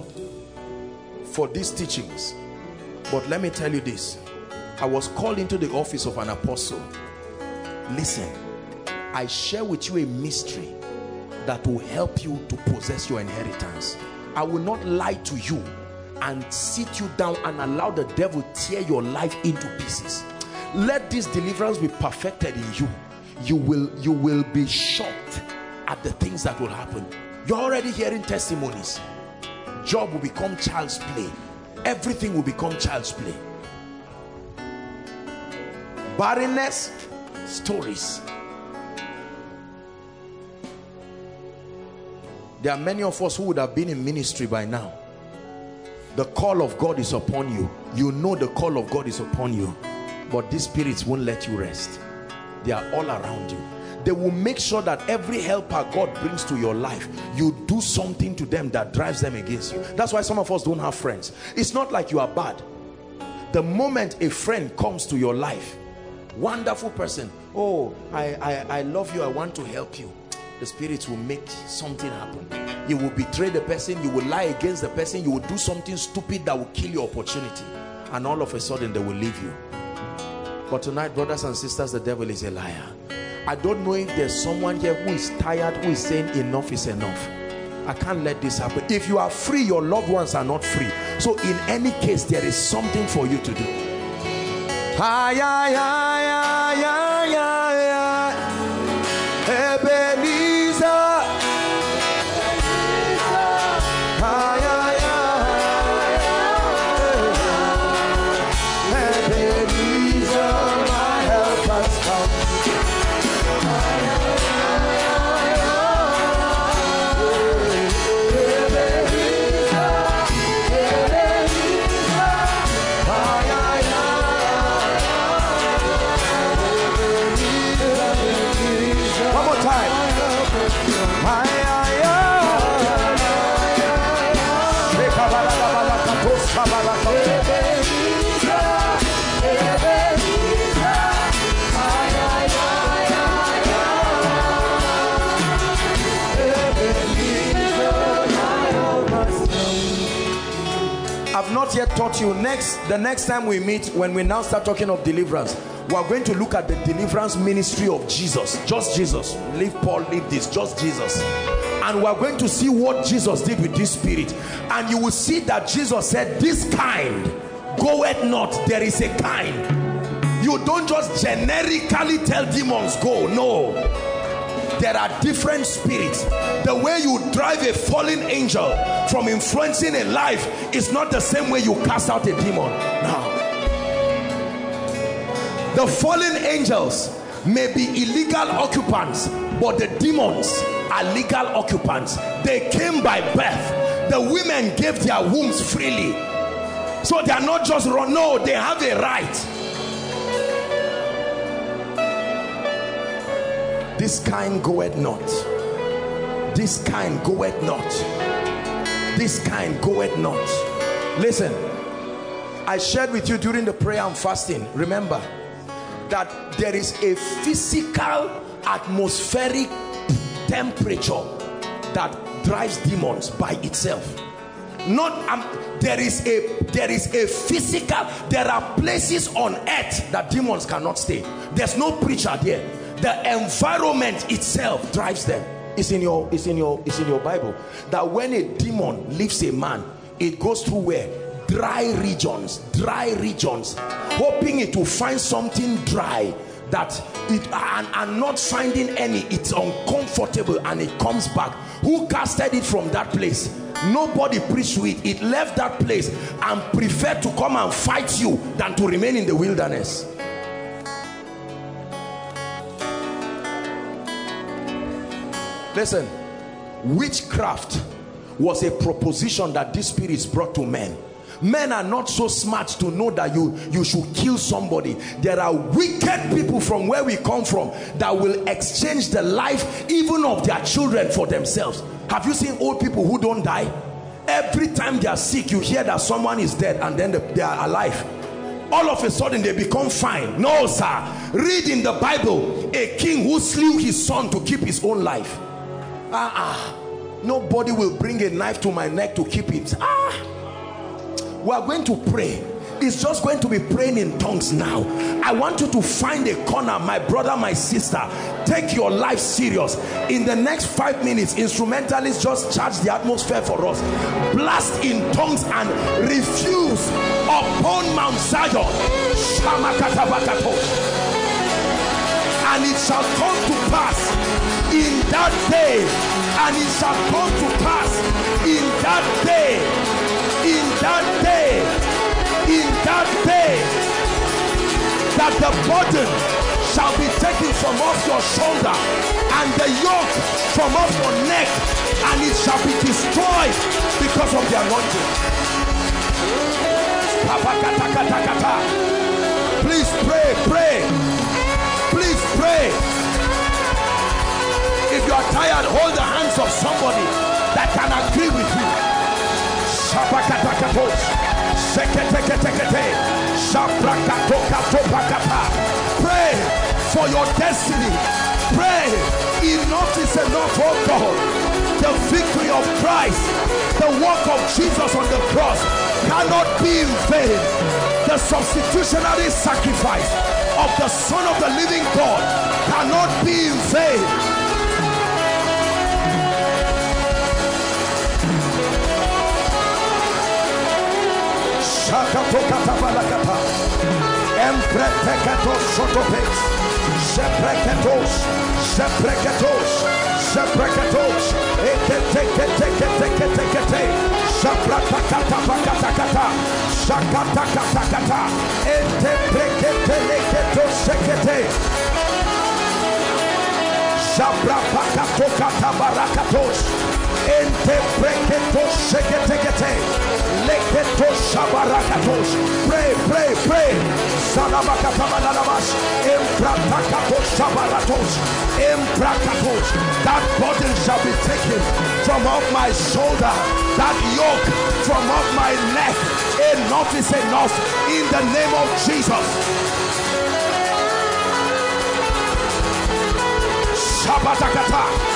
for 1.25 1.49
these 1.49 1.71
teachings 1.71 2.35
but 3.11 3.29
let 3.29 3.41
me 3.41 3.51
tell 3.51 3.73
you 3.73 3.81
this 3.81 4.19
i 4.81 4.85
was 4.85 5.09
called 5.09 5.39
into 5.39 5.57
the 5.59 5.71
office 5.73 6.07
of 6.07 6.19
an 6.19 6.29
apostle. 6.31 6.83
Listen 7.93 8.31
i 9.15 9.27
share 9.27 9.65
with 9.65 9.89
you 9.89 9.99
a 10.03 10.07
mystery 10.07 10.75
that 11.47 11.67
will 11.67 11.79
help 11.79 12.23
you 12.23 12.39
to 12.49 12.57
possess 12.71 13.09
your 13.09 13.21
inheritance. 13.21 13.97
I 14.35 14.43
will 14.43 14.59
not 14.59 14.85
lie 14.85 15.15
to 15.15 15.37
you 15.37 15.63
and 16.21 16.45
sit 16.53 17.01
you 17.01 17.09
down 17.17 17.37
and 17.45 17.61
allow 17.61 17.91
the 17.91 18.05
devil 18.15 18.45
tear 18.53 18.81
your 18.83 19.03
life 19.03 19.35
into 19.45 19.69
pieces. 19.79 20.23
Let 20.75 21.11
this 21.11 21.27
deliverance 21.27 21.79
be 21.79 21.89
perfected 21.89 22.55
in 22.57 22.75
you. 22.75 22.89
You 23.43 23.57
will 23.57 23.91
you 24.01 24.13
will 24.13 24.43
be 24.43 24.67
shocked 24.67 25.41
at 25.87 26.03
the 26.03 26.11
things 26.13 26.43
that 26.43 26.61
will 26.61 26.69
happen. 26.69 27.07
You're 27.47 27.59
already 27.59 27.93
hearing 27.93 28.23
testimonies. 28.23 29.01
Job 29.85 30.13
will 30.13 30.21
become 30.21 30.57
child's 30.57 30.99
play. 30.99 31.31
Everything 31.85 32.35
will 32.35 32.43
become 32.43 32.77
child's 32.77 33.13
play 33.13 33.35
barrenness 36.19 37.07
stories. 37.47 38.21
There 42.63 42.73
are 42.73 42.79
many 42.79 43.03
of 43.03 43.21
us 43.23 43.37
who 43.37 43.45
would 43.45 43.59
have 43.59 43.75
been 43.75 43.89
in 43.89 44.05
ministry 44.05 44.47
by 44.47 44.65
now. 44.65 44.93
The 46.17 46.25
call 46.25 46.63
of 46.63 46.79
God 46.79 46.99
is 46.99 47.13
upon 47.13 47.55
you. 47.55 47.69
You 47.95 48.11
know 48.13 48.35
the 48.35 48.49
call 48.49 48.79
of 48.79 48.91
God 48.91 49.07
is 49.07 49.21
upon 49.21 49.53
you. 49.53 49.77
But 50.31 50.51
these 50.51 50.65
spirits 50.65 51.07
won't 51.07 51.23
let 51.23 51.47
you 51.47 51.57
rest. 51.57 52.01
They 52.65 52.73
are 52.73 52.93
all 52.95 53.07
around 53.09 53.51
you. 53.51 53.59
They 54.05 54.13
will 54.13 54.31
make 54.31 54.59
sure 54.59 54.83
that 54.83 55.09
every 55.11 55.41
helper 55.41 55.87
God 55.93 56.15
brings 56.21 56.45
to 56.45 56.57
your 56.57 56.75
life 56.75 57.09
you 57.35 57.57
do 57.67 57.81
something 57.81 58.35
to 58.37 58.47
them 58.47 58.71
that 58.71 58.93
drives 58.93 59.21
them 59.21 59.35
against 59.35 59.75
you. 59.75 59.83
That's 59.95 60.13
why 60.13 60.23
some 60.23 60.39
of 60.39 60.51
us 60.51 60.63
don't 60.63 60.79
have 60.79 60.95
friends. 60.95 61.33
It's 61.55 61.75
not 61.75 61.93
like 61.93 62.11
you 62.11 62.21
are 62.21 62.29
bad. 62.29 62.63
The 63.53 63.63
moment 63.63 64.23
a 64.23 64.31
friend 64.31 64.75
comes 64.77 65.07
to 65.07 65.19
your 65.19 65.35
life 65.35 65.77
wonderful 66.37 66.91
person. 66.91 67.31
Oh 67.55 67.95
I, 68.13 68.35
I 68.35 68.79
I 68.79 68.83
love 68.83 69.15
you. 69.15 69.23
I 69.23 69.27
want 69.27 69.55
to 69.57 69.65
help 69.65 69.99
you. 69.99 70.13
The 70.61 70.67
spirits 70.67 71.09
will 71.09 71.19
make 71.19 71.47
something 71.49 72.11
happen. 72.11 72.49
You 72.89 72.97
will 72.97 73.11
betray 73.11 73.51
the 73.51 73.61
person. 73.61 74.03
You 74.03 74.11
will 74.11 74.25
lie 74.25 74.45
against 74.45 74.83
the 74.83 74.89
person. 74.91 75.23
You 75.23 75.33
will 75.33 75.49
do 75.49 75.59
something 75.59 75.97
stupid 75.97 76.47
that 76.47 76.59
will 76.59 76.71
kill 76.73 76.91
your 76.91 77.09
opportunity. 77.09 77.65
And 78.13 78.27
all 78.27 78.41
of 78.41 78.55
a 78.55 78.61
sudden 78.61 78.93
they 78.93 79.01
will 79.01 79.15
leave 79.17 79.41
you. 79.43 79.53
But 80.71 80.83
tonight 80.83 81.15
brothers 81.15 81.45
and 81.45 81.57
sisters 81.57 81.93
the 81.93 82.01
devil 82.01 82.31
is 82.31 82.43
a 82.45 82.51
liar. 82.51 82.85
I 83.47 83.55
don't 83.55 83.85
know 83.85 83.95
if 83.95 84.09
there's 84.17 84.35
someone 84.35 84.81
here 84.81 84.95
who 84.95 85.13
is 85.13 85.31
tired 85.39 85.77
who 85.85 85.93
is 85.93 86.01
saying 86.01 86.29
enough 86.37 86.73
is 86.73 86.87
enough. 86.87 87.29
I 87.87 87.95
can't 87.95 88.25
let 88.25 88.43
this 88.43 88.59
happen. 88.59 88.83
If 88.91 89.09
you 89.09 89.19
are 89.19 89.31
free 89.31 89.63
your 89.63 89.83
loved 89.83 90.09
ones 90.09 90.35
are 90.35 90.45
not 90.45 90.65
free. 90.65 90.91
So 91.19 91.37
in 91.41 91.57
any 91.69 91.93
case 92.05 92.25
there 92.25 92.45
is 92.45 92.57
something 92.57 93.07
for 93.07 93.27
you 93.27 93.39
to 93.39 93.55
do 93.55 93.86
ay, 94.99 95.41
ay, 95.41 95.75
ay, 95.75 96.27
ay, 96.27 96.85
ay, 96.85 97.06
yet 151.87 151.97
taught 151.97 152.21
you. 152.21 152.35
Next 152.35 152.77
the 152.89 152.99
next 152.99 153.27
time 153.27 153.47
we 153.47 153.61
meet 153.61 153.87
when 153.89 154.15
we 154.15 154.23
now 154.23 154.43
start 154.43 154.65
talking 154.65 154.91
of 154.91 155.03
deliverance 155.05 155.57
we 155.89 155.95
are 155.95 156.09
going 156.09 156.25
to 156.25 156.35
look 156.35 156.55
at 156.55 156.67
the 156.67 156.75
deliverance 156.85 157.37
ministry 157.37 157.89
of 157.89 158.07
Jesus. 158.09 158.65
Just 158.67 158.97
Jesus. 158.97 159.37
Leave 159.55 159.75
Paul 159.75 160.01
leave 160.11 160.29
this. 160.29 160.51
Just 160.51 160.81
Jesus. 160.81 161.23
And 161.85 161.99
we 161.99 162.05
are 162.07 162.17
going 162.17 162.37
to 162.39 162.49
see 162.49 162.69
what 162.69 163.07
Jesus 163.07 163.43
did 163.43 163.61
with 163.61 163.77
this 163.77 163.93
spirit. 163.93 164.33
And 164.71 164.91
you 164.91 164.99
will 164.99 165.13
see 165.13 165.41
that 165.41 165.69
Jesus 165.69 166.11
said 166.11 166.41
this 166.41 166.69
kind 166.75 167.25
goeth 167.79 168.25
not. 168.25 168.51
There 168.67 168.83
is 168.83 169.01
a 169.01 169.17
kind. 169.19 170.45
You 170.45 170.59
don't 170.65 170.89
just 170.89 171.23
generically 171.23 172.19
tell 172.19 172.51
demons 172.51 172.97
go. 172.97 173.29
No 173.29 173.73
there 174.81 174.97
are 174.97 175.09
different 175.21 175.67
spirits. 175.67 176.25
The 176.65 176.81
way 176.83 177.01
you 177.03 177.19
drive 177.33 177.63
a 177.63 177.73
fallen 177.73 178.23
angel 178.23 178.69
from 179.09 179.29
influencing 179.29 179.95
a 179.95 180.05
life 180.05 180.75
is 180.75 180.93
not 180.93 181.11
the 181.11 181.21
same 181.21 181.51
way 181.51 181.61
you 181.61 181.75
cast 181.85 182.11
out 182.11 182.27
a 182.27 182.37
demon. 182.43 182.71
Now 183.03 183.33
the 185.75 185.87
fallen 185.87 186.37
angels 186.37 187.11
may 187.45 187.73
be 187.75 187.87
illegal 188.03 188.51
occupants 188.51 189.29
but 189.61 189.79
the 189.79 189.89
demons 189.99 190.63
are 190.91 191.05
legal 191.15 191.47
occupants. 191.49 192.17
They 192.45 192.69
came 192.71 193.03
by 193.03 193.21
birth. 193.35 194.11
The 194.11 194.21
women 194.21 194.75
gave 194.77 195.03
their 195.03 195.23
wombs 195.23 195.61
freely. 195.61 196.13
So 197.05 197.23
they 197.23 197.33
are 197.33 197.41
not 197.41 197.65
just 197.65 197.87
run. 197.87 198.13
No 198.13 198.39
they 198.39 198.53
have 198.53 198.83
a 198.83 199.01
right 199.01 199.56
this 203.99 204.21
kind 204.21 204.63
goeth 204.63 204.97
not. 204.97 205.27
This 206.57 206.83
kind 206.85 207.23
goeth 207.25 207.61
not. 207.63 207.89
This 209.19 209.39
kind 209.47 209.81
goeth 209.81 210.17
not. 210.19 210.47
Listen 211.19 211.53
i 212.69 212.77
shared 212.77 213.13
with 213.13 213.29
you 213.29 213.39
during 213.39 213.65
the 213.65 213.73
prayer 213.73 214.03
and 214.03 214.17
fasting 214.19 214.67
remember 214.75 215.21
that 216.09 216.53
there 216.59 216.75
is 216.75 217.01
a 217.01 217.15
physical 217.15 218.43
atmospheric 218.67 219.69
temperature 220.49 221.23
that 221.95 222.13
drives 222.45 222.77
demons 222.79 223.31
by 223.31 223.53
itself. 223.63 224.21
Not 224.87 225.13
um, 225.29 225.45
there 225.81 225.99
is 225.99 226.25
a 226.27 226.63
there 226.73 226.91
is 226.91 227.13
a 227.15 227.27
physical 227.27 228.07
there 228.29 228.47
are 228.47 228.77
places 228.79 229.35
on 229.35 229.55
earth 229.55 230.11
that 230.13 230.31
demons 230.31 230.67
cannot 230.67 230.99
stay. 230.99 231.25
There's 231.55 231.77
no 231.77 231.93
preacher 231.93 232.39
there 232.43 232.65
the 233.01 233.43
environment 233.43 234.31
itself 234.31 234.93
drives 234.93 235.25
them. 235.25 235.45
It's 235.77 235.91
in 235.91 236.01
your, 236.01 236.29
it's 236.33 236.47
in 236.47 236.57
your, 236.57 236.83
it's 236.87 236.99
in 236.99 237.09
your 237.09 237.21
Bible. 237.21 237.55
That 237.91 238.11
when 238.11 238.33
a 238.33 238.49
demon 238.57 239.19
leaves 239.19 239.43
a 239.43 239.53
man, 239.53 239.85
it 240.19 240.39
goes 240.39 240.63
through 240.63 240.79
where? 240.79 241.47
Dry 241.47 241.93
regions, 241.99 242.59
dry 242.73 243.13
regions, 243.15 243.77
hoping 243.79 244.61
it 244.61 244.75
will 244.75 244.85
find 244.85 245.21
something 245.21 245.77
dry 245.85 246.35
that 246.71 247.01
it 247.29 247.47
and, 247.53 247.87
and 247.95 248.19
not 248.19 248.39
finding 248.39 248.89
any. 248.91 249.21
It's 249.31 249.53
uncomfortable 249.53 250.59
and 250.67 250.81
it 250.81 250.99
comes 250.99 251.29
back. 251.29 251.53
Who 251.83 252.09
casted 252.09 252.55
it 252.55 252.65
from 252.65 252.91
that 252.91 253.11
place? 253.11 253.55
Nobody 253.93 254.41
preached 254.41 254.79
with 254.79 255.05
it 255.05 255.23
left 255.23 255.57
that 255.57 255.79
place 255.79 256.09
and 256.43 256.61
preferred 256.73 257.23
to 257.23 257.31
come 257.37 257.57
and 257.57 257.73
fight 257.73 258.19
you 258.19 258.41
than 258.57 258.75
to 258.77 258.89
remain 258.89 259.17
in 259.17 259.27
the 259.27 259.37
wilderness 259.37 260.16
listen 265.77 266.09
witchcraft 266.85 267.83
was 268.39 268.63
a 268.63 268.71
proposition 268.71 269.53
that 269.53 269.73
these 269.73 269.89
spirits 269.89 270.27
brought 270.27 270.55
to 270.55 270.65
men. 270.65 270.97
Men 271.43 271.71
are 271.73 271.85
not 271.85 272.09
so 272.09 272.29
smart 272.29 272.69
to 272.69 272.91
know 272.91 273.11
that 273.11 273.35
you 273.35 273.59
you 273.71 273.85
should 273.85 274.07
kill 274.15 274.39
somebody. 274.39 274.95
There 275.21 275.39
are 275.39 275.53
wicked 275.53 276.31
people 276.35 276.61
from 276.61 276.87
where 276.87 277.05
we 277.05 277.17
come 277.17 277.45
from 277.45 277.73
that 277.99 278.17
will 278.17 278.47
exchange 278.49 279.11
the 279.11 279.23
life 279.23 279.91
even 279.91 280.25
of 280.25 280.47
their 280.47 280.63
children 280.65 281.11
for 281.11 281.27
themselves. 281.27 281.83
Have 282.09 282.25
you 282.27 282.33
seen 282.33 282.57
old 282.59 282.81
people 282.81 283.07
who 283.07 283.19
don't 283.19 283.45
die? 283.45 283.71
Every 284.29 284.69
time 284.69 284.99
they 284.99 285.09
are 285.09 285.17
sick 285.17 285.51
you 285.51 285.61
hear 285.61 285.85
that 285.85 286.01
someone 286.01 286.41
is 286.41 286.55
dead 286.55 286.77
and 286.81 286.99
then 286.99 287.13
they 287.13 287.43
are 287.43 287.67
alive. 287.67 288.03
All 288.73 288.89
of 288.89 289.05
a 289.05 289.11
sudden 289.11 289.43
they 289.43 289.53
become 289.53 289.91
fine. 289.91 290.41
No 290.41 290.67
sir. 290.67 291.31
Read 291.35 291.69
in 291.69 291.83
the 291.83 291.93
bible 291.93 292.71
a 292.75 292.97
king 292.97 293.25
who 293.25 293.41
slew 293.41 293.77
his 293.77 294.07
son 294.07 294.31
to 294.31 294.41
keep 294.41 294.61
his 294.61 294.83
own 294.83 295.05
life 295.05 295.39
ah 296.13 296.75
nobody 297.23 297.73
will 297.73 297.97
bring 297.97 298.23
a 298.23 298.31
knife 298.31 298.61
to 298.63 298.73
my 298.73 298.89
neck 298.89 299.15
to 299.17 299.25
keep 299.25 299.53
it. 299.53 299.75
Ah. 299.81 300.37
We 301.43 301.53
are 301.53 301.65
going 301.65 301.85
to 301.85 301.97
pray. 302.11 302.43
It's 302.81 303.01
just 303.01 303.23
going 303.23 303.41
to 303.41 303.49
be 303.49 303.59
praying 303.59 303.97
in 303.97 304.19
tongues 304.19 304.53
now. 304.53 304.83
I 305.25 305.33
want 305.33 305.61
you 305.61 305.67
to 305.69 305.81
find 305.81 306.27
a 306.29 306.35
corner 306.45 306.79
my 306.79 306.99
brother 306.99 307.37
my 307.37 307.53
sister. 307.53 308.01
Take 308.45 308.75
your 308.75 308.91
life 308.91 309.19
serious. 309.19 309.77
In 310.11 310.27
the 310.27 310.37
next 310.37 310.67
five 310.67 311.03
minutes 311.05 311.37
instrumentalists 311.39 312.23
just 312.23 312.55
charge 312.55 312.79
the 312.81 312.93
atmosphere 312.93 313.41
for 313.43 313.65
us. 313.67 313.81
Blast 314.35 314.85
in 314.85 315.11
tongues 315.13 315.45
and 315.45 315.71
refuse 316.01 316.89
upon 317.25 317.95
mount 317.97 318.19
zion. 318.19 318.67
And 322.49 322.65
it 322.65 322.79
shall 322.79 323.03
come 323.17 323.37
to 323.47 323.71
pass 323.71 324.56
in 324.77 324.95
that 325.09 325.33
day 325.49 325.81
and 326.45 326.55
it 326.55 326.71
shall 326.79 326.99
come 327.11 327.33
to 327.41 327.49
pass 327.65 327.91
in 328.45 328.65
that 328.85 329.05
day 329.25 329.97
in 330.47 330.67
that 330.79 331.03
day, 331.27 331.59
in 332.47 332.71
that 332.87 333.09
day, 333.27 333.59
that 335.19 335.35
the 335.43 335.51
burden 335.67 336.07
shall 336.71 336.95
be 336.95 337.11
taken 337.19 337.51
from 337.59 337.75
off 337.83 337.99
your 338.07 338.23
shoulder 338.23 338.71
and 338.71 339.49
the 339.59 339.67
yoke 339.83 340.15
from 340.55 340.71
off 340.79 340.93
your 341.03 341.15
neck 341.27 341.51
and 342.15 342.23
it 342.23 342.37
shall 342.47 342.63
be 342.63 342.79
destroyed 342.87 343.55
because 343.99 344.31
of 344.39 344.47
the 344.47 344.57
anointing. 344.63 345.07
Are 355.17 355.33
tired, 355.33 355.65
hold 355.65 355.97
the 355.97 356.05
hands 356.05 356.37
of 356.37 356.49
somebody 356.53 357.09
that 357.57 357.73
can 357.73 357.89
agree 357.89 358.29
with 358.29 358.51
you. 358.53 358.69
Pray 366.05 366.37
for 366.93 367.09
your 367.09 367.25
destiny. 367.41 367.93
Pray. 368.53 368.93
Enough 369.41 369.97
is 369.97 370.13
enough, 370.21 370.53
oh 370.61 370.77
God. 370.85 371.17
The 371.81 371.93
victory 372.13 372.51
of 372.53 372.65
Christ, 372.85 373.25
the 373.81 373.89
work 373.97 374.25
of 374.29 374.41
Jesus 374.53 374.93
on 374.95 375.07
the 375.09 375.21
cross 375.33 375.61
cannot 376.13 376.49
be 376.61 376.85
in 376.85 376.93
vain. 377.09 377.41
The 378.05 378.19
substitutionary 378.19 379.31
sacrifice 379.31 380.13
of 380.61 380.71
the 380.77 380.89
Son 380.89 381.25
of 381.25 381.41
the 381.41 381.49
living 381.57 381.85
God 381.97 382.21
cannot 382.69 383.25
be 383.25 383.49
in 383.49 383.57
vain. 383.73 384.36
Empreteketos 394.47 395.63
sotopes. 395.77 396.31
Shepreketos. 397.15 398.11
Shepreketos. 398.75 399.71
Shepreketos. 400.33 401.23
Eketeketeketekete. 401.75 403.83
Shapratakatapakatakata. 404.41 406.27
Shakatakatakata. 406.87 408.21
Entepreketeleketos 408.79 410.73
sekete. 410.87 411.39
Shabrapakatokatabarakatos. 414.17 416.57
Pray, 422.69 422.95
pray, 423.11 423.35
pray. 423.47 423.73
Salabakatabanamas. 424.35 425.75
Emprakatos 426.07 427.27
shabaratos. 427.37 428.11
Emprakatos. 428.61 429.67
That 430.05 430.23
burden 430.39 430.73
shall 430.85 431.03
be 431.03 431.13
taken 431.27 431.61
from 432.05 432.27
off 432.27 432.45
my 432.53 432.71
shoulder. 432.71 433.35
That 433.75 433.97
yoke 434.15 434.47
from 434.87 435.03
off 435.11 435.29
my 435.35 435.53
neck. 435.75 435.97
Enough 436.55 436.95
is 436.95 437.11
enough 437.11 437.53
in 437.91 438.05
the 438.15 438.23
name 438.33 438.55
of 438.55 438.69
Jesus. 438.87 439.27
Shabatakata. 444.05 445.16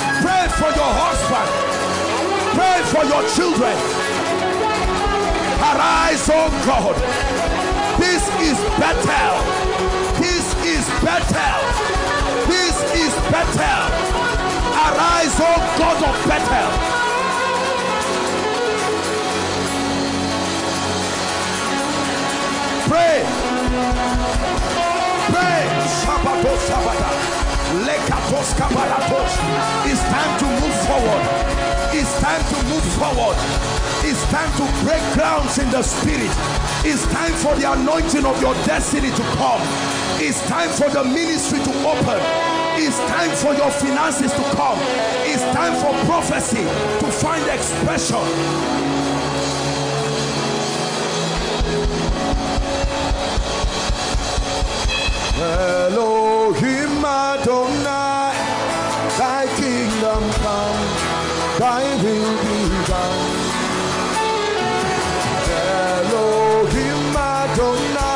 Pray 0.21 0.45
for 0.53 0.69
your 0.77 0.91
husband. 0.93 1.49
Pray 2.53 2.77
for 2.93 3.03
your 3.09 3.23
children. 3.33 3.73
Arise, 5.57 6.29
oh 6.29 6.49
God. 6.61 6.95
This 7.97 8.21
is 8.37 8.57
Bethel. 8.77 9.35
This 10.21 10.45
is 10.61 10.85
Bethel. 11.01 11.59
This 12.45 12.77
is 12.93 13.13
Bethel. 13.33 13.85
Arise, 14.85 15.35
oh 15.41 15.59
God 15.81 15.99
of 16.05 16.15
Bethel. 16.29 16.71
Pray. 22.87 23.25
Pray. 25.33 25.51
It's 29.91 30.03
time 30.03 30.39
to 30.39 30.45
move 30.59 30.75
forward. 30.87 31.23
It's 31.93 32.19
time 32.19 32.43
to 32.51 32.57
move 32.67 32.83
forward. 32.99 33.37
It's 34.03 34.23
time 34.29 34.51
to 34.57 34.65
break 34.83 35.01
grounds 35.13 35.57
in 35.57 35.69
the 35.71 35.81
spirit. 35.81 36.31
It's 36.83 37.05
time 37.13 37.31
for 37.33 37.55
the 37.55 37.71
anointing 37.71 38.25
of 38.25 38.41
your 38.41 38.55
destiny 38.65 39.09
to 39.09 39.23
come. 39.39 39.61
It's 40.19 40.41
time 40.47 40.69
for 40.69 40.89
the 40.89 41.03
ministry 41.03 41.59
to 41.59 41.71
open. 41.87 42.19
It's 42.75 42.97
time 43.07 43.31
for 43.37 43.53
your 43.53 43.71
finances 43.71 44.33
to 44.33 44.43
come. 44.55 44.77
It's 45.23 45.43
time 45.55 45.73
for 45.79 45.93
prophecy 46.05 46.63
to 46.63 47.11
find 47.11 47.47
expression. 47.47 48.81
Elohim 55.41 57.03
Adonai, 57.03 58.33
thy 59.17 59.47
kingdom 59.57 60.23
come, 60.43 60.81
thy 61.57 61.83
will 62.03 62.35
be 62.45 62.59
done. 62.85 63.31
Elohim 65.73 67.17
Adonai, 67.17 68.10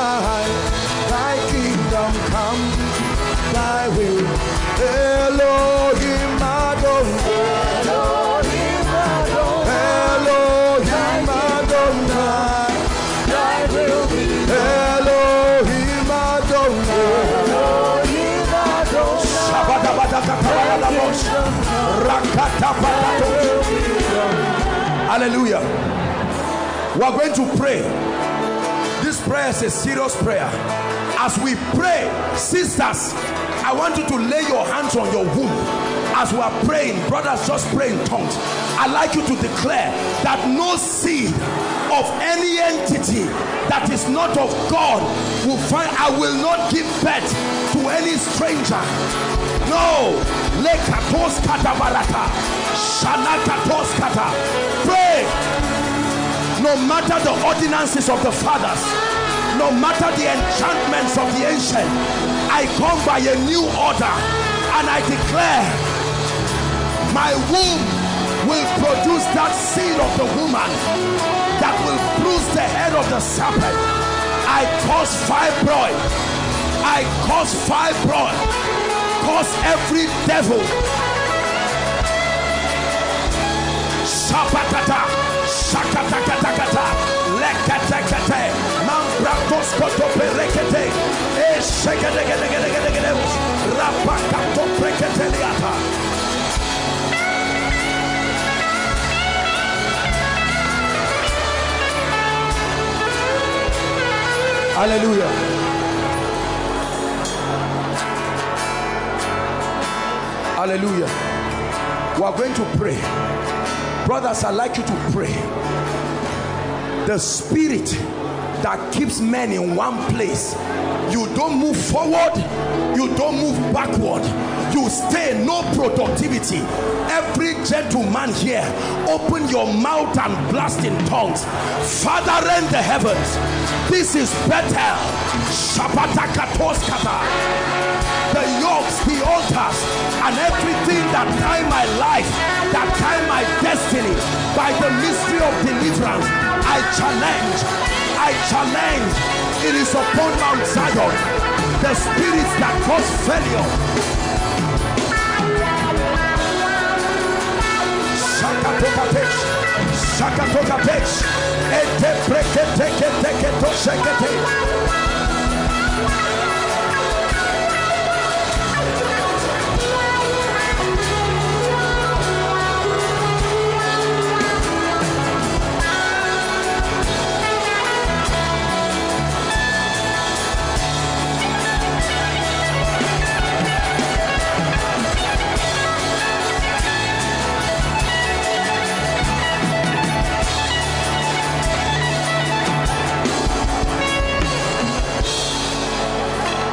Hallelujah. 25.25 25.57
We 26.95 27.01
are 27.01 27.11
going 27.11 27.33
to 27.33 27.57
pray. 27.57 27.79
This 29.01 29.19
prayer 29.27 29.49
is 29.49 29.63
a 29.63 29.71
serious 29.71 30.15
prayer. 30.21 30.47
As 31.17 31.35
we 31.39 31.55
pray, 31.73 32.05
sisters, 32.35 33.11
I 33.65 33.73
want 33.75 33.97
you 33.97 34.05
to 34.05 34.17
lay 34.17 34.41
your 34.41 34.63
hands 34.67 34.95
on 34.95 35.11
your 35.11 35.25
womb. 35.25 35.49
As 36.13 36.31
we 36.31 36.37
are 36.37 36.51
praying, 36.65 37.09
brothers, 37.09 37.47
just 37.47 37.67
pray 37.75 37.91
in 37.91 38.05
tongues. 38.05 38.37
i'd 38.77 38.91
like 38.91 39.15
you 39.15 39.25
to 39.25 39.35
declare 39.41 39.89
that 40.21 40.47
no 40.47 40.75
seed 40.77 41.33
of 41.89 42.05
any 42.21 42.59
entity 42.59 43.23
that 43.67 43.89
is 43.89 44.07
not 44.07 44.37
of 44.37 44.51
God 44.69 45.01
will 45.47 45.57
find, 45.57 45.89
I 45.97 46.15
will 46.19 46.35
not 46.35 46.71
give 46.71 46.85
birth 47.01 47.64
any 47.95 48.17
stranger. 48.17 48.83
No. 49.71 50.19
Lekatos 50.59 51.39
katabarata. 51.47 52.27
Shanakatos. 52.75 53.89
Pray. 54.83 55.23
No 56.61 56.75
matter 56.87 57.19
the 57.23 57.33
ordinances 57.45 58.09
of 58.09 58.21
the 58.23 58.31
fathers, 58.31 58.81
no 59.57 59.71
matter 59.71 60.09
the 60.19 60.27
enchantments 60.27 61.17
of 61.17 61.27
the 61.37 61.47
ancient, 61.47 61.89
I 62.51 62.67
come 62.77 62.99
by 63.05 63.19
a 63.19 63.35
new 63.45 63.63
order 63.63 64.15
and 64.75 64.85
I 64.91 64.99
declare 65.07 65.65
my 67.13 67.31
womb 67.51 67.81
will 68.47 68.67
produce 68.83 69.25
that 69.31 69.55
seed 69.55 69.95
of 69.95 70.11
the 70.19 70.27
woman 70.35 70.69
that 71.63 71.75
will 71.85 71.99
bruise 72.19 72.47
the 72.53 72.61
head 72.61 72.93
of 72.93 73.07
the 73.09 73.19
serpent. 73.19 73.63
I 74.47 74.63
cause 74.85 75.15
fibroid. 75.27 76.44
I 76.87 77.01
cause 77.25 77.51
fibroid. 77.67 78.37
Cause 79.25 79.49
every 79.65 80.05
devil. 80.29 80.61
Shapatata. 84.05 85.01
Shakatakatakata. 85.49 86.85
Lekatakate. 87.41 88.41
Mambrakoskoto 88.87 90.07
perekete. 90.13 90.85
Eshegedegedegedegede. 91.57 93.11
Rapakato 93.77 94.63
preketeliata. 94.77 95.71
Hallelujah. 104.75 105.54
Hallelujah. 110.55 111.05
We 112.17 112.23
are 112.23 112.37
going 112.37 112.53
to 112.53 112.63
pray. 112.77 112.95
Brothers, 114.05 114.43
I'd 114.45 114.51
like 114.51 114.77
you 114.77 114.83
to 114.83 115.09
pray. 115.11 115.33
The 117.07 117.17
spirit 117.19 117.87
that 118.63 118.93
keeps 118.93 119.19
men 119.19 119.51
in 119.51 119.75
one 119.75 119.97
place. 120.13 120.55
You 121.11 121.27
don't 121.35 121.59
move 121.59 121.75
forward, 121.75 122.37
you 122.95 123.13
don't 123.15 123.35
move 123.35 123.73
backward 123.73 124.23
you 124.75 124.89
stay 124.89 125.41
no 125.45 125.61
productivity 125.73 126.57
every 127.09 127.53
gentleman 127.63 128.33
here 128.33 128.65
open 129.07 129.47
your 129.47 129.71
mouth 129.73 130.17
and 130.17 130.51
blast 130.51 130.83
in 130.83 130.93
tongues 131.05 131.45
father 132.03 132.45
rend 132.45 132.67
the 132.67 132.81
heavens 132.81 133.29
this 133.89 134.15
is 134.15 134.29
better 134.49 134.91
the 138.33 138.43
yokes 138.59 138.99
the 139.05 139.17
altars 139.25 140.04
and 140.25 140.35
everything 140.41 141.03
that 141.13 141.27
tie 141.39 141.63
my 141.69 141.85
life 142.01 142.29
that 142.73 142.89
tie 142.97 143.21
my 143.29 143.45
destiny 143.61 144.15
by 144.57 144.73
the 144.81 144.89
mystery 145.05 145.39
of 145.41 145.53
deliverance 145.61 146.25
i 146.65 146.77
challenge 146.97 147.85
i 148.25 148.33
challenge. 148.49 149.13
It 149.63 149.75
is 149.75 149.93
upon 149.93 150.31
mount 150.39 150.65
zion. 150.65 151.13
The 151.81 151.93
spirits 151.93 152.53
that 152.57 152.75
cause 152.85 153.09
failure. 153.25 153.65
Shakatokapesh, 158.37 159.37
Shakatokapesh, 160.17 161.13
Ete 161.79 162.11
Prekete 162.25 162.87
Kete 162.97 163.31
Kete 163.41 165.04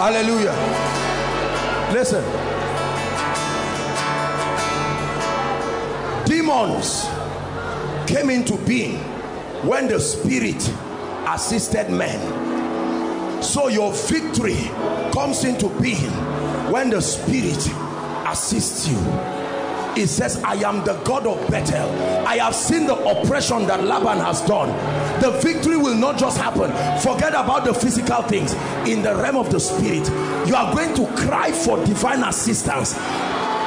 Hallelujah. 0.03 0.51
Listen. 1.93 2.25
Demons 6.27 7.07
came 8.11 8.29
into 8.29 8.57
being 8.67 8.99
when 9.65 9.87
the 9.87 10.01
spirit 10.01 10.69
assisted 11.29 11.89
men. 11.89 12.21
So 13.45 13.69
your 13.69 13.93
victory 13.93 14.59
comes 15.13 15.45
into 15.45 15.69
being 15.81 16.11
when 16.73 16.91
the 16.91 17.01
spirit 17.01 17.65
assists 18.27 18.89
you 18.89 19.32
it 19.97 20.07
says 20.07 20.43
i 20.45 20.55
am 20.55 20.85
the 20.85 20.95
god 21.05 21.27
of 21.27 21.39
bethel 21.51 21.89
i 22.27 22.37
have 22.37 22.55
seen 22.55 22.87
the 22.87 22.95
oppression 22.95 23.67
that 23.67 23.83
laban 23.85 24.19
has 24.19 24.41
done 24.43 24.69
the 25.21 25.31
victory 25.43 25.77
will 25.77 25.95
not 25.95 26.19
just 26.19 26.39
happen 26.39 26.71
forget 27.01 27.31
about 27.31 27.65
the 27.65 27.75
physical 27.75 28.23
things 28.23 28.53
in 28.89 29.03
the 29.03 29.15
realm 29.17 29.37
of 29.37 29.51
the 29.51 29.61
spirit 29.61 30.07
you 30.47 30.55
are 30.55 30.73
going 30.75 30.95
to 30.95 31.07
cry 31.17 31.51
for 31.53 31.83
divine 31.85 32.23
assistance 32.25 32.97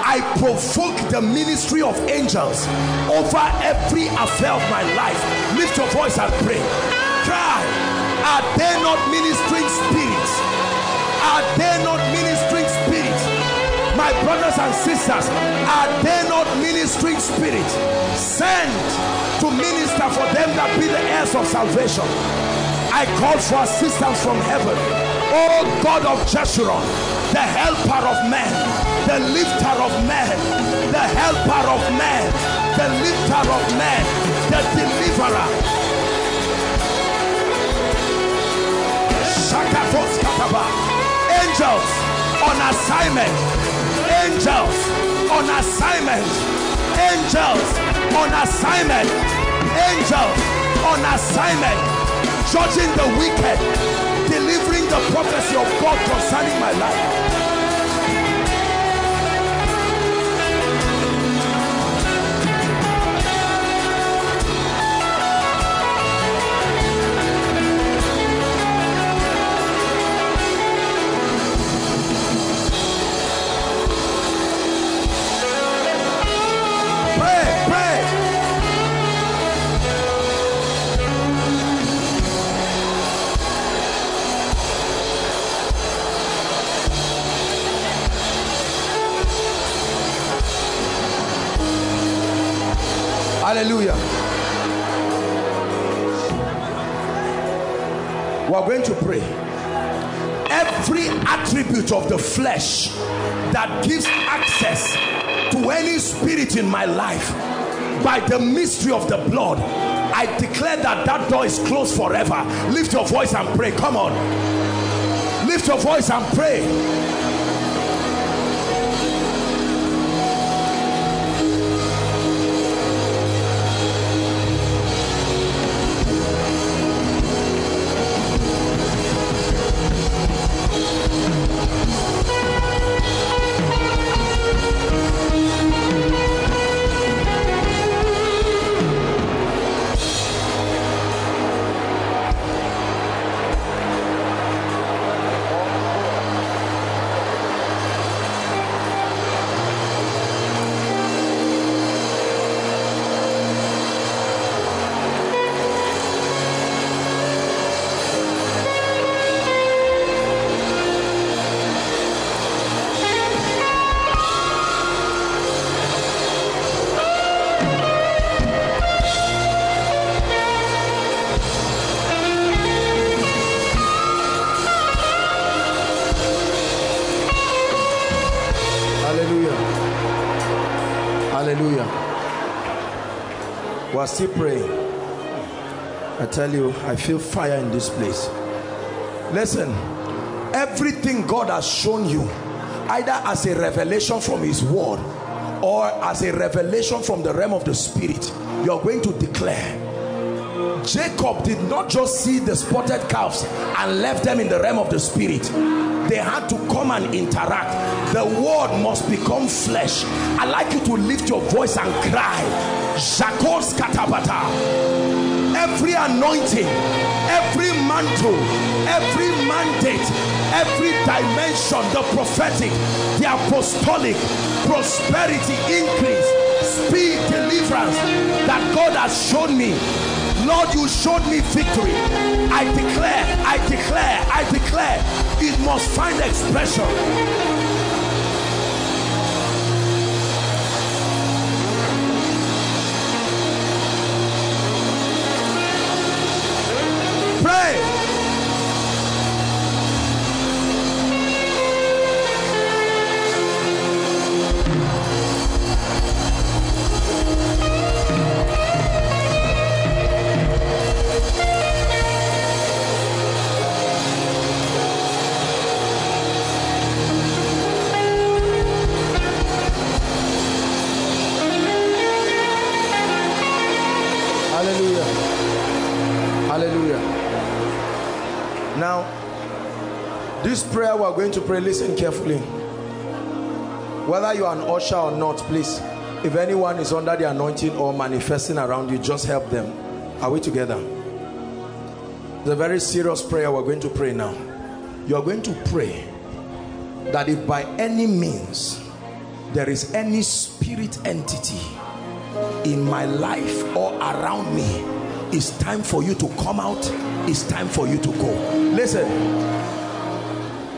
I 0.08 0.22
provoke 0.38 1.10
the 1.10 1.20
ministry 1.20 1.82
of 1.82 1.98
angels 2.08 2.68
over 3.10 3.42
every 3.66 4.06
affair 4.06 4.54
of 4.54 4.62
my 4.70 4.84
life. 4.94 5.18
Lift 5.58 5.76
your 5.78 5.88
voice 5.90 6.20
and 6.20 6.32
pray. 6.46 6.62
Cry. 7.26 7.60
Are 8.22 8.46
they 8.56 8.70
not 8.86 9.02
ministering 9.10 9.66
spirits? 9.66 10.34
Are 11.26 11.42
they 11.58 11.84
not 11.84 11.98
ministering? 12.14 12.45
My 14.06 14.14
brothers 14.22 14.58
and 14.60 14.76
sisters 14.76 15.26
are 15.34 15.90
they 16.06 16.22
not 16.30 16.46
ministering 16.62 17.18
spirits 17.18 17.74
sent 18.14 18.70
to 19.42 19.50
minister 19.50 20.08
for 20.14 20.30
them 20.30 20.54
that 20.54 20.70
be 20.78 20.86
the 20.86 21.02
heirs 21.10 21.34
of 21.34 21.42
salvation. 21.48 22.06
I 22.94 23.10
call 23.18 23.34
for 23.42 23.66
assistance 23.66 24.22
from 24.22 24.38
heaven. 24.46 24.78
Oh 25.34 25.66
God 25.82 26.06
of 26.06 26.22
Jeshurun 26.30 26.86
the 27.34 27.42
helper 27.42 28.06
of 28.06 28.30
men 28.30 28.54
the 29.10 29.18
lifter 29.34 29.74
of 29.82 29.94
men 30.06 30.38
the 30.94 31.06
helper 31.18 31.66
of 31.66 31.82
men 31.98 32.30
the 32.78 32.88
lifter 33.02 33.42
of 33.42 33.64
men 33.74 34.06
the 34.54 34.62
deliverer. 34.78 35.50
Angels 41.42 41.90
on 42.44 42.58
assignment 42.70 43.75
angels 44.24 44.78
on 45.30 45.50
assignment. 45.60 46.26
Angels 46.96 47.68
on 48.16 48.30
assignment. 48.44 49.10
Angels 49.90 50.40
on 50.88 51.00
assignment. 51.14 51.80
Judging 52.52 52.92
the 52.96 53.08
wicked 53.20 53.60
delivering 54.30 54.86
the 54.86 55.00
prophecy 55.12 55.56
of 55.56 55.68
God 55.82 55.98
concerning 56.10 56.60
my 56.60 56.72
life 56.74 57.35
We're 98.50 98.66
going 98.68 98.84
to 98.84 98.96
pray. 98.96 99.22
Every 100.50 101.08
attribute 101.08 101.92
of 101.92 102.10
the 102.10 102.18
flesh 102.18 102.90
that 103.54 103.84
gives 103.86 104.06
access 104.08 104.94
to 105.54 105.70
any 105.70 106.00
spirit 106.00 106.58
in 106.58 106.70
my 106.70 106.86
life 106.86 107.32
by 108.04 108.20
the 108.28 108.40
mystery 108.40 108.92
of 108.92 109.08
the 109.08 109.18
blood, 109.30 109.60
I 109.60 110.26
declare 110.38 110.78
that 110.78 111.06
that 111.06 111.30
door 111.30 111.46
is 111.46 111.60
closed 111.60 111.96
forever. 111.96 112.44
Lift 112.72 112.94
your 112.94 113.08
voice 113.08 113.34
and 113.34 113.48
pray. 113.58 113.72
Come 113.72 113.96
on. 113.98 114.14
Lift 115.48 115.68
your 115.68 115.80
voice 115.80 116.10
and 116.10 116.26
pray. 116.36 117.05
We're 184.06 184.10
still 184.10 184.34
praying. 184.34 184.72
I 186.20 186.28
tell 186.32 186.54
you, 186.54 186.70
I 186.84 186.96
feel 186.96 187.18
fire 187.18 187.56
in 187.56 187.72
this 187.72 187.90
place. 187.90 188.30
Listen, 189.34 189.72
everything 190.54 191.26
God 191.26 191.50
has 191.50 191.68
shown 191.68 192.08
you, 192.08 192.22
either 192.88 193.20
as 193.26 193.48
a 193.48 193.60
revelation 193.60 194.22
from 194.22 194.44
His 194.44 194.64
Word 194.64 195.00
or 195.64 195.88
as 196.04 196.22
a 196.22 196.32
revelation 196.38 197.02
from 197.02 197.24
the 197.24 197.34
realm 197.34 197.56
of 197.56 197.66
the 197.66 197.74
Spirit, 197.74 198.32
you're 198.64 198.80
going 198.80 199.02
to 199.02 199.12
declare. 199.14 199.82
Jacob 200.86 201.44
did 201.44 201.64
not 201.64 201.90
just 201.90 202.24
see 202.24 202.38
the 202.38 202.56
spotted 202.56 203.10
calves 203.10 203.44
and 203.80 204.04
left 204.04 204.24
them 204.24 204.40
in 204.40 204.50
the 204.50 204.60
realm 204.62 204.78
of 204.78 204.92
the 204.92 205.00
Spirit 205.00 205.42
they 206.08 206.18
had 206.18 206.48
to 206.48 206.56
come 206.68 206.92
and 206.92 207.16
interact 207.16 208.14
the 208.14 208.24
word 208.24 208.80
must 208.84 209.10
become 209.10 209.48
flesh 209.48 210.04
I'd 210.38 210.50
like 210.52 210.72
you 210.72 210.80
to 210.82 210.94
lift 210.94 211.28
your 211.28 211.42
voice 211.50 211.78
and 211.78 211.92
cry 212.12 212.85
Jakos 212.96 213.74
katabata 213.74 214.40
every 215.56 215.94
anointing 215.94 216.68
every 217.28 217.72
mantle 217.88 218.36
every 218.88 219.30
mandate 219.48 220.08
every 220.56 220.92
dimension 221.04 221.84
the 221.92 222.02
prophetic 222.16 222.72
the 223.20 223.28
apostolic 223.28 224.16
prosperity 224.66 225.56
increase 225.68 226.28
speed 226.64 227.20
deliverance 227.30 227.98
that 228.48 228.62
god 228.74 228.94
has 228.94 229.30
shown 229.30 229.58
me 229.58 229.74
Lord, 230.46 230.72
you 230.76 230.88
showed 230.88 231.26
me 231.28 231.40
victory. 231.40 231.92
I 232.52 232.66
declare, 232.66 233.26
I 233.48 233.58
declare, 233.68 234.24
I 234.32 234.44
declare, 234.52 235.02
it 235.42 235.60
must 235.66 235.90
find 235.90 236.20
expression. 236.20 237.45
Pray. 247.66 248.05
We're 281.10 281.18
going 281.18 281.32
to 281.34 281.42
pray, 281.42 281.60
listen 281.60 281.96
carefully. 281.96 282.38
Whether 284.08 284.34
you 284.34 284.46
are 284.46 284.56
an 284.56 284.62
usher 284.62 284.96
or 284.96 285.12
not, 285.12 285.38
please, 285.38 285.80
if 286.24 286.36
anyone 286.36 286.80
is 286.80 286.94
under 286.94 287.16
the 287.16 287.30
anointing 287.30 287.76
or 287.78 287.94
manifesting 287.94 288.58
around 288.58 288.90
you, 288.90 288.98
just 288.98 289.26
help 289.26 289.50
them. 289.50 289.72
Are 290.22 290.32
we 290.32 290.40
together? 290.40 290.78
It's 292.40 292.50
a 292.50 292.56
very 292.56 292.80
serious 292.80 293.22
prayer 293.22 293.52
we're 293.52 293.64
going 293.64 293.80
to 293.82 293.90
pray 293.90 294.14
now. 294.14 294.34
You 295.08 295.16
are 295.16 295.24
going 295.24 295.42
to 295.44 295.54
pray 295.66 296.08
that 297.12 297.30
if 297.30 297.46
by 297.46 297.64
any 297.78 298.08
means 298.08 298.82
there 299.54 299.70
is 299.70 299.94
any 299.94 300.22
spirit 300.22 300.98
entity 301.06 301.62
in 302.66 302.84
my 302.84 303.06
life 303.06 303.64
or 303.76 303.94
around 303.96 304.54
me 304.56 304.66
it's 305.36 305.58
time 305.60 305.82
for 305.82 306.04
you 306.04 306.14
to 306.16 306.28
come 306.36 306.60
out 306.60 306.80
it's 307.30 307.48
time 307.48 307.68
for 307.68 307.88
you 307.88 307.98
to 307.98 308.12
go 308.14 308.32
listen 308.74 309.06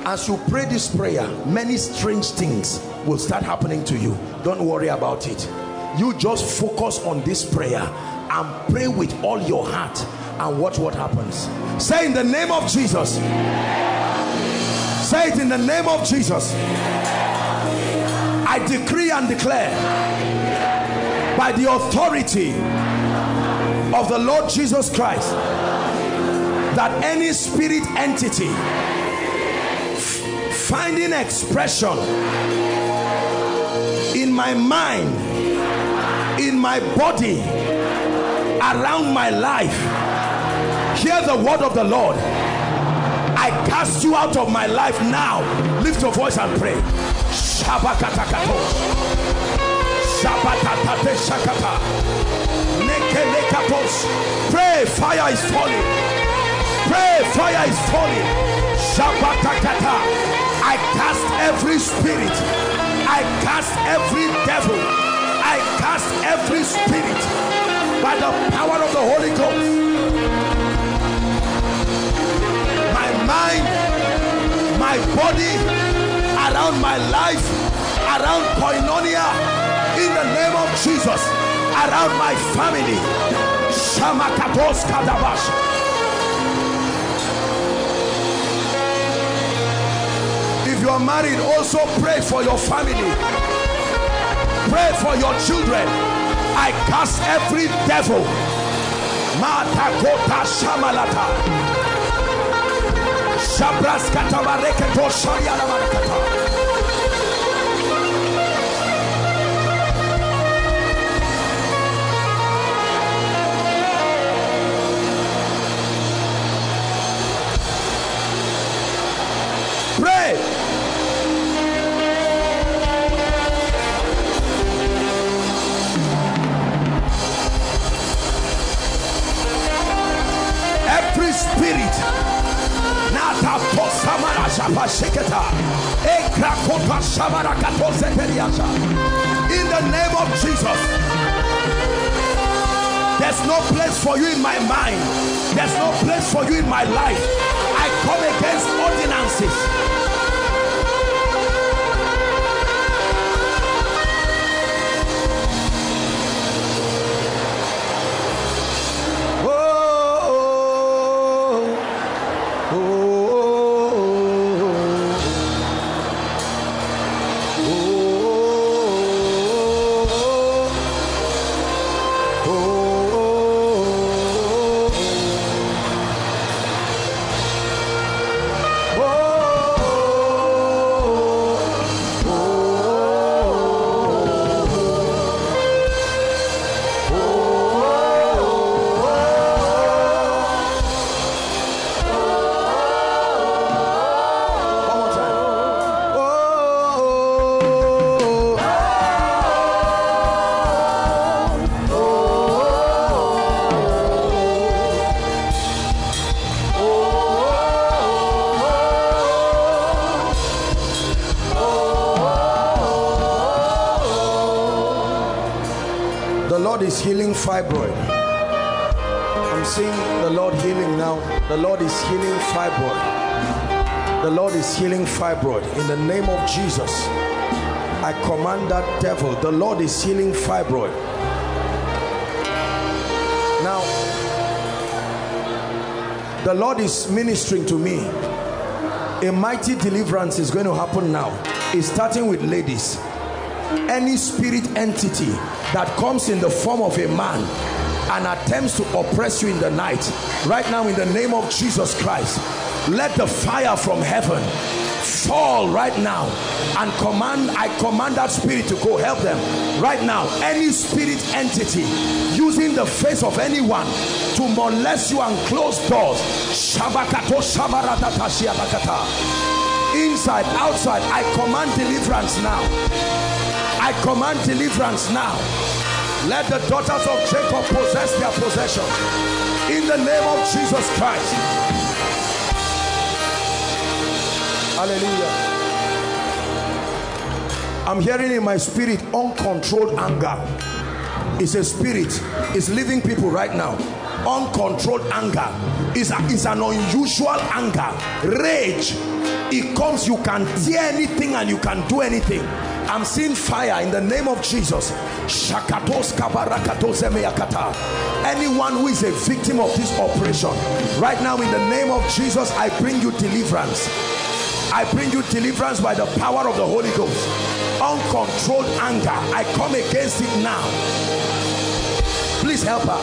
as 0.08 0.26
you 0.26 0.40
pray 0.48 0.64
this 0.64 0.96
prayer 0.96 1.28
many 1.48 1.76
strange 1.76 2.30
things 2.32 2.82
will 3.06 3.18
start 3.18 3.44
happening 3.44 3.84
to 3.84 3.98
you. 3.98 4.18
Don't 4.42 4.66
worry 4.66 4.88
about 4.88 5.28
it. 5.28 5.50
You 5.98 6.14
just 6.14 6.62
focus 6.62 7.00
on 7.06 7.22
this 7.24 7.44
prayer 7.44 7.82
and 7.82 8.74
pray 8.74 8.88
with 8.88 9.22
all 9.22 9.42
your 9.42 9.68
heart 9.68 10.06
and 10.40 10.60
watch 10.62 10.80
what 10.80 10.96
happens. 10.96 11.50
Say 11.84 12.06
in 12.06 12.14
the 12.14 12.24
name 12.24 12.54
of 12.54 12.72
jesus. 12.72 13.16
Say 15.10 15.28
it 15.28 15.40
in 15.40 15.50
the 15.50 15.58
name 15.58 15.90
of 15.90 16.08
jesus. 16.08 16.54
I 18.48 18.66
decree 18.66 19.12
and 19.12 19.28
declare 19.28 19.76
by 21.38 21.52
the 21.52 21.70
authority 21.70 22.54
of 23.94 24.08
the 24.08 24.20
Lord 24.20 24.50
Jesus 24.50 24.90
Christ 24.96 25.32
that 26.78 27.04
any 27.04 27.34
spirit 27.34 27.86
entity 27.98 28.48
finding 30.68 31.14
expression 31.14 31.98
in 34.14 34.34
my 34.34 34.54
mind 34.54 35.08
in 36.42 36.60
my 36.60 36.80
body 36.98 37.40
around 38.60 39.14
my 39.14 39.30
life. 39.30 39.78
Hear 41.00 41.22
the 41.26 41.38
word 41.38 41.62
of 41.62 41.74
the 41.74 41.86
Lord. 41.86 42.18
I 42.18 43.50
cast 43.70 44.04
you 44.04 44.18
out 44.18 44.36
of 44.36 44.52
my 44.52 44.66
life 44.66 45.00
now. 45.04 45.40
Lift 45.82 46.02
your 46.02 46.12
voice 46.12 46.38
and 46.38 46.60
pray. 46.60 46.76
Pray, 54.52 54.84
fire 54.86 55.32
is 55.32 55.42
falling. 55.50 55.84
Pray, 56.90 57.24
fire 57.34 57.70
is 57.70 57.80
falling. 57.90 58.48
I 60.68 60.76
cast 61.00 61.24
every 61.50 61.80
spirit. 61.80 62.36
I 63.08 63.24
cast 63.42 63.72
every 63.96 64.28
devil. 64.46 64.76
I 64.76 65.58
cast 65.80 66.08
every 66.34 66.64
spirit 66.64 67.22
by 68.04 68.16
the 68.20 68.32
power 68.52 68.78
of 68.84 68.92
the 68.92 69.04
Holy 69.12 69.32
Ghost. 69.40 69.68
My 73.00 73.10
mind, 73.32 73.66
my 74.78 74.98
body, 75.16 75.54
around 76.46 76.82
my 76.82 76.98
life, 77.10 77.46
around 78.16 78.44
koinonia, 78.60 79.28
in 80.04 80.14
the 80.14 80.26
name 80.36 80.56
of 80.56 80.70
Jesus 80.84 81.48
around 81.86 82.18
my 82.18 82.34
family. 82.56 82.98
Shamakatos 83.72 84.84
Kadabash. 84.90 85.77
You 90.88 90.94
are 90.94 91.00
married, 91.02 91.38
also 91.40 91.80
pray 92.00 92.22
for 92.22 92.44
your 92.44 92.58
family. 92.58 93.12
Pray 94.72 94.92
for 95.02 95.18
your 95.18 95.38
children. 95.42 95.86
I 96.56 96.72
cast 96.88 97.22
every 97.24 97.68
devil. 97.88 98.24
Shamalata. 100.46 101.26
Marakata. 105.68 106.48
In 139.54 139.66
the 139.70 139.82
name 139.92 140.16
of 140.18 140.28
Jesus. 140.42 140.80
There's 143.20 143.42
no 143.46 143.60
place 143.70 144.04
for 144.04 144.18
you 144.18 144.28
in 144.34 144.42
my 144.42 144.58
mind. 144.68 145.02
There's 145.56 145.74
no 145.78 145.92
place 146.02 146.34
for 146.34 146.44
you 146.50 146.60
in 146.60 146.70
my 146.70 146.84
life. 146.84 147.22
I 147.78 147.88
come 148.02 148.22
against 148.34 148.68
ordinances. 148.82 149.97
Fibroid. 217.46 217.94
I'm 219.54 219.66
seeing 219.66 219.96
the 220.22 220.30
Lord 220.30 220.54
healing 220.56 220.98
now. 220.98 221.16
The 221.48 221.58
Lord 221.58 221.82
is 221.82 222.02
healing 222.04 222.40
fibroid. 222.52 224.24
The 224.24 224.32
Lord 224.32 224.54
is 224.54 224.76
healing 224.78 225.06
fibroid. 225.06 225.64
In 225.80 225.88
the 225.88 225.98
name 225.98 226.28
of 226.28 226.50
Jesus, 226.50 226.92
I 228.04 228.14
command 228.26 228.70
that 228.72 229.02
devil. 229.02 229.36
The 229.42 229.52
Lord 229.52 229.82
is 229.82 230.04
healing 230.04 230.32
fibroid. 230.32 230.92
Now, 233.64 233.82
the 236.44 236.54
Lord 236.54 236.80
is 236.80 237.10
ministering 237.12 237.66
to 237.68 237.78
me. 237.78 238.08
A 239.28 239.32
mighty 239.32 239.76
deliverance 239.76 240.40
is 240.40 240.52
going 240.52 240.66
to 240.66 240.74
happen 240.74 241.12
now. 241.12 241.32
It's 241.74 241.92
starting 241.92 242.28
with 242.28 242.42
ladies. 242.44 242.98
Any 243.90 244.16
spirit 244.18 244.66
entity 244.78 245.34
that 245.74 245.88
comes 245.98 246.30
in 246.30 246.40
the 246.40 246.50
form 246.50 246.82
of 246.82 246.98
a 246.98 247.08
man 247.08 247.42
and 248.12 248.26
attempts 248.26 248.78
to 248.78 248.84
oppress 248.98 249.42
you 249.42 249.50
in 249.50 249.60
the 249.60 249.70
night. 249.70 250.12
Right 250.46 250.70
now 250.72 250.88
in 250.88 250.96
the 250.96 251.06
name 251.08 251.34
of 251.34 251.50
Jesus 251.50 252.00
Christ 252.02 252.40
let 252.90 253.14
the 253.16 253.28
fire 253.28 253.76
from 253.76 254.02
heaven 254.02 254.42
fall 255.04 255.70
right 255.70 255.98
now 256.00 256.26
and 256.80 256.92
command 256.94 257.52
I 257.52 257.68
command 257.80 258.16
that 258.16 258.32
spirit 258.32 258.68
to 258.70 258.76
go 258.76 258.98
help 258.98 259.20
them 259.20 259.38
right 259.82 260.02
now. 260.04 260.28
Any 260.42 260.70
spirit 260.70 261.22
entity 261.36 261.84
using 262.34 262.76
the 262.76 262.86
face 262.86 263.24
of 263.24 263.38
anyone 263.38 263.86
to 264.36 264.48
molest 264.56 265.12
you 265.12 265.20
and 265.22 265.38
close 265.48 265.78
doors. 265.90 266.20
Inside 269.96 270.46
outside 270.56 271.02
I 271.12 271.24
command 271.36 271.72
deliverance 271.76 272.42
now 272.42 273.37
I 273.88 273.94
command 274.02 274.44
deliverance 274.44 275.10
now. 275.12 275.38
Let 276.28 276.50
the 276.50 276.58
daughters 276.68 277.08
of 277.08 277.20
Jacob 277.32 277.64
possess 277.68 278.20
their 278.20 278.32
possession. 278.32 278.84
In 279.74 279.88
the 279.88 279.96
name 279.96 280.24
of 280.28 280.40
Jesus 280.52 280.98
Christ. 280.98 281.34
Hallelujah. 284.76 285.32
I'm 287.88 288.02
hearing 288.02 288.34
in 288.34 288.44
my 288.44 288.58
spirit 288.58 289.02
uncontrolled 289.16 289.98
anger. 289.98 290.36
It's 291.42 291.56
a 291.56 291.64
spirit. 291.64 292.22
It's 292.58 292.68
living 292.68 293.02
people 293.02 293.30
right 293.30 293.56
now. 293.56 293.78
Uncontrolled 294.28 295.08
anger 295.14 295.48
is 295.98 296.12
is 296.30 296.46
an 296.46 296.62
unusual 296.62 297.40
anger. 297.56 297.94
Rage. 298.38 298.96
It 299.50 299.78
comes, 299.78 300.06
you 300.06 300.18
can 300.24 300.46
tear 300.62 300.92
anything 300.92 301.36
and 301.36 301.50
you 301.50 301.58
can 301.60 301.88
do 301.88 302.02
anything 302.02 302.46
I'm 302.90 303.04
seeing 303.04 303.36
fire 303.36 303.84
in 303.84 303.92
the 303.92 304.02
name 304.02 304.28
of 304.28 304.42
Jesus. 304.42 304.92
Anyone 308.26 308.74
who 308.74 308.88
is 308.88 309.04
a 309.04 309.12
victim 309.12 309.60
of 309.60 309.76
this 309.76 310.00
operation, 310.00 310.52
right 311.00 311.22
now 311.22 311.36
in 311.42 311.52
the 311.52 311.70
name 311.70 311.92
of 311.92 312.02
Jesus, 312.14 312.52
I 312.52 312.70
bring 312.80 313.02
you 313.02 313.12
deliverance. 313.12 313.88
I 314.72 314.90
bring 314.92 315.12
you 315.12 315.22
deliverance 315.24 315.80
by 315.82 315.96
the 315.96 316.06
power 316.18 316.48
of 316.48 316.56
the 316.56 316.66
Holy 316.66 316.90
Ghost. 316.92 317.28
Uncontrolled 317.82 318.66
anger, 318.82 319.10
I 319.10 319.44
come 319.56 319.76
against 319.76 320.22
it 320.22 320.44
now. 320.44 320.64
Please 322.42 322.64
help 322.64 322.84
her. 322.84 323.02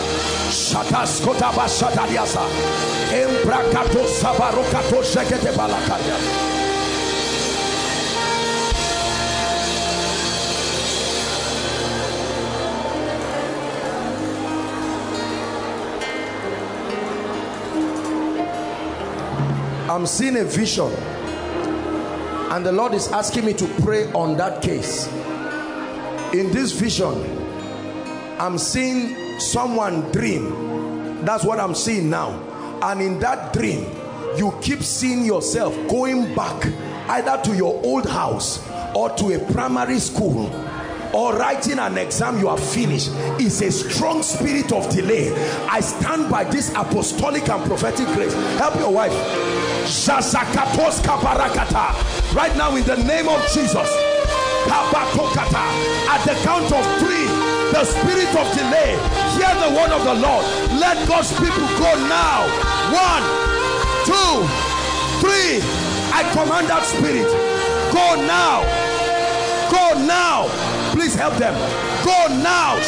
Shataskota 0.48 1.52
bashatadiasa. 1.52 2.48
Embrakato 3.12 4.06
sabarokato 4.06 5.02
shekete 5.02 5.52
balakadia. 5.52 6.63
I'm 19.94 20.06
seeing 20.06 20.36
a 20.38 20.44
vision. 20.44 20.92
And 22.50 22.66
the 22.66 22.72
Lord 22.72 22.94
is 22.94 23.06
asking 23.12 23.44
me 23.44 23.52
to 23.52 23.66
pray 23.80 24.10
on 24.10 24.36
that 24.38 24.60
case. 24.60 25.06
In 26.34 26.50
this 26.50 26.72
vision 26.72 27.14
I'm 28.40 28.58
seeing 28.58 29.38
someone 29.38 30.10
dream. 30.10 31.24
That's 31.24 31.44
what 31.44 31.60
I'm 31.60 31.76
seeing 31.76 32.10
now. 32.10 32.30
And 32.82 33.00
in 33.00 33.20
that 33.20 33.52
dream 33.52 33.86
you 34.36 34.52
keep 34.60 34.82
seeing 34.82 35.24
yourself 35.24 35.72
going 35.86 36.34
back 36.34 36.66
either 37.10 37.40
to 37.44 37.54
your 37.54 37.80
old 37.84 38.10
house 38.10 38.68
or 38.96 39.10
to 39.10 39.34
a 39.34 39.52
primary 39.52 40.00
school 40.00 40.52
or 41.14 41.36
writing 41.36 41.78
an 41.78 41.98
exam 41.98 42.40
you 42.40 42.48
have 42.48 42.58
finished. 42.58 43.12
Is 43.38 43.62
a 43.62 43.70
strong 43.70 44.24
spirit 44.24 44.72
of 44.72 44.90
delay. 44.90 45.32
I 45.68 45.78
stand 45.78 46.32
by 46.32 46.42
this 46.42 46.70
apostolic 46.70 47.48
and 47.48 47.64
prophetic 47.64 48.08
grace. 48.08 48.34
Help 48.58 48.74
your 48.74 48.92
wife 48.92 49.63
right 52.34 52.56
now 52.56 52.74
in 52.76 52.84
the 52.84 52.96
name 53.04 53.28
of 53.28 53.40
jesus 53.52 53.88
at 56.08 56.24
the 56.24 56.34
count 56.42 56.72
of 56.72 56.84
three 57.00 57.54
the 57.74 57.84
spirit 57.84 58.28
of 58.36 58.46
delay, 58.54 58.94
hear 59.34 59.50
the 59.58 59.74
word 59.74 59.90
of 59.90 60.04
the 60.04 60.14
Lord. 60.14 60.44
Let 60.78 61.08
God's 61.08 61.32
people 61.32 61.66
go 61.74 61.90
now. 62.06 62.46
One, 62.94 63.24
two, 64.06 64.46
three. 65.18 65.58
I 66.14 66.22
command 66.30 66.68
that 66.70 66.86
spirit. 66.86 67.26
Go 67.90 68.14
now. 68.30 68.62
Go 69.74 70.06
now. 70.06 70.46
Please 70.92 71.16
help 71.16 71.34
them. 71.34 71.54
Go 72.06 72.28
now. 72.30 72.78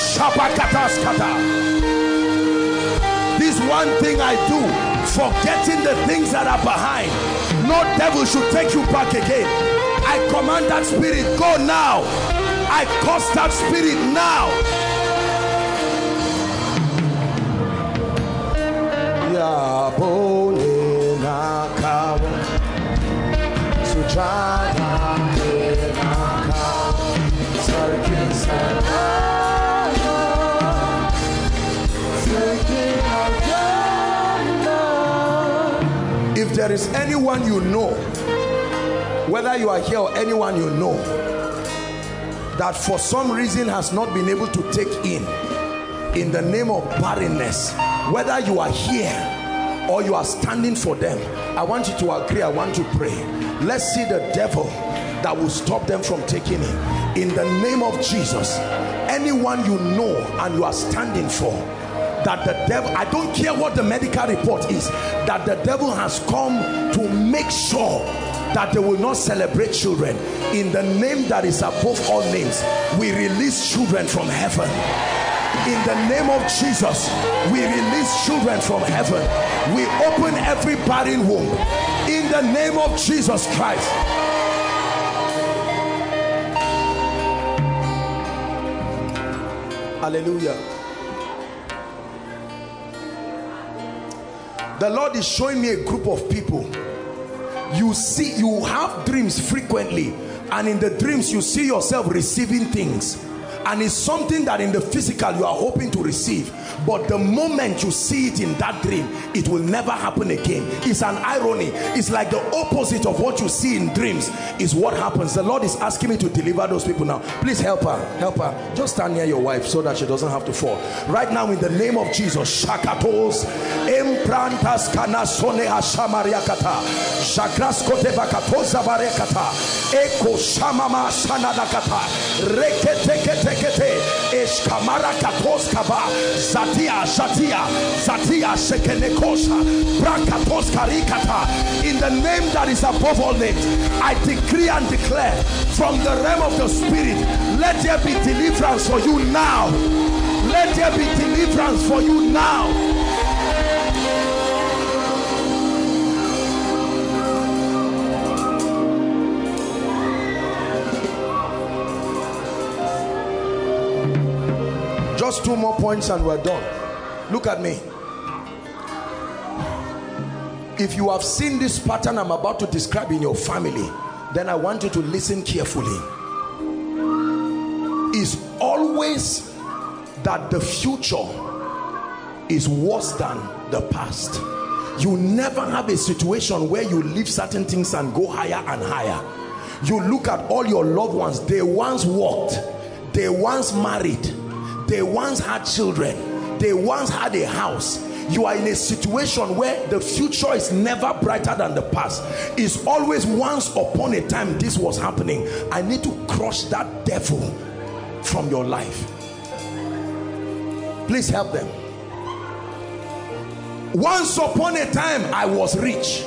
This 3.40 3.58
one 3.68 3.88
thing 3.98 4.20
I 4.20 4.36
do, 4.46 4.62
forgetting 5.14 5.84
the 5.84 5.94
things 6.06 6.32
that 6.32 6.46
are 6.46 6.62
behind. 6.64 7.10
No 7.68 7.82
devil 7.96 8.24
should 8.24 8.50
take 8.52 8.74
you 8.74 8.82
back 8.86 9.12
again. 9.12 9.46
I 10.06 10.26
command 10.30 10.66
that 10.66 10.84
spirit, 10.84 11.24
go 11.38 11.56
now. 11.64 12.02
I 12.68 12.84
curse 13.02 13.28
that 13.34 13.52
spirit 13.52 13.98
now. 14.12 14.50
There 36.66 36.74
is 36.74 36.88
anyone 36.94 37.46
you 37.46 37.60
know, 37.60 37.94
whether 39.28 39.56
you 39.56 39.68
are 39.68 39.78
here 39.78 39.98
or 40.00 40.12
anyone 40.16 40.56
you 40.56 40.68
know, 40.70 40.96
that 42.58 42.72
for 42.76 42.98
some 42.98 43.30
reason 43.30 43.68
has 43.68 43.92
not 43.92 44.12
been 44.12 44.28
able 44.28 44.48
to 44.48 44.72
take 44.72 44.88
in, 45.06 45.24
in 46.18 46.32
the 46.32 46.42
name 46.42 46.68
of 46.68 46.82
barrenness, 47.00 47.72
whether 48.10 48.40
you 48.40 48.58
are 48.58 48.70
here 48.70 49.86
or 49.88 50.02
you 50.02 50.16
are 50.16 50.24
standing 50.24 50.74
for 50.74 50.96
them, 50.96 51.16
I 51.56 51.62
want 51.62 51.86
you 51.86 51.96
to 51.98 52.24
agree, 52.24 52.42
I 52.42 52.48
want 52.48 52.74
to 52.74 52.84
pray. 52.96 53.14
Let's 53.60 53.94
see 53.94 54.02
the 54.02 54.18
devil 54.34 54.64
that 55.22 55.36
will 55.36 55.50
stop 55.50 55.86
them 55.86 56.02
from 56.02 56.20
taking 56.26 56.60
it. 56.60 57.16
In 57.16 57.28
the 57.28 57.44
name 57.62 57.84
of 57.84 57.94
Jesus, 58.02 58.58
anyone 59.08 59.64
you 59.66 59.78
know 59.78 60.16
and 60.40 60.56
you 60.56 60.64
are 60.64 60.72
standing 60.72 61.28
for, 61.28 61.52
that 62.24 62.44
the 62.44 62.54
devil, 62.66 62.90
I 62.96 63.08
don't 63.12 63.32
care 63.36 63.54
what 63.54 63.76
the 63.76 63.84
medical 63.84 64.26
report 64.26 64.68
is, 64.68 64.88
that 65.26 65.44
the 65.44 65.56
devil 65.64 65.90
has 65.90 66.20
come 66.28 66.92
to 66.92 67.08
make 67.08 67.50
sure 67.50 68.04
that 68.54 68.72
they 68.72 68.78
will 68.78 68.98
not 68.98 69.16
celebrate 69.16 69.72
children. 69.72 70.16
In 70.54 70.72
the 70.72 70.82
name 70.82 71.28
that 71.28 71.44
is 71.44 71.62
above 71.62 72.00
all 72.08 72.22
names, 72.32 72.64
we 72.98 73.12
release 73.12 73.70
children 73.70 74.06
from 74.06 74.28
heaven. 74.28 74.70
In 75.66 75.84
the 75.84 75.94
name 76.08 76.30
of 76.30 76.40
Jesus, 76.48 77.10
we 77.50 77.64
release 77.64 78.24
children 78.24 78.60
from 78.60 78.82
heaven. 78.82 79.20
We 79.74 79.84
open 80.06 80.34
every 80.44 80.76
barren 80.86 81.26
womb. 81.26 81.48
In 82.08 82.30
the 82.30 82.42
name 82.42 82.78
of 82.78 82.96
Jesus 82.98 83.46
Christ. 83.56 83.90
Hallelujah. 90.00 90.85
The 94.78 94.90
Lord 94.90 95.16
is 95.16 95.26
showing 95.26 95.62
me 95.62 95.70
a 95.70 95.84
group 95.84 96.06
of 96.06 96.28
people. 96.28 96.70
You 97.74 97.94
see, 97.94 98.36
you 98.36 98.62
have 98.64 99.06
dreams 99.06 99.40
frequently, 99.50 100.12
and 100.50 100.68
in 100.68 100.78
the 100.78 100.90
dreams, 100.90 101.32
you 101.32 101.40
see 101.40 101.66
yourself 101.66 102.08
receiving 102.08 102.66
things 102.66 103.16
and 103.66 103.82
it's 103.82 103.94
something 103.94 104.44
that 104.44 104.60
in 104.60 104.72
the 104.72 104.80
physical 104.80 105.34
you 105.36 105.44
are 105.44 105.54
hoping 105.54 105.90
to 105.90 106.02
receive. 106.02 106.52
But 106.86 107.08
the 107.08 107.18
moment 107.18 107.82
you 107.82 107.90
see 107.90 108.28
it 108.28 108.40
in 108.40 108.54
that 108.54 108.82
dream 108.82 109.08
it 109.34 109.48
will 109.48 109.62
never 109.62 109.90
happen 109.90 110.30
again. 110.30 110.66
It's 110.82 111.02
an 111.02 111.16
irony. 111.16 111.66
It's 111.96 112.10
like 112.10 112.30
the 112.30 112.40
opposite 112.56 113.06
of 113.06 113.20
what 113.20 113.40
you 113.40 113.48
see 113.48 113.76
in 113.76 113.92
dreams 113.92 114.30
is 114.58 114.74
what 114.74 114.94
happens. 114.94 115.34
The 115.34 115.42
lord 115.42 115.64
is 115.64 115.76
asking 115.76 116.10
me 116.10 116.16
to 116.18 116.28
deliver 116.28 116.66
those 116.66 116.84
people 116.84 117.04
now. 117.04 117.18
Please 117.40 117.60
help 117.60 117.82
her. 117.82 118.18
Help 118.18 118.36
her. 118.36 118.74
Just 118.74 118.94
stand 118.94 119.14
near 119.14 119.24
your 119.24 119.40
wife 119.40 119.66
so 119.66 119.82
that 119.82 119.96
she 119.98 120.06
doesn't 120.06 120.30
have 120.30 120.44
to 120.46 120.52
fall. 120.52 120.76
Right 121.08 121.32
now 121.32 121.50
in 121.50 121.58
the 121.60 121.70
name 121.70 121.98
of 121.98 122.12
jesus 122.12 122.64
shakatos 122.64 123.44
emprantas 123.86 124.88
kanasone 124.94 125.66
hashamariakata 125.66 126.74
jagraskote 127.34 128.12
bakatoza 128.16 128.82
barekata 128.82 129.50
eko 130.02 130.36
shamama 130.36 131.10
sanadakata 131.10 132.00
reketekete 132.56 133.55
sekete 133.56 134.00
eskamara 134.32 135.12
katos 135.20 135.68
kaba 135.72 136.02
zatia 136.36 137.04
zatia 137.06 137.66
zatia 138.04 138.56
sekenekosha 138.56 139.56
brakatos 140.00 140.70
karikata 140.70 141.46
in 141.84 141.98
the 141.98 142.10
name 142.10 142.52
that 142.52 142.68
is 142.68 142.82
above 142.82 143.20
all 143.20 143.34
names 143.34 143.64
I 144.02 144.14
decree 144.24 144.68
and 144.68 144.88
declare 144.88 145.34
from 145.76 145.98
the 146.04 146.16
realm 146.22 146.42
of 146.42 146.56
the 146.58 146.68
spirit 146.68 147.16
let 147.58 147.82
there 147.82 147.98
be 147.98 148.12
deliverance 148.24 148.88
for 148.88 148.98
you 149.00 149.24
now. 149.26 149.68
Let 150.46 150.76
there 150.76 150.90
be 150.92 151.04
deliverance 151.20 151.88
for 151.88 152.00
you 152.00 152.30
now 152.30 153.05
just 165.26 165.44
two 165.44 165.56
more 165.56 165.74
points 165.74 166.08
and 166.08 166.24
we're 166.24 166.40
done. 166.40 166.62
Look 167.32 167.48
at 167.48 167.60
me. 167.60 167.80
If 170.78 170.94
you 170.94 171.10
have 171.10 171.24
seen 171.24 171.58
this 171.58 171.80
pattern 171.80 172.16
i'm 172.18 172.30
about 172.30 172.60
to 172.60 172.66
describe 172.66 173.10
in 173.10 173.20
your 173.22 173.34
family 173.34 173.90
then 174.34 174.48
i 174.48 174.54
want 174.54 174.84
you 174.84 174.90
to 174.90 175.00
listen 175.00 175.42
carefully. 175.42 175.96
Is 178.16 178.40
always 178.60 179.52
that 180.22 180.48
the 180.52 180.60
future 180.60 181.26
is 182.48 182.68
worse 182.68 183.10
than 183.12 183.36
the 183.72 183.80
past. 183.90 184.40
You 185.02 185.16
never 185.16 185.68
have 185.68 185.88
a 185.88 185.96
situation 185.96 186.70
where 186.70 186.82
you 186.82 187.02
leave 187.02 187.28
certain 187.28 187.64
things 187.64 187.94
and 187.94 188.14
go 188.14 188.28
higher 188.28 188.62
and 188.68 188.80
higher. 188.80 189.20
You 189.84 190.00
look 190.02 190.28
at 190.28 190.48
all 190.48 190.64
your 190.64 190.84
loved 190.84 191.14
ones. 191.14 191.40
They 191.46 191.62
once 191.62 192.04
walked 192.04 192.60
they 193.16 193.30
once 193.30 193.72
married 193.72 194.26
they 194.86 195.02
once 195.02 195.38
had 195.38 195.64
children. 195.64 196.58
They 196.58 196.72
once 196.72 197.10
had 197.10 197.34
a 197.34 197.46
house. 197.46 198.02
You 198.30 198.46
are 198.46 198.56
in 198.56 198.64
a 198.64 198.74
situation 198.74 199.56
where 199.56 199.86
the 199.88 200.00
future 200.00 200.52
is 200.52 200.72
never 200.72 201.16
brighter 201.22 201.54
than 201.56 201.74
the 201.74 201.82
past. 201.82 202.22
It's 202.58 202.84
always 202.86 203.24
once 203.26 203.70
upon 203.70 204.14
a 204.14 204.26
time 204.26 204.58
this 204.58 204.78
was 204.78 204.98
happening. 204.98 205.46
I 205.70 205.82
need 205.82 206.02
to 206.04 206.26
crush 206.28 206.64
that 206.64 207.04
devil 207.04 207.40
from 208.22 208.48
your 208.48 208.64
life. 208.64 209.06
Please 211.06 211.28
help 211.28 211.52
them. 211.52 211.68
Once 213.94 214.36
upon 214.36 214.76
a 214.76 214.90
time 214.92 215.22
i 215.32 215.46
was 215.46 215.78
rich. 215.78 216.24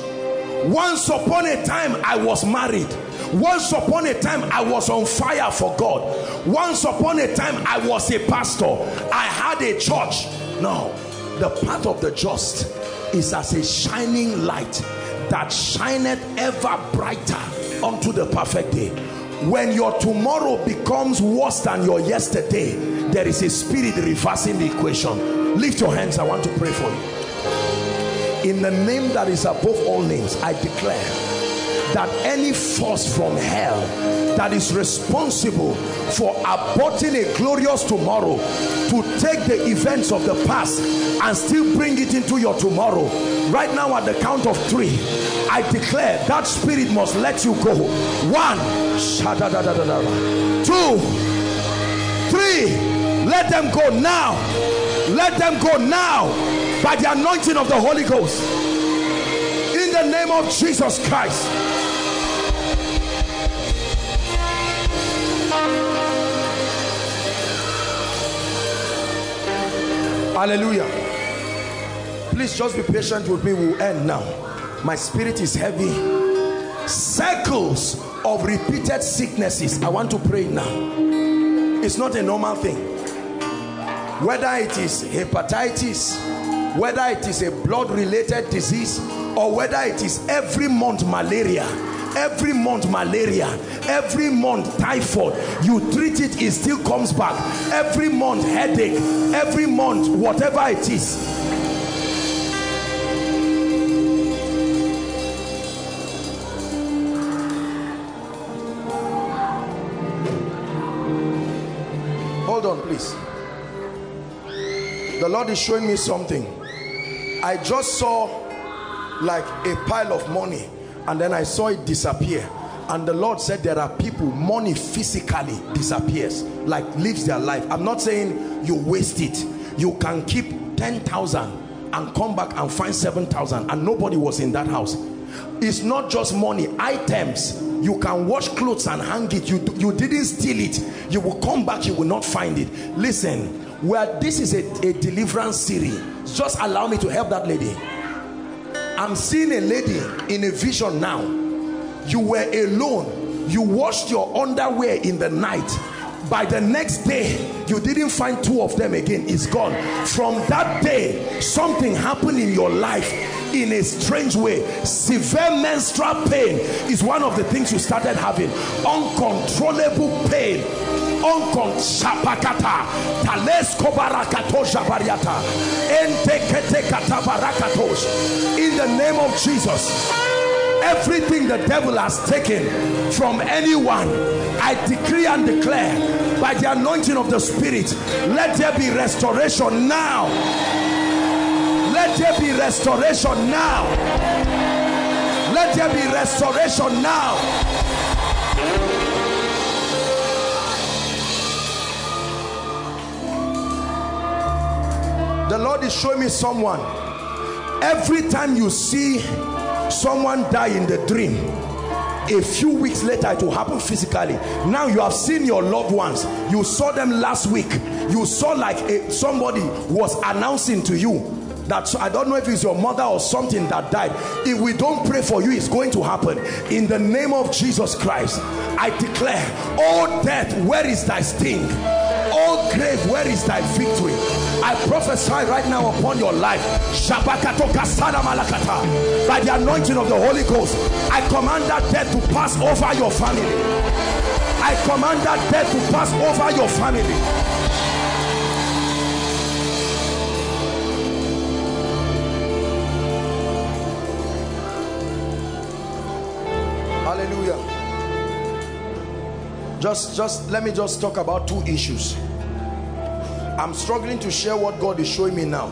Once 0.64 1.08
upon 1.08 1.46
a 1.46 1.64
time 1.64 1.94
i 2.04 2.16
was 2.16 2.44
married 2.44 2.88
once 3.32 3.70
upon 3.72 4.06
a 4.06 4.20
time 4.20 4.42
i 4.52 4.60
was 4.62 4.90
on 4.90 5.06
fire 5.06 5.50
for 5.50 5.74
god. 5.76 6.46
Once 6.46 6.84
upon 6.84 7.18
a 7.20 7.34
time 7.34 7.62
i 7.66 7.78
was 7.86 8.10
a 8.10 8.18
pastor. 8.26 8.66
I 9.12 9.24
had 9.24 9.62
a 9.62 9.78
church. 9.78 10.26
No 10.60 10.94
the 11.38 11.48
path 11.64 11.86
of 11.86 12.00
the 12.02 12.10
just 12.10 12.66
is 13.14 13.32
as 13.32 13.54
a 13.54 13.64
shining 13.64 14.44
light 14.44 14.72
that 15.30 15.50
shineth 15.50 16.22
ever 16.38 16.78
brighter 16.92 17.38
unto 17.84 18.12
the 18.12 18.26
perfect 18.26 18.72
day. 18.72 18.88
When 19.48 19.72
your 19.72 19.98
tomorrow 20.00 20.62
becomes 20.66 21.22
worse 21.22 21.60
than 21.60 21.84
your 21.84 22.00
yesterday 22.00 22.72
there 23.10 23.26
is 23.26 23.42
a 23.42 23.50
spirit 23.50 23.96
reversing 23.96 24.58
the 24.58 24.66
equation. 24.66 25.56
Lift 25.58 25.80
your 25.80 25.94
hands 25.94 26.18
i 26.18 26.24
want 26.24 26.44
to 26.44 26.58
pray 26.58 26.72
for 26.72 26.90
you. 26.90 28.50
In 28.50 28.60
the 28.62 28.70
name 28.70 29.12
that 29.14 29.28
is 29.28 29.44
above 29.44 29.78
all 29.86 30.02
names 30.02 30.36
I 30.42 30.52
declare 30.60 31.29
that 31.94 32.08
any 32.24 32.52
force 32.52 33.16
from 33.16 33.36
hell 33.36 33.80
that 34.36 34.52
is 34.52 34.74
responsible 34.74 35.74
for 35.74 36.34
aborting 36.44 37.14
a 37.14 37.36
glorious 37.36 37.84
tomorrow 37.84 38.36
to 38.88 39.02
take 39.18 39.44
the 39.46 39.66
events 39.66 40.12
of 40.12 40.24
the 40.24 40.34
past 40.46 40.80
and 40.80 41.36
still 41.36 41.76
bring 41.76 41.98
it 41.98 42.14
into 42.14 42.38
your 42.38 42.56
tomorrow 42.58 43.04
right 43.50 43.74
now 43.74 43.94
at 43.96 44.04
the 44.04 44.14
count 44.20 44.46
of 44.46 44.56
three 44.68 44.98
I 45.50 45.68
declare 45.72 46.24
that 46.26 46.46
spirit 46.46 46.92
must 46.92 47.16
let 47.16 47.44
you 47.44 47.54
go. 47.56 47.74
One 48.30 48.58
two 50.64 50.98
three 52.30 52.90
let 53.26 53.50
them 53.50 53.70
go 53.72 53.90
now. 53.90 54.32
Let 55.10 55.38
them 55.38 55.60
go 55.60 55.76
now 55.76 56.28
by 56.82 56.96
the 56.96 57.12
anointing 57.12 57.56
of 57.56 57.68
the 57.68 57.80
Holy 57.80 58.04
Ghost. 58.04 58.42
In 59.74 59.92
the 59.92 60.02
name 60.10 60.30
of 60.30 60.50
Jesus 60.50 61.06
Christ 61.08 61.69
Hallelujah. 70.40 70.86
Please 72.30 72.56
just 72.56 72.74
be 72.74 72.82
patient 72.82 73.28
with 73.28 73.44
me. 73.44 73.52
We'll 73.52 73.80
end 73.82 74.06
now. 74.06 74.22
My 74.82 74.96
spirit 74.96 75.38
is 75.40 75.54
heavy. 75.54 75.90
Cycles 76.88 78.00
of 78.24 78.42
repeated 78.44 79.02
sicknesses. 79.02 79.82
I 79.82 79.90
want 79.90 80.10
to 80.12 80.18
pray 80.18 80.46
now. 80.46 80.66
It's 81.82 81.98
not 81.98 82.14
a 82.16 82.22
normal 82.22 82.54
thing. 82.54 82.76
Whether 84.24 84.64
it 84.64 84.78
is 84.78 85.04
hepatitis, 85.04 86.16
whether 86.78 87.02
it 87.08 87.26
is 87.26 87.42
a 87.42 87.50
blood 87.50 87.90
related 87.90 88.48
disease, 88.48 88.98
or 89.36 89.54
whether 89.54 89.82
it 89.82 90.02
is 90.02 90.26
every 90.28 90.68
month 90.68 91.04
malaria 91.06 91.66
every 92.16 92.52
month 92.52 92.88
malaria 92.90 93.48
every 93.88 94.30
month 94.30 94.76
typhoid 94.78 95.34
you 95.64 95.80
treat 95.92 96.20
it 96.20 96.40
it 96.40 96.52
still 96.52 96.82
comes 96.84 97.12
back. 97.12 97.34
Every 97.72 98.08
month 98.08 98.44
headache 98.44 99.00
every 99.34 99.66
month 99.66 100.08
whatever 100.08 100.62
it 100.68 100.88
is. 100.88 101.16
Hold 112.46 112.66
on 112.66 112.80
please. 112.82 113.14
The 115.20 115.28
lord 115.28 115.50
is 115.50 115.58
showing 115.58 115.86
me 115.86 115.96
something. 115.96 116.46
I 117.42 117.58
just 117.62 117.98
saw 117.98 118.26
like 119.20 119.44
a 119.66 119.76
pile 119.86 120.12
of 120.12 120.28
money 120.30 120.68
and 121.10 121.20
then 121.20 121.34
I 121.34 121.42
saw 121.42 121.66
it 121.66 121.84
disappear. 121.86 122.48
And 122.88 123.06
the 123.06 123.12
Lord 123.12 123.40
said 123.40 123.64
there 123.64 123.76
are 123.80 123.88
people 123.96 124.26
money 124.26 124.74
physically 124.74 125.58
disappears 125.74 126.44
like 126.44 126.84
lives 126.94 127.26
their 127.26 127.40
life. 127.40 127.68
I'm 127.68 127.84
not 127.84 128.00
saying 128.00 128.64
you 128.64 128.76
waste 128.76 129.20
it. 129.20 129.44
You 129.76 129.94
can 129.94 130.24
keep 130.24 130.76
10,000 130.76 131.90
and 131.92 132.14
come 132.14 132.36
back 132.36 132.56
and 132.56 132.70
find 132.72 132.94
7,000 132.94 133.72
and 133.72 133.84
nobody 133.84 134.16
was 134.16 134.38
in 134.38 134.52
that 134.52 134.68
house. 134.68 134.96
It's 135.60 135.82
not 135.82 136.10
just 136.10 136.32
money 136.32 136.68
items. 136.78 137.60
You 137.82 137.98
can 137.98 138.28
wash 138.28 138.46
clothes 138.50 138.86
and 138.86 139.02
hang 139.02 139.32
it. 139.32 139.50
You 139.50 139.58
you 139.78 139.92
didn't 139.92 140.26
steal 140.26 140.60
it. 140.60 141.12
You 141.12 141.18
will 141.18 141.40
come 141.40 141.66
back 141.66 141.86
you 141.86 141.94
will 141.94 142.06
not 142.06 142.24
find 142.24 142.56
it. 142.56 142.70
Listen 142.96 143.66
where 143.82 144.20
this 144.20 144.38
is 144.38 144.54
a, 144.54 144.88
a 144.88 144.92
deliverance 144.92 145.56
series. 145.56 146.00
Just 146.36 146.60
allow 146.60 146.86
me 146.86 146.98
to 146.98 147.08
help 147.08 147.30
that 147.30 147.48
lady 147.48 147.74
I'm 149.00 149.16
seeing 149.16 149.50
a 149.52 149.62
lady 149.62 149.98
in 150.28 150.44
a 150.44 150.50
vision 150.50 151.00
now. 151.00 151.22
You 152.04 152.20
were 152.20 152.46
alone. 152.52 153.48
You 153.48 153.62
washed 153.62 154.10
your 154.10 154.30
underwear 154.36 154.96
in 154.96 155.18
the 155.18 155.30
night. 155.30 155.74
By 156.28 156.44
the 156.44 156.60
next 156.60 157.04
day, 157.04 157.64
you 157.66 157.80
didn't 157.80 158.10
find 158.10 158.44
two 158.44 158.60
of 158.60 158.76
them 158.76 158.92
again. 158.92 159.24
It's 159.26 159.46
gone. 159.46 159.72
From 160.04 160.34
that 160.48 160.82
day, 160.82 161.40
something 161.40 161.94
happened 161.94 162.40
in 162.40 162.52
your 162.52 162.68
life 162.68 163.39
in 163.54 163.72
a 163.72 163.82
strange 163.82 164.36
way. 164.36 164.64
Severe 164.84 165.50
menstrual 165.50 166.26
pain 166.28 166.58
is 166.90 167.02
one 167.02 167.22
of 167.22 167.36
the 167.36 167.44
things 167.44 167.72
you 167.72 167.78
started 167.78 168.16
having. 168.16 168.50
Uncontrollable 168.86 170.28
pain. 170.28 170.64
In 178.58 178.76
the 178.76 178.86
name 178.98 179.16
of 179.20 179.36
Jesus 179.42 180.30
everything 180.82 181.46
the 181.46 181.58
devil 181.68 181.96
has 181.96 182.24
taken 182.28 182.64
from 183.12 183.40
anyone 183.42 184.08
I 184.62 184.74
decree 184.86 185.26
and 185.26 185.46
declare 185.46 186.40
by 186.40 186.54
the 186.54 186.72
anointing 186.72 187.16
of 187.16 187.30
the 187.30 187.38
spirit 187.38 187.92
let 188.28 188.56
there 188.56 188.76
be 188.78 188.90
restoration 188.90 189.88
now 189.88 190.26
let 192.00 192.16
there 192.18 192.40
be 192.40 192.58
restoration 192.58 193.50
now. 193.50 193.84
Let 195.52 195.76
there 195.76 195.88
be 195.90 196.10
restoration 196.10 197.02
now. 197.02 197.36
The 205.50 205.58
Lord 205.58 205.84
is 205.84 205.92
showing 205.94 206.20
me 206.20 206.28
someone. 206.28 206.80
Every 207.82 208.30
time 208.30 208.56
you 208.56 208.70
see 208.70 209.18
someone 209.90 210.50
die 210.50 210.68
in 210.68 210.86
the 210.86 211.04
dream 211.06 211.36
a 212.30 212.40
few 212.40 212.70
weeks 212.70 213.02
later 213.02 213.32
it 213.32 213.42
will 213.42 213.50
happen 213.50 213.80
physically. 213.80 214.34
Now 214.70 214.86
you 214.86 215.00
have 215.00 215.12
seen 215.12 215.44
your 215.44 215.62
loved 215.62 215.92
ones. 215.92 216.24
You 216.50 216.62
saw 216.62 216.92
them 216.92 217.10
last 217.10 217.48
week. 217.48 217.70
You 218.08 218.24
saw 218.24 218.52
like 218.52 218.78
a, 218.88 219.10
somebody 219.10 219.62
was 219.92 220.14
announcing 220.22 220.82
to 220.84 220.96
you 220.96 221.39
that 221.70 221.94
I 222.00 222.08
don't 222.08 222.28
know 222.28 222.34
if 222.34 222.48
it's 222.48 222.64
your 222.64 222.76
mother 222.76 223.04
or 223.04 223.20
something 223.20 223.68
that 223.68 223.92
died. 223.92 224.10
If 224.46 224.60
we 224.60 224.72
don't 224.72 225.08
pray 225.08 225.22
for 225.22 225.40
you 225.40 225.52
it's 225.52 225.68
going 225.68 225.92
to 225.92 226.02
happen. 226.02 226.38
In 226.70 226.88
the 226.88 226.98
name 226.98 227.32
of 227.32 227.52
Jesus 227.52 227.94
Christ 227.94 228.40
I 228.78 228.90
declare 228.98 229.46
oh 229.78 230.20
death 230.24 230.52
where 230.64 230.84
is 230.86 231.04
thy 231.04 231.22
sting? 231.22 231.64
Oh 232.32 232.70
grave 232.74 232.98
where 233.08 233.26
is 233.26 233.44
thy 233.44 233.60
victory? 233.78 234.14
I 234.62 234.74
prophesy 234.88 235.30
right 235.30 235.66
now 235.68 235.96
upon 235.96 236.18
your 236.18 236.32
life. 236.32 236.60
By 237.08 237.36
the 239.40 239.54
anointing 239.54 239.96
of 239.96 240.08
the 240.08 240.18
Holy 240.18 240.42
Ghost 240.42 240.76
I 241.12 241.20
command 241.28 241.64
that 241.64 241.88
death 241.92 242.10
to 242.12 242.20
pass 242.34 242.56
over 242.56 242.92
your 242.98 243.10
family. 243.12 243.46
I 244.62 244.74
command 244.84 245.20
that 245.20 245.50
death 245.52 245.70
to 245.70 245.78
pass 245.92 246.12
over 246.12 246.50
your 246.56 246.68
family 246.68 247.79
hallelujah 257.10 257.58
just 259.80 260.16
just 260.16 260.50
let 260.50 260.62
me 260.62 260.70
just 260.72 261.00
talk 261.00 261.16
about 261.16 261.48
two 261.48 261.60
issues 261.62 262.16
I'm 263.60 263.74
struggling 263.74 264.18
to 264.20 264.30
share 264.30 264.56
what 264.56 264.80
God 264.80 264.98
is 265.00 265.06
showing 265.06 265.34
me 265.34 265.44
now. 265.44 265.68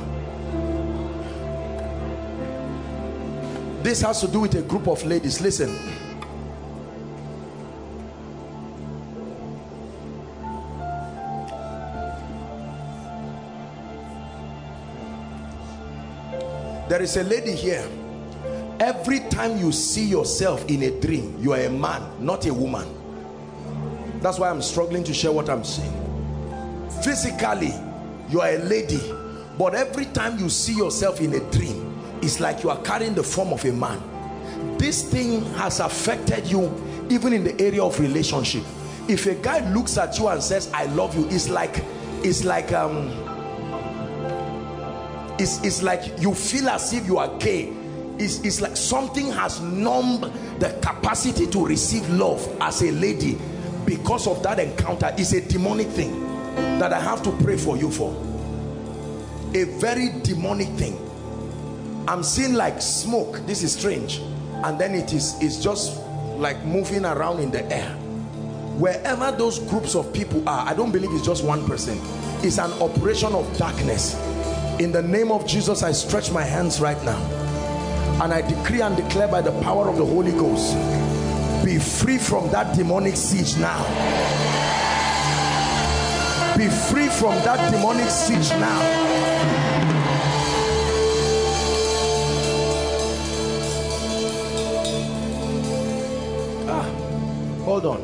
This 3.82 4.02
has 4.02 4.20
to 4.20 4.28
do 4.28 4.40
with 4.40 4.54
a 4.56 4.60
group 4.60 4.86
of 4.86 5.02
ladies. 5.06 5.40
Listen. 5.40 5.74
There 16.90 17.00
is 17.00 17.16
a 17.16 17.22
lady 17.22 17.52
here. 17.52 17.88
Every 18.80 19.20
time 19.28 19.58
you 19.58 19.72
see 19.72 20.04
yourself 20.04 20.68
in 20.68 20.82
a 20.82 21.00
dream, 21.00 21.36
you 21.40 21.52
are 21.52 21.60
a 21.60 21.70
man, 21.70 22.02
not 22.24 22.46
a 22.46 22.54
woman. 22.54 22.86
That's 24.20 24.38
why 24.38 24.50
I'm 24.50 24.62
struggling 24.62 25.04
to 25.04 25.14
share 25.14 25.32
what 25.32 25.48
I'm 25.48 25.64
saying 25.64 26.08
physically 27.02 27.72
you 28.28 28.40
are 28.40 28.50
a 28.50 28.58
lady 28.58 29.00
but 29.56 29.74
every 29.74 30.04
time 30.06 30.38
you 30.38 30.48
see 30.48 30.74
yourself 30.74 31.20
in 31.20 31.34
a 31.34 31.50
dream 31.50 31.84
it's 32.20 32.40
like 32.40 32.62
you 32.62 32.70
are 32.70 32.80
carrying 32.82 33.14
the 33.14 33.22
form 33.22 33.52
of 33.52 33.64
a 33.64 33.72
man. 33.72 34.02
This 34.76 35.08
thing 35.08 35.44
has 35.54 35.78
affected 35.78 36.46
you 36.46 36.64
even 37.08 37.32
in 37.32 37.44
the 37.44 37.60
area 37.60 37.82
of 37.82 37.98
relationship. 38.00 38.64
If 39.06 39.26
a 39.26 39.34
guy 39.36 39.68
looks 39.72 39.96
at 39.96 40.18
you 40.18 40.28
and 40.28 40.42
says 40.42 40.70
i 40.74 40.84
love 40.86 41.16
you 41.16 41.26
it's 41.28 41.48
like 41.48 41.82
it's 42.24 42.44
like 42.44 42.72
um 42.72 43.10
it's, 45.38 45.62
it's 45.64 45.82
like 45.84 46.20
you 46.20 46.34
feel 46.34 46.68
as 46.68 46.92
if 46.92 47.06
you 47.06 47.18
are 47.18 47.28
gay 47.38 47.72
it's, 48.18 48.40
it's 48.40 48.60
like 48.60 48.76
something 48.76 49.30
has 49.32 49.60
numbed 49.60 50.24
the 50.60 50.70
capacity 50.82 51.46
to 51.46 51.66
receive 51.66 52.08
love 52.10 52.46
as 52.60 52.82
a 52.82 52.90
lady 52.92 53.38
because 53.84 54.26
of 54.26 54.42
that 54.42 54.58
encounter 54.58 55.14
it's 55.16 55.32
a 55.32 55.40
demonic 55.40 55.86
thing 55.88 56.28
that 56.78 56.92
I 56.92 57.00
have 57.00 57.22
to 57.24 57.32
pray 57.42 57.56
for 57.56 57.76
you 57.76 57.90
for. 57.90 58.10
A 59.54 59.64
very 59.64 60.10
demonic 60.22 60.68
thing. 60.70 60.96
I'm 62.06 62.22
seeing 62.22 62.54
like 62.54 62.80
smoke. 62.80 63.40
This 63.46 63.62
is 63.62 63.72
strange. 63.72 64.18
And 64.64 64.78
then 64.78 64.94
it 64.94 65.12
is 65.12 65.36
it's 65.40 65.62
just 65.62 66.00
like 66.36 66.64
moving 66.64 67.04
around 67.04 67.40
in 67.40 67.50
the 67.50 67.64
air. 67.72 67.90
Wherever 68.78 69.32
those 69.32 69.58
groups 69.58 69.94
of 69.94 70.12
people 70.12 70.46
are, 70.48 70.66
I 70.68 70.74
don't 70.74 70.92
believe 70.92 71.10
it's 71.12 71.24
just 71.24 71.44
one 71.44 71.66
person. 71.66 72.00
It's 72.44 72.58
an 72.58 72.70
operation 72.80 73.32
of 73.32 73.56
darkness. 73.58 74.14
In 74.78 74.92
the 74.92 75.02
name 75.02 75.32
of 75.32 75.46
Jesus, 75.46 75.82
I 75.82 75.90
stretch 75.90 76.30
my 76.30 76.44
hands 76.44 76.80
right 76.80 77.02
now. 77.04 77.37
And 78.20 78.34
I 78.34 78.40
decree 78.40 78.80
and 78.80 78.96
declare 78.96 79.28
by 79.28 79.40
the 79.40 79.52
power 79.62 79.88
of 79.88 79.96
the 79.96 80.04
Holy 80.04 80.32
Ghost, 80.32 80.74
be 81.64 81.78
free 81.78 82.18
from 82.18 82.50
that 82.50 82.76
demonic 82.76 83.14
siege 83.14 83.56
now. 83.58 83.78
Be 86.56 86.68
free 86.68 87.06
from 87.06 87.34
that 87.44 87.70
demonic 87.70 88.10
siege 88.10 88.50
now. 88.58 88.80
Ah 96.68 96.90
hold 97.64 97.86
on. 97.86 98.00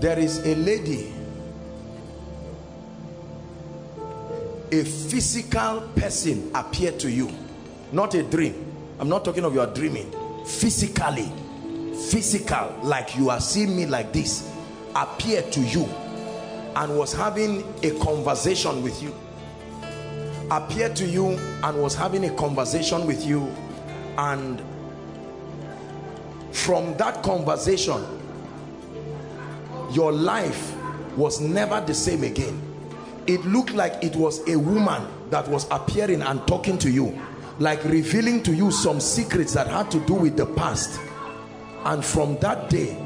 There 0.00 0.18
is 0.18 0.38
a 0.44 0.56
lady 0.56 1.12
a 4.72 4.82
physical 4.82 5.82
person 5.94 6.50
appeared 6.52 6.98
to 6.98 7.08
you 7.08 7.43
not 7.94 8.14
a 8.14 8.22
dream. 8.22 8.72
I'm 8.98 9.08
not 9.08 9.24
talking 9.24 9.44
of 9.44 9.54
you 9.54 9.60
are 9.60 9.72
dreaming. 9.72 10.12
Physically. 10.44 11.32
Physical. 12.10 12.76
Like 12.82 13.16
you 13.16 13.30
are 13.30 13.40
seeing 13.40 13.76
me 13.76 13.86
like 13.86 14.12
this 14.12 14.50
appeared 14.96 15.50
to 15.52 15.60
you 15.60 15.84
and 16.76 16.96
was 16.96 17.12
having 17.12 17.64
a 17.82 17.90
conversation 18.00 18.82
with 18.82 19.02
you. 19.02 19.14
Appeared 20.50 20.94
to 20.96 21.06
you 21.06 21.30
and 21.62 21.80
was 21.80 21.94
having 21.94 22.24
a 22.24 22.34
conversation 22.34 23.06
with 23.06 23.24
you. 23.24 23.52
And 24.18 24.62
from 26.52 26.96
that 26.96 27.22
conversation 27.22 28.04
your 29.90 30.12
life 30.12 30.74
was 31.16 31.40
never 31.40 31.80
the 31.80 31.94
same 31.94 32.24
again. 32.24 32.60
It 33.26 33.44
looked 33.44 33.72
like 33.72 34.02
it 34.02 34.16
was 34.16 34.46
a 34.48 34.56
woman 34.56 35.06
that 35.30 35.46
was 35.48 35.66
appearing 35.70 36.22
and 36.22 36.46
talking 36.46 36.78
to 36.78 36.90
you 36.90 37.20
like 37.58 37.84
revealing 37.84 38.42
to 38.42 38.54
you 38.54 38.70
some 38.70 39.00
secrets 39.00 39.54
that 39.54 39.66
had 39.68 39.90
to 39.92 40.00
do 40.00 40.14
with 40.14 40.36
the 40.36 40.46
past. 40.46 41.00
And 41.84 42.04
from 42.04 42.36
that 42.38 42.68
day 42.70 42.96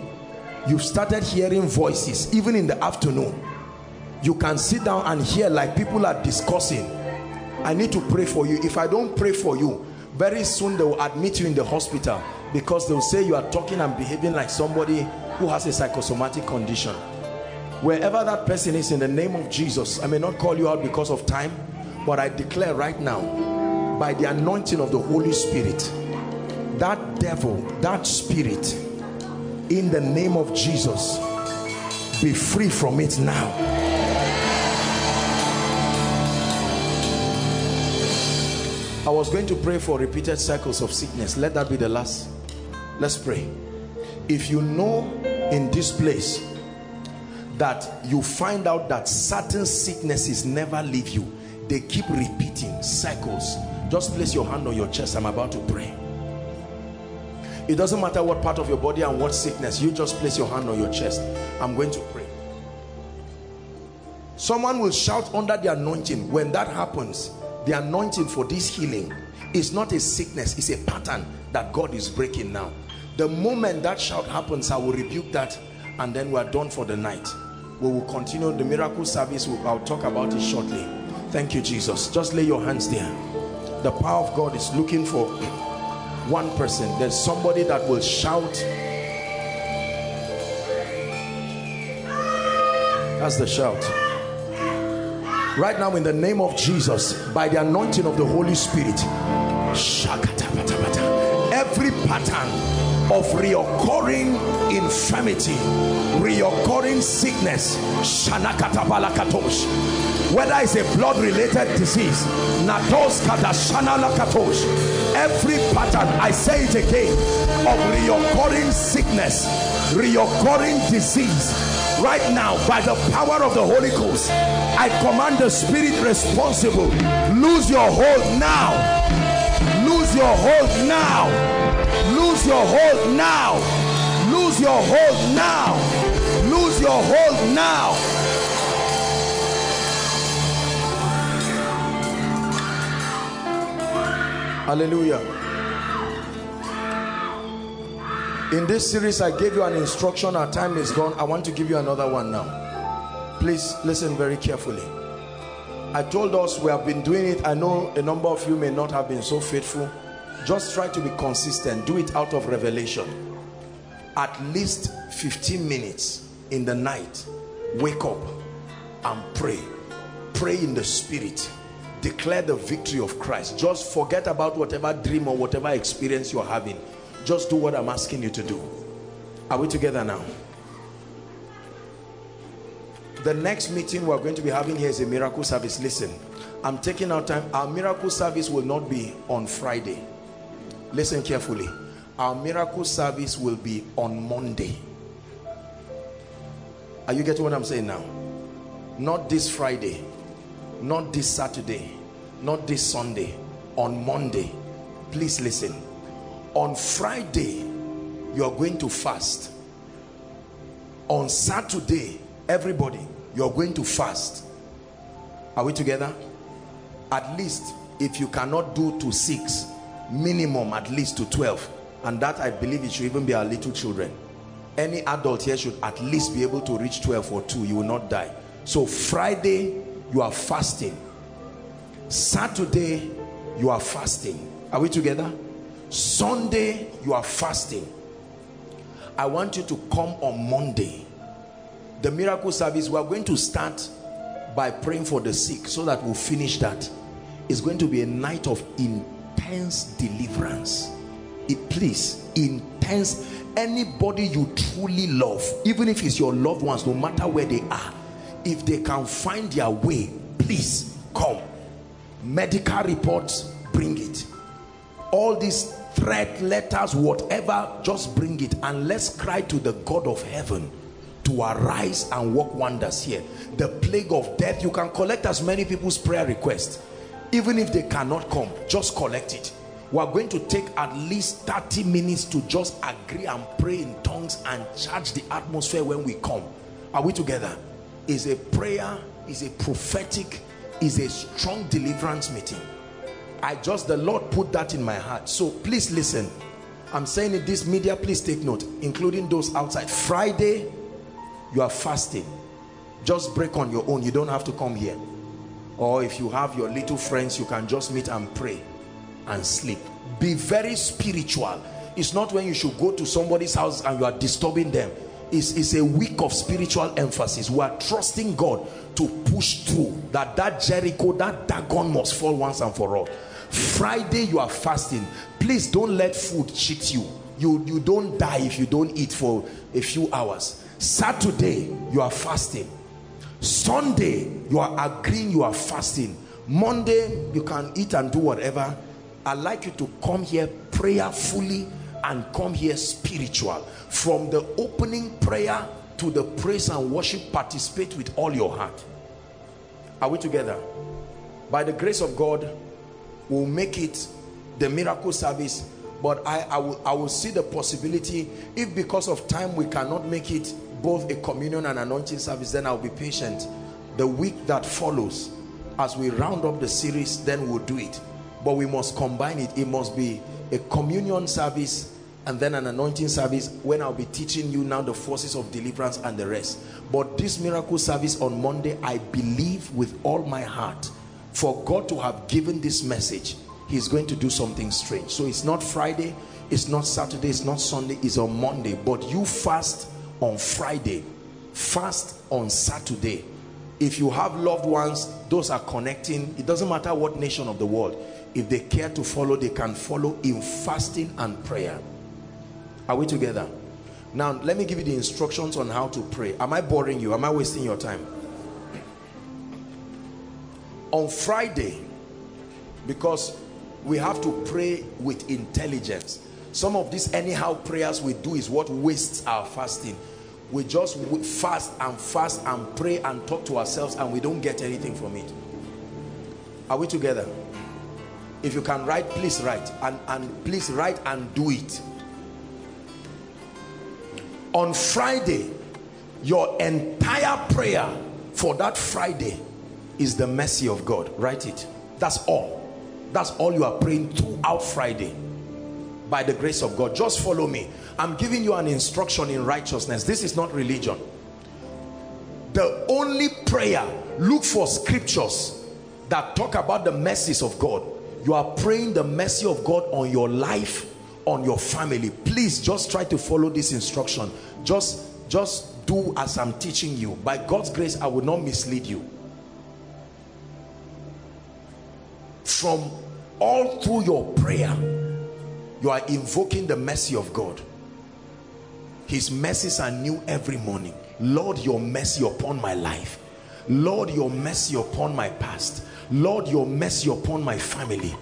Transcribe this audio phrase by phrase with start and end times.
[0.66, 3.42] you started hearing voices even in the afternoon.
[4.22, 6.90] You can sit down and hear like people are discussing.
[7.64, 8.58] I need to pray for you.
[8.62, 9.84] If I don't pray for you
[10.16, 12.20] very soon they will admit you in the hospital
[12.52, 16.94] because they'll say you are talking and behaving like somebody who has a psychosomatic condition.
[17.82, 20.82] Wherever that person is in the name of Jesus I may not call you out
[20.82, 21.52] because of time
[22.06, 23.57] but I declare right now
[23.98, 25.92] by the anointing of the Holy Spirit.
[26.78, 28.74] That devil that spirit
[29.68, 31.18] in the name of Jesus
[32.22, 33.48] be free from it now.
[39.06, 41.36] I was going to pray for repeated cycles of sickness.
[41.36, 42.28] Let that be the last.
[43.00, 43.48] Let's pray.
[44.28, 45.10] If you know
[45.50, 46.44] in this place
[47.56, 51.32] that you find out that certain sicknesses never leave you
[51.68, 53.56] they keep repeating cycles
[53.90, 55.16] just place your hand on your chest.
[55.16, 55.94] I'm about to pray.
[57.68, 60.48] It doesn't matter what part of your body and what sickness you just place your
[60.48, 61.20] hand on your chest.
[61.60, 62.26] I'm going to pray.
[64.36, 66.30] Someone will shout under the anointing.
[66.30, 67.30] When that happens
[67.66, 69.12] the anointing for this healing
[69.52, 72.72] is not a sickness it's a pattern that god is breaking now.
[73.18, 75.58] The moment that shout happens i will rebuke that
[75.98, 77.28] and then we're done for the night.
[77.80, 78.56] We will continue.
[78.56, 80.86] The miracle service i'll talk about it shortly.
[81.30, 82.08] Thank you jesus.
[82.10, 83.27] Just lay your hands there
[83.82, 85.26] the power of god is looking for
[86.28, 86.86] one person.
[86.98, 88.52] There's somebody that will shout.
[93.18, 93.82] That's the shout.
[95.58, 98.94] Right now in the name of jesus by the anointing of the holy spirit
[101.52, 104.36] every pattern of reoccurring
[104.70, 105.54] infirmity
[106.20, 107.76] reoccurring sickness.
[110.34, 112.26] Whether it's a blood related disease
[115.16, 117.12] every pattern i say it again
[117.66, 119.46] of reoccurring sickness
[119.94, 121.54] reoccurring disease.
[122.00, 126.88] Right now by the power of the Holy Ghost I command the spirit responsible
[127.34, 128.76] lose your hold now.
[129.86, 131.67] Lose your hold now
[132.38, 133.54] Lose your hold now.
[134.30, 135.74] Lose your hold now.
[136.44, 137.94] Lose your hold now.
[144.66, 145.18] Hallelujah.
[148.52, 150.36] In this series, I gave you an instruction.
[150.36, 151.14] Our time is gone.
[151.14, 153.36] I want to give you another one now.
[153.40, 154.84] Please listen very carefully.
[155.92, 157.44] I told us we have been doing it.
[157.44, 159.90] I know a number of you may not have been so faithful
[160.44, 161.86] just try to be consistent.
[161.86, 163.06] Do it out of revelation.
[164.16, 167.24] At least 15 minutes in the night
[167.74, 168.18] wake up
[169.04, 169.58] and pray.
[170.34, 171.50] Pray in the spirit.
[172.00, 173.58] Declare the victory of Christ.
[173.58, 176.80] Just forget about whatever dream or whatever experience you're having.
[177.24, 178.60] Just do what I'm asking you to do.
[179.50, 180.24] Are we together now?
[183.24, 185.82] The next meeting we're going to be having here is a miracle service.
[185.82, 186.12] Listen
[186.64, 187.48] I'm taking our time.
[187.54, 190.04] Our miracle service will not be on Friday
[190.92, 191.68] listen carefully.
[192.18, 194.76] Our miracle service will be on monday.
[197.06, 198.04] Are you getting what i'm saying now?
[198.98, 200.04] Not this friday
[200.80, 201.90] not this saturday
[202.42, 203.34] not this sunday
[203.76, 204.50] on monday.
[205.10, 205.74] Please listen.
[206.54, 207.64] On friday
[208.34, 209.52] you are going to fast.
[211.08, 213.00] On saturday everybody
[213.34, 214.44] you're going to fast.
[215.56, 216.12] Are we together?
[217.10, 219.66] At least if you cannot do to six
[220.10, 221.70] minimum at least to 12
[222.04, 224.12] and that I believe it should even be our little children.
[224.76, 227.82] Any adult here should at least be able to reach 12 or 2 you will
[227.82, 228.32] not die.
[228.64, 230.96] So Friday you are fasting.
[232.08, 233.10] Saturday
[233.58, 234.50] you are fasting.
[234.72, 235.30] Are we together?
[235.90, 237.92] Sunday you are fasting.
[239.16, 241.04] I want you to come on Monday.
[242.02, 243.88] The miracle service we are going to start
[244.54, 246.88] by praying for the sick so that we'll finish that.
[247.48, 249.04] It's going to be a night of in
[249.38, 250.90] intense deliverance.
[251.48, 257.26] It please intense anybody you truly love even if it's your loved ones no matter
[257.26, 257.92] where they are
[258.44, 261.38] if they can find their way please come.
[262.24, 264.26] Medical reports bring it.
[265.12, 268.54] All these threat letters whatever just bring it.
[268.62, 270.70] And let's cry to the god of heaven
[271.24, 273.22] to arise and work wonders here.
[273.56, 276.82] The plague of death you can collect as many people's prayer requests
[277.32, 279.52] even if they cannot come just collect it.
[279.90, 283.94] We are going to take at least 30 minutes to just agree and pray in
[284.02, 286.42] tongues and charge the atmosphere when we come.
[286.92, 287.56] Are we together?
[288.06, 290.40] Is a prayer is a prophetic
[290.80, 292.60] is a strong deliverance meeting.
[293.42, 295.28] I just the lord put that in my heart.
[295.28, 296.30] So please listen.
[296.92, 299.90] I'm saying it this media please take note including those outside.
[299.90, 300.70] Friday
[301.54, 302.26] you are fasting.
[303.04, 304.02] Just break on your own.
[304.02, 304.96] You don't have to come here
[305.78, 308.60] or if you have your little friends you can just meet and pray
[309.28, 309.78] and sleep.
[310.18, 311.62] Be very spiritual.
[311.96, 314.90] It's not when you should go to somebody's house and you are disturbing them.
[315.30, 317.50] It's, it's a week of spiritual emphasis.
[317.50, 318.66] We are trusting god
[318.96, 323.06] to push through that that jericho that dagon must fall once and for all.
[323.50, 325.06] Friday you are fasting.
[325.38, 327.04] Please don't let food cheat you.
[327.38, 330.64] You you don't die if you don't eat for a few hours.
[330.78, 332.68] Saturday you are fasting
[333.40, 336.16] sunday you are agreeing you are fasting.
[336.46, 338.74] Monday you can eat and do whatever.
[339.26, 341.68] I'd like you to come here prayerfully
[342.04, 343.60] and come here spiritual.
[343.90, 345.66] From the opening prayer
[345.98, 348.84] to the praise and worship participate with all your heart.
[350.00, 350.56] Are we together?
[351.50, 352.48] By the grace of god
[353.28, 354.08] we'll make it
[354.58, 355.68] the miracle service
[356.02, 358.30] but I, I, will, I will see the possibility.
[358.56, 362.66] If because of time we cannot make it both a communion and anointing service then
[362.66, 363.46] I'll be patient.
[363.96, 365.30] The week that follows
[365.78, 368.00] as we round up the series then we'll do it.
[368.44, 369.56] But we must combine it.
[369.58, 370.20] It must be
[370.52, 371.94] a communion service
[372.26, 375.98] and then an anointing service when I'll be teaching you now the forces of deliverance
[376.04, 376.58] and the rest.
[376.92, 380.90] But this miracle service on Monday I believe with all my heart
[381.32, 383.36] for God to have given this message
[383.68, 385.10] he's going to do something strange.
[385.10, 386.14] So it's not Friday
[386.50, 388.74] it's not Saturday it's not Sunday it's on Monday.
[388.74, 389.88] But you fast
[390.20, 391.04] on Friday
[391.58, 393.24] fast on Saturday.
[393.80, 396.34] If you have loved ones those are connecting.
[396.38, 398.02] It doesn't matter what nation of the world.
[398.34, 401.78] If they care to follow they can follow in fasting and prayer.
[402.88, 403.48] Are we together?
[404.14, 406.34] Now let me give you the instructions on how to pray.
[406.38, 407.12] Am I boring you?
[407.12, 408.06] Am I wasting your time?
[410.92, 411.80] On Friday
[412.86, 413.36] because
[413.84, 418.68] we have to pray with intelligence some of these anyhow prayers we do is what
[418.70, 419.96] wastes our fasting.
[420.50, 424.62] We just fast and fast and pray and talk to ourselves and we don't get
[424.62, 425.30] anything from it.
[426.70, 427.26] Are we together?
[428.42, 429.70] If you can write please write.
[429.82, 431.80] And and please write and do it.
[434.54, 435.50] On friday
[436.22, 437.88] your entire prayer
[438.32, 439.38] for that friday
[439.98, 441.12] is the mercy of god.
[441.18, 441.66] Write it.
[441.98, 442.54] That's all.
[443.12, 445.14] That's all you are praying throughout friday
[446.10, 446.94] by the grace of god.
[446.94, 447.68] Just follow me.
[447.98, 450.04] I'm giving you an instruction in righteousness.
[450.04, 450.98] This is not religion.
[452.52, 453.86] The only prayer
[454.18, 455.64] look for scriptures
[456.08, 457.82] that talk about the mercies of god.
[458.24, 460.86] You are praying the mercy of god on your life
[461.24, 462.10] on your family.
[462.10, 464.30] Please just try to follow this instruction.
[464.64, 467.12] Just just do as i'm teaching you.
[467.22, 469.08] By god's grace i will not mislead you.
[472.44, 472.90] From
[473.38, 474.74] all through your prayer
[475.82, 477.60] you are invoking the mercy of God.
[479.06, 480.94] His mercies are new every morning.
[481.20, 483.18] Lord your mercy upon my life.
[483.68, 485.84] Lord your mercy upon my past.
[486.10, 488.14] Lord your mercy upon my family.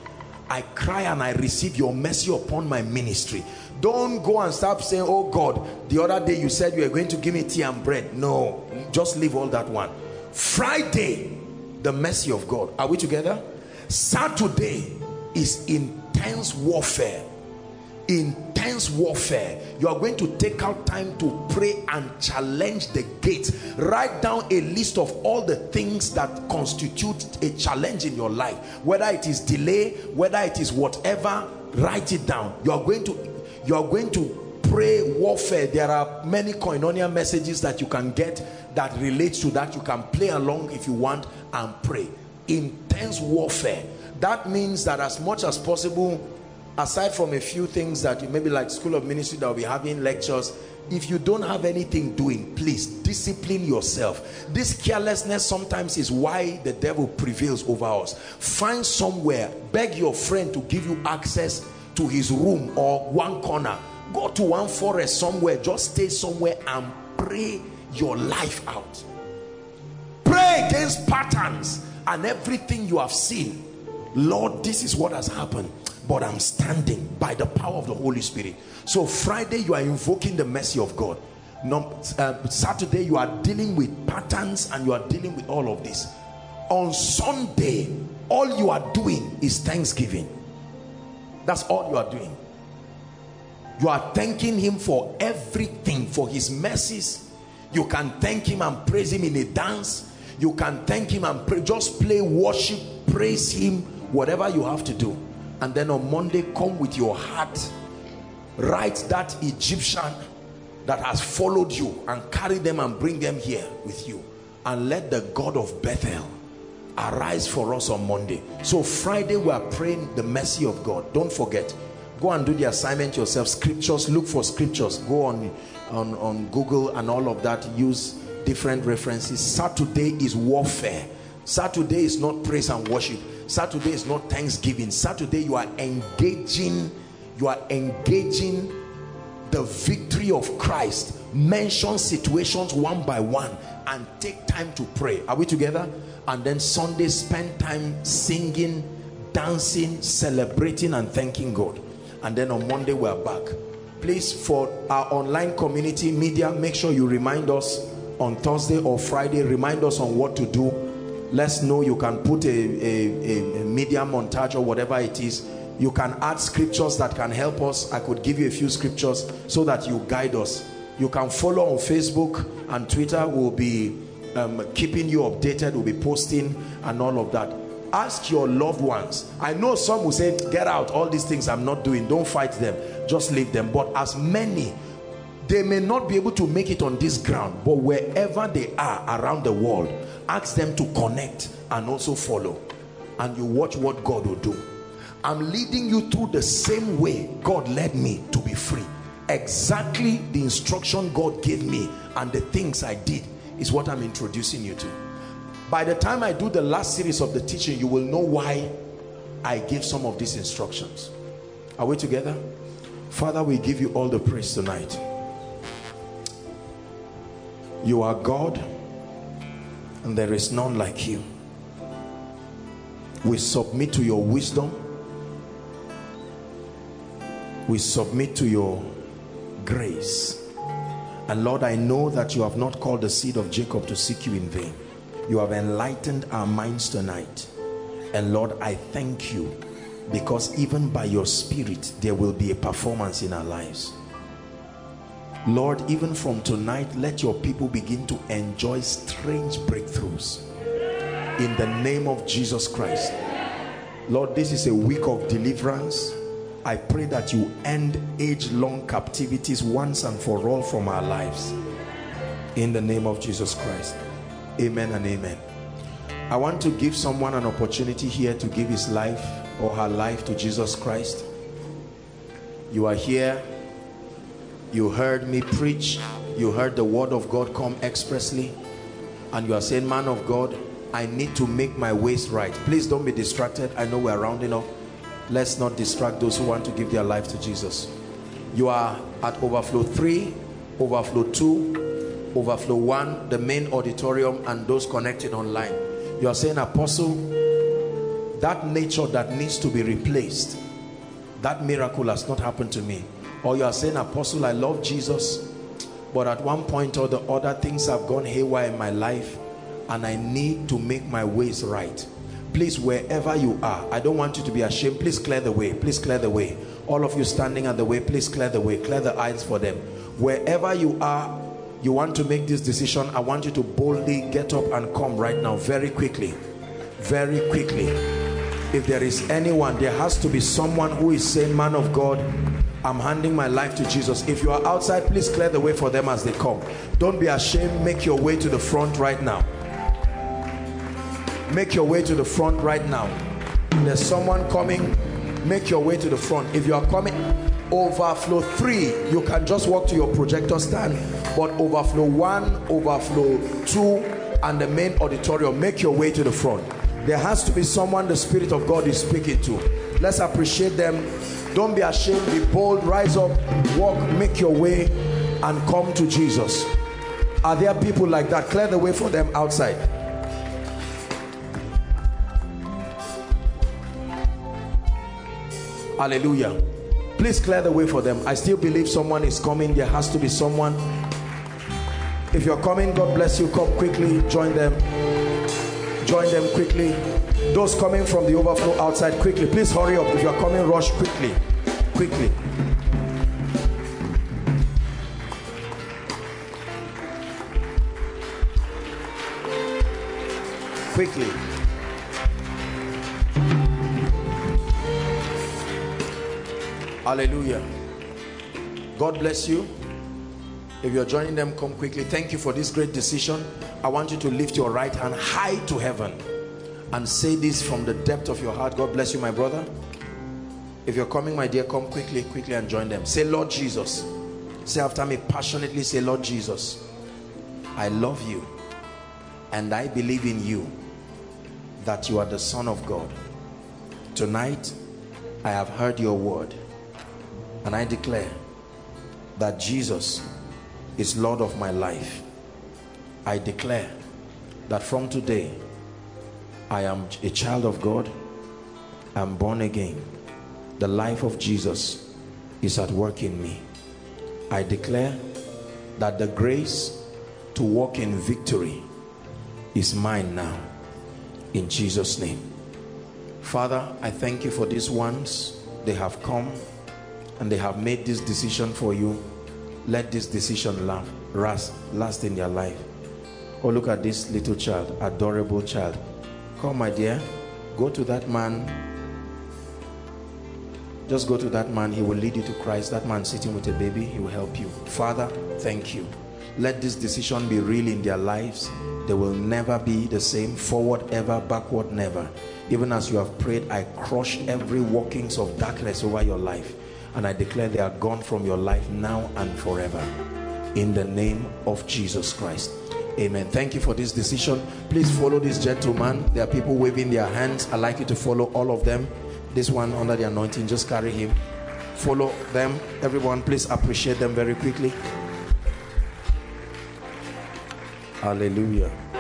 [0.49, 3.45] I cry and I receive your mercy upon my ministry.
[3.81, 7.09] Don't go and start saying oh God the other day you said you were going
[7.09, 8.17] to give me tea and bread.
[8.17, 9.91] No just leave all that one.
[10.33, 11.37] Friday
[11.83, 12.73] the mercy of God.
[12.79, 13.43] Are we together?
[13.89, 14.93] Saturday
[15.35, 17.23] is intense warfare
[18.09, 19.61] intense warfare.
[19.81, 23.53] You are going to take out time to pray and challenge the gates.
[23.77, 28.57] Write down a list of all the things that constitute a challenge in your life.
[28.85, 32.59] Whether it is delay whether it is whatever write it down.
[32.65, 35.67] You are going to you are going to pray warfare.
[35.67, 38.45] There are many koinonia messages that you can get
[38.75, 39.75] that relates to that.
[39.75, 42.09] You can play along if you want and pray.
[42.49, 43.83] Intense warfare.
[44.21, 46.21] That means that as much as possible
[46.79, 49.63] aside from a few things that you maybe like school of ministry that will be
[49.63, 50.53] having lectures
[50.91, 54.47] if you don't have anything doing please discipline yourself.
[54.51, 58.19] This carelessness sometimes is why the devil prevails over us.
[58.39, 63.77] Find somewhere beg your friend to give you access to his room or one corner.
[64.13, 67.61] Go to one forest somewhere just stay somewhere and pray
[67.93, 69.03] your life out.
[70.25, 73.65] Pray against patterns and everything you have seen.
[74.15, 75.71] Lord, this is what has happened,
[76.09, 78.57] but I'm standing by the power of the Holy Spirit.
[78.85, 81.19] So Friday, you are invoking the mercy of God.
[81.65, 85.83] No, uh, Saturday, you are dealing with patterns and you are dealing with all of
[85.83, 86.07] this.
[86.71, 87.95] On Sunday,
[88.29, 90.29] all you are doing is thanksgiving.
[91.45, 92.37] That's all you are doing.
[93.81, 97.31] You are thanking him for everything, for his mercies.
[97.73, 100.13] You can thank him and praise him in a dance.
[100.39, 104.95] You can thank him and pray, just play worship, praise him, whatever you have to
[104.95, 105.26] do.
[105.61, 107.73] And then on Monday, come with your heart.
[108.57, 110.13] Write that Egyptian
[110.87, 114.23] that has followed you and carry them and bring them here with you.
[114.65, 116.29] And let the God of Bethel
[116.99, 118.43] arise for us on Monday.
[118.63, 121.13] So Friday, we are praying the mercy of God.
[121.13, 121.75] Don't forget,
[122.21, 125.55] go and do the assignment yourself scriptures look for scriptures go on
[125.91, 128.13] on on google and all of that use
[128.45, 131.07] different references saturday is warfare
[131.45, 134.91] saturday is not praise and worship saturday is not thanksgiving.
[134.91, 136.91] Saturday you are engaging
[137.39, 138.73] you are engaging
[139.51, 141.21] the victory of christ.
[141.35, 145.25] Mention situations one by one and take time to pray.
[145.27, 145.89] Are we together?
[146.29, 148.83] And then sunday spend time singing
[149.33, 151.81] dancing celebrating and thanking god.
[152.23, 153.43] And then on Monday we are back.
[154.01, 159.43] Please for our online community media make sure you remind us on Thursday or Friday
[159.43, 160.86] remind us on what to do
[161.33, 165.49] let's know you can put a, a, a media montage or whatever it is.
[165.79, 167.93] You can add scriptures that can help us.
[167.93, 170.69] I could give you a few scriptures so that you guide us.
[170.99, 173.27] You can follow on Facebook and Twitter.
[173.29, 173.99] We'll be
[174.35, 175.73] um, keeping you updated.
[175.75, 177.53] We'll be posting and all of that.
[177.93, 179.31] Ask your loved ones.
[179.41, 180.91] I know some will say get out.
[180.91, 182.09] All these things i'm not doing.
[182.09, 182.75] Don't fight them.
[183.09, 183.71] Just leave them.
[183.71, 184.75] But as many
[185.49, 189.21] they may not be able to make it on this ground but wherever they are
[189.21, 189.89] around the world
[190.29, 192.61] ask them to connect and also follow.
[193.19, 194.57] And you watch what god will do.
[195.25, 198.85] I'm leading you through the same way god led me to be free.
[199.29, 203.25] Exactly the instruction god gave me and the things i did
[203.59, 204.87] is what i'm introducing you to.
[205.71, 208.71] By the time I do the last series of the teaching you will know why
[209.45, 211.11] I give some of these instructions.
[211.79, 212.37] Are we together?
[213.11, 214.99] Father we give you all the praise tonight
[217.87, 218.59] you are God
[220.05, 221.23] and there is none like you.
[223.25, 224.71] We submit to your wisdom.
[227.69, 228.85] We submit to your
[229.65, 230.43] grace.
[231.29, 234.27] And Lord I know that you have not called the seed of Jacob to seek
[234.27, 234.75] you in vain.
[235.29, 237.47] You have enlightened our minds tonight.
[238.15, 239.55] And lord i thank you
[240.11, 243.93] because even by your spirit there will be a performance in our lives
[245.47, 250.43] lord even from tonight let your people begin to enjoy strange breakthroughs.
[251.39, 253.13] In the name of jesus christ.
[254.09, 256.13] Lord this is a week of deliverance.
[256.65, 261.53] I pray that you end age-long captivities once and for all from our lives.
[262.57, 263.95] In the name of jesus christ.
[264.61, 265.39] Amen and amen.
[266.29, 269.25] I want to give someone an opportunity here to give his life
[269.61, 271.25] or her life to jesus christ.
[272.73, 273.41] You are here
[274.73, 275.99] you heard me preach.
[276.37, 278.53] You heard the word of god come expressly.
[279.33, 280.57] And you are saying man of god
[280.95, 282.53] i need to make my ways right.
[282.65, 283.71] Please don't be distracted.
[283.77, 284.65] I know we're rounding up.
[285.31, 287.91] Let's not distract those who want to give their life to jesus.
[288.55, 290.35] You are at overflow 3
[290.79, 295.73] overflow 2 overflow one the main auditorium and those connected online.
[296.21, 297.15] You are saying apostle
[298.41, 300.59] that nature that needs to be replaced
[301.43, 303.05] that miracle has not happened to me
[303.43, 305.53] or you are saying apostle i love jesus
[306.17, 309.37] but at one point or the other things have gone haywire in my life
[309.91, 312.07] and i need to make my ways right.
[312.53, 314.99] Please wherever you are i don't want you to be ashamed.
[314.99, 315.75] Please clear the way.
[315.75, 316.57] Please clear the way.
[316.87, 318.79] All of you standing at the way please clear the way.
[318.79, 319.77] Clear the aisles for them.
[320.19, 321.43] Wherever you are
[321.83, 325.17] you want to make this decision i want you to boldly get up and come
[325.17, 326.35] right now very quickly.
[327.01, 327.89] Very quickly.
[328.73, 332.19] If there is anyone there has to be someone who is saying man of god
[332.87, 334.29] i'm handing my life to jesus.
[334.29, 336.61] If you are outside please clear the way for them as they come.
[336.99, 337.85] Don't be ashamed.
[337.85, 339.45] Make your way to the front right now.
[341.53, 343.09] Make your way to the front right now.
[343.85, 344.97] There's someone coming.
[345.49, 346.55] Make your way to the front.
[346.55, 347.15] If you are coming
[347.73, 348.95] overflow three.
[349.11, 350.97] You can just walk to your projector stand
[351.37, 353.97] but overflow one overflow two
[354.45, 355.59] and the main auditorium.
[355.59, 356.65] Make your way to the front.
[357.05, 359.55] There has to be someone the spirit of god is speaking to.
[360.01, 361.05] Let's appreciate them
[361.57, 363.31] don't be ashamed be bold rise up
[363.79, 364.85] walk make your way
[365.43, 366.67] and come to jesus
[367.45, 369.77] are there people like that clear the way for them outside
[375.97, 376.63] Hallelujah.
[377.17, 378.21] Please clear the way for them.
[378.27, 379.73] I still believe someone is coming.
[379.73, 380.75] There has to be someone.
[382.35, 383.49] If you're coming, God bless you.
[383.49, 384.21] Come quickly.
[384.29, 384.79] Join them.
[386.05, 387.16] Join them quickly.
[387.57, 389.47] Those coming from the overflow outside, quickly.
[389.47, 390.07] Please hurry up.
[390.09, 391.35] If you're coming, rush quickly.
[391.95, 392.31] Quickly.
[400.93, 401.31] Quickly.
[407.05, 407.63] Hallelujah.
[408.99, 409.67] God bless you.
[410.83, 412.05] If you're joining them, come quickly.
[412.05, 413.43] Thank you for this great decision.
[413.83, 416.36] I want you to lift your right hand high to heaven
[416.93, 418.77] and say this from the depth of your heart.
[418.77, 419.65] God bless you, my brother.
[420.87, 423.05] If you're coming, my dear, come quickly, quickly and join them.
[423.05, 424.05] Say, Lord Jesus.
[424.65, 426.89] Say after me passionately, say, Lord Jesus,
[427.77, 428.45] I love you
[429.53, 430.71] and I believe in you
[431.85, 433.09] that you are the Son of God.
[434.17, 434.73] Tonight,
[435.45, 436.53] I have heard your word
[437.65, 438.31] and I declare
[439.39, 440.27] that Jesus
[440.99, 442.23] is Lord of my life.
[443.25, 443.91] I declare
[444.69, 445.55] that from today,
[446.71, 448.11] I am a child of God.
[449.15, 450.03] I'm born again.
[450.79, 452.15] The life of Jesus
[452.63, 453.61] is at work in me.
[454.51, 455.17] I declare
[455.99, 457.03] that the grace
[457.55, 458.83] to walk in victory
[459.75, 460.59] is mine now.
[461.55, 462.41] In Jesus' name.
[463.41, 465.57] Father, I thank you for these ones.
[465.85, 466.53] They have come
[467.41, 469.23] and they have made this decision for you
[469.89, 472.77] let this decision last, last in their life
[473.63, 475.97] oh look at this little child adorable child
[476.67, 477.21] come my dear.
[477.77, 478.67] Go to that man.
[481.09, 481.93] Just go to that man.
[481.93, 482.91] He will lead you to christ.
[482.91, 484.69] That man sitting with a baby he will help you.
[484.99, 485.29] Father
[485.61, 486.05] thank you.
[486.59, 488.69] Let this decision be real in their lives.
[489.07, 490.57] They will never be the same.
[490.57, 492.29] Forward ever backward never.
[492.69, 496.75] Even as you have prayed i crush every workings of darkness over your life.
[497.15, 500.03] And I declare they are gone from your life now and forever.
[500.75, 502.73] In the name of Jesus Christ
[503.19, 503.47] amen.
[503.51, 504.65] Thank you for this decision.
[504.89, 506.31] Please follow this gentleman.
[506.33, 507.69] There are people waving their hands.
[507.73, 509.09] I'd like you to follow all of them.
[509.55, 511.35] This one under the anointing just carry him.
[511.95, 512.79] Follow them.
[513.03, 514.93] Everyone please appreciate them very quickly.
[518.21, 519.16] Hallelujah